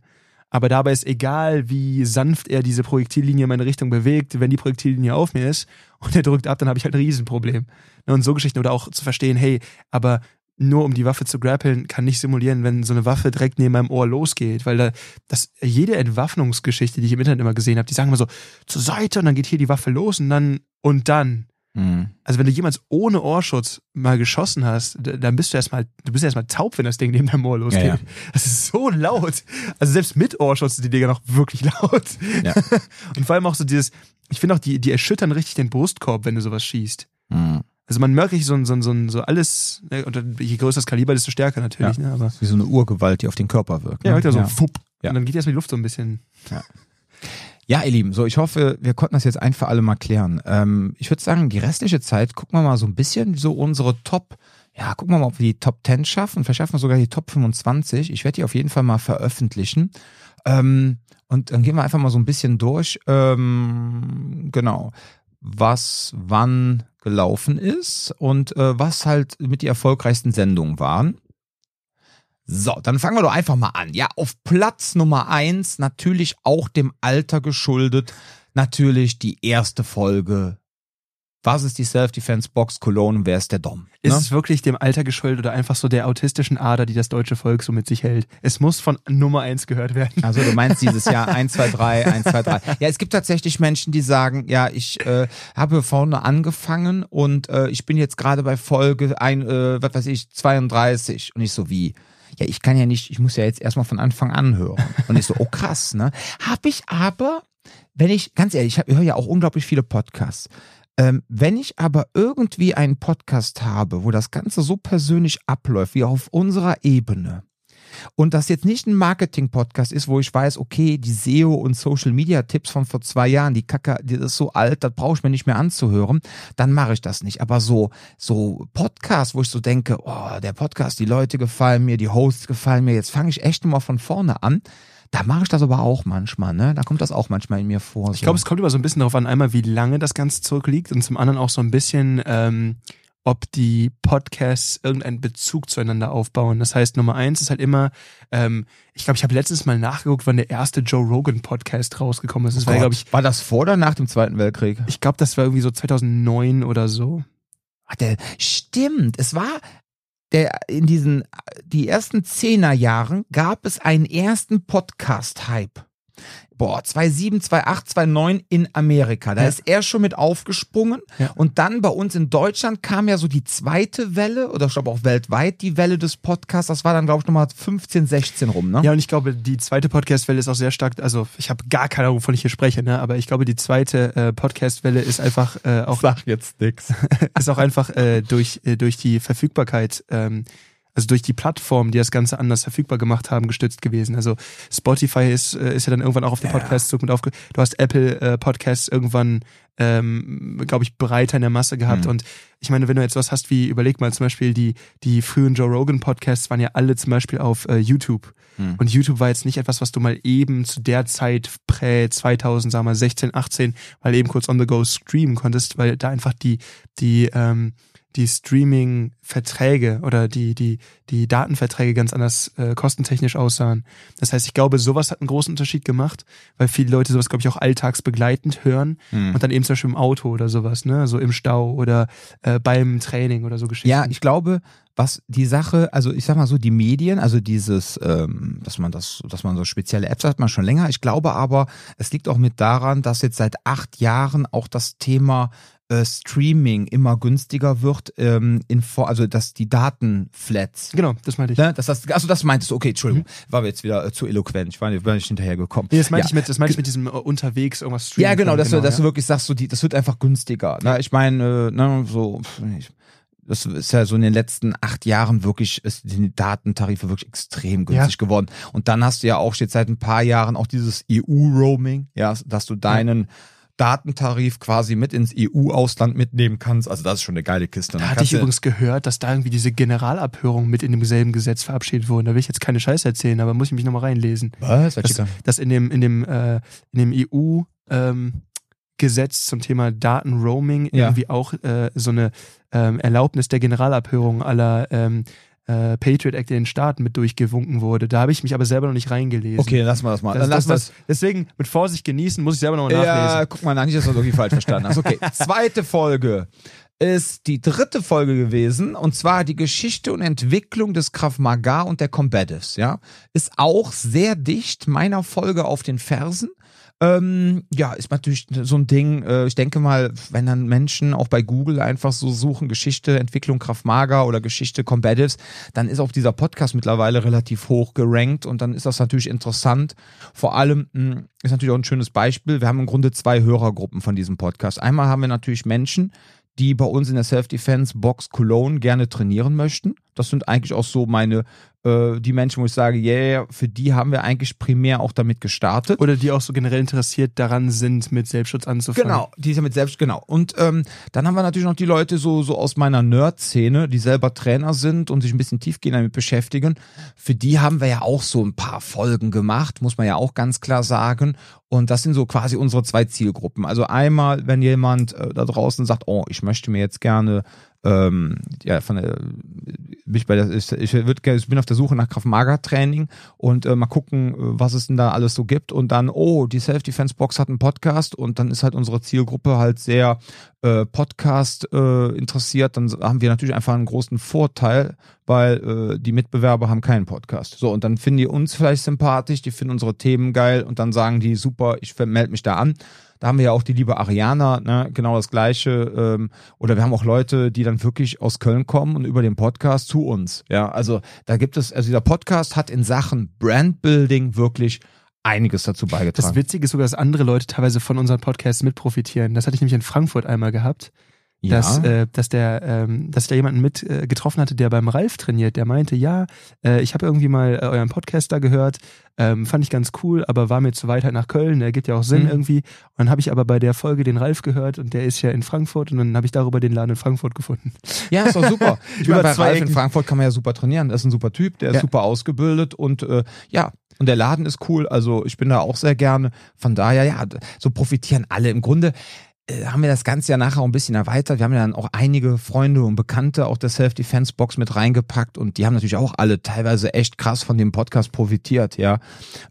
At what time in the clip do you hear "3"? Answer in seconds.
91.70-92.06, 92.42-92.62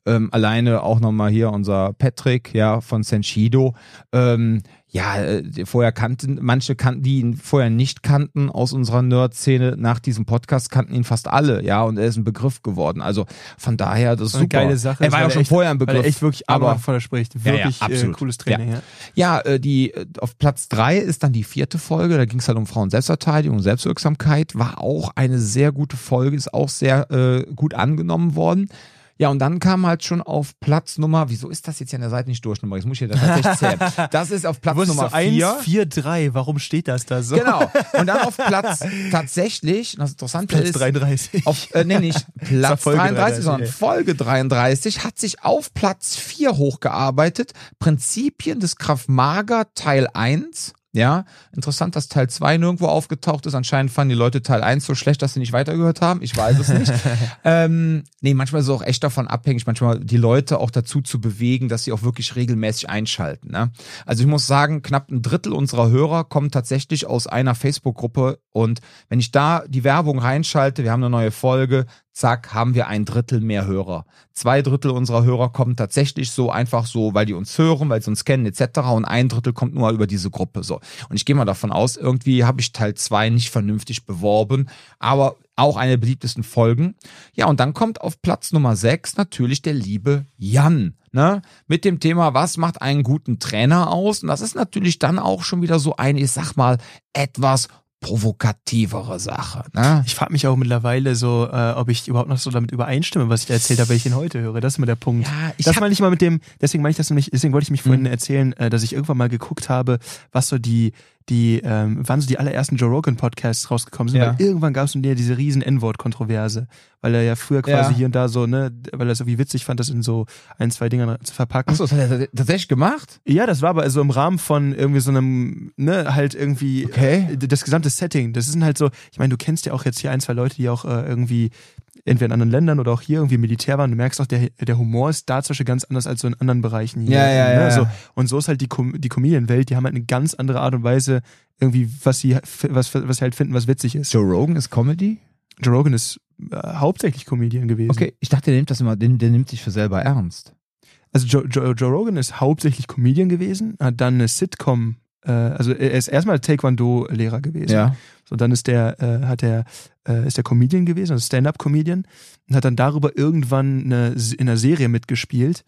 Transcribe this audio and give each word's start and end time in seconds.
Ähm, 0.05 0.31
alleine 0.33 0.83
auch 0.83 0.99
nochmal 0.99 1.31
hier 1.31 1.51
unser 1.51 1.93
Patrick, 1.93 2.53
ja, 2.55 2.81
von 2.81 3.05
Senshido. 3.05 3.75
Ähm, 4.13 4.63
ja, 4.95 5.17
äh, 5.17 5.67
vorher 5.67 5.91
kannten, 5.91 6.39
manche 6.41 6.77
kannten, 6.77 7.03
die 7.03 7.19
ihn 7.19 7.35
vorher 7.37 7.69
nicht 7.69 8.05
kannten 8.05 8.49
aus 8.49 8.73
unserer 8.73 9.03
Nerd-Szene, 9.03 9.75
nach 9.77 9.99
diesem 9.99 10.25
Podcast 10.25 10.71
kannten 10.71 10.95
ihn 10.95 11.03
fast 11.03 11.27
alle, 11.27 11.65
ja, 11.65 11.83
und 11.83 11.99
er 11.99 12.07
ist 12.07 12.17
ein 12.17 12.23
Begriff 12.23 12.63
geworden. 12.63 13.03
Also 13.03 13.27
von 13.59 13.77
daher, 13.77 14.15
das 14.15 14.29
ist 14.29 14.35
eine 14.37 14.45
super. 14.45 14.59
geile 14.59 14.77
Sache. 14.77 15.03
Er 15.03 15.11
war 15.11 15.19
ja 15.19 15.25
weil 15.25 15.33
schon 15.33 15.41
echt, 15.43 15.49
vorher 15.49 15.73
ein 15.73 15.81
Weil 15.81 15.87
Begriff. 15.87 16.05
er 16.05 16.09
echt 16.09 16.23
wirklich 16.23 16.49
aber- 16.49 16.79
von 16.79 16.95
der 16.95 17.01
spricht. 17.01 17.35
Ja, 17.35 17.41
ja, 17.41 17.53
Wirklich 17.59 17.81
äh, 17.83 17.85
absolut. 17.87 18.17
cooles 18.17 18.39
Training. 18.39 18.73
Ja. 18.73 18.83
Ja, 19.17 19.41
äh, 19.41 19.59
die 19.59 19.93
äh, 19.93 20.07
auf 20.21 20.39
Platz 20.39 20.69
drei 20.69 20.97
ist 20.99 21.25
dann 21.25 21.33
die 21.33 21.43
vierte 21.43 21.79
Folge. 21.79 22.17
Da 22.17 22.25
ging 22.25 22.39
es 22.39 22.47
halt 22.47 22.57
um 22.57 22.67
Frauen 22.67 22.91
Selbstverteidigung 22.91 23.61
Selbstwirksamkeit. 23.61 24.55
War 24.57 24.79
auch 24.81 25.11
eine 25.17 25.41
sehr 25.41 25.73
gute 25.73 25.97
Folge, 25.97 26.37
ist 26.37 26.55
auch 26.55 26.69
sehr 26.69 27.11
äh, 27.11 27.53
gut 27.53 27.75
angenommen 27.75 28.37
worden. 28.37 28.69
Ja, 29.16 29.29
und 29.29 29.38
dann 29.38 29.61
kam 29.61 29.87
halt 29.87 30.03
schon 30.03 30.20
auf 30.20 30.59
Platz 30.59 30.98
Nummer, 30.98 31.29
wieso 31.29 31.48
ist 31.48 31.68
das 31.68 31.79
jetzt 31.79 31.90
hier 31.90 31.98
an 31.98 32.03
der 32.03 32.11
Seite 32.11 32.29
nicht 32.29 32.44
durchnummeriert? 32.44 32.85
Jetzt 32.85 32.88
muss 32.88 32.94
ich 32.94 32.98
hier 32.98 33.09
das 33.09 33.20
tatsächlich 33.20 33.59
zählen. 33.59 34.09
Das 34.11 34.31
ist 34.31 34.46
auf 34.46 34.61
Platz 34.61 34.88
Nummer 34.88 35.11
vier. 35.11 35.59
4, 35.62 35.87
3, 35.87 36.35
warum 36.35 36.59
steht 36.59 36.88
das 36.88 37.07
da 37.07 37.22
so? 37.22 37.37
Genau. 37.37 37.70
Und 37.92 38.07
dann 38.07 38.22
auf 38.22 38.37
Platz 38.37 38.85
tatsächlich, 39.11 39.96
das 39.96 40.12
Interessante 40.12 40.57
Platz 40.57 40.68
ist, 40.68 40.72
33. 40.79 41.46
auf, 41.46 41.72
äh, 41.74 41.85
nee, 41.85 42.00
nicht 42.00 42.27
Platz 42.38 42.83
Folge 42.83 42.98
33, 42.98 43.16
33, 43.16 43.44
sondern 43.44 43.62
ey. 43.62 43.68
Folge 43.68 44.14
33 44.14 45.05
hat 45.05 45.18
sich 45.18 45.44
auf 45.44 45.72
Platz 45.74 46.16
4 46.16 46.57
hochgearbeitet. 46.57 47.53
Prinzipien 47.79 48.59
des 48.61 48.77
Krav 48.77 49.07
Maga 49.09 49.64
Teil 49.74 50.09
1. 50.12 50.72
Ja, 50.95 51.25
interessant, 51.53 51.97
dass 51.97 52.07
Teil 52.07 52.31
2 52.31 52.57
nirgendwo 52.57 52.87
aufgetaucht 52.87 53.47
ist. 53.47 53.57
Anscheinend 53.57 53.91
fanden 53.91 54.11
die 54.11 54.15
Leute 54.15 54.43
Teil 54.43 54.63
1 54.63 54.87
so 54.87 54.95
schlecht, 54.95 55.23
dass 55.23 55.35
sie 55.35 55.41
nicht 55.41 55.53
weitergehört 55.53 56.01
haben. 56.01 56.23
Ich 56.23 56.37
weiß 56.37 56.57
es 56.61 56.69
nicht. 56.69 56.93
ähm, 57.45 58.05
nee, 58.21 58.33
manchmal 58.33 58.61
ist 58.61 58.69
es 58.69 58.75
auch 58.75 58.81
echt 58.81 59.03
davon 59.03 59.27
abhängig, 59.27 59.67
manchmal 59.67 59.99
die 59.99 60.17
Leute 60.17 60.61
auch 60.61 60.71
dazu 60.71 61.01
zu 61.01 61.21
bewegen, 61.21 61.69
dass 61.69 61.83
sie 61.83 61.91
auch 61.91 62.03
wirklich 62.03 62.37
regelmäßig 62.37 62.89
einschalten. 62.89 63.51
Ne? 63.51 63.73
Also 64.07 64.23
ich 64.23 64.29
muss 64.29 64.47
sagen, 64.47 64.83
knapp 64.83 65.11
ein 65.11 65.21
Drittel 65.21 65.53
unserer 65.53 65.91
Hörer 65.91 66.23
kommen 66.23 66.53
tatsächlich 66.53 67.09
aus 67.09 67.27
einer 67.27 67.57
Facebook-Gruppe. 67.57 68.39
Und 68.53 68.81
wenn 69.09 69.19
ich 69.19 69.33
da 69.33 69.65
die 69.67 69.83
Werbung 69.83 70.21
reinschalte, 70.21 70.85
wir 70.85 70.93
haben 70.93 71.03
eine 71.03 71.11
neue 71.11 71.33
Folge, 71.33 71.87
zack, 72.14 72.55
haben 72.55 72.74
wir 72.74 72.87
ein 72.87 73.05
Drittel 73.05 73.40
mehr 73.40 73.66
Hörer. 73.66 74.07
Zwei 74.33 74.62
Drittel 74.62 74.92
unserer 74.92 75.24
Hörer 75.24 75.50
kommen 75.50 75.77
tatsächlich 75.77 76.31
so 76.31 76.50
einfach 76.50 76.87
so, 76.87 77.12
weil 77.12 77.27
die 77.27 77.35
uns 77.35 77.59
hören, 77.59 77.88
weil 77.88 78.00
sie 78.00 78.11
uns 78.11 78.24
kennen 78.24 78.46
etc. 78.46 78.79
Und 78.92 79.05
ein 79.05 79.29
Drittel 79.29 79.53
kommt 79.53 79.74
nur 79.74 79.90
über 79.90 80.07
diese 80.07 80.31
Gruppe 80.31 80.62
so. 80.62 80.81
Und 81.09 81.16
ich 81.16 81.24
gehe 81.24 81.37
mal 81.37 81.44
davon 81.44 81.72
aus, 81.72 81.96
irgendwie 81.96 82.44
habe 82.44 82.61
ich 82.61 82.72
Teil 82.72 82.94
zwei 82.94 83.29
nicht 83.31 83.50
vernünftig 83.50 84.07
beworben, 84.07 84.68
aber 84.98 85.37
auch 85.57 85.77
eine 85.77 85.92
der 85.92 85.98
beliebtesten 85.98 86.44
Folgen. 86.44 86.94
Ja, 87.35 87.46
und 87.46 87.61
dann 87.61 87.74
kommt 87.74 88.00
auf 88.00 88.22
Platz 88.22 88.53
Nummer 88.53 88.77
sechs 88.77 89.16
natürlich 89.16 89.62
der 89.62 89.74
liebe 89.74 90.24
Jan. 90.37 90.94
Ne, 91.12 91.42
mit 91.68 91.85
dem 91.85 92.00
Thema, 92.00 92.35
was 92.35 92.57
macht 92.57 92.83
einen 92.83 93.05
guten 93.05 93.38
Trainer 93.38 93.92
aus? 93.92 94.24
Und 94.24 94.29
das 94.29 94.40
ist 94.40 94.57
natürlich 94.57 94.98
dann 94.98 95.20
auch 95.20 95.44
schon 95.44 95.62
wieder 95.62 95.79
so 95.79 95.94
eine, 95.94 96.18
ich 96.18 96.33
sag 96.33 96.57
mal, 96.57 96.79
etwas 97.12 97.69
provokativere 98.05 99.19
Sache. 99.19 99.65
Ne? 99.73 100.02
Ich 100.07 100.15
frage 100.15 100.33
mich 100.33 100.46
auch 100.46 100.57
mittlerweile 100.57 101.15
so, 101.17 101.48
äh, 101.50 101.73
ob 101.73 101.88
ich 101.88 102.09
überhaupt 102.09 102.29
noch 102.29 102.38
so 102.38 102.50
damit 102.50 102.71
übereinstimme, 102.73 103.29
was 103.29 103.40
ich 103.42 103.46
da 103.46 103.55
erzählt 103.55 103.81
habe, 103.81 103.88
wenn 103.90 103.96
ich 103.96 104.07
ihn 104.07 104.15
heute 104.15 104.40
höre. 104.40 104.61
Das 104.61 104.75
ist 104.75 104.79
immer 104.79 104.87
der 104.87 104.96
Punkt. 104.96 105.27
Ja, 105.27 105.52
ich 105.57 105.65
das 105.65 105.79
meine 105.81 105.92
ich 105.92 106.00
mal 106.00 106.11
mit 106.11 106.21
dem, 106.21 106.40
deswegen 106.61 106.83
meine 106.83 106.90
ich 106.90 106.96
das 106.96 107.11
nämlich, 107.11 107.31
deswegen 107.33 107.52
wollte 107.52 107.65
ich 107.65 107.71
mich 107.71 107.83
vorhin 107.83 108.00
Mhm. 108.02 108.07
erzählen, 108.07 108.52
äh, 108.55 108.71
dass 108.71 108.83
ich 108.83 108.92
irgendwann 108.92 109.17
mal 109.17 109.29
geguckt 109.29 109.69
habe, 109.69 109.98
was 110.33 110.48
so 110.48 110.59
die, 110.59 110.92
die, 111.31 111.60
ähm, 111.64 112.00
wann 112.02 112.20
so 112.20 112.27
die 112.27 112.38
allerersten 112.38 112.77
Joe 112.77 112.90
Rogan 112.90 113.16
Podcasts 113.16 113.70
rausgekommen 113.70 114.10
sind, 114.10 114.20
Ja. 114.20 114.35
weil 114.38 114.46
irgendwann 114.46 114.72
gab 114.75 114.87
es 114.87 114.94
in 114.94 115.02
der 115.02 115.14
diese 115.14 115.38
riesen 115.38 115.62
N-Wort-Kontroverse, 115.62 116.66
weil 117.00 117.14
er 117.14 117.22
ja 117.22 117.35
früher 117.35 117.62
quasi 117.62 117.92
Ja. 117.92 117.96
hier 117.96 118.06
und 118.06 118.14
da 118.14 118.29
so, 118.29 118.46
ne, 118.46 118.72
weil 118.92 119.08
er 119.08 119.12
es 119.12 119.20
irgendwie 119.20 119.38
witzig 119.38 119.64
fand, 119.64 119.81
das 119.81 119.88
in 119.88 120.02
so 120.02 120.27
ein, 120.58 120.70
zwei 120.70 120.88
Dingern 120.88 121.16
zu 121.22 121.33
verpacken. 121.33 121.70
Achso, 121.72 121.85
das 121.85 121.92
hat 121.92 122.10
er 122.10 122.29
tatsächlich 122.31 122.68
gemacht? 122.68 123.20
Ja, 123.27 123.46
das 123.46 123.62
war 123.62 123.70
aber 123.70 123.83
also 123.83 124.00
im 124.02 124.10
Rahmen 124.10 124.38
von 124.38 124.75
irgendwie 124.75 125.00
so 125.00 125.10
einem, 125.10 125.72
ne, 125.77 126.14
halt 126.14 126.35
irgendwie 126.35 126.85
Okay. 126.87 127.37
d- 127.37 127.46
das 127.48 127.64
gesamte 127.64 127.88
Setting. 127.90 128.33
Das 128.35 128.46
sind 128.46 128.62
halt 128.62 128.77
so, 128.77 128.90
ich 129.10 129.18
meine, 129.18 129.31
du 129.31 129.37
kennst 129.38 129.64
ja 129.66 129.72
auch 129.72 129.85
jetzt 129.87 130.00
hier 130.00 130.10
ein, 130.10 130.20
zwei 130.20 130.35
Leute, 130.35 130.56
die 130.56 130.68
auch 130.68 130.85
äh, 130.85 131.06
irgendwie 131.08 131.50
entweder 132.05 132.27
in 132.27 132.33
anderen 132.33 132.50
Ländern 132.50 132.81
oder 132.81 132.92
auch 132.92 133.00
hier 133.00 133.19
irgendwie 133.19 133.38
Militär 133.38 133.79
waren. 133.79 133.90
Du 133.90 133.96
merkst 133.96 134.21
auch, 134.21 134.27
der, 134.27 134.50
der 134.61 134.79
Humor 134.79 135.11
ist 135.11 135.29
da 135.31 135.42
zum 135.42 135.52
Beispiel 135.52 135.67
ganz 135.67 135.85
anders 135.85 136.07
als 136.07 136.21
so 136.21 136.29
in 136.29 136.35
anderen 136.35 136.61
Bereichen 136.61 137.02
hier. 137.02 137.17
Ja, 137.17 137.31
ja, 137.31 137.48
ne? 137.48 137.55
ja, 137.55 137.71
So, 137.71 137.83
ja. 137.83 137.92
und 138.15 138.29
so 138.29 138.38
ist 138.38 138.48
halt 138.48 138.61
die, 138.61 138.69
Com 138.69 139.00
die 139.00 139.09
Comedian-Welt, 139.09 139.71
die 139.71 139.77
haben 139.77 139.85
halt 139.85 139.94
eine 139.94 140.05
ganz 140.05 140.35
andere 140.35 140.61
Art 140.61 140.75
und 140.75 140.83
Weise, 140.83 141.23
irgendwie, 141.61 141.88
was 142.02 142.21
sie, 142.21 142.37
was, 142.69 142.94
was 142.94 143.17
sie 143.17 143.23
halt 143.23 143.35
finden, 143.35 143.55
was 143.55 143.67
witzig 143.67 143.96
ist. 143.96 144.13
Joe 144.13 144.25
Rogan 144.25 144.57
ist 144.57 144.71
Comedy? 144.71 145.19
Joe 145.61 145.75
Rogan 145.75 145.92
ist 145.92 146.21
äh, 146.50 146.57
hauptsächlich 146.57 147.25
Comedian 147.27 147.69
gewesen. 147.69 147.90
Okay, 147.90 148.15
ich 148.21 148.29
dachte, 148.29 148.46
der 148.46 148.57
nimmt 148.57 148.71
das 148.71 148.81
immer, 148.81 148.96
der, 148.96 149.09
der 149.09 149.31
nimmt 149.31 149.48
sich 149.48 149.63
für 149.63 149.71
selber 149.71 150.02
ernst. 150.02 150.52
Also 151.13 151.27
Joe, 151.27 151.46
Joe, 151.46 151.73
Joe 151.73 151.90
Rogan 151.90 152.17
ist 152.17 152.40
hauptsächlich 152.40 152.88
Comedian 152.88 153.29
gewesen, 153.29 153.77
hat 153.81 154.00
dann 154.00 154.15
eine 154.15 154.29
Sitcom, 154.29 154.96
äh, 155.25 155.31
also 155.31 155.73
er 155.73 155.92
ist 155.92 156.09
erstmal 156.09 156.40
Taekwondo-Lehrer 156.40 157.40
gewesen. 157.40 157.73
Ja. 157.73 157.96
So, 158.29 158.37
dann 158.37 158.50
ist 158.50 158.67
der, 158.67 159.00
äh, 159.00 159.27
hat 159.27 159.42
der, 159.42 159.65
äh, 160.09 160.27
ist 160.27 160.37
der 160.37 160.44
Comedian 160.44 160.87
gewesen, 160.87 161.13
also 161.13 161.25
Stand-up-Comedian, 161.25 162.07
und 162.48 162.57
hat 162.57 162.65
dann 162.65 162.77
darüber 162.77 163.17
irgendwann 163.17 163.85
eine, 163.85 164.15
in 164.38 164.48
einer 164.48 164.57
Serie 164.57 164.88
mitgespielt, 164.88 165.65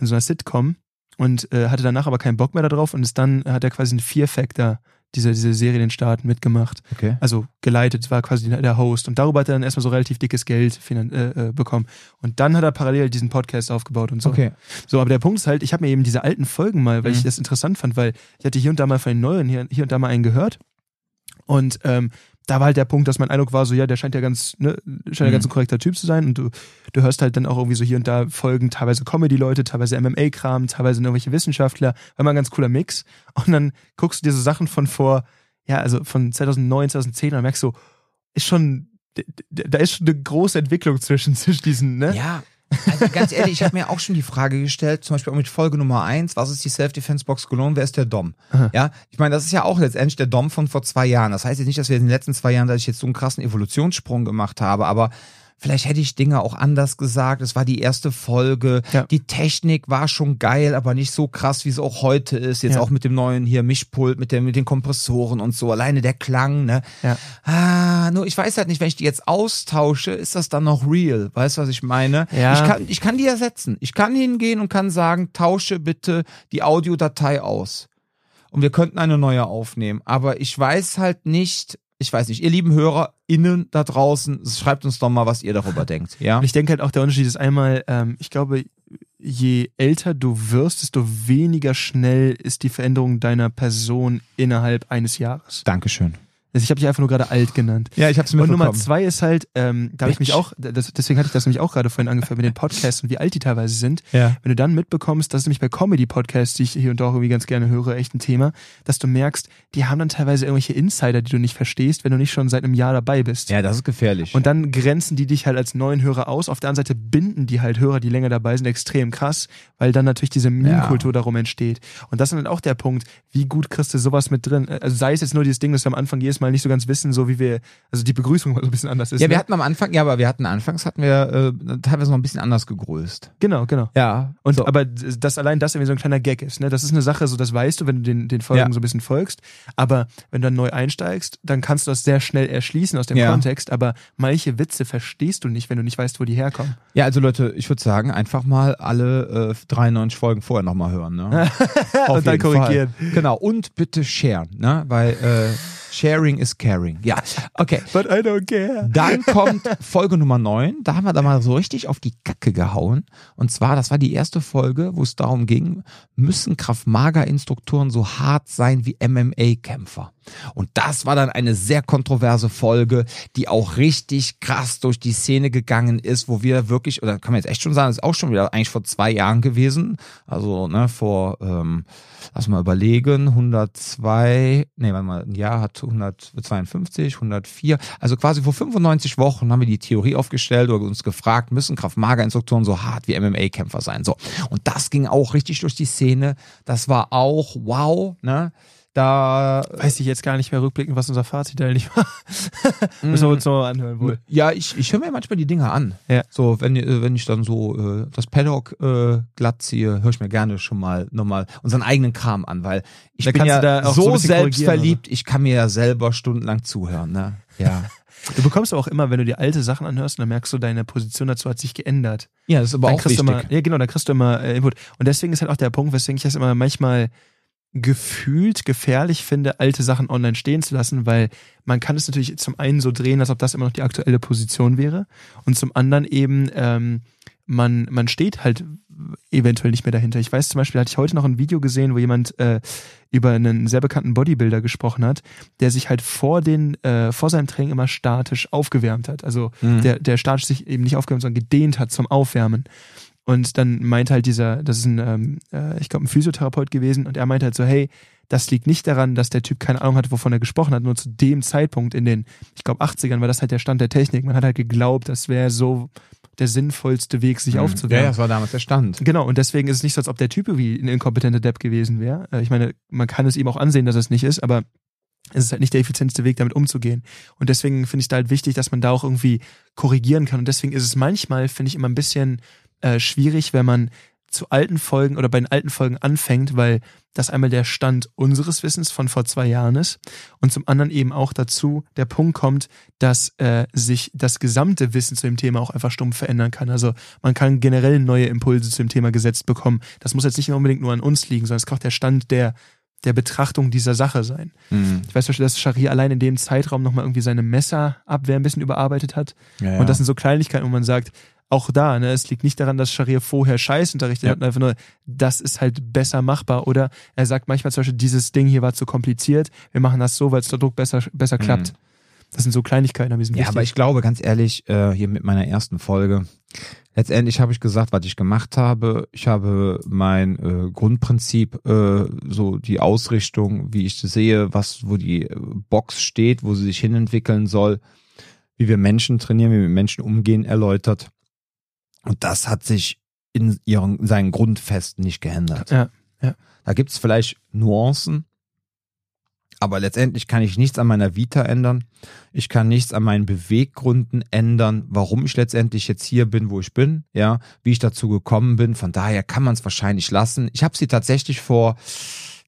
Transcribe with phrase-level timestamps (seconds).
[0.00, 0.76] in so einer Sitcom,
[1.18, 3.92] und äh, hatte danach aber keinen Bock mehr darauf und ist dann, hat er quasi
[3.92, 4.80] einen Fear Factor,
[5.14, 6.82] diese, diese Serie den Staaten mitgemacht.
[6.92, 7.16] Okay.
[7.20, 9.08] Also geleitet, war quasi der Host.
[9.08, 11.86] Und darüber hat er dann erstmal so relativ dickes Geld äh, äh, bekommen.
[12.22, 14.30] Und dann hat er parallel diesen Podcast aufgebaut und so.
[14.30, 14.52] Okay.
[14.86, 17.10] So, aber der Punkt ist halt, ich habe mir eben diese alten Folgen mal, weil
[17.10, 17.24] ich Mhm.
[17.24, 19.82] das interessant fand, weil ich hatte hier und da mal von den neuen, hier, hier
[19.82, 20.60] und da mal einen gehört.
[21.44, 22.10] Und ähm,
[22.50, 24.56] da war halt der Punkt, dass mein Eindruck war, so, ja, der scheint ja ganz,
[24.58, 24.76] ne,
[25.06, 25.32] scheint ja Mhm.
[25.32, 26.24] ganz ein korrekter Typ zu sein.
[26.26, 26.50] Und du,
[26.92, 30.66] du hörst halt dann auch irgendwie so hier und da Folgen, teilweise Comedy-Leute, teilweise MMA-Kram,
[30.66, 31.94] teilweise irgendwelche Wissenschaftler.
[32.16, 33.04] War mal ein ganz cooler Mix.
[33.34, 35.24] Und dann guckst du dir so Sachen von vor,
[35.66, 37.72] ja, also von 2009, 2010 und merkst du,
[38.34, 38.88] ist schon,
[39.50, 42.14] da ist schon eine große Entwicklung zwischen, zwischen diesen, ne?
[42.16, 42.42] Ja,
[42.90, 45.48] also ganz ehrlich, ich habe mir auch schon die Frage gestellt, zum Beispiel auch mit
[45.48, 48.34] Folge Nummer eins, was ist die Self-Defense-Box Cologne, wer ist der Dom?
[48.52, 48.70] Aha.
[48.72, 51.32] Ja, ich meine, das ist ja auch letztendlich der Dom von vor zwei Jahren.
[51.32, 53.06] Das heißt jetzt nicht, dass wir in den letzten zwei Jahren, dass ich jetzt so
[53.06, 55.10] einen krassen Evolutionssprung gemacht habe, aber
[55.60, 57.42] vielleicht hätte ich Dinge auch anders gesagt.
[57.42, 58.82] Es war die erste Folge.
[58.92, 59.04] Ja.
[59.04, 62.62] Die Technik war schon geil, aber nicht so krass, wie es auch heute ist.
[62.62, 62.80] Jetzt Ja.
[62.80, 65.70] auch mit dem neuen hier Mischpult, mit, dem, mit den Kompressoren und so.
[65.70, 66.82] Alleine der Klang, ne?
[67.02, 67.16] Ja.
[67.44, 70.90] Ah, nur ich weiß halt nicht, wenn ich die jetzt austausche, ist das dann noch
[70.90, 71.30] real?
[71.34, 72.26] Weißt du, was ich meine?
[72.32, 72.54] Ja.
[72.54, 73.76] Ich kann, ich kann die ersetzen.
[73.80, 77.88] Ich kann hingehen und kann sagen, tausche bitte die Audiodatei aus.
[78.50, 80.00] Und wir könnten eine neue aufnehmen.
[80.04, 84.98] Aber ich weiß halt nicht, ich weiß nicht, ihr lieben HörerInnen da draußen, schreibt uns
[84.98, 86.16] doch mal, was ihr darüber denkt.
[86.18, 86.38] Ja?
[86.38, 88.64] Und ich denke halt auch, der Unterschied ist einmal, ähm, ich glaube,
[89.18, 95.62] je älter du wirst, desto weniger schnell ist die Veränderung deiner Person innerhalb eines Jahres.
[95.64, 96.14] Dankeschön.
[96.52, 97.90] Also ich habe dich einfach nur gerade alt genannt.
[97.96, 100.92] Ja, ich hab's Und Nummer zwei ist halt, ähm, da habe ich mich auch, das,
[100.92, 103.34] deswegen hatte ich das nämlich auch gerade vorhin angefangen mit den Podcasts und wie alt
[103.34, 104.02] die teilweise sind.
[104.12, 104.36] Ja.
[104.42, 107.12] Wenn du dann mitbekommst, das ist nämlich bei Comedy-Podcasts, die ich hier und da auch
[107.12, 108.52] irgendwie ganz gerne höre, echt ein Thema,
[108.84, 112.18] dass du merkst, die haben dann teilweise irgendwelche Insider, die du nicht verstehst, wenn du
[112.18, 113.50] nicht schon seit einem Jahr dabei bist.
[113.50, 114.34] Ja, das ist gefährlich.
[114.34, 116.48] Und dann grenzen die dich halt als neuen Hörer aus.
[116.48, 119.46] Auf der anderen Seite binden die halt Hörer, die länger dabei sind, extrem krass,
[119.78, 121.80] weil dann natürlich diese Meme-Kultur darum entsteht.
[122.10, 124.68] Und das ist dann auch der Punkt, wie gut kriegst du sowas mit drin?
[124.68, 126.68] Also sei es jetzt nur dieses Ding, dass wir am Anfang jedes Mal nicht so
[126.68, 127.60] ganz wissen, so wie wir,
[127.90, 129.20] also die Begrüßung mal so ein bisschen anders ist.
[129.20, 129.40] ja, wir ne?
[129.40, 132.40] hatten am Anfang, ja, aber wir hatten anfangs hatten wir äh, teilweise noch ein bisschen
[132.40, 133.32] anders gegrößt.
[133.40, 133.90] Genau, genau.
[133.96, 134.34] Ja.
[134.42, 134.66] Und so.
[134.66, 136.68] aber das allein das irgendwie so ein kleiner Gag ist, ne?
[136.68, 138.72] Das ist eine Sache, so das weißt du, wenn du den, den Folgen Ja.
[138.72, 139.40] so ein bisschen folgst.
[139.76, 143.16] Aber wenn du dann neu einsteigst, dann kannst du das sehr schnell erschließen aus dem
[143.16, 143.30] Ja.
[143.30, 143.70] Kontext.
[143.72, 146.76] Aber manche Witze verstehst du nicht, wenn du nicht weißt, wo die herkommen.
[146.94, 151.16] Ja, also Leute, ich würde sagen, einfach mal alle äh, 93 Folgen vorher nochmal hören.
[151.16, 151.50] Ne?
[152.08, 152.94] Auf Und dann korrigieren.
[152.98, 153.10] Fall.
[153.10, 154.84] Genau, und bitte sharen, ne?
[154.88, 155.48] weil äh,
[155.90, 156.98] Sharing is caring.
[157.02, 157.16] Ja,
[157.54, 157.80] okay.
[157.92, 158.88] But I don't care.
[158.88, 160.82] Dann kommt Folge Nummer 9.
[160.82, 163.04] Da haben wir da mal so richtig auf die Kacke gehauen.
[163.36, 165.82] Und zwar, das war die erste Folge, wo es darum ging,
[166.16, 170.12] müssen Kraft-Mager-Instruktoren so hart sein wie MMA-Kämpfer.
[170.54, 173.04] Und das war dann eine sehr kontroverse Folge,
[173.36, 177.40] die auch richtig krass durch die Szene gegangen ist, wo wir wirklich, oder kann man
[177.40, 179.96] jetzt echt schon sagen, ist auch schon wieder eigentlich vor zwei Jahren gewesen.
[180.26, 181.84] Also, ne, vor, ähm,
[182.34, 188.52] lass mal überlegen, 102, nee, warte mal, ein Jahr hat 152, 104, also quasi vor
[188.52, 193.18] 95 Wochen haben wir die Theorie aufgestellt oder uns gefragt, müssen Kraft-Mager-Instruktoren so hart wie
[193.18, 194.04] MMA-Kämpfer sein?
[194.04, 194.16] So.
[194.50, 196.34] Und das ging auch richtig durch die Szene.
[196.64, 198.52] Das war auch wow, ne?
[198.92, 202.06] Da weiß ich jetzt gar nicht mehr rückblickend, was unser Fazit eigentlich war.
[203.02, 204.18] Müssen wir uns noch anhören wohl.
[204.26, 205.94] Ja, ich, ich höre mir manchmal die Dinge an.
[206.08, 206.22] Ja.
[206.28, 210.18] So, wenn, äh, wenn ich dann so äh, das Paddock äh, glatt ziehe, höre ich
[210.18, 212.82] mir gerne schon mal nochmal unseren eigenen Kram an, weil
[213.14, 216.64] ich Da bin ja da so so, bisschen selbstverliebt, ich kann mir ja selber stundenlang
[216.64, 217.12] zuhören.
[217.12, 217.34] Ne?
[217.58, 217.84] Ja.
[218.36, 221.28] Du bekommst auch immer, wenn du dir alte Sachen anhörst, dann merkst du, deine Position
[221.28, 222.28] dazu hat sich geändert.
[222.46, 223.18] ja, das ist aber dann auch wichtig.
[223.18, 224.74] immer, ja genau, dann kriegst du immer äh, Input.
[224.98, 227.08] Und deswegen ist halt auch der Punkt, weswegen ich das immer manchmal
[227.72, 231.28] gefühlt gefährlich finde, alte Sachen online stehen zu lassen, weil
[231.64, 234.18] man kann es natürlich zum einen so drehen, als ob das immer noch die aktuelle
[234.18, 235.06] Position wäre
[235.44, 237.02] und zum anderen eben ähm,
[237.46, 238.64] man man steht halt
[239.30, 240.20] eventuell nicht mehr dahinter.
[240.20, 242.60] Ich weiß zum Beispiel, hatte ich heute noch ein Video gesehen, wo jemand äh,
[243.10, 245.22] über einen sehr bekannten Bodybuilder gesprochen hat,
[245.60, 249.24] der sich halt vor den äh, vor seinem Training immer statisch aufgewärmt hat.
[249.24, 249.82] Also Mhm.
[249.82, 252.64] der der statisch sich eben nicht aufgewärmt, sondern gedehnt hat zum Aufwärmen.
[253.30, 257.06] Und dann meinte halt dieser, das ist ein, ähm, äh, ich glaube, ein Physiotherapeut gewesen,
[257.06, 257.88] und er meinte halt so, hey,
[258.28, 260.94] das liegt nicht daran, dass der Typ keine Ahnung hatte, wovon er gesprochen hat, nur
[260.96, 262.24] zu dem Zeitpunkt in den,
[262.56, 264.24] ich glaube, 80ern war das halt der Stand der Technik.
[264.24, 265.90] Man hat halt geglaubt, das wäre so
[266.38, 267.58] der sinnvollste Weg, sich Mhm.
[267.58, 268.04] Ja, aufzuwärmen.
[268.04, 268.98] ja, das war damals der Stand.
[269.04, 271.58] Genau, und deswegen ist es nicht so, als ob der Typ irgendwie ein inkompetenter Depp
[271.60, 272.26] gewesen wäre.
[272.32, 274.62] Äh, Ich meine, man kann es ihm auch ansehen, dass es nicht ist, aber
[275.32, 277.02] es ist halt nicht der effizienteste Weg, damit umzugehen.
[277.38, 279.40] Und deswegen finde ich da halt wichtig, dass man da auch irgendwie
[279.76, 280.40] korrigieren kann.
[280.40, 282.40] Und deswegen ist es manchmal, finde ich, immer ein bisschen
[282.80, 283.90] äh, schwierig, wenn man
[284.30, 286.80] zu alten Folgen oder bei den alten Folgen anfängt, weil
[287.14, 289.98] das einmal der Stand unseres Wissens von vor zwei Jahren ist
[290.40, 292.68] und zum anderen eben auch dazu der Punkt kommt,
[293.00, 296.70] dass äh, sich das gesamte Wissen zu dem Thema auch einfach stumpf verändern kann.
[296.70, 299.80] Also man kann generell neue Impulse zu dem Thema gesetzt bekommen.
[299.98, 302.30] Das muss jetzt nicht unbedingt nur an uns liegen, sondern es kann auch der Stand
[302.30, 302.54] der
[303.04, 304.52] der Betrachtung dieser Sache sein.
[304.68, 305.00] Mhm.
[305.08, 308.42] Ich weiß zum Beispiel, dass Scharia allein in dem Zeitraum nochmal irgendwie seine Messerabwehr ein
[308.42, 309.34] bisschen überarbeitet hat.
[309.58, 309.78] Ja, ja.
[309.80, 311.10] Und das sind so Kleinigkeiten, wo man sagt,
[311.50, 314.30] auch da, ne, es liegt nicht daran, dass Scharia vorher Scheiß unterrichtet Ja.
[314.30, 314.74] hat, einfach nur,
[315.04, 316.66] das ist halt besser machbar.
[316.66, 320.16] Oder er sagt manchmal zum Beispiel, dieses Ding hier war zu kompliziert, wir machen das
[320.16, 321.42] so, weil es der Druck besser, besser Mhm.
[321.44, 321.72] klappt.
[322.32, 323.56] Das sind so Kleinigkeiten, aber die sind Ja, wichtig.
[323.56, 326.24] aber ich glaube, ganz ehrlich, äh, hier mit meiner ersten Folge,
[326.94, 329.08] letztendlich habe ich gesagt, was ich gemacht habe.
[329.10, 335.22] Ich habe mein äh, Grundprinzip, äh, so die Ausrichtung, wie ich sehe, was, wo die
[335.22, 335.36] äh,
[335.68, 337.80] Box steht, wo sie sich hinentwickeln soll,
[338.56, 341.10] wie wir Menschen trainieren, wie wir mit Menschen umgehen, erläutert.
[342.02, 342.98] Und das hat sich
[343.32, 345.70] in ihren, seinen Grundfesten nicht geändert.
[345.70, 345.90] Ja,
[346.64, 348.24] Da gibt's vielleicht Nuancen,
[349.60, 351.84] aber letztendlich kann ich nichts an meiner Vita ändern.
[352.32, 356.72] Ich kann nichts an meinen Beweggründen ändern, warum ich letztendlich jetzt hier bin, wo ich
[356.72, 358.74] bin, ja, wie ich dazu gekommen bin.
[358.74, 360.48] Von daher kann man es wahrscheinlich lassen.
[360.54, 361.76] Ich habe sie tatsächlich vor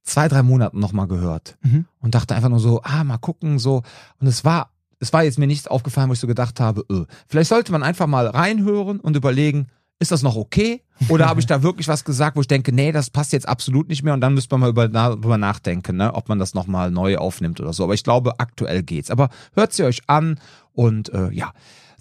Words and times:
zwei, 0.05 0.26
drei 0.28 0.42
Monaten 0.42 0.78
nochmal 0.80 1.07
gehört 1.07 1.59
Mhm. 1.62 1.84
und 2.00 2.14
dachte 2.14 2.34
einfach 2.34 2.48
nur 2.48 2.61
so, 2.61 2.82
ah, 2.82 3.05
mal 3.05 3.18
gucken, 3.18 3.59
so. 3.59 3.82
Und 4.18 4.26
es 4.26 4.44
war, 4.44 4.72
es 5.03 5.12
war 5.12 5.24
jetzt 5.24 5.38
mir 5.38 5.48
nichts 5.48 5.66
aufgefallen, 5.66 6.09
wo 6.09 6.12
ich 6.12 6.20
so 6.20 6.28
gedacht 6.28 6.61
habe, 6.61 6.84
öh. 6.90 7.05
vielleicht 7.26 7.48
sollte 7.48 7.72
man 7.72 7.82
einfach 7.82 8.07
mal 8.07 8.28
reinhören 8.28 9.00
und 9.00 9.16
überlegen, 9.16 9.66
ist 9.98 10.12
das 10.12 10.22
noch 10.22 10.36
okay? 10.36 10.82
Oder 11.09 11.26
habe 11.26 11.40
ich 11.40 11.46
da 11.46 11.62
wirklich 11.62 11.88
was 11.88 12.05
gesagt, 12.05 12.36
wo 12.36 12.40
ich 12.40 12.46
denke, 12.46 12.72
nee, 12.72 12.92
das 12.92 13.11
passt 13.11 13.32
jetzt 13.32 13.48
absolut 13.48 13.88
nicht 13.88 14.05
mehr 14.05 14.14
und 14.14 14.20
dann 14.20 14.34
müsste 14.34 14.55
man 14.55 14.61
mal 14.61 14.70
über, 14.70 14.88
na, 14.88 15.11
drüber 15.11 15.38
nachdenken, 15.38 15.96
ne, 15.96 16.14
ob 16.14 16.28
man 16.28 16.38
das 16.38 16.55
nochmal 16.55 16.92
neu 16.92 17.16
aufnimmt 17.18 17.61
oder 17.61 17.72
so. 17.72 17.84
Aber 17.84 17.94
ich 17.94 18.05
glaube, 18.05 18.38
aktuell 18.38 18.82
geht's. 18.82 19.11
Aber 19.11 19.28
hört 19.55 19.72
sie 19.72 19.84
euch 19.84 20.03
an 20.07 20.38
und 20.72 21.12
äh, 21.12 21.30
ja. 21.30 21.53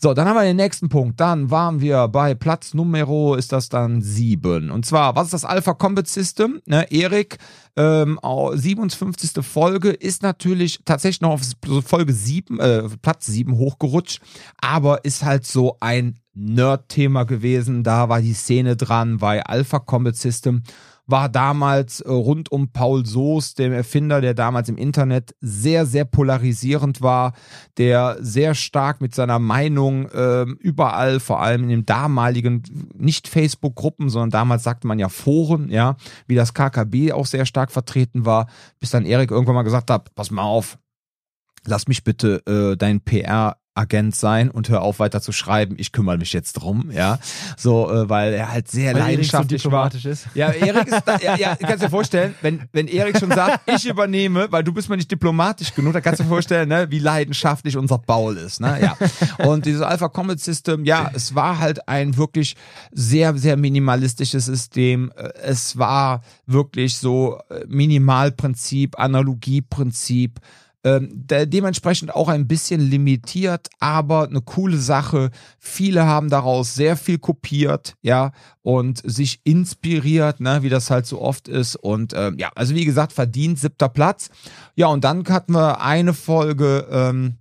So, 0.04 0.16
dann 0.16 0.28
haben 0.28 0.36
wir 0.36 0.41
den 0.41 0.56
nächsten 0.56 0.89
Punkt. 0.89 1.20
Dann 1.20 1.52
waren 1.52 1.80
wir 1.80 2.08
bei 2.08 2.34
Platz 2.34 2.74
Numero, 2.74 3.36
ist 3.36 3.52
das 3.52 3.70
dann 3.70 4.02
sieben. 4.02 4.72
Und 4.72 4.84
zwar, 4.84 5.16
was 5.16 5.26
ist 5.26 5.34
das 5.34 5.45
Alpha 5.45 5.76
Combat 5.76 6.08
System? 6.08 6.60
Ne, 6.66 6.91
Erik, 6.91 7.38
ähm, 7.76 8.18
au- 8.24 8.56
57. 8.56 9.43
Folge, 9.45 9.89
ist 9.91 10.24
natürlich 10.24 10.80
tatsächlich 10.86 11.22
noch 11.22 11.34
auf 11.34 11.41
Folge 11.86 12.14
sieben, 12.14 12.60
äh, 12.60 12.89
Platz 13.04 13.28
sieben 13.28 13.58
hochgerutscht, 13.58 14.22
aber 14.60 15.06
ist 15.06 15.24
halt 15.24 15.45
so 15.45 15.78
ein 15.82 16.18
Nerd-Thema 16.34 17.26
gewesen. 17.26 17.84
Da 17.84 18.10
war 18.10 18.22
die 18.22 18.34
Szene 18.34 18.76
dran, 18.76 19.18
bei 19.18 19.43
Alpha 19.43 19.78
Combat 19.78 20.16
System 20.16 20.64
war 21.12 21.30
damals 21.30 22.01
äh, 22.01 22.09
rund 22.09 22.51
um 22.51 22.70
Paul 22.70 23.05
Soos, 23.05 23.53
dem 23.53 23.74
Erfinder, 23.74 24.22
der 24.22 24.34
damals 24.34 24.70
im 24.70 24.78
Internet 24.78 25.36
sehr, 25.41 25.86
sehr 25.86 26.05
polarisierend 26.05 27.01
war, 27.01 27.34
der 27.78 28.18
sehr 28.20 28.55
stark 28.55 29.01
mit 29.01 29.14
seiner 29.14 29.39
Meinung 29.39 30.09
ähm, 30.14 30.57
überall, 30.59 31.20
vor 31.20 31.41
allem 31.41 31.64
in 31.64 31.70
den 31.70 31.86
damaligen, 31.86 32.64
nicht 32.95 33.28
Facebook-Gruppen, 33.28 34.09
sondern 34.09 34.32
damals 34.32 34.64
sagte 34.64 34.88
man 34.88 34.99
ja 34.99 35.09
Foren, 35.09 35.70
ja, 35.70 35.97
wie 36.28 36.36
das 36.36 36.53
KKB 36.53 37.12
auch 37.12 37.26
sehr 37.26 37.45
stark 37.45 37.72
vertreten 37.72 38.26
war, 38.26 38.47
bis 38.80 38.91
dann 38.91 39.05
Erik 39.05 39.32
irgendwann 39.32 39.55
mal 39.55 39.64
gesagt 39.64 39.91
hat, 39.91 40.16
pass 40.16 40.32
mal 40.32 40.43
auf, 40.43 40.80
lass 41.66 41.88
mich 41.88 42.03
bitte 42.03 42.41
äh, 42.47 42.78
dein 42.78 43.01
PR 43.01 43.57
Agent 43.74 44.16
sein 44.16 44.50
und 44.50 44.70
hör 44.70 44.82
auf 44.82 45.00
weiter 45.00 45.22
zu 45.22 45.32
schreiben. 45.32 45.76
Ich 45.78 45.92
kümmere 45.92 46.18
mich 46.18 46.34
jetzt 46.34 46.54
drum, 46.54 46.92
ja. 46.92 47.20
So, 47.56 47.90
äh, 47.90 48.10
weil 48.10 48.34
er 48.34 48.52
halt 48.52 48.70
sehr 48.70 48.94
Weil 48.94 49.02
Erik 49.02 49.04
so 49.04 49.38
leidenschaftlich 49.38 49.66
war. 49.66 49.90
diplomatisch 49.90 50.06
ist. 50.06 50.28
Ja, 50.34 50.50
Erik 50.52 50.88
ist 50.88 51.04
da, 51.06 51.18
ja, 51.20 51.36
ja, 51.38 51.56
kannst 51.56 51.84
dir 51.84 51.90
vorstellen, 51.90 52.36
wenn, 52.42 52.64
wenn 52.74 52.88
Erik 52.88 53.18
schon 53.18 53.32
sagt, 53.32 53.62
ich 53.76 53.88
übernehme, 53.88 54.52
weil 54.52 54.64
du 54.64 54.74
bist 54.74 54.90
mir 54.90 54.98
nicht 54.98 55.10
diplomatisch 55.10 55.74
genug, 55.74 55.94
dann 55.94 56.02
kannst 56.02 56.20
du 56.20 56.24
dir 56.24 56.30
vorstellen, 56.30 56.68
ne, 56.68 56.92
wie 56.92 57.00
leidenschaftlich 57.00 57.78
unser 57.78 57.98
Paul 57.98 58.38
ist, 58.38 58.60
ne, 58.60 58.78
ja. 58.82 58.98
Und 59.46 59.66
dieses 59.66 59.82
Alpha 59.82 60.10
Comet 60.10 60.40
System, 60.42 60.84
ja, 60.84 61.10
es 61.14 61.34
war 61.36 61.60
halt 61.60 61.88
ein 61.88 62.18
wirklich 62.18 62.56
sehr, 62.92 63.38
sehr 63.38 63.56
minimalistisches 63.58 64.46
System. 64.46 65.12
Es 65.42 65.78
war 65.78 66.22
wirklich 66.46 66.98
so 66.98 67.40
äh, 67.50 67.66
Minimalprinzip, 67.68 69.00
Analogieprinzip, 69.00 70.40
Ähm, 70.84 71.10
de 71.14 71.46
dementsprechend 71.46 72.14
auch 72.16 72.28
ein 72.28 72.48
bisschen 72.48 72.82
limitiert, 72.82 73.70
aber 73.80 74.28
eine 74.28 74.42
coole 74.42 74.78
Sache. 74.78 75.30
Viele 75.60 76.06
haben 76.06 76.30
daraus 76.30 76.74
sehr 76.74 76.98
viel 76.98 77.20
kopiert, 77.20 77.96
ja, 78.02 78.32
und 78.64 79.02
sich 79.04 79.42
inspiriert, 79.44 80.40
ne, 80.40 80.64
wie 80.64 80.70
das 80.70 80.90
halt 80.90 81.06
so 81.06 81.22
oft 81.22 81.48
ist. 81.48 81.76
Und 81.76 82.14
ähm, 82.16 82.38
ja, 82.40 82.50
also 82.56 82.74
wie 82.74 82.86
gesagt, 82.86 83.14
verdient 83.14 83.60
siebter 83.60 83.90
Platz. 83.90 84.30
Ja, 84.76 84.88
und 84.88 85.04
dann 85.04 85.24
hatten 85.28 85.54
wir 85.54 85.82
eine 85.82 86.14
Folge, 86.14 86.88
ähm, 86.90 87.36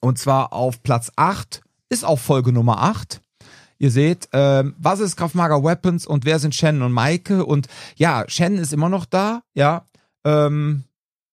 und 0.00 0.18
zwar 0.18 0.52
auf 0.52 0.82
Platz 0.82 1.12
acht 1.16 1.62
ist 1.88 2.04
auch 2.04 2.18
Folge 2.18 2.52
Nummer 2.52 2.82
acht. 2.82 3.20
Ihr 3.78 3.90
seht, 3.90 4.28
ähm, 4.32 4.74
was 4.78 5.00
ist 5.00 5.16
Kraftmager 5.16 5.62
Weapons 5.62 6.06
und 6.06 6.24
wer 6.24 6.38
sind 6.38 6.54
Shannon 6.54 6.82
und 6.82 6.92
Maike? 6.92 7.44
Und 7.44 7.68
ja, 7.96 8.24
Shannon 8.26 8.58
ist 8.58 8.72
immer 8.72 8.88
noch 8.88 9.04
da, 9.04 9.42
ja. 9.54 9.84
Ähm, 10.24 10.84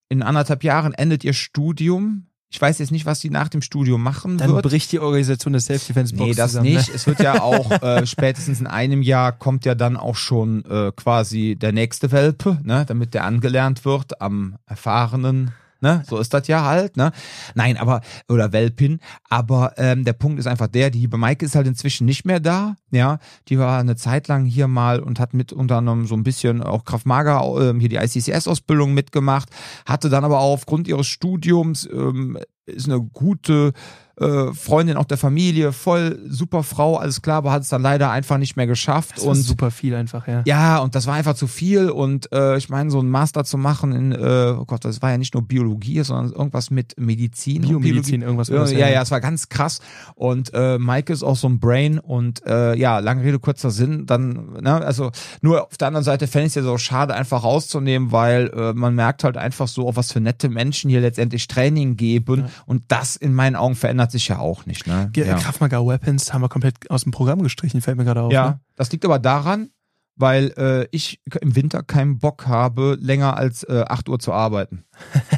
in 0.09 0.21
anderthalb 0.21 0.63
Jahren 0.63 0.93
endet 0.93 1.23
ihr 1.23 1.33
Studium. 1.33 2.27
Ich 2.49 2.61
weiß 2.61 2.77
jetzt 2.77 2.91
nicht, 2.91 3.07
was 3.07 3.19
sie 3.19 3.31
nach 3.31 3.47
dem 3.49 3.63
Studium 3.63 4.03
machen 4.03 4.37
Dann 4.37 4.53
wird. 4.53 4.63
bricht 4.63 4.91
die 4.91 4.99
Organisation 4.99 5.53
des 5.53 5.65
Self-Defense 5.65 6.13
Box 6.15 6.27
Nee, 6.29 6.35
das 6.35 6.51
zusammen. 6.51 6.71
nicht. 6.71 6.89
Es 6.89 7.07
wird 7.07 7.19
ja 7.19 7.41
auch 7.41 7.71
äh, 7.81 8.05
spätestens 8.05 8.59
in 8.59 8.67
einem 8.67 9.01
Jahr 9.01 9.31
kommt 9.31 9.65
ja 9.65 9.73
dann 9.73 9.97
auch 9.97 10.15
schon 10.15 10.63
äh, 10.65 10.91
quasi 10.95 11.55
der 11.59 11.71
nächste 11.71 12.11
Welpe, 12.11 12.59
ne, 12.63 12.85
damit 12.87 13.15
der 13.15 13.23
angelernt 13.25 13.85
wird 13.85 14.21
am 14.21 14.57
erfahrenen. 14.67 15.51
Ne, 15.83 16.01
so 16.07 16.17
ist 16.17 16.33
das 16.33 16.47
ja 16.47 16.63
halt, 16.63 16.95
ne? 16.95 17.11
Nein, 17.55 17.75
aber, 17.75 17.99
oder 18.29 18.53
Welpin, 18.53 19.01
aber 19.29 19.73
ähm, 19.75 20.05
der 20.05 20.13
Punkt 20.13 20.39
ist 20.39 20.47
einfach 20.47 20.67
der, 20.67 20.89
die 20.91 20.99
liebe 20.99 21.17
Maike 21.17 21.45
ist 21.45 21.55
halt 21.55 21.67
inzwischen 21.67 22.05
nicht 22.05 22.23
mehr 22.23 22.39
da, 22.39 22.77
ja. 22.89 23.19
Die 23.49 23.59
war 23.59 23.81
eine 23.81 23.97
Zeit 23.97 24.29
lang 24.29 24.45
hier 24.45 24.69
mal 24.69 25.01
und 25.01 25.19
hat 25.19 25.33
mit 25.33 25.51
unter 25.51 25.79
anderem 25.79 26.07
so 26.07 26.15
ein 26.15 26.23
bisschen 26.23 26.63
auch 26.63 26.85
Kraftmager, 26.85 27.43
ähm, 27.59 27.81
hier 27.81 27.89
die 27.89 27.97
ICCS-Ausbildung 27.97 28.93
mitgemacht, 28.93 29.49
hatte 29.85 30.07
dann 30.07 30.23
aber 30.23 30.39
auch 30.39 30.53
aufgrund 30.53 30.87
ihres 30.87 31.07
Studiums, 31.07 31.85
ähm, 31.91 32.37
ist 32.65 32.87
eine 32.87 33.01
gute 33.01 33.73
äh, 34.19 34.53
Freundin 34.53 34.97
auch 34.97 35.05
der 35.05 35.17
Familie, 35.17 35.71
voll 35.71 36.19
super 36.27 36.63
Frau, 36.63 36.97
alles 36.97 37.21
klar, 37.21 37.37
aber 37.37 37.51
hat 37.51 37.63
es 37.63 37.69
dann 37.69 37.81
leider 37.81 38.11
einfach 38.11 38.37
nicht 38.37 38.55
mehr 38.55 38.67
geschafft. 38.67 39.13
Das 39.15 39.25
war 39.25 39.31
und 39.31 39.41
super 39.41 39.71
viel 39.71 39.95
einfach, 39.95 40.27
ja. 40.27 40.43
ja, 40.45 40.77
und 40.79 40.93
das 40.93 41.07
war 41.07 41.15
einfach 41.15 41.33
zu 41.33 41.47
viel. 41.47 41.89
Und 41.89 42.31
äh, 42.31 42.57
ich 42.57 42.69
meine, 42.69 42.91
so 42.91 42.99
ein 42.99 43.09
Master 43.09 43.43
zu 43.43 43.57
machen 43.57 43.91
in, 43.91 44.11
äh, 44.11 44.55
oh 44.57 44.65
Gott, 44.65 44.85
das 44.85 45.01
war 45.01 45.09
ja 45.11 45.17
nicht 45.17 45.33
nur 45.33 45.43
Biologie, 45.43 46.03
sondern 46.03 46.31
irgendwas 46.31 46.69
mit 46.69 46.93
Medizin. 46.99 47.63
Biomedizin, 47.63 48.21
irgendwas 48.21 48.49
ja, 48.49 48.65
ja, 48.67 48.89
ja, 48.89 49.01
es 49.01 49.09
war 49.09 49.19
ganz 49.19 49.49
krass. 49.49 49.79
Und 50.15 50.51
äh, 50.53 50.77
Mike 50.77 51.11
ist 51.11 51.23
auch 51.23 51.35
so 51.35 51.47
ein 51.47 51.59
Brain 51.59 51.97
und 51.97 52.45
äh, 52.45 52.75
ja, 52.75 52.99
lange 52.99 53.23
Rede, 53.23 53.39
kurzer 53.39 53.71
Sinn. 53.71 54.05
Dann, 54.05 54.53
ne, 54.61 54.73
also 54.73 55.11
nur 55.41 55.67
auf 55.67 55.77
der 55.77 55.87
anderen 55.87 56.03
Seite 56.03 56.27
fände 56.27 56.47
ich 56.47 56.51
es 56.51 56.55
ja 56.55 56.61
so 56.63 56.77
schade, 56.77 57.15
einfach 57.15 57.43
rauszunehmen, 57.43 58.11
weil 58.11 58.51
äh, 58.55 58.73
man 58.73 58.93
merkt 58.93 59.23
halt 59.23 59.37
einfach 59.37 59.67
so, 59.67 59.87
auf 59.87 59.95
was 59.95 60.11
für 60.11 60.19
nette 60.19 60.49
Menschen 60.49 60.89
hier 60.89 61.01
letztendlich 61.01 61.47
Training 61.47 61.97
geben. 61.97 62.41
Ja. 62.41 62.49
Und 62.67 62.83
das 62.89 63.15
in 63.15 63.33
meinen 63.33 63.55
Augen 63.55 63.75
verändert 63.75 64.02
sich 64.11 64.27
ja 64.27 64.39
auch 64.39 64.65
nicht. 64.65 64.87
Ne? 64.87 65.11
Ja. 65.15 65.35
Kraftmager 65.35 65.85
Weapons 65.85 66.33
haben 66.33 66.41
wir 66.41 66.49
komplett 66.49 66.89
aus 66.89 67.03
dem 67.03 67.11
Programm 67.11 67.41
gestrichen, 67.43 67.81
fällt 67.81 67.97
mir 67.97 68.05
gerade 68.05 68.21
auf. 68.21 68.31
Ja, 68.31 68.49
Ne? 68.49 68.59
das 68.75 68.91
liegt 68.91 69.05
aber 69.05 69.19
daran, 69.19 69.69
weil 70.15 70.53
äh, 70.57 70.87
ich 70.91 71.21
im 71.41 71.55
Winter 71.55 71.81
keinen 71.83 72.19
Bock 72.19 72.47
habe, 72.47 72.97
länger 72.99 73.35
als 73.37 73.63
äh, 73.63 73.83
8 73.87 74.09
Uhr 74.09 74.19
zu 74.19 74.31
arbeiten. 74.33 74.83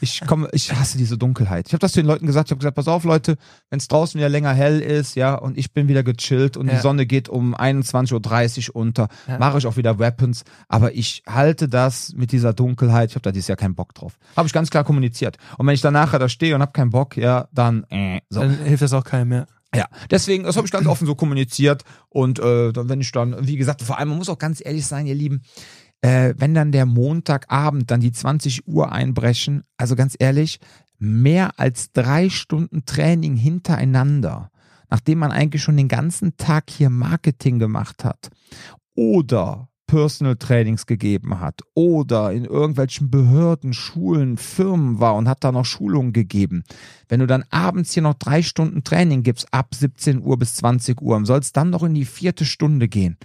Ich 0.00 0.20
komme, 0.26 0.48
ich 0.52 0.72
hasse 0.72 0.98
diese 0.98 1.16
Dunkelheit. 1.18 1.66
Ich 1.68 1.72
habe 1.72 1.80
das 1.80 1.92
zu 1.92 2.00
den 2.00 2.06
Leuten 2.06 2.26
gesagt, 2.26 2.48
ich 2.48 2.50
habe 2.50 2.58
gesagt, 2.58 2.76
pass 2.76 2.88
auf 2.88 3.04
Leute, 3.04 3.36
wenn 3.70 3.78
es 3.78 3.88
draußen 3.88 4.18
wieder 4.18 4.28
länger 4.28 4.52
hell 4.52 4.80
ist, 4.80 5.14
ja, 5.16 5.34
und 5.34 5.56
ich 5.58 5.72
bin 5.72 5.88
wieder 5.88 6.02
gechillt 6.02 6.56
und 6.56 6.68
Ja. 6.68 6.74
die 6.74 6.80
Sonne 6.80 7.06
geht 7.06 7.28
um 7.28 7.54
21.30 7.54 8.70
Uhr 8.70 8.76
unter, 8.76 9.08
Ja. 9.28 9.38
mache 9.38 9.58
ich 9.58 9.66
auch 9.66 9.76
wieder 9.76 9.98
Weapons, 9.98 10.44
aber 10.68 10.94
ich 10.94 11.22
halte 11.28 11.68
das 11.68 12.12
mit 12.14 12.32
dieser 12.32 12.52
Dunkelheit, 12.52 13.10
ich 13.10 13.14
habe 13.14 13.22
da 13.22 13.32
dieses 13.32 13.48
Jahr 13.48 13.56
keinen 13.56 13.74
Bock 13.74 13.94
drauf. 13.94 14.18
Habe 14.36 14.46
ich 14.46 14.52
ganz 14.52 14.70
klar 14.70 14.84
kommuniziert. 14.84 15.36
Und 15.58 15.66
wenn 15.66 15.74
ich 15.74 15.80
dann 15.80 15.94
nachher 15.94 16.18
da 16.18 16.28
stehe 16.28 16.54
und 16.54 16.62
habe 16.62 16.72
keinen 16.72 16.90
Bock, 16.90 17.16
ja, 17.16 17.48
dann 17.52 17.84
äh, 17.90 18.20
so. 18.28 18.40
Dann 18.40 18.58
hilft 18.58 18.82
das 18.82 18.92
auch 18.92 19.04
keinem 19.04 19.28
mehr. 19.28 19.46
Ja, 19.74 19.86
deswegen, 20.10 20.44
das 20.44 20.56
habe 20.56 20.66
ich 20.66 20.72
ganz 20.72 20.86
offen 20.86 21.06
so 21.06 21.14
kommuniziert. 21.14 21.82
Und 22.08 22.38
äh, 22.38 22.72
dann, 22.72 22.88
wenn 22.88 23.00
ich 23.00 23.12
dann, 23.12 23.36
wie 23.46 23.56
gesagt, 23.56 23.82
vor 23.82 23.98
allem, 23.98 24.08
man 24.08 24.18
muss 24.18 24.28
auch 24.28 24.38
ganz 24.38 24.64
ehrlich 24.64 24.86
sein, 24.86 25.06
ihr 25.06 25.14
Lieben, 25.14 25.42
äh, 26.00 26.34
wenn 26.36 26.54
dann 26.54 26.72
der 26.72 26.86
Montagabend 26.86 27.90
dann 27.90 28.00
die 28.00 28.12
20 28.12 28.66
Uhr 28.66 28.92
einbrechen, 28.92 29.64
also 29.76 29.96
ganz 29.96 30.16
ehrlich, 30.18 30.60
mehr 30.98 31.58
als 31.58 31.92
drei 31.92 32.30
Stunden 32.30 32.84
Training 32.84 33.36
hintereinander, 33.36 34.50
nachdem 34.90 35.18
man 35.18 35.32
eigentlich 35.32 35.62
schon 35.62 35.76
den 35.76 35.88
ganzen 35.88 36.36
Tag 36.36 36.70
hier 36.70 36.90
Marketing 36.90 37.58
gemacht 37.58 38.04
hat 38.04 38.30
oder 38.94 39.68
Personal 39.86 40.36
Trainings 40.36 40.86
gegeben 40.86 41.38
hat 41.40 41.60
oder 41.74 42.32
in 42.32 42.44
irgendwelchen 42.44 43.10
Behörden, 43.10 43.72
Schulen, 43.72 44.36
Firmen 44.36 44.98
war 44.98 45.14
und 45.14 45.28
hat 45.28 45.44
da 45.44 45.52
noch 45.52 45.64
Schulungen 45.64 46.12
gegeben. 46.12 46.64
Wenn 47.08 47.20
du 47.20 47.26
dann 47.26 47.44
abends 47.50 47.92
hier 47.92 48.02
noch 48.02 48.14
drei 48.14 48.42
Stunden 48.42 48.82
Training 48.82 49.22
gibst, 49.22 49.52
ab 49.52 49.74
17 49.74 50.22
Uhr 50.22 50.38
bis 50.38 50.56
20 50.56 51.00
Uhr, 51.00 51.24
soll 51.24 51.38
es 51.38 51.52
dann 51.52 51.70
noch 51.70 51.84
in 51.84 51.94
die 51.94 52.04
vierte 52.04 52.44
Stunde 52.44 52.88
gehen. 52.88 53.16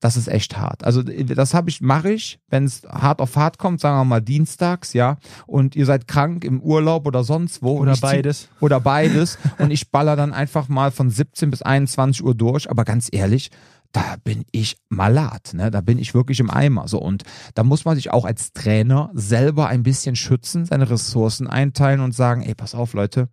Das 0.00 0.16
ist 0.18 0.28
echt 0.28 0.56
hart. 0.58 0.84
Also 0.84 1.02
das 1.02 1.54
habe 1.54 1.70
ich, 1.70 1.80
mache 1.80 2.12
ich, 2.12 2.38
wenn 2.48 2.64
es 2.64 2.82
hart 2.86 3.20
auf 3.20 3.36
hart 3.36 3.58
kommt, 3.58 3.80
sagen 3.80 3.96
wir 3.98 4.04
mal 4.04 4.20
dienstags, 4.20 4.92
ja, 4.92 5.16
und 5.46 5.76
ihr 5.76 5.86
seid 5.86 6.06
krank 6.06 6.44
im 6.44 6.60
Urlaub 6.60 7.06
oder 7.06 7.24
sonst 7.24 7.62
wo. 7.62 7.78
Oder 7.78 7.92
ich 7.92 7.98
zieh- 7.98 8.02
beides. 8.02 8.48
oder 8.60 8.80
beides. 8.80 9.38
und 9.58 9.70
ich 9.70 9.90
baller 9.90 10.16
dann 10.16 10.32
einfach 10.34 10.68
mal 10.68 10.90
von 10.90 11.08
17 11.08 11.50
bis 11.50 11.62
21 11.62 12.22
Uhr 12.22 12.34
durch. 12.34 12.70
Aber 12.70 12.84
ganz 12.84 13.08
ehrlich, 13.12 13.50
da 13.92 14.16
bin 14.24 14.44
ich 14.50 14.76
malat, 14.88 15.52
ne? 15.54 15.70
Da 15.70 15.80
bin 15.80 15.98
ich 15.98 16.12
wirklich 16.14 16.40
im 16.40 16.50
Eimer. 16.50 16.88
So 16.88 16.98
und 17.00 17.22
da 17.54 17.62
muss 17.62 17.84
man 17.84 17.94
sich 17.96 18.10
auch 18.10 18.24
als 18.24 18.52
Trainer 18.52 19.10
selber 19.14 19.68
ein 19.68 19.84
bisschen 19.84 20.16
schützen, 20.16 20.66
seine 20.66 20.90
Ressourcen 20.90 21.46
einteilen 21.46 22.00
und 22.00 22.12
sagen, 22.12 22.42
ey, 22.42 22.54
pass 22.56 22.74
auf, 22.74 22.92
Leute, 22.92 23.28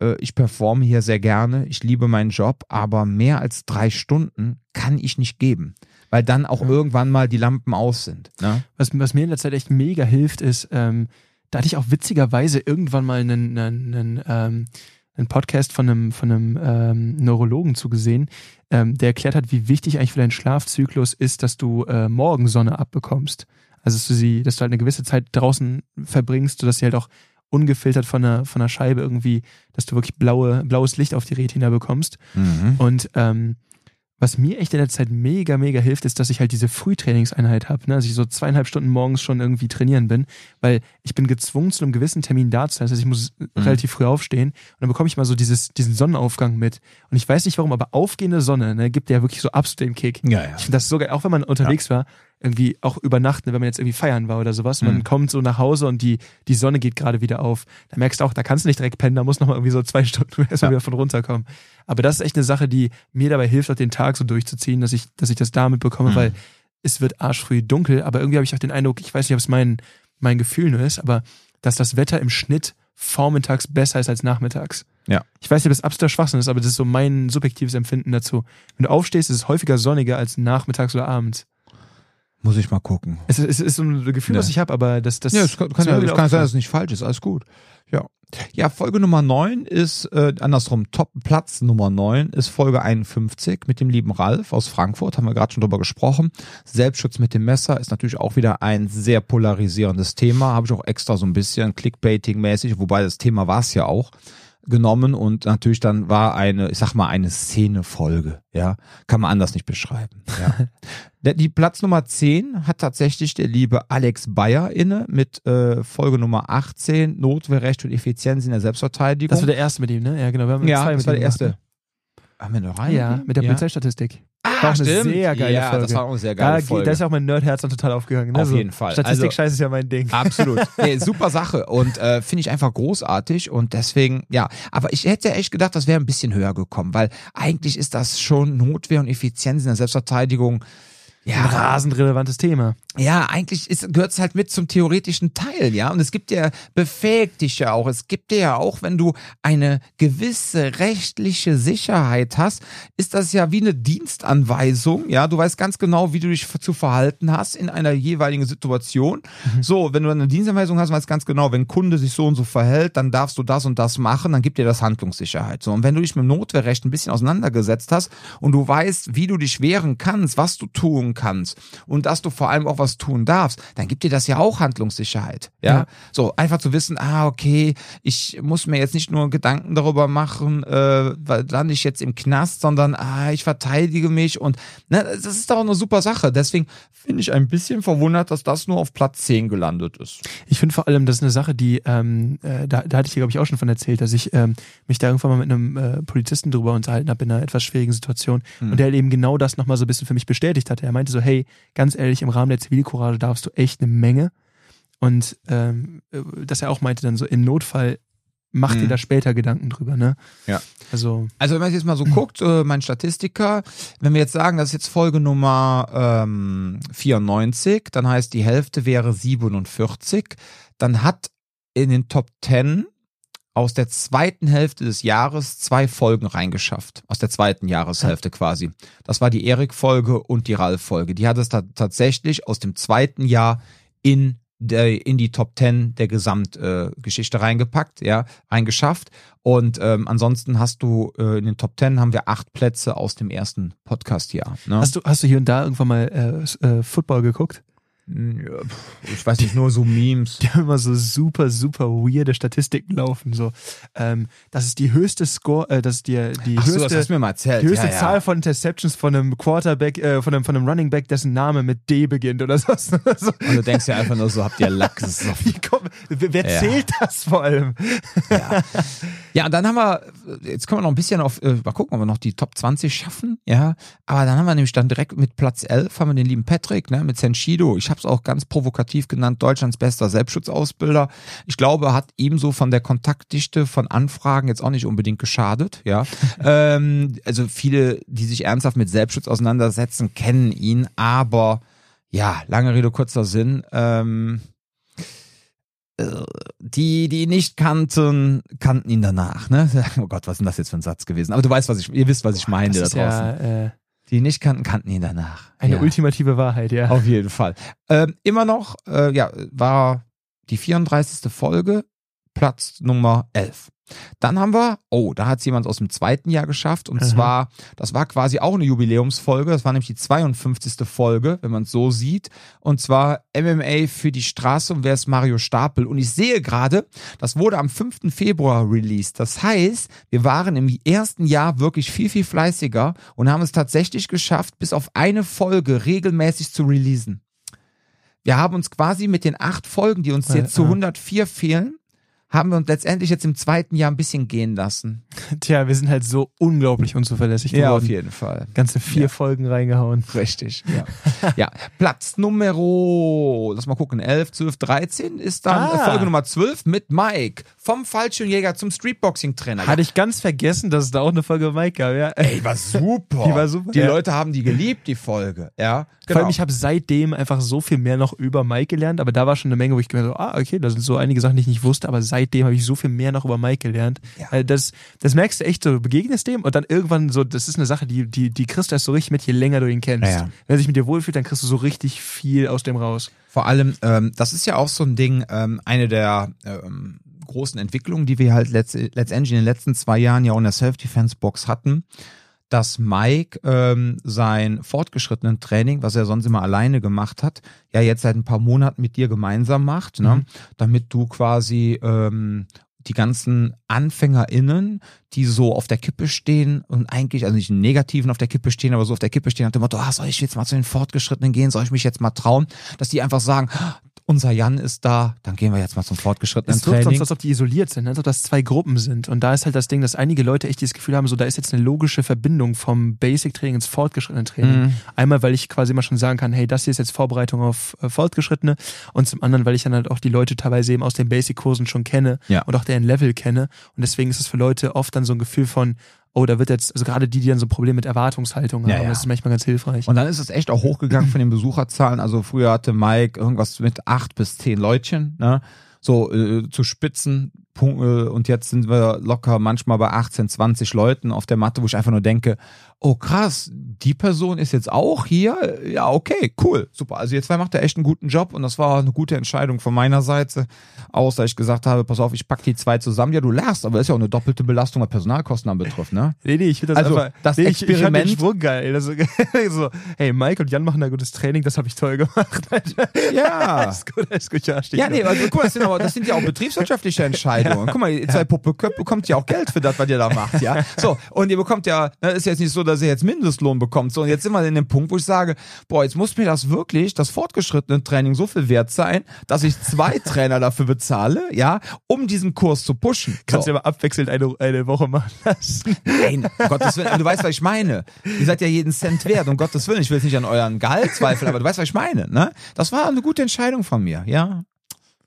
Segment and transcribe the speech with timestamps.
[0.00, 4.60] äh, ich performe hier sehr gerne, ich liebe meinen Job, aber mehr als drei Stunden
[4.72, 5.74] kann ich nicht geben,
[6.10, 6.68] weil dann auch Ja.
[6.68, 8.30] irgendwann mal die Lampen aus sind.
[8.40, 8.62] Ne?
[8.76, 11.08] Was, was mir in der Zeit echt mega hilft, ist, ähm,
[11.50, 14.64] da hatte ich auch witzigerweise irgendwann mal einen, einen, einen, ähm,
[15.14, 18.28] einen Podcast von einem, von einem ähm, Neurologen zugesehen,
[18.70, 22.78] ähm, der erklärt hat, wie wichtig eigentlich für deinen Schlafzyklus ist, dass du äh, Morgensonne
[22.78, 23.46] abbekommst.
[23.82, 26.94] Also dass du sie, dass du halt eine gewisse Zeit draußen verbringst, sodass sie halt
[26.94, 27.08] auch
[27.50, 29.40] ungefiltert von einer, von einer Scheibe irgendwie,
[29.72, 32.18] dass du wirklich blaue, blaues Licht auf die Retina bekommst.
[32.34, 32.74] Mhm.
[32.78, 33.56] Und ähm,
[34.18, 37.68] was mir echt in der Zeit mega, mega hilft, ist, dass ich halt diese Frühtrainingseinheit
[37.68, 37.94] habe, ne?
[37.96, 40.26] dass ich so zweieinhalb Stunden morgens schon irgendwie trainieren bin,
[40.60, 42.86] weil ich bin gezwungen, zu einem gewissen Termin da zu sein.
[42.86, 45.94] Das heißt, ich muss relativ früh aufstehen und dann bekomme ich mal so dieses, diesen
[45.94, 46.80] Sonnenaufgang mit.
[47.10, 49.94] Und ich weiß nicht warum, aber aufgehende Sonne ne, gibt ja wirklich so absolut den
[49.94, 50.20] Kick.
[50.24, 50.54] Ja, ja.
[50.56, 52.04] Ich finde das so geil, auch wenn man unterwegs war,
[52.40, 54.88] irgendwie auch über Nacht, ne, wenn man jetzt irgendwie feiern war oder sowas, Mhm.
[54.88, 57.64] man kommt so nach Hause und die, die Sonne geht gerade wieder auf.
[57.88, 59.70] Da merkst du auch, da kannst du nicht direkt pennen, da muss noch mal irgendwie
[59.72, 60.76] so zwei Stunden erstmal Ja.
[60.76, 61.46] wieder von runterkommen.
[61.86, 64.80] Aber das ist echt eine Sache, die mir dabei hilft, auch den Tag so durchzuziehen,
[64.80, 66.14] dass ich, dass ich das damit bekomme, Mhm.
[66.14, 66.32] weil
[66.84, 69.40] es wird arschfrüh dunkel, aber irgendwie habe ich auch den Eindruck, ich weiß nicht, ob
[69.40, 69.78] es mein,
[70.20, 71.22] mein Gefühl nur ist, aber
[71.60, 74.84] dass das Wetter im Schnitt vormittags besser ist als nachmittags.
[75.06, 75.22] Ja.
[75.40, 78.12] Ich weiß nicht, ob das absoluter Schwachsinn ist, aber das ist so mein subjektives Empfinden
[78.12, 78.44] dazu.
[78.76, 81.46] Wenn du aufstehst, ist es häufiger sonniger als nachmittags oder abends.
[82.42, 83.18] Muss ich mal gucken.
[83.26, 84.38] Es ist, es ist so ein Gefühl, Ja.
[84.40, 86.28] was ich habe, aber das, das, ja, kann, das kann, ist mir ja, es kann
[86.28, 87.02] sein, dass es nicht falsch ist.
[87.02, 87.44] Alles gut.
[87.90, 88.06] Ja.
[88.52, 93.80] Ja, Folge Nummer 9 ist, äh, andersrum, Top Platz Nummer 9 ist Folge 51 mit
[93.80, 96.30] dem lieben Ralf aus Frankfurt, haben wir gerade schon drüber gesprochen.
[96.66, 100.84] Selbstschutz mit dem Messer ist natürlich auch wieder ein sehr polarisierendes Thema, habe ich auch
[100.84, 104.10] extra so ein bisschen Clickbaiting-mäßig, wobei das Thema war es ja auch.
[104.66, 108.76] genommen und natürlich dann war eine, ich sag mal, eine Szenefolge, ja.
[109.06, 110.66] Kann man anders nicht beschreiben, ja.
[111.34, 116.48] Die Platz Nummer 10 hat tatsächlich der liebe Alex Bayer inne mit äh, Folge Nummer
[116.50, 119.30] 18, Notwehrrecht und Effizienz in der Selbstverteidigung.
[119.30, 120.20] Das war der erste mit ihm, ne?
[120.20, 120.46] Ja, genau.
[120.46, 121.58] Wir haben ja, zwei das mit war der gemacht, erste.
[122.40, 122.82] Haben wir noch ne?
[122.82, 122.96] einen?
[122.96, 124.22] Ja, mit der Polizeistatistik.
[124.44, 125.02] Ah, War auch eine stimmt.
[125.12, 125.86] sehr geile ja, Folge.
[125.86, 126.84] das war auch eine sehr Da, geile geht- Folge.
[126.84, 128.30] da ist ja auch mein Nerdherz dann total aufgegangen.
[128.32, 128.40] Ne?
[128.40, 128.92] Auf jeden Fall.
[128.92, 130.08] Statistik Also- ist ja mein Ding.
[130.12, 130.60] Absolut.
[130.80, 135.32] Nee, super Sache und äh, finde ich einfach großartig und deswegen, ja, aber ich hätte
[135.32, 139.08] echt gedacht, das wäre ein bisschen höher gekommen, weil eigentlich ist das schon Notwehr und
[139.08, 140.64] Effizienz in der Selbstverteidigung.
[141.28, 142.74] Ja, rasend relevantes Thema.
[142.98, 145.90] Ja, eigentlich gehört es halt mit zum theoretischen Teil, ja.
[145.90, 147.86] Und es gibt ja, befähigt dich ja auch.
[147.86, 152.62] Es gibt dir ja auch, wenn du eine gewisse rechtliche Sicherheit hast,
[152.96, 155.26] ist das ja wie eine Dienstanweisung, ja.
[155.26, 159.22] Du weißt ganz genau, wie du dich zu verhalten hast in einer jeweiligen Situation.
[159.60, 162.34] So, wenn du eine Dienstanweisung hast, weißt ganz genau, wenn ein Kunde sich so und
[162.34, 165.62] so verhält, dann darfst du das und das machen, dann gibt dir das Handlungssicherheit.
[165.62, 169.14] So, und wenn du dich mit dem Notwehrrecht ein bisschen auseinandergesetzt hast und du weißt,
[169.14, 172.78] wie du dich wehren kannst, was du tun kannst und dass du vor allem auch
[172.78, 175.50] was tun darfst, dann gibt dir das ja auch Handlungssicherheit.
[175.62, 175.86] Ja, Ja.
[176.12, 180.62] so einfach zu wissen, ah, okay, ich muss mir jetzt nicht nur Gedanken darüber machen,
[180.64, 184.56] äh, weil lande ich jetzt im Knast, sondern ah, ich verteidige mich und
[184.88, 186.32] ne, das ist doch eine super Sache.
[186.32, 190.20] Deswegen finde ich ein bisschen verwundert, dass das nur auf Platz 10 gelandet ist.
[190.46, 193.14] Ich finde vor allem, das ist eine Sache, die, ähm, äh, da, da hatte ich
[193.14, 194.54] dir, glaube ich, auch schon von erzählt, dass ich ähm,
[194.86, 197.92] mich da irgendwann mal mit einem äh, Polizisten drüber unterhalten habe in einer etwas schwierigen
[197.92, 198.72] Situation Hm.
[198.72, 200.86] und der eben genau das nochmal so ein bisschen für mich bestätigt hatte.
[200.86, 204.30] Er meinte so, hey, ganz ehrlich, im Rahmen der Zivilcourage darfst du echt eine Menge
[205.00, 207.98] und ähm, äh, dass er auch meinte dann so, im Notfall
[208.50, 208.88] mach dir Mhm.
[208.88, 210.16] da später Gedanken drüber, ne?
[210.46, 210.62] Ja.
[210.90, 213.62] Also, Also wenn man jetzt mal so guckt, äh, mein Statistiker,
[214.00, 218.86] wenn wir jetzt sagen, das ist jetzt Folge Nummer ähm, 94, dann heißt die Hälfte
[218.86, 220.36] wäre 47,
[220.78, 221.30] dann hat
[221.74, 222.86] in den Top 10
[223.58, 227.02] aus der zweiten Hälfte des Jahres zwei Folgen reingeschafft.
[227.08, 228.70] Aus der zweiten Jahreshälfte quasi.
[229.02, 231.12] Das war die Erik-Folge und die Ralf-Folge.
[231.16, 233.60] Die hat es ta tatsächlich aus dem zweiten Jahr
[234.00, 239.10] in der, in die Top 10 der Gesamtgeschichte äh, reingepackt, ja, reingeschafft.
[239.42, 243.16] Und ähm, ansonsten hast du äh, in den Top 10 haben wir acht Plätze aus
[243.16, 244.56] dem ersten Podcast-Jahr.
[244.66, 244.76] Ne?
[244.76, 247.64] hast du, hast du hier und da irgendwann mal äh, äh, Football geguckt?
[249.02, 250.38] Ich weiß nicht, nur so Memes.
[250.42, 253.32] Die haben immer so super, super weirde Statistiken laufen.
[253.32, 253.52] So,
[253.94, 256.14] ähm, das ist die höchste Score, äh, das ist die,
[256.46, 257.62] die Ach so, höchste, das hast du mir mal erzählt.
[257.62, 257.98] die höchste ja, ja.
[257.98, 261.62] Zahl von Interceptions von einem Quarterback, äh, von einem, von einem Running Back, dessen Name
[261.62, 262.72] mit D beginnt oder so.
[262.76, 262.96] so.
[262.96, 264.68] Und du denkst ja einfach nur so, habt ihr
[266.08, 266.60] wer wer Ja.
[266.60, 267.74] zählt das vor allem?
[268.30, 268.62] Ja.
[269.34, 270.02] ja, und dann haben wir,
[270.42, 272.56] jetzt können wir noch ein bisschen auf, äh, mal gucken, ob wir noch die Top
[272.56, 273.74] 20 schaffen, ja.
[274.06, 276.90] Aber dann haben wir nämlich dann direkt mit Platz 11 haben wir den lieben Patrick,
[276.90, 277.76] ne, mit Senshido.
[277.76, 281.08] Ich habe es auch ganz provokativ genannt, Deutschlands bester Selbstschutzausbilder.
[281.46, 285.82] Ich glaube, hat ihm so von der Kontaktdichte von Anfragen jetzt auch nicht unbedingt geschadet,
[285.84, 286.04] ja.
[286.44, 291.60] ähm, also viele, die sich ernsthaft mit Selbstschutz auseinandersetzen, kennen ihn, aber
[292.10, 294.40] ja, lange Rede, kurzer Sinn, ähm,
[296.60, 299.68] die, die ihn nicht kannten, kannten ihn danach, ne?
[299.98, 301.32] Oh Gott, was ist denn das jetzt für ein Satz gewesen?
[301.32, 302.96] Aber du weißt, was ich, ihr wisst, was ich meine da draußen.
[303.00, 303.32] ja
[303.64, 303.70] äh,
[304.10, 305.52] Die nicht kannten, kannten ihn danach.
[305.58, 305.80] eine ja.
[305.80, 306.88] ultimative Wahrheit, ja.
[306.88, 307.54] Auf jeden Fall.
[307.88, 310.06] Ähm, immer noch, äh, ja, war
[310.50, 311.30] die 34.
[311.30, 311.84] Folge,
[312.34, 313.68] Platz Nummer 11.
[314.20, 316.88] Dann haben wir, oh, da hat es jemand aus dem zweiten Jahr geschafft.
[316.88, 317.08] Und Aha.
[317.08, 319.50] zwar, das war quasi auch eine Jubiläumsfolge.
[319.50, 320.86] Das war nämlich die 52.
[320.86, 322.30] Folge, wenn man es so sieht.
[322.60, 325.86] Und zwar MMA für die Straße und wer ist Mario Stapel.
[325.86, 326.86] Und ich sehe gerade,
[327.18, 328.12] das wurde am 5.
[328.14, 329.20] Februar released.
[329.20, 334.08] Das heißt, wir waren im ersten Jahr wirklich viel, viel fleißiger und haben es tatsächlich
[334.08, 337.22] geschafft, bis auf eine Folge regelmäßig zu releasen.
[338.24, 340.66] Wir haben uns quasi mit den acht Folgen, die uns Äh, jetzt zu ah.
[340.66, 341.77] 104 fehlen,
[342.30, 345.02] haben wir uns letztendlich jetzt im zweiten Jahr ein bisschen gehen lassen.
[345.40, 347.86] Tja, wir sind halt so unglaublich unzuverlässig geworden.
[347.86, 348.46] jeden Fall.
[348.54, 349.08] Ganze vier Ja.
[349.08, 350.04] Folgen reingehauen.
[350.14, 350.84] Richtig, ja.
[351.36, 351.50] ja.
[351.78, 355.78] Platz Numero, lass mal gucken, 11, 12, 13 ist dann Ah.
[355.84, 357.44] Folge Nummer 12 mit Mike.
[357.56, 359.66] Vom Fallschirmjäger zum Streetboxing-Trainer.
[359.66, 362.08] Hatte ich ganz vergessen, dass es da auch eine Folge Mike gab, ja.
[362.10, 363.24] Ey, war super.
[363.26, 363.86] Die war super, Die ja.
[363.88, 365.50] Leute haben die geliebt, die Folge.
[365.58, 369.12] Ja, Vor allem, ich habe seitdem einfach so viel mehr noch über Mike gelernt, aber
[369.12, 371.20] da war schon eine Menge, wo ich gemerkt habe, ah, okay, da sind so einige
[371.20, 373.68] Sachen, die ich nicht wusste, aber seitdem habe ich so viel mehr noch über Mike
[373.68, 374.00] gelernt.
[374.18, 374.38] Ja.
[374.38, 377.48] Äh, Das, das merkst du echt so, du begegnest dem und dann irgendwann so, das
[377.48, 379.66] ist eine Sache, die, die, die kriegst du erst so richtig mit, je länger du
[379.66, 380.10] ihn kennst.
[380.10, 380.30] Ja, ja.
[380.46, 383.10] Wenn er sich mit dir wohlfühlt, dann kriegst du so richtig viel aus dem raus.
[383.28, 387.60] Vor allem, ähm, das ist ja auch so ein Ding, ähm, eine der ähm, großen
[387.60, 390.52] Entwicklungen, die wir halt letzt, letztendlich in den letzten zwei Jahren ja auch in der
[390.52, 391.84] Self-Defense-Box hatten,
[392.48, 397.42] dass Mike ähm, sein fortgeschrittenen Training, was er sonst immer alleine gemacht hat,
[397.72, 400.16] ja jetzt seit ein paar Monaten mit dir gemeinsam macht, ne?
[400.16, 400.24] Mhm.
[400.56, 402.46] damit du quasi ähm,
[402.86, 404.80] die ganzen AnfängerInnen,
[405.12, 408.50] die so auf der Kippe stehen und eigentlich, also nicht im Negativen auf der Kippe
[408.50, 410.46] stehen, aber so auf der Kippe stehen, nach dem Motto, ah, soll ich jetzt mal
[410.46, 412.46] zu den Fortgeschrittenen gehen, soll ich mich jetzt mal trauen,
[412.78, 413.50] dass die einfach sagen,
[414.08, 416.98] unser Jan ist da, dann gehen wir jetzt mal zum fortgeschrittenen Es wirkt Training.
[416.98, 417.90] sonst, als ob die isoliert sind, ne?
[417.90, 419.08] als ob das zwei Gruppen sind.
[419.08, 421.26] Und da ist halt das Ding, dass einige Leute echt dieses Gefühl haben, so da
[421.26, 424.60] ist jetzt eine logische Verbindung vom Basic-Training ins fortgeschrittene Training.
[424.62, 424.72] Mhm.
[424.96, 427.76] Einmal, weil ich quasi immer schon sagen kann, hey, das hier ist jetzt Vorbereitung auf
[427.82, 428.56] äh, Fortgeschrittene.
[428.94, 431.66] Und zum anderen, weil ich dann halt auch die Leute teilweise eben aus den Basic-Kursen
[431.66, 432.42] schon kenne Ja.
[432.42, 433.42] und auch deren Level kenne.
[433.76, 435.76] Und deswegen ist es für Leute oft dann so ein Gefühl von,
[436.14, 438.70] oh, da wird jetzt, also gerade die, die dann so ein Problem mit Erwartungshaltung haben,
[438.70, 438.88] Ja, ja.
[438.88, 439.86] das ist manchmal ganz hilfreich.
[439.88, 442.00] Und dann ist es echt auch hochgegangen von den Besucherzahlen.
[442.00, 445.40] Also früher hatte Mike irgendwas mit acht bis zehn Leutchen, ne?
[445.80, 447.30] So äh, zu Spitzen.
[447.60, 451.66] Äh, Und jetzt sind wir locker manchmal bei 18, 20 Leuten auf der Matte, wo
[451.66, 452.36] ich einfach nur denke,
[452.80, 455.58] oh krass, die Person ist jetzt auch hier.
[455.66, 456.96] Ja, okay, cool, super.
[456.98, 459.58] Also ihr zwei macht ja echt einen guten Job und das war eine gute Entscheidung
[459.60, 460.46] von meiner Seite.
[460.92, 463.12] Außer ich gesagt habe, pass auf, ich pack die zwei zusammen.
[463.12, 466.14] Ja, du lernst, aber das ist ja auch eine doppelte Belastung, was Personalkosten anbetrifft, ne?
[466.24, 468.72] Nee, nee, ich finde das Also, einfach, das nee, ich, ich Experiment- Schwung geil.
[468.72, 468.84] Das
[469.50, 472.46] so, hey, Mike und Jan machen da gutes Training, das habe ich toll gemacht.
[473.12, 473.64] Ja.
[473.64, 476.06] ist gut, ist gut, ja, Ja, nee, also, guck mal, das sind, aber, das sind
[476.06, 477.66] ja auch betriebswirtschaftliche Entscheidungen.
[477.70, 480.40] Guck mal, ihr zwei Puppeköpfe bekommt ja auch Geld für das, was ihr da macht,
[480.40, 480.64] ja.
[480.78, 483.92] So, und ihr bekommt ja, ne, ist jetzt nicht so, dass ihr jetzt Mindestlohn bekommt.
[483.92, 485.34] So, und jetzt sind wir in dem Punkt, wo ich sage,
[485.68, 489.60] boah, jetzt muss mir das wirklich, das fortgeschrittene Training so viel wert sein, dass ich
[489.60, 493.18] zwei Trainer dafür bezahle, ja, um diesen Kurs zu pushen.
[493.26, 493.52] Kannst so.
[493.52, 495.76] du ja mal abwechselnd eine, eine Woche machen lassen.
[495.84, 497.84] Nein, um Gottes Willen, aber du weißt, was ich meine.
[498.04, 499.80] Ihr seid ja jeden Cent wert, um Gottes Willen.
[499.80, 502.32] Ich will jetzt nicht an euren Gehalt zweifeln, aber du weißt, was ich meine, ne?
[502.54, 504.44] Das war eine gute Entscheidung von mir, ja.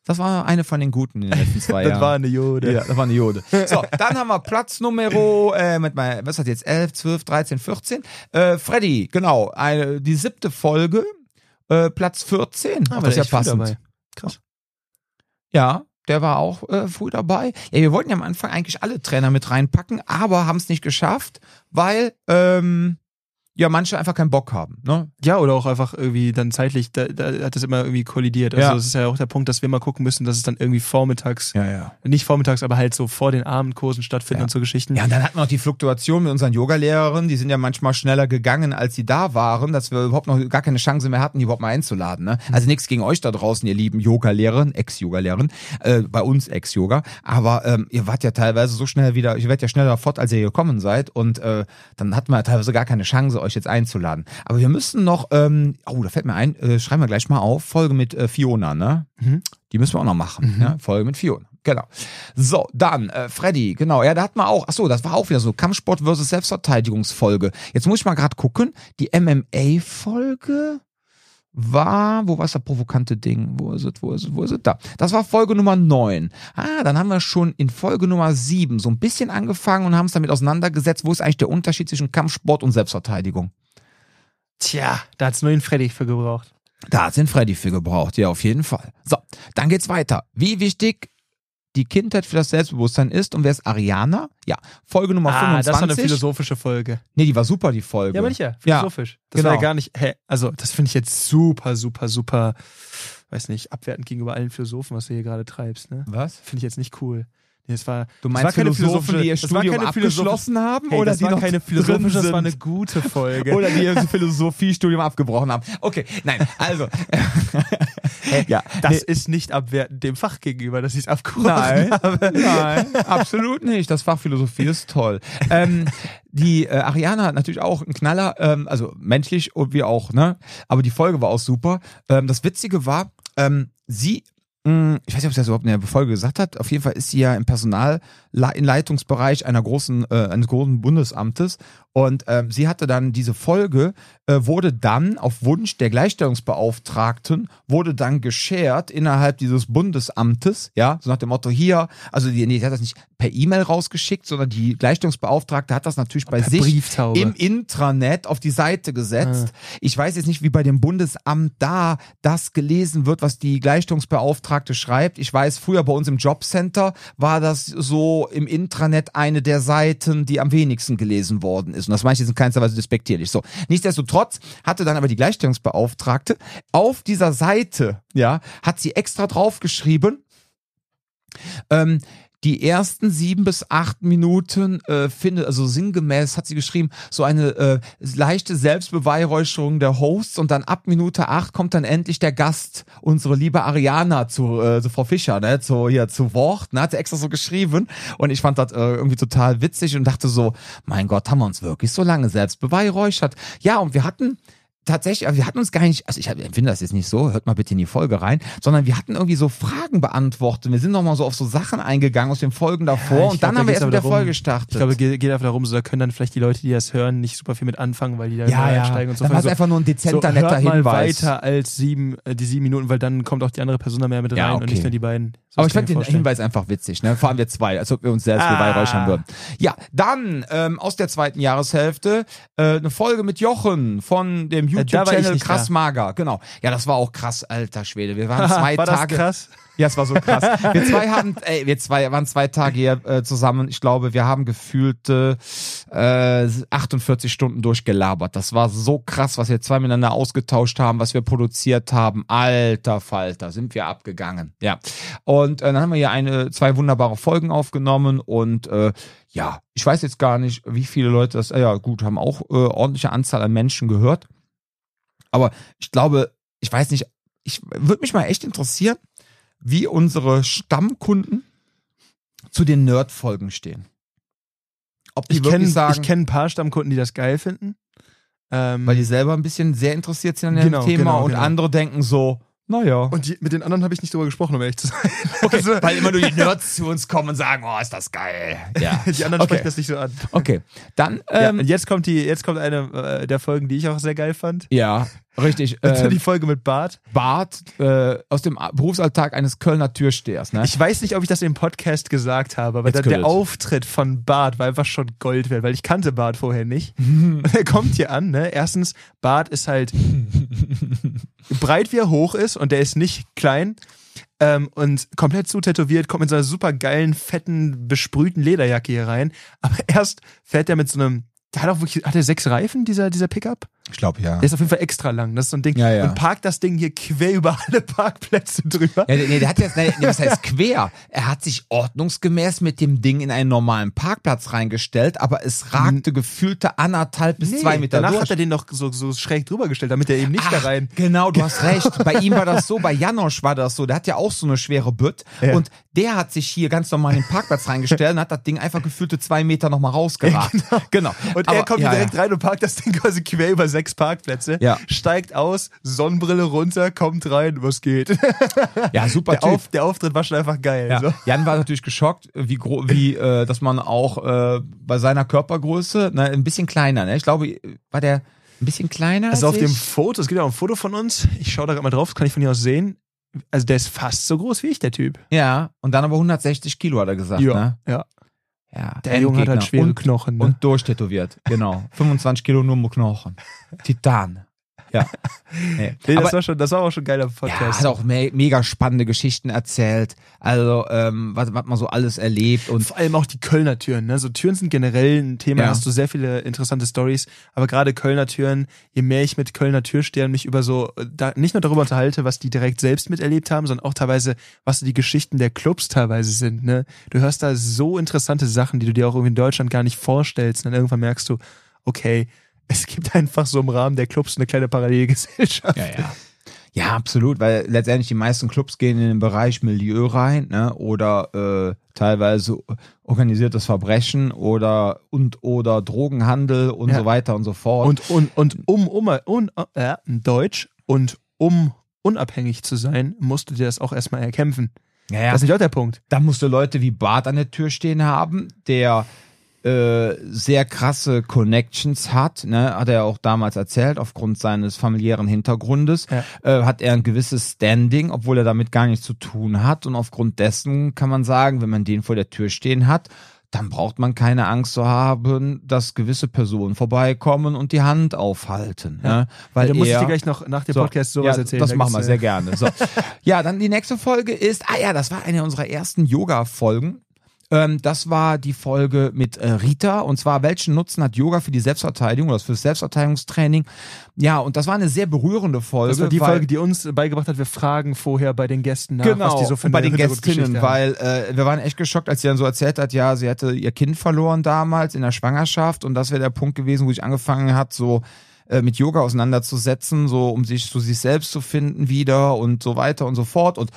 [0.05, 2.01] Das war eine von den guten in den letzten zwei Das Jahren.
[2.01, 2.73] war eine Jode.
[2.73, 3.43] Ja, das war eine Jode.
[3.67, 7.59] So, dann haben wir Platz Numero, äh, mit mein, was hat jetzt, 11, 12, 13,
[7.59, 8.03] 14.
[8.31, 11.05] Äh, Freddy, genau, eine, die siebte Folge,
[11.69, 12.85] äh, Platz 14.
[12.89, 13.77] Ah, Ach, das ist ja passend.
[14.15, 14.39] Krass.
[15.53, 17.53] Ja, der war auch äh, früh dabei.
[17.71, 20.81] Ja, wir wollten ja am Anfang eigentlich alle Trainer mit reinpacken, aber haben es nicht
[20.81, 21.39] geschafft,
[21.69, 22.97] weil ähm,
[23.61, 24.77] ja manche einfach keinen Bock haben.
[24.83, 25.09] Ne?
[25.23, 28.53] Ja, oder auch einfach irgendwie dann zeitlich, da, da hat das immer irgendwie kollidiert.
[28.55, 28.75] Also Ja.
[28.75, 30.79] es ist ja auch der Punkt, dass wir mal gucken müssen, dass es dann irgendwie
[30.79, 31.91] vormittags, Ja, ja.
[32.03, 34.43] nicht vormittags, aber halt so vor den Abendkursen stattfinden Ja.
[34.45, 34.95] und so Geschichten.
[34.95, 37.27] Ja, und dann hatten wir noch die Fluktuation mit unseren Yogalehrerinnen.
[37.29, 40.61] Die sind ja manchmal schneller gegangen, als sie da waren, dass wir überhaupt noch gar
[40.61, 42.25] keine Chance mehr hatten, die überhaupt mal einzuladen.
[42.25, 42.37] Ne?
[42.51, 45.49] Also nichts gegen euch da draußen, ihr lieben Yogalehrerin, Ex-Yogalehrerin,
[45.81, 47.03] äh, bei uns Ex-Yoga.
[47.23, 50.31] Aber ähm, ihr wart ja teilweise so schnell wieder, ihr werdet ja schneller fort, als
[50.31, 51.09] ihr gekommen seid.
[51.09, 51.65] Und äh,
[51.97, 54.25] dann hatten wir ja teilweise gar keine Chance, euch jetzt einzuladen.
[54.45, 57.39] Aber wir müssen noch, ähm, oh, da fällt mir ein, äh, schreiben wir gleich mal
[57.39, 59.05] auf, Folge mit äh, Fiona, ne?
[59.19, 59.41] Mhm.
[59.71, 60.77] Die müssen wir auch noch machen, ja?
[60.79, 61.45] Folge mit Fiona.
[61.63, 61.83] Genau.
[62.35, 65.29] So, dann, äh, Freddy, genau, ja, da hat man auch, ach so, das war auch
[65.29, 67.51] wieder so, Kampfsport versus Selbstverteidigungsfolge.
[67.73, 70.81] Jetzt muss ich mal gerade gucken, die MMA-Folge
[71.53, 73.49] war, wo war das provokante Ding?
[73.57, 74.59] Wo ist es, wo ist es, wo ist es?
[74.63, 74.77] Da.
[74.97, 76.31] Das war Folge Nummer 9.
[76.55, 80.05] Ah, dann haben wir schon in Folge Nummer 7 so ein bisschen angefangen und haben
[80.05, 83.51] es damit auseinandergesetzt, wo ist eigentlich der Unterschied zwischen Kampfsport und Selbstverteidigung?
[84.59, 86.53] Tja, da hat's nur den Freddy für gebraucht.
[86.89, 88.91] Da hat den Freddy für gebraucht, ja, auf jeden Fall.
[89.03, 89.17] So,
[89.53, 90.23] dann geht's weiter.
[90.33, 91.10] Wie wichtig
[91.75, 94.29] die Kindheit für das Selbstbewusstsein ist und wer ist Ariana?
[94.45, 95.65] Ja, Folge Nummer Ah, 25.
[95.65, 96.99] das war eine philosophische Folge.
[97.15, 98.15] nee, die war super, die Folge.
[98.15, 99.19] Ja, aber nicht ja, philosophisch.
[99.29, 99.49] das genau.
[99.49, 102.53] war ja gar nicht, hä, also das finde ich jetzt super, super, super,
[103.29, 106.03] weiß nicht, abwertend gegenüber allen Philosophen, was du hier gerade treibst, ne?
[106.07, 106.35] Was?
[106.37, 107.25] Finde ich jetzt nicht cool.
[107.71, 110.57] Das war, Du das meinst war keine Philosophen, die ihr das Studium keine philosophische- abgeschlossen
[110.59, 113.53] haben Hey, oder das die war noch keine philosophische, das war eine gute Folge.
[113.53, 115.63] oder die ihr Philosophiestudium abgebrochen haben.
[115.81, 116.87] Okay, nein, also.
[118.47, 122.31] ja, das nee, ist nicht abwertend dem Fach gegenüber, dass ich es abgebrochen Nein, habe.
[122.33, 123.89] nein, absolut nicht.
[123.89, 125.19] Das Fach Philosophie ist toll.
[125.49, 125.85] Ähm,
[126.31, 130.37] die äh, Ariana hat natürlich auch einen Knaller, ähm, also menschlich und wie auch, ne?
[130.67, 131.79] Aber die Folge war auch super.
[132.09, 134.23] Ähm, das Witzige war, ähm, sie,
[134.63, 136.93] ich weiß nicht, ob sie das überhaupt in der Folge gesagt hat, auf jeden Fall
[136.93, 137.99] ist sie ja im Personal
[138.31, 141.57] im Leitungsbereich einer großen, äh, eines großen Bundesamtes
[141.93, 143.93] und ähm, sie hatte dann diese Folge,
[144.25, 151.09] äh, wurde dann auf Wunsch der Gleichstellungsbeauftragten, wurde dann geshared innerhalb dieses Bundesamtes, ja, so
[151.09, 154.49] nach dem Motto hier, also die, nee, die hat das nicht per E-Mail rausgeschickt, sondern
[154.49, 157.19] die Gleichstellungsbeauftragte hat das natürlich bei Per sich Brieftaube.
[157.19, 159.49] im Intranet auf die Seite gesetzt.
[159.51, 159.77] Ah.
[159.81, 164.73] Ich weiß jetzt nicht, wie bei dem Bundesamt da das gelesen wird, was die Gleichstellungsbeauftragte
[164.73, 165.19] schreibt.
[165.19, 170.25] Ich weiß, früher bei uns im Jobcenter war das so im Intranet eine der Seiten,
[170.25, 171.80] die am wenigsten gelesen worden ist.
[171.87, 173.31] Und das meine ich jetzt in keinster Weise despektierlich.
[173.31, 173.41] So.
[173.67, 176.37] Nichtsdestotrotz hatte dann aber die Gleichstellungsbeauftragte
[176.71, 180.23] auf dieser Seite, ja, hat sie extra draufgeschrieben,
[181.69, 181.99] ähm,
[182.43, 187.55] die ersten sieben bis acht Minuten äh, findet, also sinngemäß hat sie geschrieben, so eine
[187.55, 192.85] äh, leichte Selbstbeweihräucherung der Hosts und dann ab Minute acht kommt dann endlich der Gast,
[193.01, 196.91] unsere liebe Ariana zu, äh, zu Frau Fischer, ne, zu, hier, zu Wort, ne, hat
[196.91, 197.87] sie extra so geschrieben
[198.17, 200.53] und ich fand das äh, irgendwie total witzig und dachte so,
[200.85, 203.35] mein Gott, haben wir uns wirklich so lange selbst beweihräuchert?
[203.59, 204.37] Ja, und wir hatten
[204.85, 207.45] tatsächlich, also wir hatten uns gar nicht, also ich empfinde das jetzt nicht so, hört
[207.45, 210.71] mal bitte in die Folge rein, sondern wir hatten irgendwie so Fragen beantwortet.
[210.71, 213.39] Wir sind nochmal so auf so Sachen eingegangen aus den Folgen davor Ja, und ich
[213.39, 214.69] dann glaub, da haben wir erst mit aber der darum- Folge gestartet.
[214.71, 216.93] Ich glaube, geht, geht einfach darum, so da können dann vielleicht die Leute, die das
[216.93, 219.25] hören, nicht super viel mit anfangen, weil die da ja, ja, einsteigen und so.
[219.25, 221.23] dann war es so, einfach nur ein so, dezenter, netter hört mal Hinweis.
[221.23, 224.07] weiter als sieben, äh, die sieben Minuten, weil dann kommt auch die andere Person da
[224.07, 224.71] mehr mit rein Ja, und okay.
[224.73, 225.33] nicht nur die beiden.
[225.49, 226.15] So, Aber das ich fand den vorstellen.
[226.19, 227.15] Hinweis einfach witzig, ne?
[227.17, 228.53] Vor allem wir zwei, als ob wir uns selbst Ah.
[228.55, 229.23] beweihräuchern würden.
[229.59, 232.25] Ja, dann ähm, aus der zweiten Jahreshälfte
[232.57, 235.73] äh, eine Folge mit Jochen von dem Äh, YouTube-Channel Krass da.
[235.73, 236.13] Mager.
[236.13, 236.39] Genau.
[236.61, 238.15] Ja, das war auch krass, alter Schwede.
[238.15, 239.15] Wir waren zwei war das Tage.
[239.15, 239.49] krass?
[239.77, 240.43] Ja, es war so krass.
[240.73, 243.67] Wir zwei haben, ey, wir zwei waren zwei Tage hier äh, zusammen.
[243.67, 245.37] Ich glaube, wir haben gefühlte
[245.89, 248.35] äh, 48 Stunden durchgelabert.
[248.35, 252.25] Das war so krass, was wir zwei miteinander ausgetauscht haben, was wir produziert haben.
[252.27, 254.53] Alter Falter, sind wir abgegangen.
[254.61, 254.77] Ja.
[255.23, 258.91] Und äh, dann haben wir hier eine, zwei wunderbare Folgen aufgenommen und äh,
[259.29, 262.41] ja, ich weiß jetzt gar nicht, wie viele Leute das, äh, ja gut, haben auch
[262.49, 264.27] äh, ordentliche Anzahl an Menschen gehört.
[265.31, 267.05] Aber ich glaube, ich weiß nicht,
[267.43, 268.97] ich würde mich mal echt interessieren,
[269.59, 271.43] wie unsere Stammkunden
[272.49, 273.85] zu den Nerd-Folgen stehen.
[275.15, 277.75] Ob die Ich wirklich kenne sagen, ich kenn ein paar Stammkunden, die das geil finden.
[278.53, 281.31] Ähm, weil die selber ein bisschen sehr interessiert sind an dem Genau, Thema genau, und
[281.31, 281.41] genau.
[281.41, 282.41] andere denken so,
[282.71, 283.01] naja.
[283.03, 284.97] und die, mit den anderen habe ich nicht drüber gesprochen, um ehrlich zu sein.
[285.43, 288.11] Okay, Also, weil immer nur die Nerds zu uns kommen und sagen, oh, ist das
[288.11, 288.57] geil.
[288.79, 289.03] Ja.
[289.05, 289.53] die anderen Okay.
[289.55, 290.11] sprechen das nicht so an.
[290.31, 290.61] Okay,
[290.95, 293.87] dann, ja, ähm, und jetzt kommt die, jetzt kommt eine äh, der Folgen, die ich
[293.87, 294.67] auch sehr geil fand.
[294.71, 295.07] ja,
[295.39, 295.77] richtig.
[295.83, 296.99] Äh, die Folge mit Bart.
[297.13, 300.53] Bart äh, aus dem Berufsalltag eines Kölner Türstehers.
[300.53, 300.63] Ne?
[300.65, 303.25] Ich weiß nicht, ob ich das im Podcast gesagt habe, aber der, der.
[303.25, 306.93] Auftritt von Bart war einfach schon Gold wert, weil ich kannte Bart vorher nicht.
[306.99, 308.49] Und er kommt hier an, ne?
[308.53, 309.91] Erstens, Bart ist halt
[311.59, 313.75] breit wie er hoch ist und der ist nicht klein.
[314.39, 319.31] Ähm, und komplett zutätowiert, kommt mit so einer super geilen, fetten, besprühten Lederjacke hier rein.
[319.61, 321.23] Aber erst fährt er mit so einem,
[321.53, 323.67] der hat auch wirklich, hat er sechs Reifen, dieser, dieser Pickup?
[323.89, 324.35] Ich glaube ja.
[324.37, 325.35] Der ist auf jeden Fall extra lang.
[325.35, 325.75] Das ist so ein Ding.
[325.75, 326.03] Ja, ja.
[326.05, 329.05] Und parkt das Ding hier quer über alle Parkplätze drüber.
[329.09, 330.91] Ja, nee, der hat jetzt, nee, was heißt quer?
[331.09, 336.13] Er hat sich ordnungsgemäß mit dem Ding in einen normalen Parkplatz reingestellt, aber es ragte
[336.13, 338.21] gefühlte anderthalb bis zwei Meter danach durch.
[338.21, 340.65] hat er den noch so, so schräg drüber gestellt, damit er eben nicht da Ach,
[340.65, 340.87] rein.
[340.95, 342.03] Genau, du hast recht.
[342.05, 343.85] Bei ihm war das so, bei Janosch war das so.
[343.85, 345.25] Der hat ja auch so eine schwere Bütt.
[345.41, 345.53] Ja.
[345.55, 348.57] Und der hat sich hier ganz normal in den Parkplatz reingestellt und hat das Ding
[348.57, 350.55] einfach gefühlte zwei Meter nochmal rausgeragt.
[350.91, 351.13] genau.
[351.33, 352.21] Und Aber- er kommt ja, hier direkt ja.
[352.21, 354.57] rein und parkt das Ding quasi quer über sechs Parkplätze.
[354.61, 354.77] Ja.
[354.87, 358.17] Steigt aus, Sonnenbrille runter, kommt rein, was geht.
[358.93, 359.51] Ja, super Der, Typ.
[359.51, 360.89] Auf, der Auftritt war schon einfach geil.
[360.89, 360.99] Ja.
[360.99, 361.13] So.
[361.25, 366.23] Jan war natürlich geschockt, wie wie äh, dass man auch äh, bei seiner Körpergröße ne,
[366.23, 367.05] ein bisschen kleiner.
[367.05, 367.15] Ne?
[367.15, 367.57] Ich glaube,
[367.89, 368.21] war der
[368.61, 369.31] ein bisschen kleiner.
[369.31, 369.79] Also als auf dem ich?
[369.79, 371.27] Foto, es gibt ja auch ein Foto von uns.
[371.39, 372.97] Ich schaue da gerade mal drauf, das kann ich von hier aus sehen.
[373.49, 375.17] Also der ist fast so groß wie ich, der Typ.
[375.31, 377.41] Ja, und dann aber 160 Kilo hat er gesagt.
[377.41, 377.77] Ne?
[377.87, 378.05] ja.
[378.73, 380.37] Ja, Der Junge hat halt schwere und, Knochen.
[380.37, 380.45] Ne?
[380.45, 381.39] und durchtätowiert.
[381.45, 383.35] Genau, 25 Kilo nur mit Knochen.
[383.83, 384.45] Titan.
[384.91, 385.05] Ja.
[385.53, 385.97] Nee.
[386.07, 387.79] nee, aber, das, war schon, das war auch schon ein geiler ja, Podcast.
[387.79, 390.15] hat auch me mega spannende Geschichten erzählt.
[390.39, 394.05] Also, ähm, was, was man so alles erlebt und vor allem auch die Kölner Türen.
[394.05, 394.17] Ne?
[394.17, 395.67] So Türen sind generell ein Thema, Ja.
[395.67, 397.27] hast du sehr viele interessante Stories.
[397.53, 401.53] Aber gerade Kölner Türen, je mehr ich mit Kölner Türstehern mich über so, da, nicht
[401.53, 404.93] nur darüber unterhalte, was die direkt selbst miterlebt haben, sondern auch teilweise, was so die
[404.93, 406.63] Geschichten der Clubs teilweise sind.
[406.63, 406.85] Ne?
[407.09, 409.97] Du hörst da so interessante Sachen, die du dir auch irgendwie in Deutschland gar nicht
[409.97, 410.65] vorstellst.
[410.65, 411.39] Und dann irgendwann merkst du,
[411.83, 412.27] okay,
[412.67, 415.77] es gibt einfach so im Rahmen der Clubs eine kleine Parallelgesellschaft.
[415.77, 416.15] Ja, ja.
[416.73, 420.73] Ja, absolut, weil letztendlich die meisten Clubs gehen in den Bereich Milieu rein, ne?
[420.75, 422.59] Oder äh, teilweise
[423.03, 426.99] organisiertes Verbrechen oder und oder Drogenhandel und Ja.
[426.99, 427.89] so weiter und so fort.
[427.89, 433.55] Und, und, und um, um, um äh, Deutsch und um unabhängig zu sein, musst du
[433.55, 434.71] dir das auch erstmal erkämpfen.
[435.11, 435.31] ja, ja.
[435.33, 436.01] Das ist nicht auch der Punkt.
[436.07, 439.05] Da musst du Leute wie Bart an der Tür stehen haben, der
[439.63, 446.07] äh, sehr krasse Connections hat, ne, hat er auch damals erzählt, aufgrund seines familiären Hintergrundes,
[446.09, 446.23] Ja.
[446.43, 449.85] äh, hat er ein gewisses Standing, obwohl er damit gar nichts zu tun hat.
[449.85, 453.09] Und aufgrund dessen kann man sagen, wenn man den vor der Tür stehen hat,
[453.51, 459.01] dann braucht man keine Angst zu haben, dass gewisse Personen vorbeikommen und die Hand aufhalten.
[459.03, 459.27] Ne?
[459.53, 461.59] Weil da muss ich dir gleich noch nach dem so, Podcast sowas ja, erzählen.
[461.59, 462.55] Das Da machen wir sehr äh, gerne.
[462.55, 462.67] So.
[463.23, 467.01] ja, dann die nächste Folge ist, ah ja, das war eine unserer ersten Yoga-Folgen.
[467.51, 471.51] Ähm, das war die Folge mit äh, Rita und zwar welchen Nutzen hat Yoga für
[471.51, 473.65] die Selbstverteidigung oder für das Selbstverteidigungstraining?
[474.15, 475.91] Ja, und das war eine sehr berührende Folge.
[475.91, 479.05] Das war die Folge, die uns beigebracht hat, wir fragen vorher bei den Gästen nach,
[479.05, 481.75] Genau, was die so für und bei eine den Gästinnen, weil äh, wir waren echt
[481.75, 485.01] geschockt, als sie dann so erzählt hat, ja, sie hatte ihr Kind verloren damals in
[485.01, 488.01] der Schwangerschaft und das wäre der Punkt gewesen, wo ich angefangen hat, so
[488.47, 492.75] äh, mit Yoga auseinanderzusetzen, so um sich zu sich selbst zu finden wieder und so
[492.75, 493.71] weiter und so fort und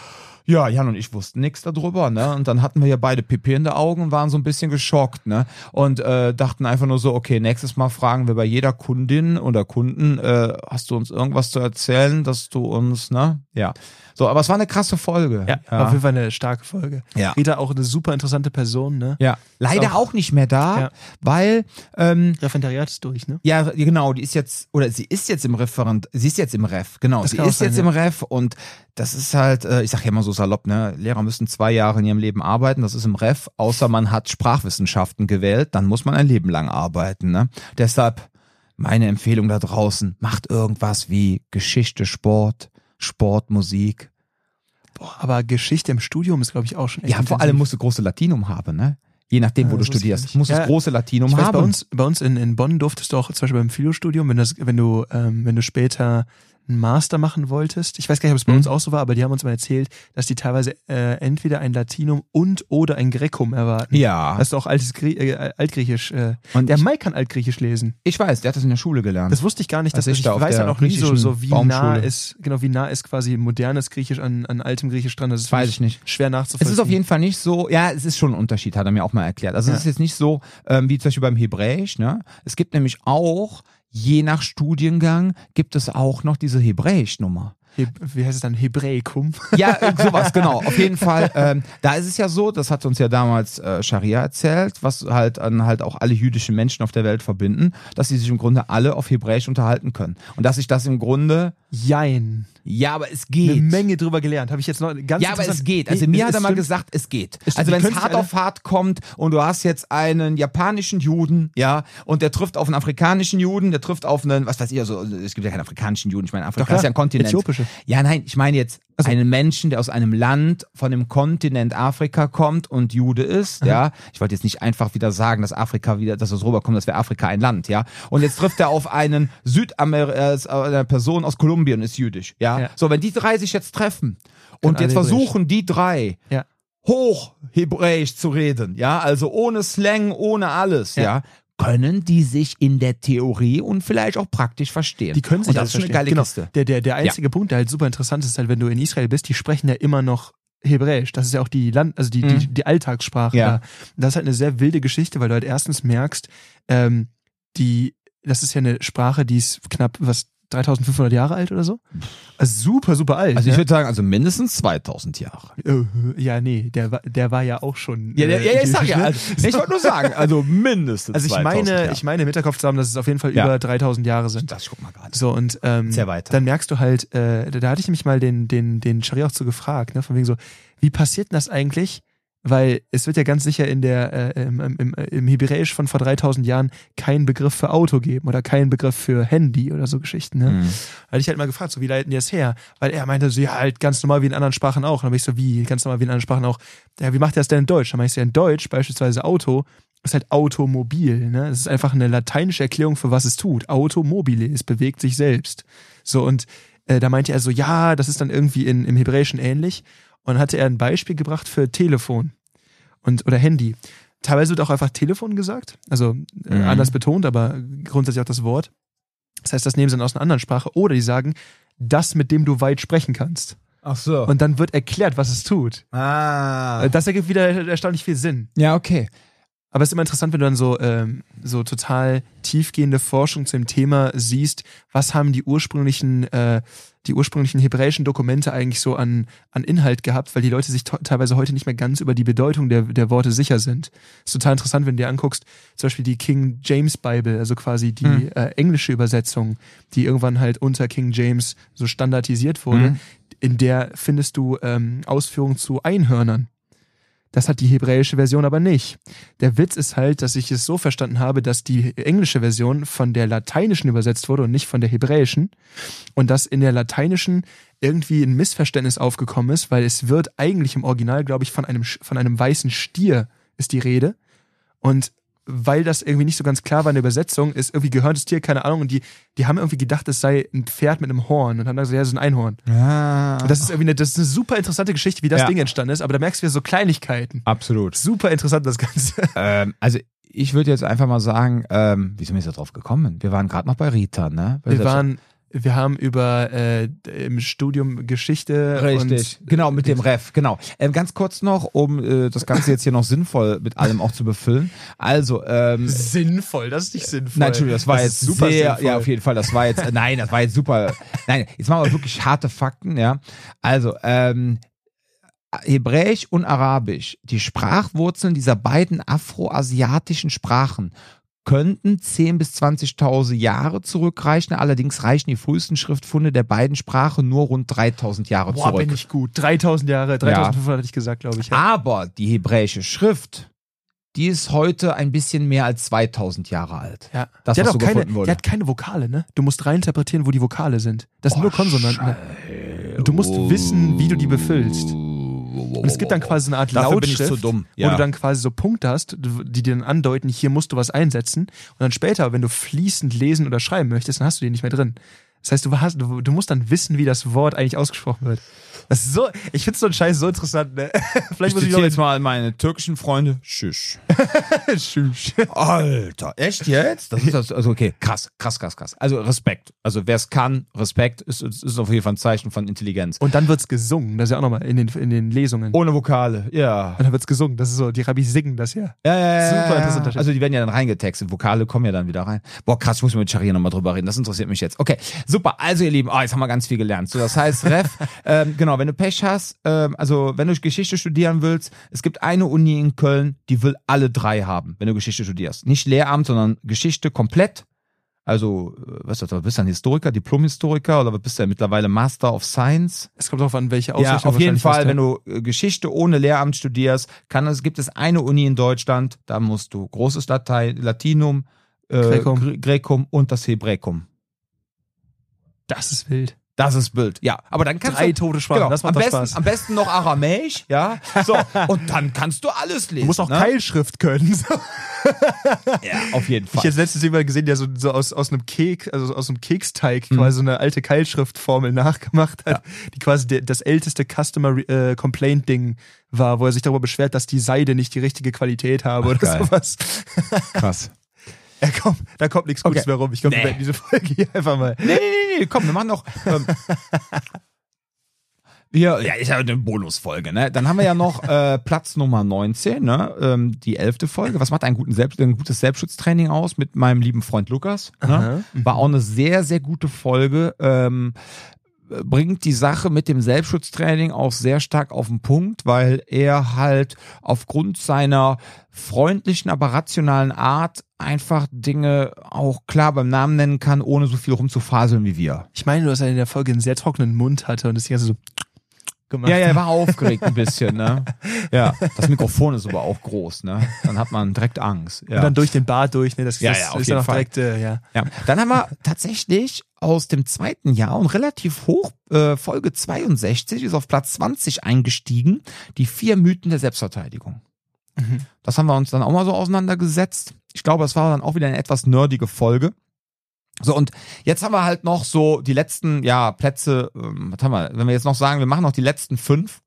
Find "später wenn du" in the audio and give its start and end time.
351.92-352.48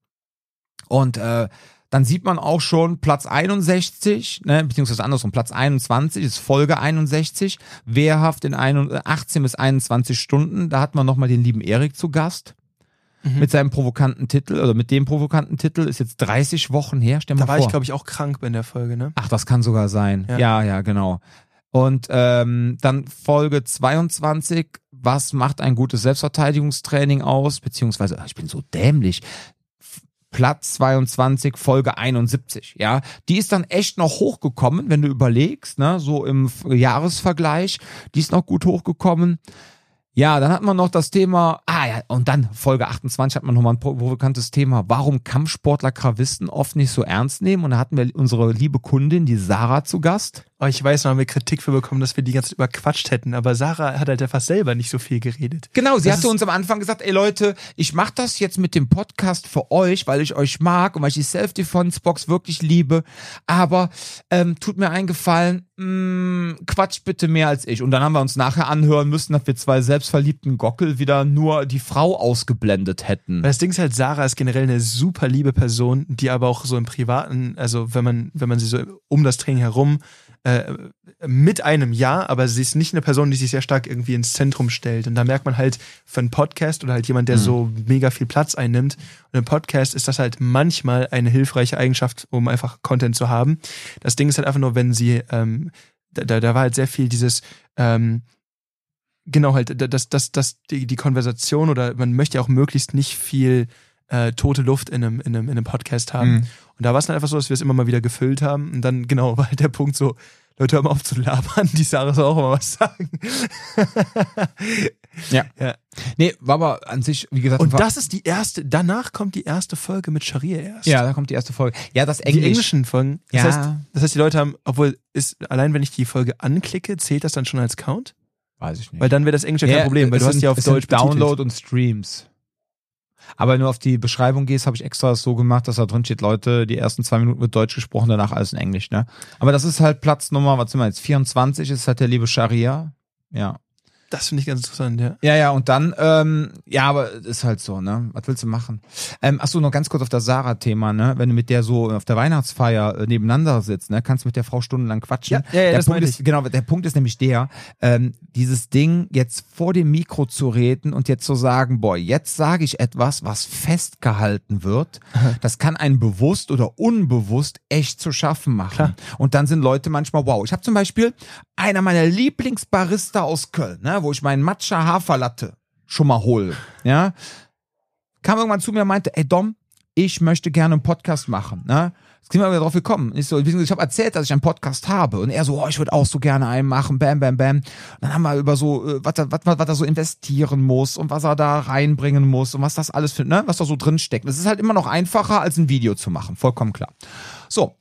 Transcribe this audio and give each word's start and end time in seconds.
Und 0.89 1.18
äh, 1.18 1.47
dann 1.89 2.03
sieht 2.03 2.26
man 2.26 2.38
auch 2.38 2.59
schon 2.59 2.99
Platz 2.99 3.26
61, 3.26 4.41
ne, 4.45 4.64
beziehungsweise 4.64 5.03
andersrum, 5.03 5.31
Platz 5.31 5.51
21 5.51 6.23
ist 6.23 6.38
Folge 6.38 6.80
61, 6.80 7.59
wehrhaft 7.85 8.43
in 8.43 8.53
ein, 8.53 8.89
18 9.05 9.41
bis 9.43 9.55
21 9.55 10.19
Stunden. 10.19 10.69
Da 10.69 10.81
hat 10.81 10.95
man 10.95 11.05
nochmal 11.05 11.30
den 11.30 11.43
lieben 11.43 11.61
Erik 11.61 11.95
zu 11.95 12.09
Gast. 12.09 12.55
Mhm. 13.23 13.39
Mit 13.39 13.51
seinem 13.51 13.69
provokanten 13.69 14.27
Titel, 14.27 14.59
oder 14.59 14.73
mit 14.73 14.91
dem 14.91 15.05
provokanten 15.05 15.57
Titel, 15.57 15.81
ist 15.81 15.99
jetzt 15.99 16.18
30 16.18 16.72
Wochen 16.72 17.01
her, 17.01 17.19
stell 17.22 17.35
mal 17.35 17.43
Da 17.43 17.47
war 17.47 17.57
vor. 17.57 17.65
ich, 17.65 17.72
glaube 17.72 17.84
ich, 17.84 17.93
auch 17.93 18.05
krank 18.05 18.39
in 18.41 18.53
der 18.53 18.64
Folge, 18.64 18.95
ne? 18.95 19.11
Ach, 19.15 19.27
das 19.27 19.45
kann 19.45 19.64
sogar 19.64 19.89
sein. 19.89 20.27
Ja. 20.30 20.38
Ja, 20.38 20.64
ja, 20.64 20.81
genau. 20.81 21.19
Und 21.78 22.08
ähm, 22.10 22.78
dann 22.82 23.06
Folge 23.06 23.64
22, 23.64 24.68
was 24.91 25.32
macht 25.34 25.62
ein 25.62 25.76
gutes 25.76 26.02
Selbstverteidigungstraining 26.02 27.22
aus? 27.22 27.60
Beziehungsweise, 27.60 28.18
ich 28.26 28.34
bin 28.34 28.48
so 28.48 28.62
dämlich. 28.74 29.22
Platz 30.32 30.74
22, 30.74 31.56
Folge 31.56 31.98
71, 31.98 32.76
ja. 32.80 33.02
Die 33.30 33.38
ist 33.38 33.52
dann 33.52 33.64
echt 33.66 33.98
noch 33.99 34.20
hochgekommen, 34.20 34.90
wenn 34.90 35.04
du 35.04 35.08
überlegst, 35.08 35.78
ne, 35.78 35.99
so 35.99 36.26
im 36.26 36.52
Jahresvergleich. 36.68 37.78
Die 38.16 38.20
ist 38.20 38.32
noch 38.32 38.45
gut 38.45 38.66
hochgekommen. 38.66 39.38
Ja, 40.18 40.40
dann 40.40 40.52
hat 40.52 40.64
man 40.64 40.76
noch 40.76 40.90
das 40.90 41.12
Thema, 41.12 41.62
ah 41.68 41.86
ja, 41.86 42.02
und 42.08 42.28
dann 42.28 42.49
Folge 42.52 42.88
28 42.88 43.36
hat 43.36 43.44
man 43.44 43.54
nochmal 43.54 43.76
ein 43.76 43.80
provokantes 43.80 44.49
Thema, 44.49 44.84
warum 44.88 45.24
Kampfsportler 45.24 45.91
Krawisten 45.91 46.49
oft 46.49 46.76
nicht 46.76 46.90
so 46.90 47.04
ernst 47.04 47.44
nehmen. 47.44 47.64
Und 47.64 47.70
da 47.70 47.78
hatten 47.78 47.98
wir 47.98 48.10
unsere 48.16 48.52
liebe 48.52 48.80
Kundin, 48.80 49.28
die 49.28 49.36
Sarah, 49.36 49.84
zu 49.84 50.02
Gast. 50.02 50.45
Oh, 50.59 50.65
ich 50.65 50.84
weiß 50.84 51.03
noch, 51.03 51.11
haben 51.11 51.19
wir 51.19 51.25
Kritik 51.27 51.61
für 51.61 51.71
bekommen, 51.71 52.01
dass 52.01 52.17
wir 52.17 52.23
die 52.23 52.31
ganze 52.31 52.49
Zeit 52.49 52.57
überquatscht 52.57 53.11
hätten, 53.11 53.35
aber 53.35 53.53
Sarah 53.53 53.99
hat 53.99 54.09
halt 54.09 54.23
einfach 54.23 54.41
selber 54.41 54.73
nicht 54.73 54.89
so 54.89 54.97
viel 54.97 55.19
geredet. 55.19 55.69
Genau, 55.73 55.99
sie 55.99 56.09
Das 56.09 56.17
hatte 56.17 56.29
uns 56.29 56.41
am 56.41 56.49
Anfang 56.49 56.79
gesagt, 56.79 57.03
ey 57.03 57.11
Leute, 57.11 57.53
ich 57.75 57.93
mache 57.93 58.13
das 58.15 58.39
jetzt 58.39 58.57
mit 58.57 58.73
dem 58.73 58.89
Podcast 58.89 59.47
für 59.47 59.69
euch, 59.69 60.07
weil 60.07 60.19
ich 60.19 60.35
euch 60.35 60.59
mag 60.59 60.95
und 60.95 61.03
weil 61.03 61.09
ich 61.09 61.13
die 61.13 61.21
Self-Defense-Box 61.21 62.27
wirklich 62.27 62.63
liebe, 62.63 63.03
aber 63.45 63.91
ähm, 64.31 64.59
tut 64.59 64.79
mir 64.79 64.89
einen 64.89 65.05
Gefallen, 65.05 65.67
mh, 65.75 66.55
quatscht 66.65 67.05
bitte 67.05 67.27
mehr 67.27 67.49
als 67.49 67.67
ich. 67.67 67.84
Und 67.84 67.91
dann 67.91 68.01
haben 68.01 68.13
wir 68.13 68.21
uns 68.21 68.35
nachher 68.35 68.67
anhören 68.67 69.09
müssen, 69.09 69.34
dass 69.34 69.45
wir 69.45 69.55
zwei 69.55 69.81
selbstverliebten 69.81 70.57
Gockel 70.57 70.97
wieder 70.97 71.23
nur 71.23 71.67
die 71.67 71.77
Frau 71.77 72.17
ausgeblendet 72.19 73.07
hätten. 73.07 73.43
Weil 73.43 73.49
das 73.51 73.59
Ding 73.59 73.69
ist 73.69 73.77
halt, 73.77 73.95
Sarah 73.95 74.25
ist 74.25 74.35
generell 74.35 74.63
eine 74.63 74.79
super 74.79 75.27
liebe 75.27 75.53
Person, 75.53 76.07
die 76.09 76.31
aber 76.31 76.47
auch 76.47 76.65
so 76.65 76.77
im 76.77 76.85
Privaten, 76.85 77.53
also 77.57 77.93
wenn 77.93 78.03
man, 78.03 78.31
wenn 78.34 78.49
man 78.49 78.57
sie 78.57 78.65
so 78.65 78.79
um 79.07 79.23
das 79.23 79.38
Training 79.38 79.61
herum 79.61 79.99
äh, 80.43 80.73
mit 81.26 81.61
einem 81.64 81.93
Ja, 81.93 82.27
aber 82.30 82.47
sie 82.47 82.61
ist 82.61 82.76
nicht 82.76 82.93
eine 82.93 83.01
Person, 83.01 83.31
die 83.31 83.38
sich 83.38 83.51
sehr 83.51 83.61
stark 83.61 83.88
irgendwie 83.88 84.14
ins 84.14 84.34
Zentrum 84.34 84.69
stellt. 84.69 85.07
Und 85.07 85.15
da 85.15 85.23
merkt 85.23 85.45
man 85.45 85.57
halt 85.57 85.80
für 86.05 86.19
einen 86.19 86.30
Podcast 86.30 86.84
oder 86.84 86.93
halt 86.93 87.07
jemand, 87.07 87.27
der 87.30 87.38
so 87.38 87.72
mega 87.85 88.11
viel 88.11 88.27
Platz 88.27 88.55
einnimmt. 88.55 88.97
Und 89.31 89.39
im 89.39 89.45
Podcast 89.45 89.95
ist 89.95 90.07
das 90.07 90.19
halt 90.19 90.38
manchmal 90.39 91.07
eine 91.11 91.30
hilfreiche 91.30 91.77
Eigenschaft, 91.77 92.27
um 92.30 92.47
einfach 92.47 92.81
Content 92.81 93.15
zu 93.15 93.30
haben. 93.30 93.59
Das 94.01 94.15
Ding 94.15 94.30
ist 94.30 94.38
halt 94.38 94.47
einfach 94.47 94.59
nur, 94.59 94.76
wenn 94.76 94.93
sie, 94.93 95.22
ähm, 95.31 95.72
da, 96.11 96.39
da 96.39 96.53
war 96.55 96.61
halt 96.61 96.76
sehr 96.76 96.88
viel 96.88 97.09
dieses, 97.09 97.41
ähm, 97.76 98.22
genau 99.26 99.53
halt, 99.53 99.81
da- 99.81 99.88
das, 99.88 100.09
das, 100.09 100.31
die, 100.72 100.88
die 100.88 100.95
Konversation 100.95 101.69
oder 101.69 101.93
man 101.95 102.14
möchte 102.14 102.38
ja 102.38 102.41
auch 102.41 102.47
möglichst 102.47 102.93
nicht 102.93 103.15
viel 103.18 103.68
äh, 104.09 104.31
tote 104.34 104.61
Luft 104.61 104.89
in 104.89 105.03
einem, 105.03 105.19
in 105.21 105.35
einem, 105.35 105.45
in 105.45 105.51
einem 105.51 105.63
Podcast 105.63 106.13
haben. 106.13 106.31
Mhm. 106.31 106.38
Und 106.77 106.85
da 106.85 106.93
war 106.93 106.99
es 106.99 107.07
dann 107.07 107.15
einfach 107.15 107.27
so, 107.27 107.35
dass 107.38 107.49
wir 107.49 107.53
es 107.55 107.61
immer 107.61 107.73
mal 107.73 107.88
wieder 107.88 108.01
gefüllt 108.01 108.41
haben. 108.41 108.71
Und 108.73 108.81
dann, 108.81 109.07
genau, 109.07 109.38
war 109.38 109.47
halt 109.47 109.59
der 109.59 109.69
Punkt 109.69 109.95
so, 109.95 110.15
Leute, 110.59 110.75
hör 110.77 110.84
mal 110.84 110.89
auf 110.89 111.03
zu 111.03 111.19
labern, 111.21 111.69
die 111.73 111.84
Sarah 111.84 112.13
soll 112.13 112.25
auch 112.25 112.35
mal 112.35 112.51
was 112.51 112.73
sagen. 112.73 113.09
Ja. 115.31 115.45
ja. 115.59 115.73
Nee, 116.17 116.35
war 116.39 116.55
aber 116.55 116.88
an 116.89 117.01
sich, 117.01 117.27
wie 117.31 117.41
gesagt, 117.41 117.59
Und 117.61 117.73
das 117.73 117.97
ist 117.97 118.13
die 118.13 118.21
erste, 118.23 118.63
danach 118.63 119.13
kommt 119.13 119.34
die 119.34 119.43
erste 119.45 119.75
Folge 119.75 120.11
mit 120.11 120.23
Scharia 120.23 120.59
erst. 120.59 120.85
ja, 120.85 121.01
da 121.01 121.13
kommt 121.13 121.31
die 121.31 121.34
erste 121.34 121.53
Folge. 121.53 121.75
Ja, 121.93 122.05
das 122.05 122.17
Die 122.19 122.25
Englisch. 122.25 122.45
englischen 122.45 122.85
Folgen. 122.85 123.19
Das, 123.31 123.41
Ja. 123.41 123.43
heißt, 123.45 123.59
das 123.93 124.03
heißt, 124.03 124.13
die 124.15 124.19
Leute 124.19 124.38
haben, 124.38 124.55
obwohl 124.63 124.97
ist, 125.13 125.38
allein 125.49 125.73
wenn 125.73 125.81
ich 125.81 125.89
die 125.89 126.05
Folge 126.05 126.39
anklicke, 126.39 126.97
zählt 126.97 127.23
das 127.23 127.31
dann 127.31 127.45
schon 127.45 127.59
als 127.59 127.77
Count? 127.77 128.13
Weiß 128.59 128.79
ich 128.79 128.91
nicht. 128.91 129.01
Weil 129.01 129.09
dann 129.09 129.25
wäre 129.25 129.31
das 129.31 129.43
Englische 129.43 129.65
kein 129.65 129.77
Ja, 129.77 129.84
Problem, 129.85 130.11
weil 130.11 130.19
du 130.19 130.25
hast 130.25 130.34
sind- 130.34 130.41
ja 130.43 130.51
auf 130.51 130.57
Deutsch 130.57 130.88
betitelt. 130.88 130.91
Download 131.13 131.41
und 131.41 131.51
Streams. 131.51 132.27
Aber 133.36 133.54
wenn 133.54 133.60
du 133.60 133.68
auf 133.68 133.80
die 133.80 133.98
Beschreibung 133.98 134.45
gehst, 134.45 134.66
habe 134.66 134.76
ich 134.76 134.84
extra 134.84 135.16
so 135.16 135.36
gemacht, 135.36 135.68
dass 135.68 135.76
da 135.76 135.86
drin 135.86 136.06
steht, 136.06 136.22
Leute, 136.22 136.66
die 136.66 136.78
ersten 136.78 137.04
zwei 137.04 137.20
Minuten 137.20 137.41
wird 137.41 137.56
Deutsch 137.56 137.76
gesprochen, 137.76 138.10
danach 138.10 138.32
alles 138.32 138.54
in 138.54 138.60
Englisch, 138.60 138.90
ne? 138.90 139.06
Aber 139.40 139.52
das 139.52 139.64
ist 139.64 139.80
halt 139.80 140.02
Platznummer, 140.02 140.58
was 140.58 140.72
sind 140.72 140.80
wir 140.80 140.86
jetzt, 140.86 141.02
24 141.02 141.70
ist 141.70 141.88
halt 141.88 141.99
der 141.99 142.08
liebe 142.08 142.28
Scharia. 142.28 142.94
Ja. 143.32 143.60
Das 144.09 144.29
finde 144.29 144.41
ich 144.41 144.47
ganz 144.47 144.61
interessant, 144.61 145.01
ja. 145.01 145.17
Ja, 145.21 145.35
ja, 145.35 145.49
und 145.49 145.67
dann, 145.67 145.93
ähm, 145.97 146.51
ja, 146.65 146.84
aber 146.84 147.11
ist 147.11 147.43
halt 147.43 147.59
so, 147.59 147.81
ne? 147.81 148.09
Was 148.13 148.27
willst 148.27 148.41
du 148.41 148.47
machen? 148.47 148.81
Ähm, 149.21 149.39
ach 149.41 149.47
so, 149.47 149.59
noch 149.59 149.71
ganz 149.71 149.89
kurz 149.89 150.01
auf 150.01 150.07
das 150.09 150.23
Sarah-Thema, 150.23 150.93
ne? 150.93 151.15
Wenn 151.17 151.27
du 151.27 151.35
mit 151.35 151.49
der 151.49 151.61
so 151.61 151.91
auf 151.91 152.05
der 152.05 152.15
Weihnachtsfeier 152.15 152.99
äh, 152.99 153.05
nebeneinander 153.05 153.61
sitzt, 153.61 153.89
ne? 153.89 154.01
Kannst 154.01 154.25
mit 154.25 154.38
der 154.38 154.45
Frau 154.45 154.61
stundenlang 154.61 155.01
quatschen. 155.01 155.43
Ja, 155.51 155.51
ja, 155.51 155.59
ja, 155.59 155.69
der 155.69 155.77
das 155.79 155.85
Punkt 155.88 156.03
ist, 156.03 156.23
genau, 156.23 156.41
der 156.41 156.61
Punkt 156.61 156.85
ist 156.85 156.95
nämlich 156.95 157.17
der, 157.17 157.49
ähm, 157.81 158.13
dieses 158.35 158.69
Ding 158.69 159.07
jetzt 159.11 159.43
vor 159.53 159.73
dem 159.73 159.91
Mikro 159.91 160.25
zu 160.25 160.47
reden 160.47 160.93
und 160.93 161.09
jetzt 161.09 161.25
zu 161.25 161.35
sagen, 161.35 161.81
boah, 161.81 161.97
jetzt 161.97 162.38
sage 162.38 162.63
ich 162.63 162.79
etwas, 162.79 163.25
was 163.25 163.43
festgehalten 163.43 164.63
wird, 164.63 165.01
das 165.41 165.57
kann 165.57 165.75
einen 165.75 165.99
bewusst 165.99 166.51
oder 166.51 166.79
unbewusst 166.79 167.59
echt 167.67 167.99
zu 167.99 168.13
schaffen 168.13 168.55
machen. 168.55 168.75
Klar. 168.75 168.93
Und 169.17 169.34
dann 169.34 169.47
sind 169.47 169.61
Leute 169.61 169.89
manchmal 169.89 170.25
wow. 170.25 170.45
Ich 170.45 170.53
habe 170.53 170.61
zum 170.61 170.73
Beispiel 170.73 171.13
einer 171.57 171.81
meiner 171.81 172.05
Lieblingsbarista 172.05 173.21
aus 173.21 173.51
Köln, 173.51 173.79
ne, 173.81 173.97
wo 174.03 174.11
ich 174.11 174.22
meinen 174.22 174.44
Matcha 174.44 174.84
Haferlatte 174.86 175.53
schon 175.86 176.07
mal 176.07 176.19
hole, 176.19 176.56
ja, 176.84 177.14
kam 178.22 178.38
irgendwann 178.38 178.60
zu 178.60 178.72
mir 178.72 178.82
und 178.82 178.88
meinte, 178.88 179.15
ey 179.15 179.28
Dom, 179.28 179.56
ich 179.95 180.22
möchte 180.22 180.52
gerne 180.52 180.76
einen 180.76 180.84
Podcast 180.84 181.28
machen, 181.28 181.64
ne? 181.68 181.91
Jetzt 182.22 182.34
sind 182.34 182.41
wir 182.41 182.49
wieder 182.49 182.60
drauf 182.60 182.74
gekommen. 182.74 183.14
Ich 183.15 183.26
so, 183.28 183.40
ich 183.40 183.72
habe 183.72 183.82
erzählt, 183.82 184.14
dass 184.18 184.26
ich 184.26 184.34
einen 184.34 184.41
Podcast 184.41 184.90
habe 184.90 185.19
und 185.22 185.30
er 185.30 185.45
so, 185.45 185.64
oh, 185.64 185.68
ich 185.69 185.78
würde 185.80 185.94
auch 185.94 186.06
so 186.06 186.19
gerne 186.19 186.45
einen 186.45 186.68
machen, 186.68 186.99
bam, 186.99 187.22
bam, 187.22 187.38
bam. 187.38 187.57
Und 187.57 187.64
dann 188.02 188.14
haben 188.14 188.22
wir 188.24 188.36
über 188.36 188.57
so, 188.57 188.86
äh, 188.86 188.99
was, 189.02 189.14
er- 189.18 189.32
was, 189.32 189.40
was 189.45 189.68
er 189.69 189.76
so 189.76 189.86
investieren 189.86 190.61
muss 190.61 190.98
und 190.98 191.10
was 191.10 191.24
er 191.24 191.38
da 191.38 191.60
reinbringen 191.61 192.28
muss 192.28 192.53
und 192.53 192.61
was 192.61 192.74
das 192.74 192.91
alles 192.91 193.14
für, 193.14 193.24
ne, 193.24 193.44
was 193.45 193.57
da 193.57 193.64
so 193.65 193.78
drin 193.78 193.98
steckt. 193.98 194.28
Das 194.28 194.38
ist 194.38 194.45
halt 194.45 194.60
immer 194.60 194.74
noch 194.74 194.88
einfacher, 194.88 195.40
als 195.40 195.56
ein 195.56 195.69
Video 195.69 195.95
zu 195.95 196.10
machen, 196.11 196.36
vollkommen 196.36 196.74
klar. 196.74 196.91
So, 197.48 197.77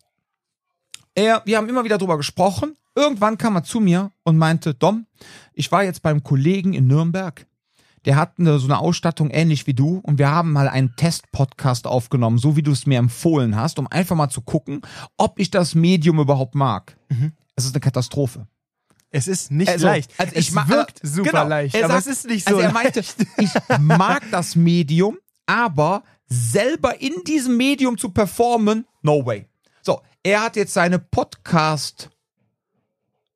er, 1.16 1.42
wir 1.44 1.56
haben 1.56 1.68
immer 1.68 1.82
wieder 1.82 1.98
drüber 1.98 2.16
gesprochen. 2.16 2.76
Irgendwann 2.94 3.36
kam 3.38 3.56
er 3.56 3.64
zu 3.64 3.80
mir 3.80 4.12
und 4.22 4.38
meinte, 4.38 4.72
Dom, 4.74 5.06
ich 5.52 5.72
war 5.72 5.82
jetzt 5.82 6.02
beim 6.02 6.22
Kollegen 6.22 6.72
in 6.72 6.86
Nürnberg. 6.86 7.46
Der 8.04 8.14
hat 8.16 8.34
eine, 8.38 8.60
so 8.60 8.66
eine 8.68 8.78
Ausstattung 8.78 9.30
ähnlich 9.30 9.66
wie 9.66 9.74
du 9.74 9.98
und 9.98 10.18
wir 10.18 10.30
haben 10.30 10.52
mal 10.52 10.68
einen 10.68 10.94
Test-Podcast 10.94 11.88
aufgenommen, 11.88 12.38
so 12.38 12.54
wie 12.56 12.62
du 12.62 12.70
es 12.70 12.86
mir 12.86 12.98
empfohlen 13.00 13.56
hast, 13.56 13.80
um 13.80 13.88
einfach 13.88 14.14
mal 14.14 14.28
zu 14.28 14.40
gucken, 14.42 14.82
ob 15.16 15.40
ich 15.40 15.50
das 15.50 15.74
Medium 15.74 16.20
überhaupt 16.20 16.54
mag. 16.54 16.96
Es 17.56 17.64
ist 17.64 17.74
eine 17.74 17.80
Katastrophe. 17.80 18.46
Es 19.10 19.26
ist 19.26 19.50
nicht 19.50 19.68
Also, 19.68 19.86
leicht. 19.86 20.12
also 20.18 20.32
es 20.34 20.54
wirkt 20.54 21.02
äh, 21.02 21.06
super 21.06 21.30
genau. 21.30 21.48
leicht, 21.48 21.74
Er 21.74 21.84
aber 21.86 21.94
sagt- 21.94 22.06
es 22.06 22.12
ist 22.18 22.26
nicht 22.28 22.48
so 22.48 22.56
Also 22.56 22.60
er 22.68 22.72
meinte, 22.72 23.00
leicht. 23.00 23.16
ich 23.38 23.78
mag 23.80 24.22
das 24.30 24.54
Medium, 24.56 25.16
aber 25.46 26.02
selber 26.26 27.00
in 27.00 27.12
diesem 27.26 27.56
Medium 27.56 27.98
zu 27.98 28.10
performen, 28.10 28.86
no 29.02 29.24
way. 29.26 29.46
So, 29.86 30.02
er 30.24 30.42
hat 30.42 30.56
jetzt 30.56 30.74
seine 30.74 30.98
Podcast 30.98 32.10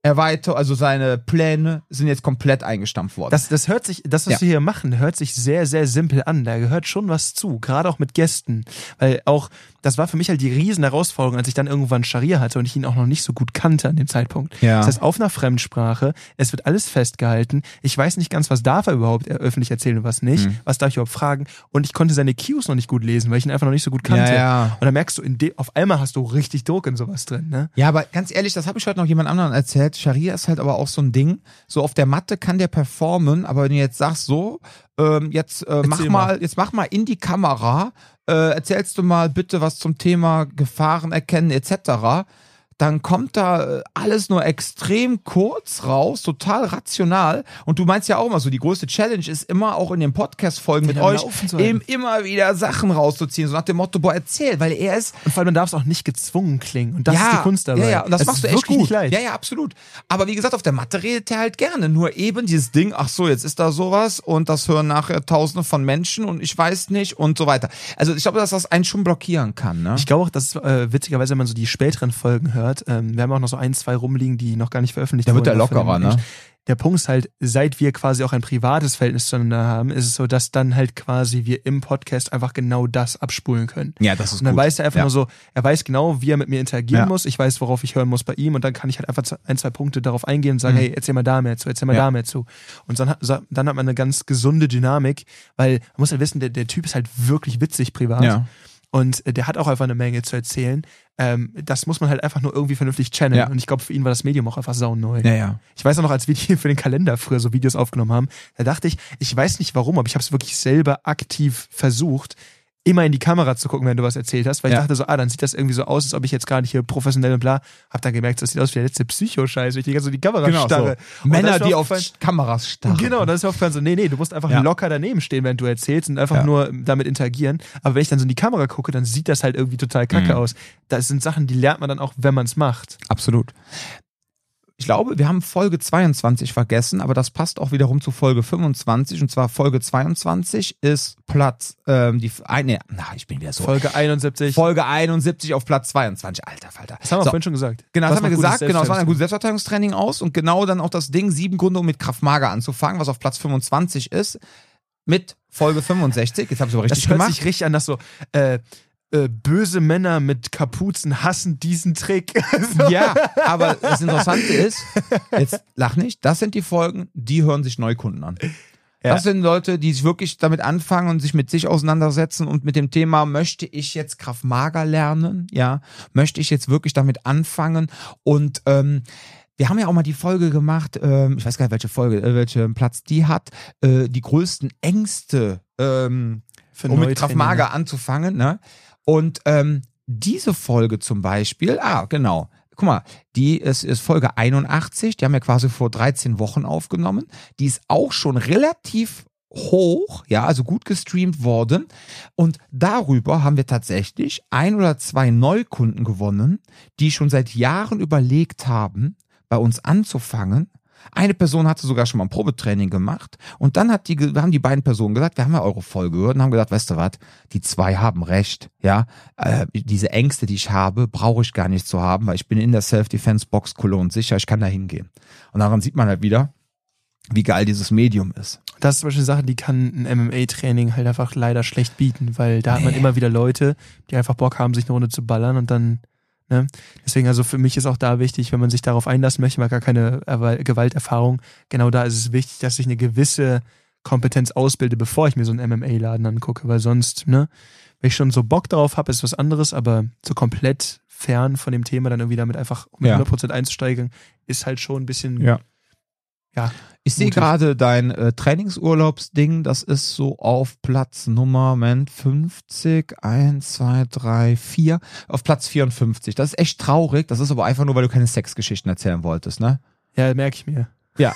erweitert, 0.03 0.57
also 0.57 0.75
seine 0.75 1.17
Pläne 1.17 1.83
sind 1.91 2.09
jetzt 2.09 2.23
komplett 2.23 2.65
eingestampft 2.65 3.19
worden. 3.19 3.31
Das, 3.31 3.49
das 3.49 3.69
hört 3.69 3.87
sich, 3.87 4.03
das, 4.05 4.27
was 4.27 4.35
Ja. 4.35 4.41
wir 4.41 4.49
hier 4.49 4.61
machen, 4.61 4.99
hört 4.99 5.15
sich 5.15 5.33
sehr, 5.35 5.65
sehr 5.67 5.87
simpel 5.87 6.23
an. 6.25 6.43
Da 6.43 6.59
gehört 6.59 6.89
schon 6.89 7.09
was 7.09 7.35
zu, 7.35 7.61
gerade 7.61 7.89
auch 7.89 8.01
mit 8.01 8.15
Gästen. 8.15 8.65
Weil 8.99 9.23
auch, 9.27 9.49
das 9.83 9.99
war 9.99 10.09
für 10.09 10.17
mich 10.17 10.29
halt 10.29 10.41
die 10.41 10.53
riesen 10.53 10.85
Herausforderung, 10.85 11.39
als 11.39 11.49
ich 11.49 11.55
dann 11.55 11.67
irgendwann 11.67 12.05
Scharia 12.05 12.41
hatte 12.41 12.59
und 12.59 12.67
ich 12.67 12.77
ihn 12.77 12.85
auch 12.85 12.95
noch 12.95 13.07
nicht 13.07 13.23
so 13.23 13.33
gut 13.33 13.55
kannte 13.55 13.89
an 13.89 13.97
dem 13.97 14.07
Zeitpunkt. 14.07 14.61
Ja. 14.61 14.79
Das 14.79 14.87
heißt, 14.87 15.03
auf 15.03 15.19
einer 15.19 15.31
Fremdsprache, 15.31 16.15
es 16.37 16.53
wird 16.53 16.67
alles 16.67 16.89
festgehalten. 16.89 17.63
Ich 17.83 17.97
weiß 17.97 18.17
nicht 18.17 18.31
ganz, 18.31 18.51
was 18.51 18.63
darf 18.63 18.87
er 18.87 18.95
überhaupt 18.95 19.29
öffentlich 19.29 19.71
erzählen 19.71 19.99
und 19.99 20.05
was 20.05 20.23
nicht. 20.23 20.47
Mhm. 20.47 20.59
Was 20.65 20.79
darf 20.79 20.91
ich 20.91 20.97
überhaupt 20.97 21.13
fragen? 21.13 21.47
Und 21.71 21.87
ich 21.87 21.93
konnte 21.93 22.15
seine 22.15 22.35
Cues 22.35 22.69
noch 22.69 22.75
nicht 22.75 22.89
gut 22.89 23.05
lesen, 23.05 23.31
weil 23.31 23.39
ich 23.39 23.47
ihn 23.47 23.51
einfach 23.51 23.67
noch 23.67 23.73
nicht 23.73 23.83
so 23.83 23.91
gut 23.91 24.05
kannte. 24.05 24.33
Ja, 24.33 24.39
ja. 24.39 24.77
Und 24.81 24.85
dann 24.85 24.95
merkst 24.95 25.19
du, 25.19 25.51
auf 25.57 25.75
einmal 25.77 26.01
hast 26.01 26.17
du 26.17 26.23
richtig 26.23 26.65
Druck 26.65 26.87
in 26.87 26.97
sowas 26.97 27.25
drin, 27.25 27.49
ne? 27.49 27.71
Ja, 27.75 27.89
aber 27.89 28.05
ganz 28.05 28.35
ehrlich, 28.35 28.53
das 28.53 28.67
habe 28.67 28.79
ich 28.79 28.87
heute 28.87 28.99
noch 28.99 29.07
jemand 29.07 29.29
anderen 29.29 29.53
erzählt. 29.53 29.97
Scharia 29.97 30.35
ist 30.35 30.49
halt 30.49 30.61
aber 30.61 30.77
auch 30.77 30.89
so 30.89 31.01
ein 31.01 31.13
Ding. 31.13 31.41
So 31.67 31.83
auf 31.83 31.95
der 31.95 32.07
Matte 32.07 32.37
kann 32.37 32.59
der 32.59 32.69
performen, 32.69 33.47
aber 33.47 33.65
wenn 33.65 33.71
du 33.71 33.77
jetzt 33.77 33.99
sagst 33.99 34.27
so, 34.27 34.61
ähm, 34.99 35.31
jetzt 35.33 35.67
äh, 35.67 35.83
mach 35.87 35.99
mal, 36.01 36.09
mal. 36.09 36.43
jetzt 36.43 36.57
mach 36.57 36.73
mal 36.73 36.85
in 36.85 37.05
die 37.05 37.17
Kamera, 37.17 37.93
äh, 38.31 38.55
erzählst 38.55 38.97
du 38.97 39.03
mal 39.03 39.29
bitte 39.29 39.61
was 39.61 39.79
zum 39.79 39.99
Thema 39.99 40.45
Gefahren 40.45 41.13
erkennen 41.13 41.51
etc. 41.51 42.25
Dann 42.81 43.03
kommt 43.03 43.37
da 43.37 43.81
äh, 43.81 43.83
alles 43.93 44.31
nur 44.31 44.43
extrem 44.43 45.23
kurz 45.23 45.85
raus, 45.85 46.23
total 46.23 46.65
rational. 46.65 47.45
Und 47.67 47.79
du 47.79 47.85
meinst 47.85 48.09
ja 48.09 48.17
auch 48.17 48.27
immer 48.27 48.41
so, 48.41 48.49
die 48.49 48.57
größte 48.57 48.87
Challenge 48.87 49.29
ist 49.29 49.43
immer 49.51 49.77
auch 49.77 49.91
in 49.91 50.01
den 50.01 50.15
Podcast-Folgen 50.15 50.87
mit 50.87 50.97
Ja, 50.97 51.03
euch 51.03 51.23
eben 51.59 51.83
immer 51.83 52.25
wieder 52.25 52.55
Sachen 52.55 52.91
rauszuziehen. 52.91 53.49
So 53.49 53.55
nach 53.55 53.63
dem 53.65 53.77
Motto, 53.77 53.99
boah, 53.99 54.15
erzähl, 54.15 54.59
weil 54.61 54.73
er 54.73 54.97
ist 54.97 55.15
Und 55.27 55.33
vor 55.33 55.41
allem, 55.41 55.49
man 55.49 55.55
darf 55.55 55.69
es 55.69 55.75
auch 55.75 55.85
nicht 55.85 56.07
gezwungen 56.07 56.59
klingen. 56.59 56.95
Und 56.95 57.07
das 57.07 57.17
ist 57.17 57.33
die 57.33 57.43
Kunst 57.43 57.69
dabei. 57.69 57.83
ja, 57.83 57.91
ja, 57.91 58.01
und 58.01 58.13
das 58.13 58.23
Es 58.23 58.27
machst 58.27 58.45
du 58.45 58.49
echt 58.49 58.67
gut. 58.67 58.89
Ja, 58.89 59.03
ja, 59.03 59.35
absolut. 59.35 59.75
Aber 60.09 60.27
wie 60.27 60.35
gesagt, 60.35 60.55
auf 60.55 60.63
der 60.63 60.73
Matte 60.73 61.03
redet 61.03 61.31
er 61.31 61.39
halt 61.41 61.59
gerne. 61.59 61.91
Nur 61.91 62.17
eben 62.17 62.47
dieses 62.47 62.71
Ding, 62.71 62.95
ach 62.97 63.11
so, 63.11 63.29
jetzt 63.29 63.45
ist 63.45 63.59
da 63.59 63.73
sowas 63.73 64.21
und 64.21 64.49
das 64.49 64.69
hören 64.69 64.87
nachher 64.87 65.27
tausende 65.27 65.65
von 65.65 65.85
Menschen 65.85 66.25
und 66.25 66.43
ich 66.43 66.57
weiß 66.57 66.89
nicht 66.89 67.19
und 67.19 67.37
so 67.37 67.47
weiter. 67.47 67.69
Also 67.97 68.15
ich 68.15 68.23
glaube, 68.23 68.39
dass 68.39 68.51
das 68.51 68.65
einen 68.65 68.85
schon 68.85 69.05
blockieren 69.05 69.55
kann, 69.55 69.83
ne? 69.83 69.97
Ich 69.99 70.07
glaube 70.07 70.23
auch, 70.23 70.31
dass 70.31 70.57
äh, 70.57 70.91
witzigerweise, 70.91 71.33
wenn 71.33 71.39
man 71.39 71.47
so 71.47 71.53
die 71.53 71.67
späteren 71.67 72.11
Folgen 72.11 72.55
hört, 72.55 72.70
ähm, 72.87 73.15
wir 73.17 73.23
haben 73.23 73.33
auch 73.33 73.39
noch 73.41 73.49
so 73.49 73.57
ein, 73.57 73.75
zwei 73.75 73.95
rumliegen, 73.97 74.39
die 74.39 74.57
noch 74.57 74.71
gar 74.71 74.81
nicht 74.81 74.95
veröffentlicht 74.95 75.29
Da 75.29 75.35
wird 75.35 75.47
wurden. 75.47 75.59
er 75.61 75.67
von 75.67 75.77
dem 75.77 75.87
lockerer, 75.87 75.99
ne? 76.17 76.23
Der 76.67 76.75
Punkt 76.77 77.01
ist 77.01 77.09
halt, 77.09 77.31
seit 77.41 77.81
wir 77.81 77.91
quasi 77.91 78.23
auch 78.23 78.35
ein 78.35 78.43
privates 78.43 78.95
Verhältnis 78.95 79.27
zueinander 79.27 79.65
haben, 79.65 79.91
ist 79.91 80.05
es 80.07 80.15
so, 80.15 80.27
dass 80.27 80.51
dann 80.53 80.77
halt 80.77 80.95
quasi 80.95 81.47
wir 81.47 81.65
im 81.65 81.81
Podcast 81.81 82.35
einfach 82.35 82.53
genau 82.53 82.87
das 82.87 83.17
abspulen 83.21 83.67
können. 83.67 83.95
Ja, 83.99 84.15
das 84.15 84.33
ist 84.35 84.41
Und 84.41 84.45
dann 84.45 84.55
gut. 84.55 84.65
weiß 84.65 84.79
er 84.79 84.85
einfach 84.85 84.99
ja. 84.99 85.05
nur 85.05 85.11
so, 85.11 85.27
er 85.55 85.65
weiß 85.65 85.85
genau, 85.85 86.21
wie 86.21 86.31
er 86.31 86.37
mit 86.37 86.51
mir 86.51 86.61
interagieren 86.61 87.05
Ja. 87.05 87.07
muss. 87.07 87.25
Ich 87.25 87.37
weiß, 87.39 87.63
worauf 87.63 87.83
ich 87.83 87.95
hören 87.95 88.09
muss 88.11 88.25
bei 88.25 88.35
ihm 88.35 88.55
und 88.55 88.63
dann 88.63 88.75
kann 88.75 88.91
ich 88.91 88.99
halt 88.99 89.09
einfach 89.09 89.25
ein, 89.45 89.57
zwei 89.57 89.71
Punkte 89.71 90.03
darauf 90.03 90.29
eingehen 90.29 90.53
und 90.53 90.59
sagen, 90.59 90.75
Mhm. 90.77 90.81
hey, 90.81 90.93
erzähl 90.95 91.15
mal 91.15 91.23
da 91.25 91.41
mehr 91.41 91.57
zu, 91.57 91.69
erzähl 91.71 91.87
mal 91.87 91.97
Ja. 91.97 92.05
da 92.05 92.11
mehr 92.11 92.25
zu. 92.25 92.45
Und 92.87 93.01
dann 93.01 93.09
hat, 93.09 93.19
dann 93.23 93.69
hat 93.69 93.75
man 93.75 93.79
eine 93.79 93.95
ganz 93.95 94.27
gesunde 94.27 94.69
Dynamik, 94.69 95.25
weil 95.57 95.79
man 95.79 95.89
muss 95.97 96.11
halt 96.13 96.21
wissen, 96.21 96.41
der, 96.41 96.51
der 96.51 96.67
Typ 96.67 96.85
ist 96.85 96.95
halt 96.95 97.09
wirklich 97.17 97.61
witzig 97.63 97.95
privat. 97.95 98.23
Ja. 98.23 98.47
Und 98.91 99.25
äh, 99.27 99.33
der 99.33 99.47
hat 99.47 99.57
auch 99.57 99.69
einfach 99.69 99.85
eine 99.85 99.95
Menge 99.95 100.23
zu 100.23 100.37
erzählen. 100.37 100.83
Ähm, 101.19 101.53
das 101.55 101.87
muss 101.87 102.01
man 102.01 102.11
halt 102.11 102.25
einfach 102.25 102.41
nur 102.41 102.55
irgendwie 102.55 102.75
vernünftig 102.75 103.11
channeln. 103.11 103.39
Ja. 103.39 103.49
Und 103.49 103.59
ich 103.59 103.67
glaube, 103.67 103.83
für 103.83 103.93
ihn 103.93 104.05
war 104.05 104.11
das 104.11 104.25
Medium 104.25 104.49
auch 104.49 104.57
einfach 104.57 104.75
sauneu. 104.75 105.21
Ja, 105.23 105.35
ja. 105.35 105.61
Ich 105.77 105.85
weiß 105.85 105.99
auch 105.99 106.03
noch, 106.03 106.11
als 106.11 106.29
wir 106.29 106.35
hier 106.35 106.59
für 106.59 106.69
den 106.69 106.77
Kalender 106.77 107.17
früher 107.17 107.41
so 107.41 107.53
Videos 107.53 107.77
aufgenommen 107.77 108.13
haben, 108.13 108.29
da 108.57 108.65
dachte 108.65 108.89
ich, 108.89 108.97
ich 109.19 109.35
weiß 109.35 109.59
nicht 109.59 109.75
warum, 109.75 109.99
aber 109.99 110.09
ich 110.09 110.15
habe 110.15 110.23
es 110.23 110.33
wirklich 110.33 110.57
selber 110.57 111.01
aktiv 111.05 111.69
versucht, 111.71 112.37
immer 112.83 113.05
in 113.05 113.13
die 113.13 113.19
Kamera 113.19 113.57
zu 113.57 113.69
gucken, 113.69 113.87
wenn 113.87 113.97
du 113.99 114.03
was 114.03 114.17
erzählt 114.17 114.47
hast, 114.47 114.65
weil 114.65 114.71
Ja. 114.73 114.79
ich 114.79 114.83
dachte 114.83 114.97
so, 114.97 115.07
ah, 115.07 115.17
dann 115.17 115.29
sieht 115.29 115.43
das 115.43 115.53
irgendwie 115.53 115.75
so 115.75 115.85
aus, 115.85 116.05
als 116.05 116.15
ob 116.15 116.25
ich 116.25 116.31
jetzt 116.31 116.47
gar 116.47 116.63
nicht 116.63 116.71
hier 116.71 116.83
professionell 116.83 117.35
und 117.35 117.41
bla. 117.41 117.61
Hab 117.91 118.01
dann 118.01 118.15
gemerkt, 118.15 118.41
das 118.41 118.51
sieht 118.53 118.61
aus 118.63 118.71
wie 118.71 118.75
der 118.75 118.85
letzte 118.85 119.05
Psycho-Scheiß, 119.05 119.75
wenn 119.75 119.81
ich 119.81 119.85
die 119.85 119.93
ganze 119.93 120.07
so 120.07 120.11
die 120.11 120.21
Kamera 120.21 120.47
Genau, 120.47 120.65
starre. 120.65 120.97
so. 121.23 121.29
Männer, 121.29 121.59
die 121.59 121.75
auf 121.75 121.93
Kameras 122.21 122.69
starren. 122.71 122.97
Genau, 122.97 123.27
das 123.27 123.37
ist 123.37 123.43
mir 123.43 123.51
aufgefallen 123.51 123.73
so, 123.75 123.81
nee, 123.83 123.97
nee, 123.97 124.09
du 124.09 124.17
musst 124.17 124.33
einfach 124.33 124.51
Ja. 124.51 124.61
locker 124.63 124.89
daneben 124.89 125.21
stehen, 125.21 125.45
während 125.45 125.61
du 125.61 125.67
erzählst 125.67 126.09
und 126.09 126.19
einfach 126.19 126.37
Ja. 126.37 126.45
nur 126.45 126.71
damit 126.73 127.07
interagieren. 127.07 127.59
Aber 127.83 127.97
wenn 127.97 128.03
ich 128.03 128.09
dann 128.09 128.19
so 128.19 128.23
in 128.25 128.29
die 128.31 128.35
Kamera 128.35 128.67
gucke, 128.67 128.93
dann 128.93 129.05
sieht 129.05 129.29
das 129.29 129.45
halt 129.45 129.57
irgendwie 129.57 129.77
total 129.77 130.07
kacke 130.07 130.31
Mhm. 130.33 130.39
aus. 130.39 130.55
Das 130.89 131.07
sind 131.07 131.23
Sachen, 131.23 131.47
die 131.47 131.55
lernt 131.55 131.81
man 131.81 131.89
dann 131.91 131.99
auch, 131.99 132.15
wenn 132.17 132.33
man 132.35 132.47
es 132.47 132.57
macht. 132.57 132.97
Absolut. 133.09 133.53
Ich 134.81 134.87
glaube, 134.87 135.19
wir 135.19 135.29
haben 135.29 135.43
Folge 135.43 135.79
22 135.79 136.55
vergessen, 136.55 137.03
aber 137.03 137.13
das 137.13 137.31
passt 137.31 137.61
auch 137.61 137.71
wiederum 137.71 138.01
zu 138.01 138.11
Folge 138.11 138.43
25. 138.43 139.21
Und 139.21 139.31
zwar 139.31 139.51
Folge 139.51 139.79
22 139.79 140.79
ist 140.81 141.19
Platz, 141.27 141.77
ähm, 141.87 142.19
die, 142.19 142.33
nee, 142.65 142.79
na, 142.89 143.05
ich 143.15 143.27
bin 143.27 143.43
wieder 143.43 143.53
so. 143.53 143.63
Folge 143.63 143.95
71. 143.95 144.55
Folge 144.55 144.87
71 144.87 145.53
auf 145.53 145.67
Platz 145.67 145.91
22. 145.91 146.49
Alter 146.49 146.71
Falter. 146.71 146.97
das 146.99 147.13
haben 147.13 147.19
wir 147.19 147.25
So. 147.25 147.31
vorhin 147.31 147.43
schon 147.43 147.53
gesagt. 147.53 147.85
Genau, 147.93 148.09
das 148.09 148.17
haben 148.17 148.23
wir 148.25 148.31
gesagt. 148.31 148.61
Genau, 148.61 148.81
das 148.81 148.89
war 148.89 148.97
ein 148.97 149.05
gutes 149.05 149.19
Selbstverteidigungstraining? 149.19 149.91
Selbstverteidigungstraining 149.91 149.93
aus 149.93 150.23
und 150.23 150.33
genau 150.33 150.65
dann 150.65 150.81
auch 150.81 150.89
das 150.89 151.11
Ding, 151.11 151.31
sieben 151.31 151.59
Gründe, 151.59 151.81
um 151.81 151.85
mit 151.87 151.99
Kraftmager 151.99 152.49
anzufangen, 152.49 152.99
was 152.99 153.11
auf 153.11 153.19
Platz 153.19 153.37
25 153.37 154.13
ist, 154.13 154.39
mit 155.05 155.37
Folge 155.51 155.83
65. 155.83 156.49
Jetzt 156.49 156.61
habe 156.61 156.71
ich 156.71 156.75
aber 156.75 156.85
richtig 156.85 157.03
Das 157.03 157.11
hört 157.11 157.19
gemacht. 157.19 157.35
sich 157.35 157.45
richtig 157.45 157.67
an, 157.67 157.75
dass 157.75 157.85
so, 157.85 157.99
äh, 158.33 158.61
äh, 159.13 159.29
böse 159.29 159.81
Männer 159.81 160.21
mit 160.21 160.53
Kapuzen 160.53 161.23
hassen 161.23 161.59
diesen 161.59 161.95
Trick. 161.95 162.33
so. 162.79 162.89
Ja, 162.89 163.15
aber 163.45 163.75
das 163.75 164.01
Interessante 164.01 164.53
ist, 164.53 164.79
jetzt 165.33 165.65
lach 165.75 165.97
nicht, 165.97 166.25
das 166.25 166.39
sind 166.39 166.55
die 166.55 166.63
Folgen, 166.63 167.09
die 167.15 167.43
hören 167.43 167.65
sich 167.65 167.79
Neukunden 167.79 168.25
an. 168.25 168.39
Ja. 169.03 169.15
Das 169.15 169.23
sind 169.23 169.41
Leute, 169.41 169.79
die 169.79 169.93
sich 169.93 170.05
wirklich 170.05 170.37
damit 170.37 170.61
anfangen 170.61 171.09
und 171.09 171.21
sich 171.21 171.33
mit 171.33 171.49
sich 171.49 171.67
auseinandersetzen 171.67 172.47
und 172.47 172.65
mit 172.65 172.77
dem 172.77 172.91
Thema, 172.91 173.25
möchte 173.25 173.65
ich 173.65 173.95
jetzt 173.95 174.19
Kraft 174.19 174.45
Mager 174.45 174.85
lernen? 174.85 175.47
Ja, 175.51 175.81
möchte 176.13 176.41
ich 176.41 176.51
jetzt 176.51 176.69
wirklich 176.69 176.93
damit 176.93 177.25
anfangen? 177.25 177.91
Und 178.25 178.61
ähm, 178.67 179.03
wir 179.57 179.71
haben 179.71 179.79
ja 179.79 179.89
auch 179.89 179.93
mal 179.93 180.03
die 180.03 180.13
Folge 180.13 180.51
gemacht, 180.51 181.01
ähm, 181.03 181.37
ich 181.39 181.47
weiß 181.47 181.57
gar 181.57 181.65
nicht, 181.65 181.73
welche 181.73 181.89
Folge, 181.89 182.19
äh, 182.23 182.35
welchen 182.35 182.75
Platz 182.75 183.03
die 183.03 183.25
hat, 183.27 183.51
äh, 183.81 184.09
die 184.09 184.21
größten 184.21 184.71
Ängste, 184.83 185.61
ähm, 185.79 186.43
um 186.83 186.91
mit 186.91 186.99
Neutrainer. 187.01 187.15
Kraft 187.15 187.35
Mager 187.37 187.73
anzufangen. 187.73 188.37
Ne? 188.37 188.61
Und 189.11 189.41
ähm, 189.45 189.83
diese 190.07 190.55
Folge 190.55 191.01
zum 191.01 191.21
Beispiel, 191.21 191.81
ah, 191.81 192.05
genau. 192.05 192.49
Guck 192.77 192.87
mal, 192.87 193.03
die 193.35 193.59
ist, 193.59 193.83
ist 193.83 193.99
Folge 193.99 194.37
81, 194.37 195.17
die 195.17 195.25
haben 195.25 195.33
wir 195.33 195.41
quasi 195.41 195.69
vor 195.69 195.91
13 195.91 196.39
Wochen 196.39 196.65
aufgenommen. 196.65 197.27
Die 197.59 197.67
ist 197.67 197.81
auch 197.89 198.13
schon 198.13 198.37
relativ 198.37 199.25
hoch, 199.53 200.23
ja, 200.29 200.47
also 200.47 200.63
gut 200.63 200.85
gestreamt 200.85 201.43
worden. 201.43 201.89
Und 202.37 202.59
darüber 202.71 203.43
haben 203.43 203.57
wir 203.57 203.67
tatsächlich 203.67 204.43
ein 204.49 204.77
oder 204.77 204.97
zwei 204.97 205.31
Neukunden 205.31 206.05
gewonnen, 206.05 206.61
die 207.01 207.11
schon 207.11 207.31
seit 207.31 207.57
Jahren 207.57 207.99
überlegt 207.99 208.69
haben, 208.69 209.17
bei 209.49 209.57
uns 209.57 209.85
anzufangen. 209.85 210.71
Eine 211.13 211.35
Person 211.35 211.67
hatte 211.67 211.87
sogar 211.87 212.07
schon 212.07 212.19
mal 212.19 212.25
ein 212.25 212.31
Probetraining 212.31 212.91
gemacht 212.91 213.37
und 213.59 213.77
dann 213.77 213.91
hat 213.91 214.09
die, 214.09 214.17
haben 214.37 214.53
die 214.53 214.59
beiden 214.59 214.83
Personen 214.83 215.15
gesagt, 215.15 215.37
wir 215.37 215.45
haben 215.45 215.53
ja 215.55 215.63
eure 215.63 215.83
Folge 215.83 216.19
gehört 216.19 216.37
und 216.37 216.43
haben 216.43 216.51
gesagt, 216.51 216.71
weißt 216.71 216.91
du 216.91 216.97
was, 216.97 217.13
die 217.53 217.61
zwei 217.61 217.97
haben 217.97 218.23
recht, 218.23 218.71
ja, 218.83 219.07
äh, 219.37 219.67
diese 219.75 220.11
Ängste, 220.13 220.47
die 220.47 220.55
ich 220.55 220.71
habe, 220.71 221.09
brauche 221.09 221.43
ich 221.43 221.53
gar 221.53 221.69
nicht 221.69 221.87
zu 221.87 222.01
haben, 222.01 222.27
weil 222.27 222.35
ich 222.37 222.49
bin 222.49 222.59
in 222.59 222.73
der 222.73 222.83
Self-Defense-Box 222.83 223.75
Cologne 223.75 224.11
sicher, 224.11 224.37
ich 224.37 224.47
kann 224.47 224.61
da 224.61 224.67
hingehen. 224.67 225.11
Und 225.53 225.61
daran 225.61 225.81
sieht 225.81 225.97
man 225.97 226.09
halt 226.09 226.23
wieder, 226.23 226.53
wie 227.33 227.43
geil 227.43 227.65
dieses 227.65 227.91
Medium 227.91 228.33
ist. 228.33 228.61
Das 228.81 228.95
ist 228.97 229.01
zum 229.01 229.09
Beispiel 229.09 229.21
eine 229.21 229.27
Sache, 229.27 229.43
die 229.43 229.57
kann 229.57 230.07
ein 230.07 230.19
MMA-Training 230.29 230.97
halt 230.97 231.07
einfach 231.07 231.35
leider 231.35 231.63
schlecht 231.63 231.97
bieten, 231.97 232.39
weil 232.39 232.63
da 232.63 232.75
hat 232.75 232.83
man 232.83 232.93
Nee. 232.93 232.99
immer 232.99 233.15
wieder 233.15 233.29
Leute, 233.29 233.77
die 234.11 234.17
einfach 234.17 234.35
Bock 234.35 234.59
haben, 234.59 234.75
sich 234.75 234.85
eine 234.85 234.93
Runde 234.93 235.09
zu 235.11 235.25
ballern 235.25 235.57
und 235.57 235.71
dann, 235.71 236.01
ne? 236.51 236.67
Deswegen, 237.05 237.29
also 237.29 237.43
für 237.45 237.59
mich 237.59 237.77
ist 237.77 237.87
auch 237.87 237.97
da 237.97 238.19
wichtig, 238.19 238.53
wenn 238.53 238.61
man 238.61 238.71
sich 238.71 238.83
darauf 238.83 239.07
einlassen 239.07 239.41
möchte, 239.43 239.61
man 239.61 239.67
hat 239.67 239.71
gar 239.71 239.81
keine 239.81 240.21
Gewalterfahrung, 240.65 241.41
genau 241.69 241.91
da 241.91 242.03
ist 242.03 242.15
es 242.15 242.33
wichtig, 242.33 242.59
dass 242.59 242.79
ich 242.79 242.87
eine 242.87 242.97
gewisse 242.97 243.63
Kompetenz 244.03 244.51
ausbilde, 244.51 244.97
bevor 244.97 245.29
ich 245.29 245.37
mir 245.37 245.45
so 245.45 245.53
einen 245.53 245.69
MMA-Laden 245.71 246.27
angucke, 246.27 246.67
weil 246.69 246.81
sonst, 246.81 247.27
ne, 247.27 247.49
wenn 248.01 248.09
ich 248.09 248.17
schon 248.17 248.31
so 248.31 248.43
Bock 248.43 248.69
drauf 248.69 248.97
habe, 248.97 249.11
ist 249.11 249.23
was 249.23 249.35
anderes, 249.35 249.75
aber 249.75 250.05
so 250.25 250.33
komplett 250.35 251.01
fern 251.07 251.57
von 251.59 251.73
dem 251.73 251.85
Thema 251.85 252.09
dann 252.09 252.21
irgendwie 252.21 252.37
damit 252.37 252.57
einfach 252.57 252.87
mit 252.99 253.11
Ja. 253.11 253.19
100% 253.21 253.51
einzusteigen, 253.51 254.11
ist 254.47 254.65
halt 254.65 254.81
schon 254.81 255.03
ein 255.03 255.07
bisschen, 255.07 255.39
Ja. 255.41 255.61
Ja, 256.55 256.73
Ich 257.05 257.15
sehe 257.15 257.31
gerade 257.31 257.77
dein 257.77 258.11
äh, 258.11 258.33
Trainingsurlaubsding, 258.33 259.63
das 259.63 259.83
ist 259.83 260.15
so 260.15 260.39
auf 260.39 260.81
Platz 260.83 261.27
Nummer, 261.27 261.71
Moment, 261.71 262.11
50, 262.11 263.23
1, 263.23 263.73
2, 263.73 264.05
3, 264.11 264.57
4, 264.57 265.01
auf 265.29 265.45
Platz 265.45 265.69
54. 265.69 266.35
Das 266.35 266.51
ist 266.51 266.59
echt 266.59 266.81
traurig, 266.81 267.29
das 267.29 267.41
ist 267.41 267.51
aber 267.51 267.65
einfach 267.65 267.85
nur, 267.85 267.95
weil 267.95 268.03
du 268.03 268.09
keine 268.09 268.27
Sexgeschichten 268.27 268.91
erzählen 268.91 269.23
wolltest, 269.23 269.61
ne? 269.61 269.81
ja, 270.17 270.35
merke 270.35 270.57
ich 270.57 270.67
mir. 270.67 270.89
Ja, 271.21 271.35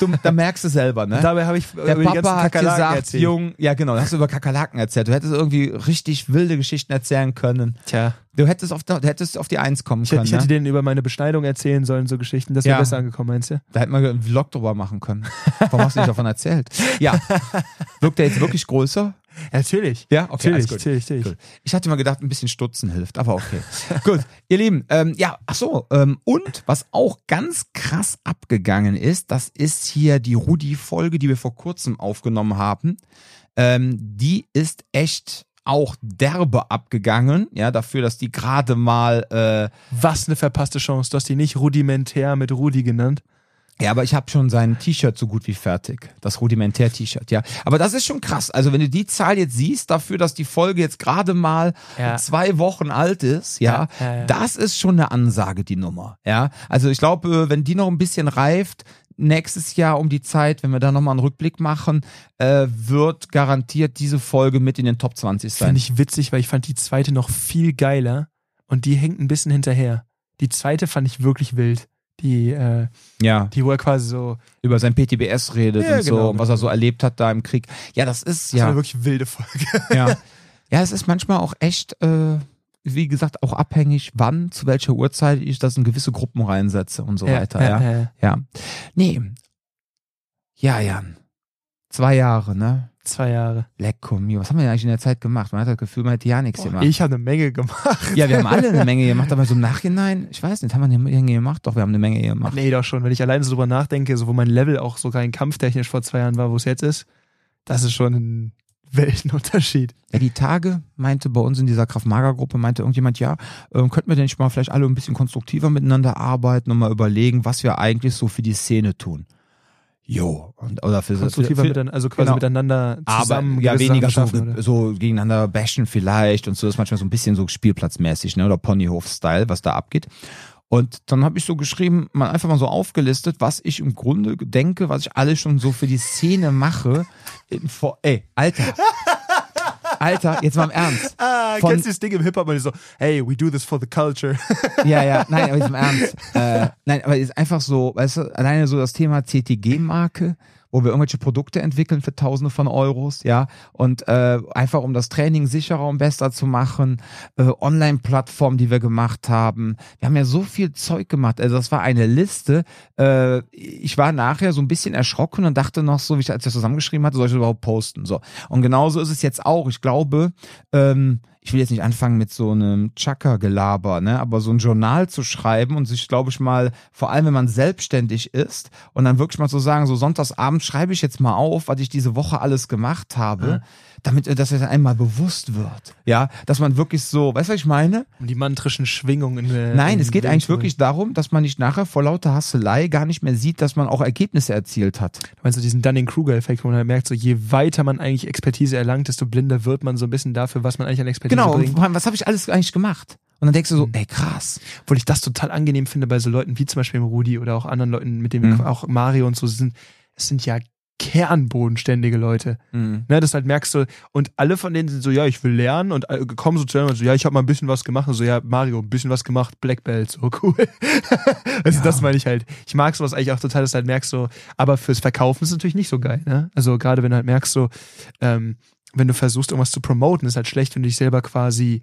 du, 0.00 0.08
da 0.22 0.32
merkst 0.32 0.64
du 0.64 0.68
selber, 0.68 1.06
ne? 1.06 1.18
Dabei 1.20 1.44
habe 1.46 1.58
ich 1.58 1.66
Der 1.72 1.94
über 1.94 1.96
die 1.96 2.04
ganzen 2.04 2.22
Papa 2.22 2.42
hat 2.42 2.52
Kakerlaken 2.52 2.76
gesagt, 2.78 2.96
erzählt. 2.96 3.22
Jung, 3.22 3.54
ja 3.58 3.74
genau, 3.74 3.96
hast 3.96 4.12
du 4.12 4.16
über 4.16 4.26
Kakerlaken 4.28 4.78
erzählt. 4.80 5.08
Du 5.08 5.12
hättest 5.12 5.32
irgendwie 5.32 5.64
richtig 5.68 6.32
wilde 6.32 6.56
Geschichten 6.56 6.92
erzählen 6.92 7.34
können. 7.34 7.76
Tja, 7.86 8.14
Du 8.36 8.46
hättest 8.46 8.72
auf, 8.72 8.84
du 8.84 8.94
hättest 9.02 9.36
auf 9.36 9.48
die 9.48 9.58
Eins 9.58 9.82
kommen 9.82 10.04
ich, 10.04 10.10
hätte- 10.12 10.18
können. 10.18 10.26
ich 10.26 10.32
hätte 10.32 10.44
ne? 10.44 10.48
denen 10.48 10.66
über 10.66 10.80
meine 10.82 11.02
Beschneidung 11.02 11.42
erzählen 11.42 11.84
sollen, 11.84 12.06
so 12.06 12.18
Geschichten. 12.18 12.54
Das 12.54 12.64
wäre 12.64 12.74
Ja. 12.76 12.78
besser 12.78 12.96
angekommen, 12.98 13.28
meinst 13.30 13.50
du? 13.50 13.60
Da 13.72 13.80
hätten 13.80 13.90
wir 13.90 13.98
einen 13.98 14.22
Vlog 14.22 14.52
drüber 14.52 14.74
machen 14.74 15.00
können. 15.00 15.26
Warum 15.58 15.80
hast 15.80 15.96
du 15.96 16.00
nicht 16.00 16.08
davon 16.08 16.24
erzählt? 16.26 16.68
Ja. 17.00 17.18
Wirkt 18.00 18.18
der 18.20 18.26
jetzt 18.28 18.38
wirklich 18.40 18.64
größer? 18.66 19.12
Natürlich. 19.52 20.06
Ja, 20.10 20.24
okay, 20.30 20.50
natürlich, 20.50 20.68
gut. 20.68 20.78
natürlich, 20.78 21.04
natürlich. 21.04 21.26
Cool. 21.26 21.36
Ich 21.64 21.74
hatte 21.74 21.88
mal 21.88 21.96
gedacht, 21.96 22.20
ein 22.22 22.28
bisschen 22.28 22.48
Stutzen 22.48 22.90
hilft, 22.90 23.18
aber 23.18 23.34
okay. 23.34 23.60
Gut, 24.04 24.20
ihr 24.48 24.58
Lieben, 24.58 24.84
ähm, 24.88 25.14
ja, 25.16 25.38
ach 25.46 25.54
so, 25.54 25.86
ähm, 25.90 26.18
und 26.24 26.62
was 26.66 26.86
auch 26.90 27.18
ganz 27.26 27.66
krass 27.72 28.18
abgegangen 28.24 28.96
ist, 28.96 29.30
das 29.30 29.48
ist 29.48 29.86
hier 29.86 30.18
die 30.20 30.34
Rudi-Folge, 30.34 31.18
die 31.18 31.28
wir 31.28 31.36
vor 31.36 31.54
kurzem 31.54 31.98
aufgenommen 31.98 32.56
haben. 32.56 32.96
Ähm, 33.56 33.96
die 33.98 34.46
ist 34.52 34.84
echt 34.92 35.46
auch 35.64 35.96
derbe 36.00 36.70
abgegangen, 36.70 37.48
ja, 37.52 37.70
dafür, 37.70 38.00
dass 38.00 38.16
die 38.16 38.32
gerade 38.32 38.74
mal 38.74 39.26
äh, 39.30 39.68
Was 39.90 40.26
eine 40.26 40.36
verpasste 40.36 40.78
Chance. 40.78 41.10
Du 41.10 41.16
hast 41.16 41.28
die 41.28 41.36
nicht 41.36 41.56
rudimentär 41.56 42.36
mit 42.36 42.52
Rudi 42.52 42.82
genannt. 42.82 43.22
Ja, 43.80 43.92
aber 43.92 44.02
ich 44.02 44.12
habe 44.14 44.30
schon 44.30 44.50
sein 44.50 44.78
T-Shirt 44.78 45.16
so 45.16 45.26
gut 45.28 45.46
wie 45.46 45.54
fertig. 45.54 46.10
Das 46.20 46.40
Rudimentär-T-Shirt, 46.40 47.30
ja. 47.30 47.42
Aber 47.64 47.78
das 47.78 47.94
ist 47.94 48.04
schon 48.06 48.20
krass. 48.20 48.50
Also 48.50 48.72
wenn 48.72 48.80
du 48.80 48.88
die 48.88 49.06
Zahl 49.06 49.38
jetzt 49.38 49.56
siehst, 49.56 49.90
dafür, 49.90 50.18
dass 50.18 50.34
die 50.34 50.44
Folge 50.44 50.80
jetzt 50.80 50.98
gerade 50.98 51.32
mal 51.34 51.74
Ja. 51.96 52.16
zwei 52.16 52.58
Wochen 52.58 52.90
alt 52.90 53.22
ist, 53.22 53.60
ja, 53.60 53.88
Ja, 54.00 54.16
ja, 54.16 54.24
das 54.26 54.56
ist 54.56 54.78
schon 54.78 54.96
eine 54.98 55.10
Ansage, 55.12 55.62
die 55.64 55.76
Nummer. 55.76 56.18
Ja. 56.26 56.50
Also 56.68 56.88
ich 56.88 56.98
glaube, 56.98 57.48
wenn 57.50 57.62
die 57.62 57.74
noch 57.76 57.86
ein 57.86 57.98
bisschen 57.98 58.26
reift, 58.28 58.84
nächstes 59.16 59.76
Jahr 59.76 59.98
um 59.98 60.08
die 60.08 60.22
Zeit, 60.22 60.62
wenn 60.62 60.70
wir 60.70 60.80
da 60.80 60.92
nochmal 60.92 61.12
einen 61.12 61.20
Rückblick 61.20 61.60
machen, 61.60 62.02
äh, 62.38 62.66
wird 62.68 63.30
garantiert 63.32 63.98
diese 63.98 64.18
Folge 64.18 64.60
mit 64.60 64.78
in 64.78 64.86
den 64.86 64.98
Top 64.98 65.16
20 65.16 65.52
sein. 65.52 65.68
Finde 65.68 65.78
ich 65.78 65.98
witzig, 65.98 66.32
weil 66.32 66.40
ich 66.40 66.48
fand 66.48 66.66
die 66.68 66.74
zweite 66.74 67.12
noch 67.12 67.28
viel 67.30 67.72
geiler 67.72 68.28
und 68.66 68.84
die 68.84 68.94
hängt 68.94 69.18
ein 69.20 69.28
bisschen 69.28 69.52
hinterher. 69.52 70.04
Die 70.40 70.48
zweite 70.48 70.86
fand 70.86 71.06
ich 71.08 71.22
wirklich 71.22 71.56
wild. 71.56 71.88
Die, 72.20 72.50
äh, 72.50 72.88
ja. 73.22 73.46
die 73.46 73.64
wo 73.64 73.70
er 73.70 73.76
quasi 73.76 74.08
so, 74.08 74.38
Über 74.62 74.78
sein 74.78 74.94
PTBS 74.94 75.54
redet 75.54 75.84
Ja, 75.84 75.96
und 75.96 76.02
so, 76.02 76.14
genau, 76.16 76.30
und 76.30 76.38
was 76.38 76.48
er 76.48 76.56
so 76.56 76.66
erlebt 76.66 77.02
hat 77.04 77.20
da 77.20 77.30
im 77.30 77.42
Krieg. 77.42 77.66
Ja, 77.94 78.04
das 78.04 78.22
ist 78.22 78.52
das 78.52 78.58
ja. 78.58 78.66
eine 78.66 78.74
wirklich 78.74 79.04
wilde 79.04 79.26
Folge. 79.26 79.66
Ja. 79.94 80.16
ja, 80.70 80.82
es 80.82 80.92
ist 80.92 81.06
manchmal 81.06 81.38
auch 81.38 81.54
echt, 81.60 82.00
äh, 82.02 82.38
wie 82.82 83.08
gesagt, 83.08 83.42
auch 83.42 83.52
abhängig, 83.52 84.12
wann, 84.14 84.50
zu 84.50 84.66
welcher 84.66 84.94
Uhrzeit 84.94 85.40
ich 85.40 85.58
das 85.58 85.76
in 85.76 85.84
gewisse 85.84 86.12
Gruppen 86.12 86.42
reinsetze 86.42 87.04
und 87.04 87.18
so 87.18 87.26
weiter. 87.26 87.62
Ja, 87.62 87.80
ja. 87.80 87.92
ja. 87.92 88.12
ja. 88.20 88.38
Nee. 88.94 89.22
Ja, 90.56 90.80
Jan. 90.80 91.16
Zwei 91.88 92.16
Jahre, 92.16 92.56
ne? 92.56 92.90
Zwei 93.08 93.30
Jahre. 93.30 93.66
Lecko 93.78 94.18
mio. 94.18 94.40
Was 94.40 94.50
haben 94.50 94.58
wir 94.58 94.62
denn 94.62 94.70
eigentlich 94.70 94.84
in 94.84 94.90
der 94.90 94.98
Zeit 94.98 95.20
gemacht? 95.20 95.52
Man 95.52 95.62
hat 95.62 95.68
das 95.68 95.76
Gefühl, 95.76 96.04
man 96.04 96.12
hätte 96.12 96.28
ja 96.28 96.42
nichts 96.42 96.62
gemacht. 96.62 96.84
Ich 96.84 97.00
habe 97.00 97.14
eine 97.14 97.24
Menge 97.24 97.52
gemacht. 97.52 97.98
ja, 98.14 98.28
wir 98.28 98.38
haben 98.38 98.46
alle 98.46 98.68
eine 98.68 98.84
Menge 98.84 99.06
gemacht, 99.08 99.32
aber 99.32 99.44
so 99.44 99.54
im 99.54 99.60
Nachhinein, 99.60 100.28
ich 100.30 100.42
weiß 100.42 100.62
nicht, 100.62 100.74
haben 100.74 100.82
wir 100.82 100.86
eine 100.86 100.98
Menge 100.98 101.32
gemacht? 101.32 101.66
Doch, 101.66 101.74
wir 101.74 101.82
haben 101.82 101.90
eine 101.90 101.98
Menge 101.98 102.20
gemacht. 102.20 102.54
Nee, 102.54 102.70
doch 102.70 102.84
schon. 102.84 103.02
Wenn 103.02 103.12
ich 103.12 103.22
alleine 103.22 103.42
so 103.44 103.50
drüber 103.50 103.66
nachdenke, 103.66 104.16
so 104.16 104.26
wo 104.26 104.32
mein 104.32 104.48
Level 104.48 104.78
auch 104.78 104.98
sogar 104.98 105.22
in 105.22 105.32
kampftechnisch 105.32 105.88
vor 105.88 106.02
zwei 106.02 106.18
Jahren 106.18 106.36
war, 106.36 106.50
wo 106.50 106.56
es 106.56 106.64
jetzt 106.64 106.82
ist, 106.82 107.06
das 107.64 107.82
ist 107.82 107.92
schon 107.92 108.14
ein 108.14 108.52
Weltenunterschied. 108.90 109.94
Ja, 110.12 110.18
die 110.18 110.30
Tage 110.30 110.82
meinte 110.96 111.28
bei 111.28 111.40
uns 111.40 111.58
in 111.58 111.66
dieser 111.66 111.86
Kraft-Mager-Gruppe, 111.86 112.58
meinte 112.58 112.82
irgendjemand, 112.82 113.18
ja, 113.18 113.36
ähm, 113.74 113.90
könnten 113.90 114.10
wir 114.10 114.16
denn 114.16 114.24
nicht 114.24 114.38
mal 114.38 114.48
vielleicht 114.48 114.70
alle 114.72 114.86
ein 114.86 114.94
bisschen 114.94 115.14
konstruktiver 115.14 115.70
miteinander 115.70 116.16
arbeiten 116.16 116.70
und 116.70 116.78
mal 116.78 116.90
überlegen, 116.90 117.44
was 117.44 117.62
wir 117.62 117.78
eigentlich 117.78 118.14
so 118.14 118.28
für 118.28 118.42
die 118.42 118.54
Szene 118.54 118.96
tun. 118.96 119.26
Jo, 120.10 120.54
und, 120.56 120.82
oder 120.82 121.02
für, 121.02 121.16
Konstruktiver 121.16 121.60
für, 121.60 121.68
miteinander, 121.68 121.92
also 121.92 122.08
quasi 122.08 122.24
genau. 122.24 122.36
miteinander 122.36 122.98
aber 123.04 123.22
zusammen 123.22 123.60
ja 123.60 123.74
gewisse 123.74 123.90
weniger 123.90 124.08
so, 124.08 124.12
schaffen, 124.12 124.52
oder? 124.52 124.62
so 124.62 124.94
gegeneinander 124.94 125.48
bashen 125.48 125.84
vielleicht 125.84 126.48
und 126.48 126.54
so 126.54 126.66
das 126.66 126.74
ist 126.74 126.78
manchmal 126.78 126.96
so 126.96 127.04
ein 127.04 127.10
bisschen 127.10 127.36
so 127.36 127.46
Spielplatzmäßig, 127.46 128.38
ne, 128.38 128.46
oder 128.46 128.56
Ponyhof-Style, 128.56 129.50
was 129.50 129.60
da 129.60 129.72
abgeht. 129.72 130.06
Und 130.68 131.10
dann 131.12 131.24
habe 131.24 131.36
ich 131.38 131.44
so 131.44 131.56
geschrieben, 131.56 132.08
mal 132.12 132.30
einfach 132.30 132.48
mal 132.48 132.56
so 132.56 132.68
aufgelistet, 132.68 133.36
was 133.38 133.60
ich 133.62 133.80
im 133.80 133.94
Grunde 133.94 134.38
denke, 134.38 134.88
was 134.88 135.02
ich 135.02 135.14
alles 135.14 135.40
schon 135.40 135.58
so 135.58 135.72
für 135.72 135.86
die 135.86 135.98
Szene 135.98 136.52
mache. 136.52 137.04
In, 137.50 137.68
vor, 137.68 137.98
ey, 138.00 138.24
Alter. 138.34 138.64
Alter, 139.98 140.38
jetzt 140.42 140.56
mal 140.56 140.64
im 140.64 140.70
Ernst. 140.70 141.14
Ah, 141.20 141.56
Von- 141.60 141.70
kennst 141.70 141.86
du 141.86 141.90
das 141.90 141.98
Ding 141.98 142.12
im 142.12 142.22
Hip-Hop, 142.22 142.48
so, 142.58 142.70
hey, 142.98 143.26
we 143.26 143.34
do 143.36 143.50
this 143.50 143.64
for 143.64 143.78
the 143.80 143.86
culture. 143.86 144.36
Ja, 144.84 145.02
ja, 145.02 145.24
nein, 145.28 145.44
aber 145.50 145.56
jetzt 145.56 145.68
im 145.68 145.74
Ernst. 145.74 146.14
Äh, 146.34 146.68
nein, 146.84 147.02
aber 147.04 147.16
ist 147.16 147.36
einfach 147.36 147.60
so, 147.60 147.92
weißt 147.94 148.16
du, 148.18 148.22
alleine 148.36 148.66
so 148.66 148.76
das 148.78 148.92
Thema 148.92 149.22
CTG-Marke, 149.24 150.36
wo 150.70 150.82
wir 150.82 150.88
irgendwelche 150.88 151.18
Produkte 151.18 151.62
entwickeln 151.62 152.02
für 152.02 152.14
Tausende 152.14 152.50
von 152.50 152.68
Euros, 152.68 153.22
ja, 153.22 153.46
und 153.72 154.06
äh, 154.08 154.38
einfach 154.54 154.82
um 154.82 154.94
das 154.94 155.08
Training 155.08 155.46
sicherer 155.46 155.86
und 155.86 155.98
besser 155.98 156.30
zu 156.30 156.46
machen, 156.46 157.00
äh, 157.36 157.50
Online-Plattformen, 157.60 158.58
die 158.58 158.70
wir 158.70 158.80
gemacht 158.80 159.28
haben. 159.28 159.76
Wir 159.98 160.06
haben 160.06 160.16
ja 160.16 160.24
so 160.24 160.42
viel 160.42 160.72
Zeug 160.72 161.08
gemacht. 161.08 161.40
Also 161.40 161.56
das 161.56 161.72
war 161.72 161.80
eine 161.80 162.06
Liste. 162.06 162.64
Äh, 162.98 163.38
ich 163.50 163.96
war 163.98 164.12
nachher 164.12 164.52
so 164.52 164.60
ein 164.60 164.68
bisschen 164.68 164.94
erschrocken 164.94 165.44
und 165.44 165.56
dachte 165.56 165.82
noch 165.82 166.00
so, 166.00 166.16
wie 166.16 166.20
ich 166.20 166.30
als 166.30 166.40
ich 166.40 166.44
das 166.44 166.52
zusammengeschrieben 166.52 167.06
hatte, 167.06 167.16
soll 167.16 167.26
ich 167.26 167.32
das 167.32 167.36
überhaupt 167.36 167.60
posten? 167.60 168.04
So. 168.04 168.20
Und 168.48 168.62
genauso 168.62 169.00
ist 169.00 169.10
es 169.10 169.22
jetzt 169.22 169.44
auch. 169.44 169.68
Ich 169.68 169.80
glaube, 169.80 170.32
ähm, 170.72 171.20
ich 171.48 171.54
will 171.54 171.60
jetzt 171.60 171.70
nicht 171.70 171.82
anfangen 171.82 172.18
mit 172.18 172.30
so 172.30 172.50
einem 172.50 172.94
Chaka-Gelaber, 172.94 174.02
ne, 174.02 174.20
aber 174.20 174.42
so 174.42 174.50
ein 174.50 174.58
Journal 174.58 175.08
zu 175.08 175.22
schreiben 175.22 175.78
und 175.78 175.86
sich, 175.86 176.06
glaube 176.06 176.28
ich, 176.28 176.40
mal, 176.40 176.72
vor 176.92 177.10
allem 177.10 177.24
wenn 177.24 177.32
man 177.32 177.48
selbstständig 177.48 178.34
ist 178.34 178.70
und 178.92 179.06
dann 179.06 179.18
wirklich 179.18 179.38
mal 179.38 179.48
zu 179.48 179.58
sagen, 179.58 179.86
so 179.86 179.96
sonntagsabend 179.96 180.62
schreibe 180.62 180.92
ich 180.92 181.00
jetzt 181.00 181.20
mal 181.20 181.32
auf, 181.32 181.68
was 181.68 181.80
ich 181.80 181.88
diese 181.88 182.14
Woche 182.14 182.42
alles 182.42 182.68
gemacht 182.68 183.16
habe, 183.16 183.62
damit 184.02 184.26
äh, 184.26 184.34
dass 184.34 184.52
es 184.52 184.62
einmal 184.62 184.94
bewusst 184.94 185.54
wird. 185.54 185.94
Ja, 186.06 186.28
dass 186.46 186.58
man 186.60 186.76
wirklich 186.76 187.04
so, 187.04 187.34
weißt 187.34 187.48
du, 187.48 187.52
was 187.54 187.60
ich 187.60 187.66
meine? 187.66 188.06
Um 188.20 188.26
die 188.26 188.34
mantrischen 188.34 188.86
Schwingungen. 188.86 189.46
in 189.46 189.52
der- 189.52 189.74
Nein, 189.74 189.94
in 189.94 190.00
es 190.00 190.10
geht 190.10 190.24
den 190.24 190.30
eigentlich 190.30 190.48
wirklich 190.48 190.76
darum, 190.76 191.14
dass 191.14 191.32
man 191.32 191.42
nicht 191.42 191.58
nachher 191.58 191.86
vor 191.86 192.02
lauter 192.02 192.34
Hasselei 192.34 192.88
gar 192.88 193.04
nicht 193.06 193.22
mehr 193.22 193.34
sieht, 193.34 193.60
dass 193.60 193.76
man 193.76 193.88
auch 193.88 194.00
Ergebnisse 194.00 194.52
erzielt 194.54 195.00
hat. 195.00 195.18
Du 195.22 195.28
meinst 195.42 195.56
du 195.58 195.62
diesen 195.62 195.82
Dunning-Kruger-Effekt, 195.82 196.64
wo 196.64 196.68
man 196.68 196.76
halt 196.76 196.86
merkt, 196.86 197.08
so 197.08 197.14
je 197.14 197.36
weiter 197.50 197.84
man 197.84 198.00
eigentlich 198.00 198.26
Expertise 198.28 198.76
erlangt, 198.76 199.08
desto 199.08 199.26
blinder 199.26 199.64
wird 199.64 199.84
man 199.84 199.96
so 199.96 200.06
ein 200.06 200.10
bisschen 200.10 200.34
dafür, 200.34 200.64
was 200.64 200.78
man 200.78 200.86
eigentlich 200.88 201.00
an 201.00 201.06
Expertise 201.08 201.36
Genau, 201.40 201.56
bringt. 201.56 201.78
allem, 201.78 201.94
was 201.94 202.06
habe 202.06 202.16
ich 202.16 202.26
alles 202.26 202.48
eigentlich 202.48 202.72
gemacht? 202.72 203.16
Und 203.40 203.46
dann 203.46 203.52
denkst 203.52 203.70
du 203.70 203.76
so, 203.76 203.86
Mhm. 203.86 203.92
ey 203.94 204.04
krass. 204.06 204.58
Obwohl 204.82 204.96
ich 204.96 205.04
das 205.04 205.20
total 205.20 205.50
angenehm 205.52 205.86
finde 205.86 206.06
bei 206.08 206.18
so 206.18 206.28
Leuten 206.28 206.58
wie 206.58 206.66
zum 206.66 206.80
Beispiel 206.80 207.00
Rudi 207.00 207.38
oder 207.38 207.54
auch 207.54 207.66
anderen 207.66 207.90
Leuten, 207.92 208.18
mit 208.20 208.32
denen 208.32 208.50
Mhm. 208.50 208.58
wir 208.58 208.68
auch 208.68 208.88
Mario 208.88 209.26
und 209.28 209.36
so 209.36 209.46
sind. 209.46 209.74
Es 210.16 210.26
sind 210.26 210.44
ja 210.44 210.58
kernbodenständige 210.98 212.16
Leute. 212.16 212.58
Mhm. 212.72 213.04
Ne, 213.08 213.20
das 213.20 213.34
halt 213.34 213.46
merkst 213.46 213.74
du, 213.74 213.86
und 214.12 214.30
alle 214.36 214.56
von 214.56 214.74
denen 214.74 214.88
sind 214.88 215.02
so, 215.02 215.10
ja, 215.10 215.26
ich 215.26 215.42
will 215.44 215.52
lernen 215.52 215.92
und 215.92 216.08
äh, 216.10 216.24
kommen 216.36 216.58
so 216.58 216.64
zu 216.64 216.78
einem 216.78 216.88
und 216.88 216.96
so, 216.96 217.04
ja, 217.04 217.14
ich 217.14 217.24
habe 217.24 217.34
mal 217.34 217.40
ein 217.40 217.46
bisschen 217.46 217.68
was 217.68 217.84
gemacht 217.84 218.08
und 218.08 218.14
so, 218.14 218.24
ja, 218.24 218.40
Mario, 218.44 218.80
ein 218.80 218.90
bisschen 218.90 219.10
was 219.10 219.24
gemacht, 219.24 219.60
Black 219.60 219.84
Belt, 219.84 220.10
so 220.10 220.30
cool. 220.42 220.54
also 221.64 221.78
Ja. 221.78 221.84
das 221.84 222.00
meine 222.00 222.16
ich 222.16 222.26
halt. 222.26 222.44
Ich 222.66 222.74
mag 222.74 222.94
sowas 222.96 223.14
eigentlich 223.14 223.32
auch 223.32 223.40
total, 223.40 223.62
dass 223.62 223.72
du 223.72 223.76
halt 223.76 223.86
merkst 223.86 224.10
so, 224.10 224.28
aber 224.56 224.76
fürs 224.76 225.00
Verkaufen 225.00 225.44
ist 225.44 225.50
es 225.50 225.54
natürlich 225.56 225.74
nicht 225.74 225.88
so 225.88 225.98
geil, 225.98 226.20
ne? 226.26 226.50
Also 226.54 226.78
gerade 226.78 227.02
wenn 227.02 227.10
du 227.10 227.16
halt 227.16 227.26
merkst 227.26 227.52
so, 227.52 227.68
ähm, 228.20 228.56
wenn 228.94 229.08
du 229.08 229.14
versuchst, 229.14 229.50
irgendwas 229.52 229.70
zu 229.70 229.80
promoten, 229.80 230.26
ist 230.26 230.36
halt 230.36 230.48
schlecht, 230.48 230.74
wenn 230.74 230.82
du 230.82 230.88
dich 230.88 230.96
selber 230.96 231.22
quasi 231.22 231.82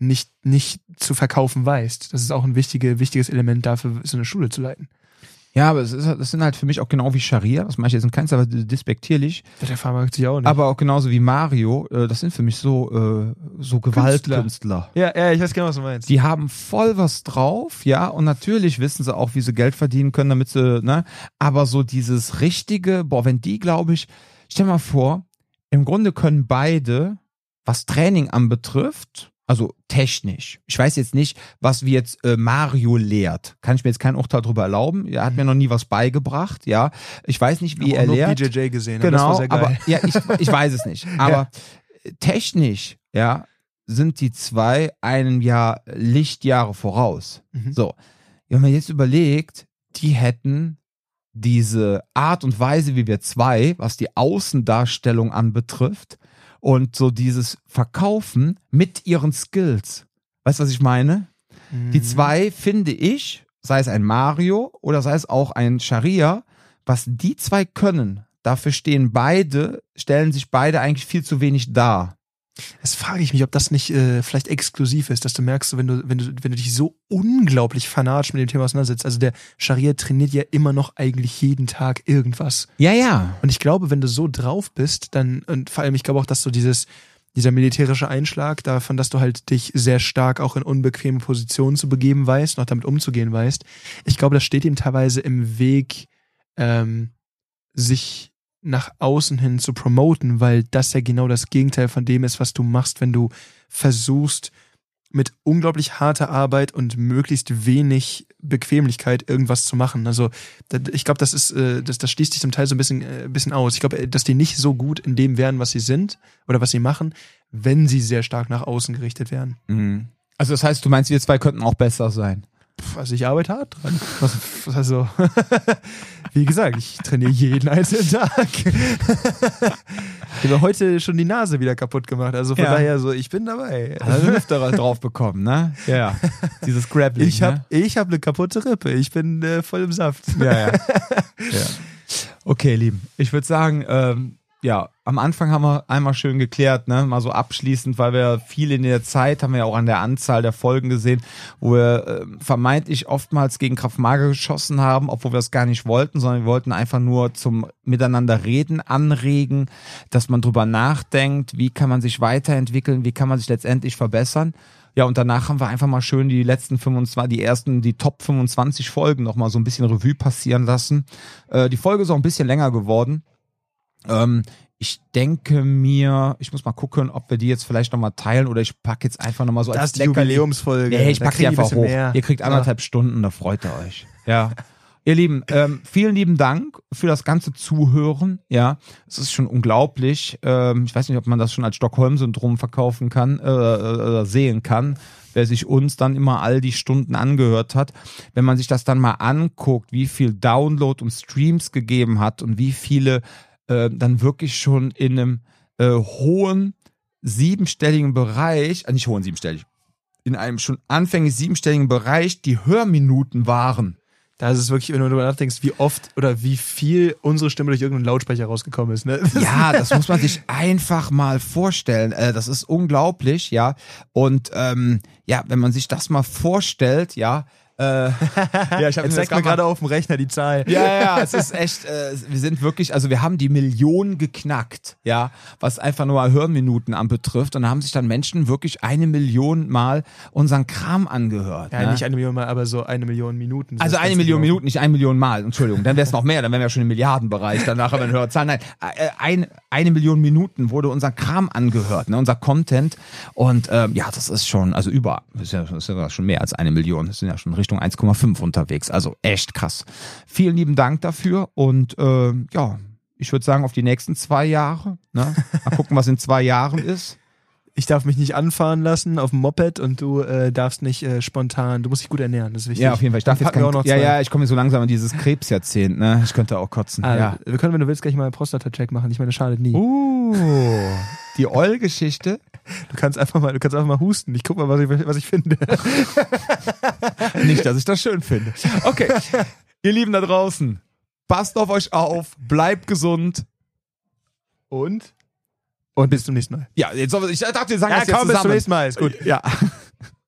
nicht, 0.00 0.30
nicht 0.44 0.80
zu 0.96 1.14
verkaufen 1.14 1.66
weißt. 1.66 2.12
Das 2.12 2.22
ist 2.22 2.30
auch 2.30 2.44
ein 2.44 2.54
wichtige, 2.54 2.98
wichtiges 3.00 3.28
Element 3.28 3.66
dafür, 3.66 4.00
so 4.04 4.16
eine 4.16 4.24
Schule 4.24 4.48
zu 4.48 4.60
leiten. 4.62 4.88
Ja, 5.58 5.70
aber 5.70 5.80
es 5.80 5.92
ist, 5.92 6.06
das 6.06 6.30
sind 6.30 6.42
halt 6.42 6.56
für 6.56 6.66
mich 6.66 6.80
auch 6.80 6.88
genau 6.88 7.12
wie 7.14 7.20
Scharia, 7.20 7.64
das 7.64 7.78
mache 7.78 7.88
ich 7.88 7.92
jetzt 7.94 8.04
in 8.04 8.10
keinster 8.10 8.38
Weise 8.38 8.64
despektierlich, 8.64 9.42
Der 9.68 9.76
Pharma 9.76 10.06
sich 10.12 10.26
auch 10.26 10.38
nicht. 10.40 10.46
aber 10.46 10.66
auch 10.66 10.76
genauso 10.76 11.10
wie 11.10 11.20
Mario, 11.20 11.86
äh, 11.90 12.06
das 12.06 12.20
sind 12.20 12.32
für 12.32 12.42
mich 12.42 12.56
so, 12.56 12.90
äh, 12.92 13.34
so 13.58 13.80
Gewaltkünstler. 13.80 14.90
ja, 14.94 15.12
ja, 15.16 15.32
ich 15.32 15.40
weiß 15.40 15.52
genau, 15.52 15.66
was 15.66 15.76
du 15.76 15.82
meinst. 15.82 16.08
Die 16.08 16.22
haben 16.22 16.48
voll 16.48 16.96
was 16.96 17.24
drauf, 17.24 17.84
ja, 17.84 18.06
und 18.06 18.24
natürlich 18.24 18.78
wissen 18.78 19.02
sie 19.02 19.14
auch, 19.14 19.34
wie 19.34 19.40
sie 19.40 19.52
Geld 19.52 19.74
verdienen 19.74 20.12
können, 20.12 20.30
damit 20.30 20.48
sie, 20.48 20.80
ne, 20.82 21.04
aber 21.38 21.66
so 21.66 21.82
dieses 21.82 22.40
richtige, 22.40 23.04
boah, 23.04 23.24
wenn 23.24 23.40
die, 23.40 23.58
glaube 23.58 23.94
ich, 23.94 24.06
stell 24.48 24.66
mal 24.66 24.78
vor, 24.78 25.26
im 25.70 25.84
Grunde 25.84 26.12
können 26.12 26.46
beide, 26.46 27.18
was 27.64 27.84
Training 27.84 28.30
anbetrifft, 28.30 29.32
also 29.48 29.74
technisch. 29.88 30.60
Ich 30.66 30.78
weiß 30.78 30.96
jetzt 30.96 31.14
nicht, 31.14 31.38
was 31.60 31.84
wie 31.84 31.92
jetzt 31.92 32.22
äh, 32.22 32.36
Mario 32.36 32.98
lehrt. 32.98 33.56
Kann 33.62 33.76
ich 33.76 33.82
mir 33.82 33.88
jetzt 33.88 33.98
kein 33.98 34.14
Urteil 34.14 34.42
darüber 34.42 34.62
erlauben. 34.62 35.08
Er 35.08 35.24
hat 35.24 35.36
mir 35.36 35.44
noch 35.44 35.54
nie 35.54 35.70
was 35.70 35.86
beigebracht, 35.86 36.66
ja. 36.66 36.90
Ich 37.24 37.40
weiß 37.40 37.62
nicht, 37.62 37.80
wie 37.80 37.94
er 37.94 38.06
nur 38.06 38.14
lehrt. 38.14 38.38
BJJ 38.38 38.68
gesehen. 38.68 39.00
Genau, 39.00 39.40
aber 39.48 39.76
ja, 39.86 40.00
ich, 40.04 40.14
ich 40.38 40.48
weiß 40.52 40.74
es 40.74 40.84
nicht. 40.84 41.06
Aber 41.18 41.50
technisch, 42.20 42.98
ja, 43.12 43.46
sind 43.86 44.20
die 44.20 44.30
zwei 44.30 44.90
einem 45.00 45.40
Jahr 45.40 45.80
Lichtjahre 45.86 46.74
voraus. 46.74 47.42
Mhm. 47.52 47.72
So, 47.72 47.94
wenn 48.48 48.60
man 48.60 48.72
jetzt 48.72 48.90
überlegt, 48.90 49.66
die 49.96 50.10
hätten 50.10 50.76
diese 51.32 52.04
Art 52.12 52.44
und 52.44 52.60
Weise, 52.60 52.96
wie 52.96 53.06
wir 53.06 53.20
zwei, 53.20 53.74
was 53.78 53.96
die 53.96 54.14
Außendarstellung 54.14 55.32
anbetrifft, 55.32 56.18
und 56.60 56.96
so 56.96 57.10
dieses 57.10 57.58
Verkaufen 57.66 58.58
mit 58.70 59.06
ihren 59.06 59.32
Skills. 59.32 60.06
Weißt 60.44 60.58
du, 60.58 60.64
was 60.64 60.70
ich 60.70 60.80
meine? 60.80 61.28
Die 61.70 61.98
Mhm. 61.98 62.02
zwei 62.02 62.50
finde 62.50 62.92
ich, 62.92 63.44
sei 63.60 63.80
es 63.80 63.88
ein 63.88 64.02
Mario 64.02 64.72
oder 64.80 65.02
sei 65.02 65.14
es 65.14 65.28
auch 65.28 65.50
ein 65.50 65.80
Sharia, 65.80 66.44
was 66.86 67.04
die 67.06 67.36
zwei 67.36 67.64
können, 67.64 68.24
dafür 68.42 68.72
stehen 68.72 69.12
beide, 69.12 69.82
stellen 69.94 70.32
sich 70.32 70.50
beide 70.50 70.80
eigentlich 70.80 71.06
viel 71.06 71.22
zu 71.24 71.40
wenig 71.40 71.72
dar. 71.72 72.16
Jetzt 72.82 72.96
frage 72.96 73.22
ich 73.22 73.32
mich, 73.32 73.42
ob 73.42 73.52
das 73.52 73.70
nicht 73.70 73.90
äh, 73.90 74.22
vielleicht 74.22 74.48
exklusiv 74.48 75.10
ist, 75.10 75.24
dass 75.24 75.32
du 75.32 75.42
merkst, 75.42 75.76
wenn 75.76 75.86
du, 75.86 76.02
wenn 76.04 76.18
du, 76.18 76.24
wenn 76.42 76.50
du 76.50 76.56
dich 76.56 76.74
so 76.74 76.96
unglaublich 77.08 77.88
fanatisch 77.88 78.32
mit 78.32 78.40
dem 78.40 78.48
Thema 78.48 78.64
auseinandersetzt. 78.64 79.04
Also 79.04 79.18
der 79.18 79.32
Scharia 79.56 79.94
trainiert 79.94 80.32
ja 80.32 80.42
immer 80.50 80.72
noch 80.72 80.96
eigentlich 80.96 81.40
jeden 81.40 81.66
Tag 81.66 82.02
irgendwas. 82.06 82.68
Ja, 82.78 82.92
ja. 82.92 83.36
Und 83.42 83.48
ich 83.50 83.58
glaube, 83.58 83.90
wenn 83.90 84.00
du 84.00 84.08
so 84.08 84.28
drauf 84.28 84.72
bist, 84.72 85.14
dann, 85.14 85.42
und 85.46 85.70
vor 85.70 85.84
allem, 85.84 85.94
ich 85.94 86.02
glaube 86.02 86.20
auch, 86.20 86.26
dass 86.26 86.42
so 86.42 86.50
dieses, 86.50 86.86
dieser 87.36 87.50
militärische 87.50 88.08
Einschlag, 88.08 88.64
davon, 88.64 88.96
dass 88.96 89.10
du 89.10 89.20
halt 89.20 89.50
dich 89.50 89.70
sehr 89.74 90.00
stark 90.00 90.40
auch 90.40 90.56
in 90.56 90.62
unbequeme 90.62 91.18
Positionen 91.18 91.76
zu 91.76 91.88
begeben 91.88 92.26
weißt, 92.26 92.58
noch 92.58 92.64
damit 92.64 92.84
umzugehen 92.84 93.32
weißt, 93.32 93.64
ich 94.04 94.16
glaube, 94.16 94.34
das 94.34 94.44
steht 94.44 94.64
ihm 94.64 94.76
teilweise 94.76 95.20
im 95.20 95.58
Weg, 95.58 96.08
ähm, 96.56 97.10
sich 97.74 98.27
nach 98.60 98.90
außen 98.98 99.38
hin 99.38 99.58
zu 99.58 99.72
promoten, 99.72 100.40
weil 100.40 100.64
das 100.64 100.92
ja 100.92 101.00
genau 101.00 101.28
das 101.28 101.50
Gegenteil 101.50 101.88
von 101.88 102.04
dem 102.04 102.24
ist, 102.24 102.40
was 102.40 102.52
du 102.52 102.62
machst, 102.62 103.00
wenn 103.00 103.12
du 103.12 103.28
versuchst, 103.68 104.52
mit 105.10 105.32
unglaublich 105.42 106.00
harter 106.00 106.28
Arbeit 106.28 106.72
und 106.72 106.96
möglichst 106.96 107.64
wenig 107.66 108.26
Bequemlichkeit 108.40 109.28
irgendwas 109.28 109.64
zu 109.64 109.74
machen. 109.74 110.06
Also 110.06 110.30
ich 110.92 111.04
glaube, 111.04 111.18
das 111.18 111.32
ist, 111.32 111.50
äh, 111.52 111.82
das, 111.82 111.98
das 111.98 112.10
schließt 112.10 112.32
sich 112.32 112.42
zum 112.42 112.50
Teil 112.50 112.66
so 112.66 112.74
ein 112.74 112.78
bisschen, 112.78 113.02
äh, 113.02 113.28
bisschen 113.28 113.52
aus. 113.52 113.74
Ich 113.74 113.80
glaube, 113.80 114.06
dass 114.06 114.24
die 114.24 114.34
nicht 114.34 114.58
so 114.58 114.74
gut 114.74 115.00
in 115.00 115.16
dem 115.16 115.38
wären, 115.38 115.58
was 115.58 115.70
sie 115.70 115.80
sind 115.80 116.18
oder 116.46 116.60
was 116.60 116.70
sie 116.70 116.78
machen, 116.78 117.14
wenn 117.50 117.88
sie 117.88 118.00
sehr 118.00 118.22
stark 118.22 118.50
nach 118.50 118.62
außen 118.62 118.94
gerichtet 118.94 119.30
wären. 119.30 119.56
Mhm. 119.66 120.08
Also 120.36 120.52
das 120.52 120.62
heißt, 120.62 120.84
du 120.84 120.88
meinst, 120.88 121.10
wir 121.10 121.20
zwei 121.20 121.38
könnten 121.38 121.62
auch 121.62 121.74
besser 121.74 122.10
sein. 122.10 122.46
Also 122.96 123.14
ich 123.14 123.26
arbeite 123.26 123.52
hart 123.52 123.76
dran. 123.82 123.98
Also, 124.74 125.08
wie 126.34 126.44
gesagt, 126.44 126.76
ich 126.76 126.98
trainiere 126.98 127.30
jeden 127.30 127.68
einzelnen 127.68 128.08
Tag. 128.10 128.48
ich 130.42 130.50
habe 130.50 130.60
heute 130.60 131.00
schon 131.00 131.16
die 131.16 131.24
Nase 131.24 131.58
wieder 131.60 131.74
kaputt 131.74 132.06
gemacht. 132.06 132.34
Also 132.34 132.54
von 132.54 132.64
Ja. 132.64 132.72
daher 132.74 132.98
so, 132.98 133.12
ich 133.12 133.30
bin 133.30 133.46
dabei. 133.46 133.96
Du 133.98 134.28
öfter 134.28 134.70
drauf 134.72 135.00
bekommen, 135.00 135.42
ne? 135.42 135.74
Ja. 135.86 136.16
Dieses 136.66 136.88
Grappling. 136.88 137.26
Ich 137.28 137.42
habe 137.42 137.64
ich 137.70 137.96
hab 137.96 138.08
eine 138.08 138.18
kaputte 138.18 138.64
Rippe. 138.64 138.92
Ich 138.92 139.10
bin 139.10 139.42
äh, 139.42 139.62
voll 139.62 139.82
im 139.82 139.92
Saft. 139.92 140.36
Ne? 140.38 140.44
Ja, 140.46 140.52
ja. 140.58 140.72
ja. 140.72 141.66
Okay, 142.44 142.74
Lieben. 142.76 143.02
Ich 143.16 143.32
würde 143.32 143.46
sagen, 143.46 143.84
ähm, 143.88 144.37
ja, 144.62 144.88
am 145.04 145.18
Anfang 145.18 145.50
haben 145.50 145.62
wir 145.62 145.84
einmal 145.88 146.14
schön 146.14 146.38
geklärt, 146.38 146.88
ne, 146.88 147.06
mal 147.06 147.20
so 147.20 147.30
abschließend, 147.30 147.96
weil 147.96 148.12
wir 148.12 148.40
viel 148.40 148.72
in 148.72 148.82
der 148.82 149.04
Zeit, 149.04 149.42
haben 149.42 149.52
wir 149.52 149.58
ja 149.58 149.64
auch 149.64 149.76
an 149.76 149.86
der 149.86 150.00
Anzahl 150.00 150.42
der 150.42 150.52
Folgen 150.52 150.88
gesehen, 150.88 151.22
wo 151.60 151.74
wir 151.74 152.06
äh, 152.06 152.26
vermeintlich 152.44 153.06
oftmals 153.06 153.60
gegen 153.60 153.76
Kraftmager 153.76 154.28
geschossen 154.28 154.80
haben, 154.80 155.10
obwohl 155.10 155.32
wir 155.32 155.38
es 155.38 155.52
gar 155.52 155.64
nicht 155.64 155.86
wollten, 155.86 156.18
sondern 156.18 156.42
wir 156.42 156.46
wollten 156.46 156.72
einfach 156.72 156.98
nur 156.98 157.34
zum 157.34 157.66
Miteinander 157.84 158.44
reden 158.44 158.80
anregen, 158.80 159.66
dass 160.10 160.28
man 160.28 160.40
drüber 160.40 160.66
nachdenkt, 160.66 161.56
wie 161.56 161.70
kann 161.70 161.88
man 161.88 162.00
sich 162.00 162.20
weiterentwickeln, 162.20 163.04
wie 163.04 163.12
kann 163.12 163.28
man 163.28 163.38
sich 163.38 163.48
letztendlich 163.48 163.94
verbessern. 163.96 164.54
Ja, 164.96 165.04
und 165.04 165.16
danach 165.16 165.48
haben 165.48 165.60
wir 165.60 165.68
einfach 165.68 165.86
mal 165.86 166.02
schön 166.02 166.28
die 166.28 166.42
letzten 166.42 166.76
25, 166.76 167.28
die 167.38 167.44
ersten, 167.44 167.82
die 167.82 167.94
Top 167.94 168.20
25 168.22 168.90
Folgen 168.90 169.22
nochmal 169.22 169.48
so 169.50 169.58
ein 169.60 169.62
bisschen 169.62 169.84
Revue 169.84 170.16
passieren 170.16 170.64
lassen. 170.64 171.06
Äh, 171.48 171.68
die 171.68 171.76
Folge 171.76 172.02
ist 172.02 172.10
auch 172.10 172.16
ein 172.16 172.22
bisschen 172.22 172.48
länger 172.48 172.72
geworden. 172.72 173.22
Ähm, 174.06 174.42
ich 174.78 175.00
denke 175.14 175.64
mir, 175.64 176.36
ich 176.38 176.52
muss 176.52 176.64
mal 176.64 176.72
gucken, 176.72 177.10
ob 177.10 177.30
wir 177.30 177.38
die 177.38 177.48
jetzt 177.48 177.64
vielleicht 177.64 177.92
nochmal 177.92 178.12
teilen 178.14 178.46
oder 178.46 178.60
ich 178.60 178.80
packe 178.82 179.06
jetzt 179.08 179.20
einfach 179.20 179.44
nochmal 179.44 179.64
so 179.64 179.72
Das 179.72 179.80
als 179.80 179.90
ist 179.92 180.00
die 180.00 180.04
Jubiläumsfolge. 180.04 180.96
Nee, 180.96 181.10
ich 181.10 181.18
Da 181.18 181.24
pack 181.26 181.36
die 181.36 181.46
ein 181.46 181.58
einfach 181.58 181.72
hoch. 181.72 181.82
mehr. 181.82 182.12
Ihr 182.14 182.22
kriegt 182.22 182.42
anderthalb 182.42 182.80
Stunden, 182.80 183.22
da 183.22 183.30
freut 183.30 183.64
ihr 183.64 183.72
euch. 183.84 184.06
Ja. 184.26 184.52
Ihr 185.04 185.14
Lieben, 185.14 185.42
ähm, 185.48 185.80
vielen 185.84 186.14
lieben 186.14 186.36
Dank 186.36 186.78
für 186.92 187.06
das 187.06 187.24
ganze 187.24 187.52
Zuhören. 187.54 188.40
Ja, 188.50 188.76
es 189.06 189.18
ist 189.18 189.32
schon 189.32 189.46
unglaublich. 189.46 190.38
Ähm, 190.42 190.84
ich 190.84 190.94
weiß 190.94 191.08
nicht, 191.08 191.16
ob 191.16 191.26
man 191.26 191.38
das 191.38 191.52
schon 191.52 191.64
als 191.64 191.76
Stockholm-Syndrom 191.76 192.58
verkaufen 192.58 193.08
kann 193.08 193.40
äh, 193.40 193.50
äh, 193.50 194.24
sehen 194.26 194.62
kann, 194.62 194.98
wer 195.32 195.46
sich 195.46 195.64
uns 195.66 195.96
dann 195.96 196.14
immer 196.14 196.42
all 196.42 196.60
die 196.60 196.72
Stunden 196.72 197.14
angehört 197.14 197.74
hat. 197.74 197.94
Wenn 198.34 198.44
man 198.44 198.58
sich 198.58 198.66
das 198.66 198.84
dann 198.84 198.98
mal 198.98 199.12
anguckt, 199.12 199.92
wie 199.92 200.06
viel 200.06 200.34
Download 200.34 201.02
und 201.02 201.10
Streams 201.10 201.72
gegeben 201.72 202.20
hat 202.20 202.42
und 202.42 202.58
wie 202.58 202.72
viele 202.72 203.22
äh, 203.68 203.90
dann 203.92 204.20
wirklich 204.20 204.58
schon 204.58 204.90
in 204.90 205.18
einem 205.18 205.40
äh, 205.78 205.90
hohen 205.90 206.74
siebenstelligen 207.22 208.14
Bereich, 208.14 208.84
äh, 208.86 208.92
nicht 208.92 209.06
hohen 209.06 209.22
siebenstellig, 209.22 209.64
in 210.24 210.36
einem 210.36 210.58
schon 210.58 210.78
anfänglich 210.88 211.34
siebenstelligen 211.34 211.88
Bereich 211.88 212.42
die 212.42 212.64
Hörminuten 212.64 213.46
waren. 213.46 213.96
Da 214.38 214.50
ist 214.50 214.58
es 214.58 214.70
wirklich, 214.70 214.92
wenn 214.92 215.00
du 215.00 215.08
darüber 215.08 215.24
nachdenkst, 215.24 215.64
wie 215.64 215.72
oft 215.78 216.10
oder 216.16 216.42
wie 216.42 216.56
viel 216.56 217.16
unsere 217.22 217.50
Stimme 217.50 217.72
durch 217.72 217.82
irgendeinen 217.82 218.04
Lautsprecher 218.04 218.46
rausgekommen 218.46 218.94
ist. 218.94 219.04
Ne? 219.04 219.20
Ja, 219.40 219.72
das 219.72 219.90
muss 219.92 220.06
man 220.06 220.20
sich 220.20 220.42
einfach 220.46 221.10
mal 221.10 221.40
vorstellen. 221.40 222.12
Äh, 222.12 222.32
das 222.32 222.46
ist 222.46 222.62
unglaublich, 222.62 223.50
ja. 223.50 223.74
Und 224.12 224.50
ähm, 224.54 225.00
ja, 225.26 225.42
wenn 225.48 225.58
man 225.58 225.72
sich 225.72 225.88
das 225.88 226.08
mal 226.08 226.22
vorstellt, 226.22 227.16
ja, 227.16 227.46
äh, 227.78 227.84
ja, 228.80 228.88
ich 228.88 228.98
habe 228.98 229.08
mir 229.08 229.42
gerade 229.42 229.64
auf 229.64 229.78
dem 229.78 229.86
Rechner 229.86 230.16
die 230.16 230.26
Zahl. 230.26 230.64
Ja, 230.66 231.00
ja, 231.00 231.20
es 231.20 231.32
ist 231.32 231.54
echt, 231.54 231.84
äh, 231.84 232.10
wir 232.28 232.38
sind 232.38 232.60
wirklich, 232.60 232.92
also 232.92 233.08
wir 233.08 233.22
haben 233.22 233.38
die 233.38 233.48
Million 233.48 234.18
geknackt, 234.18 234.96
ja, 235.04 235.30
was 235.60 235.78
einfach 235.78 236.04
nur 236.04 236.28
Hörminuten 236.32 236.92
anbetrifft. 236.92 237.54
Und 237.54 237.62
da 237.62 237.68
haben 237.68 237.80
sich 237.80 237.92
dann 237.92 238.08
Menschen 238.08 238.48
wirklich 238.48 238.82
eine 238.82 239.06
Million 239.06 239.68
Mal 239.68 240.02
unseren 240.32 240.66
Kram 240.66 241.06
angehört. 241.06 241.72
Ja, 241.72 241.82
ne? 241.82 241.92
nicht 241.92 242.02
eine 242.02 242.16
Million 242.16 242.34
Mal, 242.34 242.46
aber 242.46 242.66
so 242.66 242.84
eine 242.84 243.06
Million 243.06 243.38
Minuten. 243.38 243.80
Also 243.80 243.96
eine 243.96 244.16
Million 244.16 244.40
genau. 244.40 244.54
Minuten, 244.54 244.64
nicht 244.64 244.80
eine 244.80 244.88
Million 244.88 245.16
Mal, 245.16 245.44
Entschuldigung. 245.44 245.84
Dann 245.84 245.96
wäre 245.96 246.04
es 246.04 246.12
noch 246.12 246.24
mehr, 246.24 246.42
dann 246.42 246.50
wären 246.50 246.60
wir 246.60 246.70
schon 246.70 246.82
im 246.82 246.88
Milliardenbereich. 246.88 247.64
Danach 247.64 247.92
haben 247.92 248.00
wir 248.00 248.04
eine 248.04 248.12
höhere 248.12 248.28
Zahl. 248.28 248.46
Nein, 248.46 248.58
äh, 248.80 249.08
ein, 249.18 249.46
eine 249.70 249.92
Million 249.92 250.20
Minuten 250.20 250.70
wurde 250.70 250.88
unser 250.88 251.12
Kram 251.12 251.48
angehört, 251.48 252.08
ne, 252.08 252.18
unser 252.18 252.34
Content. 252.34 252.96
Und 253.34 253.68
ähm, 253.70 253.94
ja, 253.94 254.06
das 254.12 254.28
ist 254.28 254.48
schon, 254.48 254.74
also 254.74 254.90
über, 254.90 255.22
das 255.32 255.42
ist 255.42 255.52
ja, 255.52 255.62
das 255.62 255.70
ist 255.70 255.88
ja 255.88 256.10
schon 256.10 256.26
mehr 256.26 256.40
als 256.40 256.54
eine 256.54 256.72
Million. 256.72 257.06
Das 257.06 257.20
sind 257.20 257.28
ja 257.28 257.38
schon 257.38 257.54
Richtung 257.68 257.80
1,5 257.80 258.40
unterwegs. 258.40 258.90
Also 258.90 259.16
echt 259.22 259.54
krass. 259.54 259.84
Vielen 260.26 260.56
lieben 260.56 260.74
Dank 260.74 261.02
dafür 261.02 261.50
und 261.54 261.94
ähm, 261.98 262.46
ja, 262.52 262.78
ich 263.16 263.32
würde 263.32 263.44
sagen, 263.44 263.64
auf 263.64 263.72
die 263.72 263.82
nächsten 263.82 264.14
zwei 264.14 264.44
Jahre. 264.44 264.96
Ne? 265.12 265.34
Mal 265.64 265.76
gucken, 265.76 265.96
was 265.96 266.06
in 266.06 266.18
zwei 266.18 266.40
Jahren 266.42 266.78
ist. 266.78 267.17
Ich 267.78 267.86
darf 267.86 268.04
mich 268.04 268.16
nicht 268.16 268.34
anfahren 268.34 268.82
lassen 268.82 269.20
auf 269.20 269.30
dem 269.30 269.38
Moped 269.38 269.78
und 269.78 270.00
du 270.00 270.20
äh, 270.20 270.50
darfst 270.50 270.82
nicht 270.82 271.04
äh, 271.04 271.22
spontan, 271.22 271.84
du 271.84 271.88
musst 271.90 272.02
dich 272.02 272.08
gut 272.08 272.18
ernähren, 272.18 272.52
das 272.52 272.62
ist 272.62 272.70
wichtig. 272.70 272.82
Ja, 272.82 272.92
auf 272.92 273.00
jeden 273.00 273.12
Fall. 273.12 273.18
Ich 273.18 273.24
darf 273.24 273.40
jetzt 273.40 273.52
kein, 273.52 273.62
auch 273.62 273.72
noch 273.72 273.84
ja, 273.84 273.94
zwei. 273.94 274.02
ja, 274.02 274.20
ich 274.20 274.30
komme 274.30 274.48
so 274.48 274.56
langsam 274.56 274.82
in 274.82 274.88
dieses 274.88 275.12
Krebsjahrzehnt. 275.12 275.96
Ne? 275.96 276.20
Ich 276.24 276.34
könnte 276.34 276.58
auch 276.58 276.70
kotzen. 276.70 277.04
Ah, 277.04 277.16
ja. 277.16 277.38
Wir 277.46 277.56
können, 277.56 277.72
wenn 277.72 277.80
du 277.80 277.86
willst, 277.86 278.02
gleich 278.02 278.16
mal 278.16 278.24
einen 278.24 278.32
Prostata-Check 278.32 278.90
machen. 278.90 279.12
Ich 279.12 279.20
meine, 279.20 279.28
das 279.28 279.36
schadet 279.36 279.60
nie. 279.60 279.74
Uh, 279.74 280.34
die 281.36 281.46
Oll-Geschichte. 281.46 282.40
Du 282.90 282.96
kannst 282.96 283.16
einfach 283.16 283.40
mal, 283.40 283.52
du 283.52 283.60
kannst 283.60 283.76
einfach 283.76 283.86
mal 283.86 284.00
husten. 284.00 284.34
Ich 284.34 284.42
guck 284.42 284.56
mal, 284.56 284.68
was 284.68 284.80
ich, 284.80 285.06
was 285.06 285.16
ich 285.16 285.26
finde. 285.26 285.56
Nicht, 287.44 287.64
dass 287.64 287.76
ich 287.76 287.84
das 287.84 288.00
schön 288.00 288.22
finde. 288.22 288.54
Okay, 288.82 289.08
ihr 289.84 289.92
Lieben 289.92 290.10
da 290.10 290.20
draußen, 290.20 290.80
passt 291.28 291.56
auf 291.56 291.70
euch 291.70 291.92
auf, 291.92 292.36
bleibt 292.38 292.88
gesund. 292.88 293.46
Und? 294.68 295.14
Und 295.98 296.10
bis 296.10 296.24
zum 296.24 296.34
nächsten 296.34 296.54
Mal. 296.54 296.68
Ja, 296.76 296.92
jetzt 296.94 297.10
soll, 297.10 297.28
ich 297.28 297.40
dachte, 297.40 297.70
wir 297.70 297.78
sagen 297.80 297.92
Ja, 297.92 297.98
das 297.98 298.06
jetzt 298.08 298.16
komm, 298.16 298.28
bis 298.28 298.36
zum 298.36 298.42
zusammen. 298.42 298.54
nächsten 298.54 298.70
Mal. 298.70 298.88
Ist 298.88 298.98
gut. 298.98 299.20
Ja. 299.24 299.42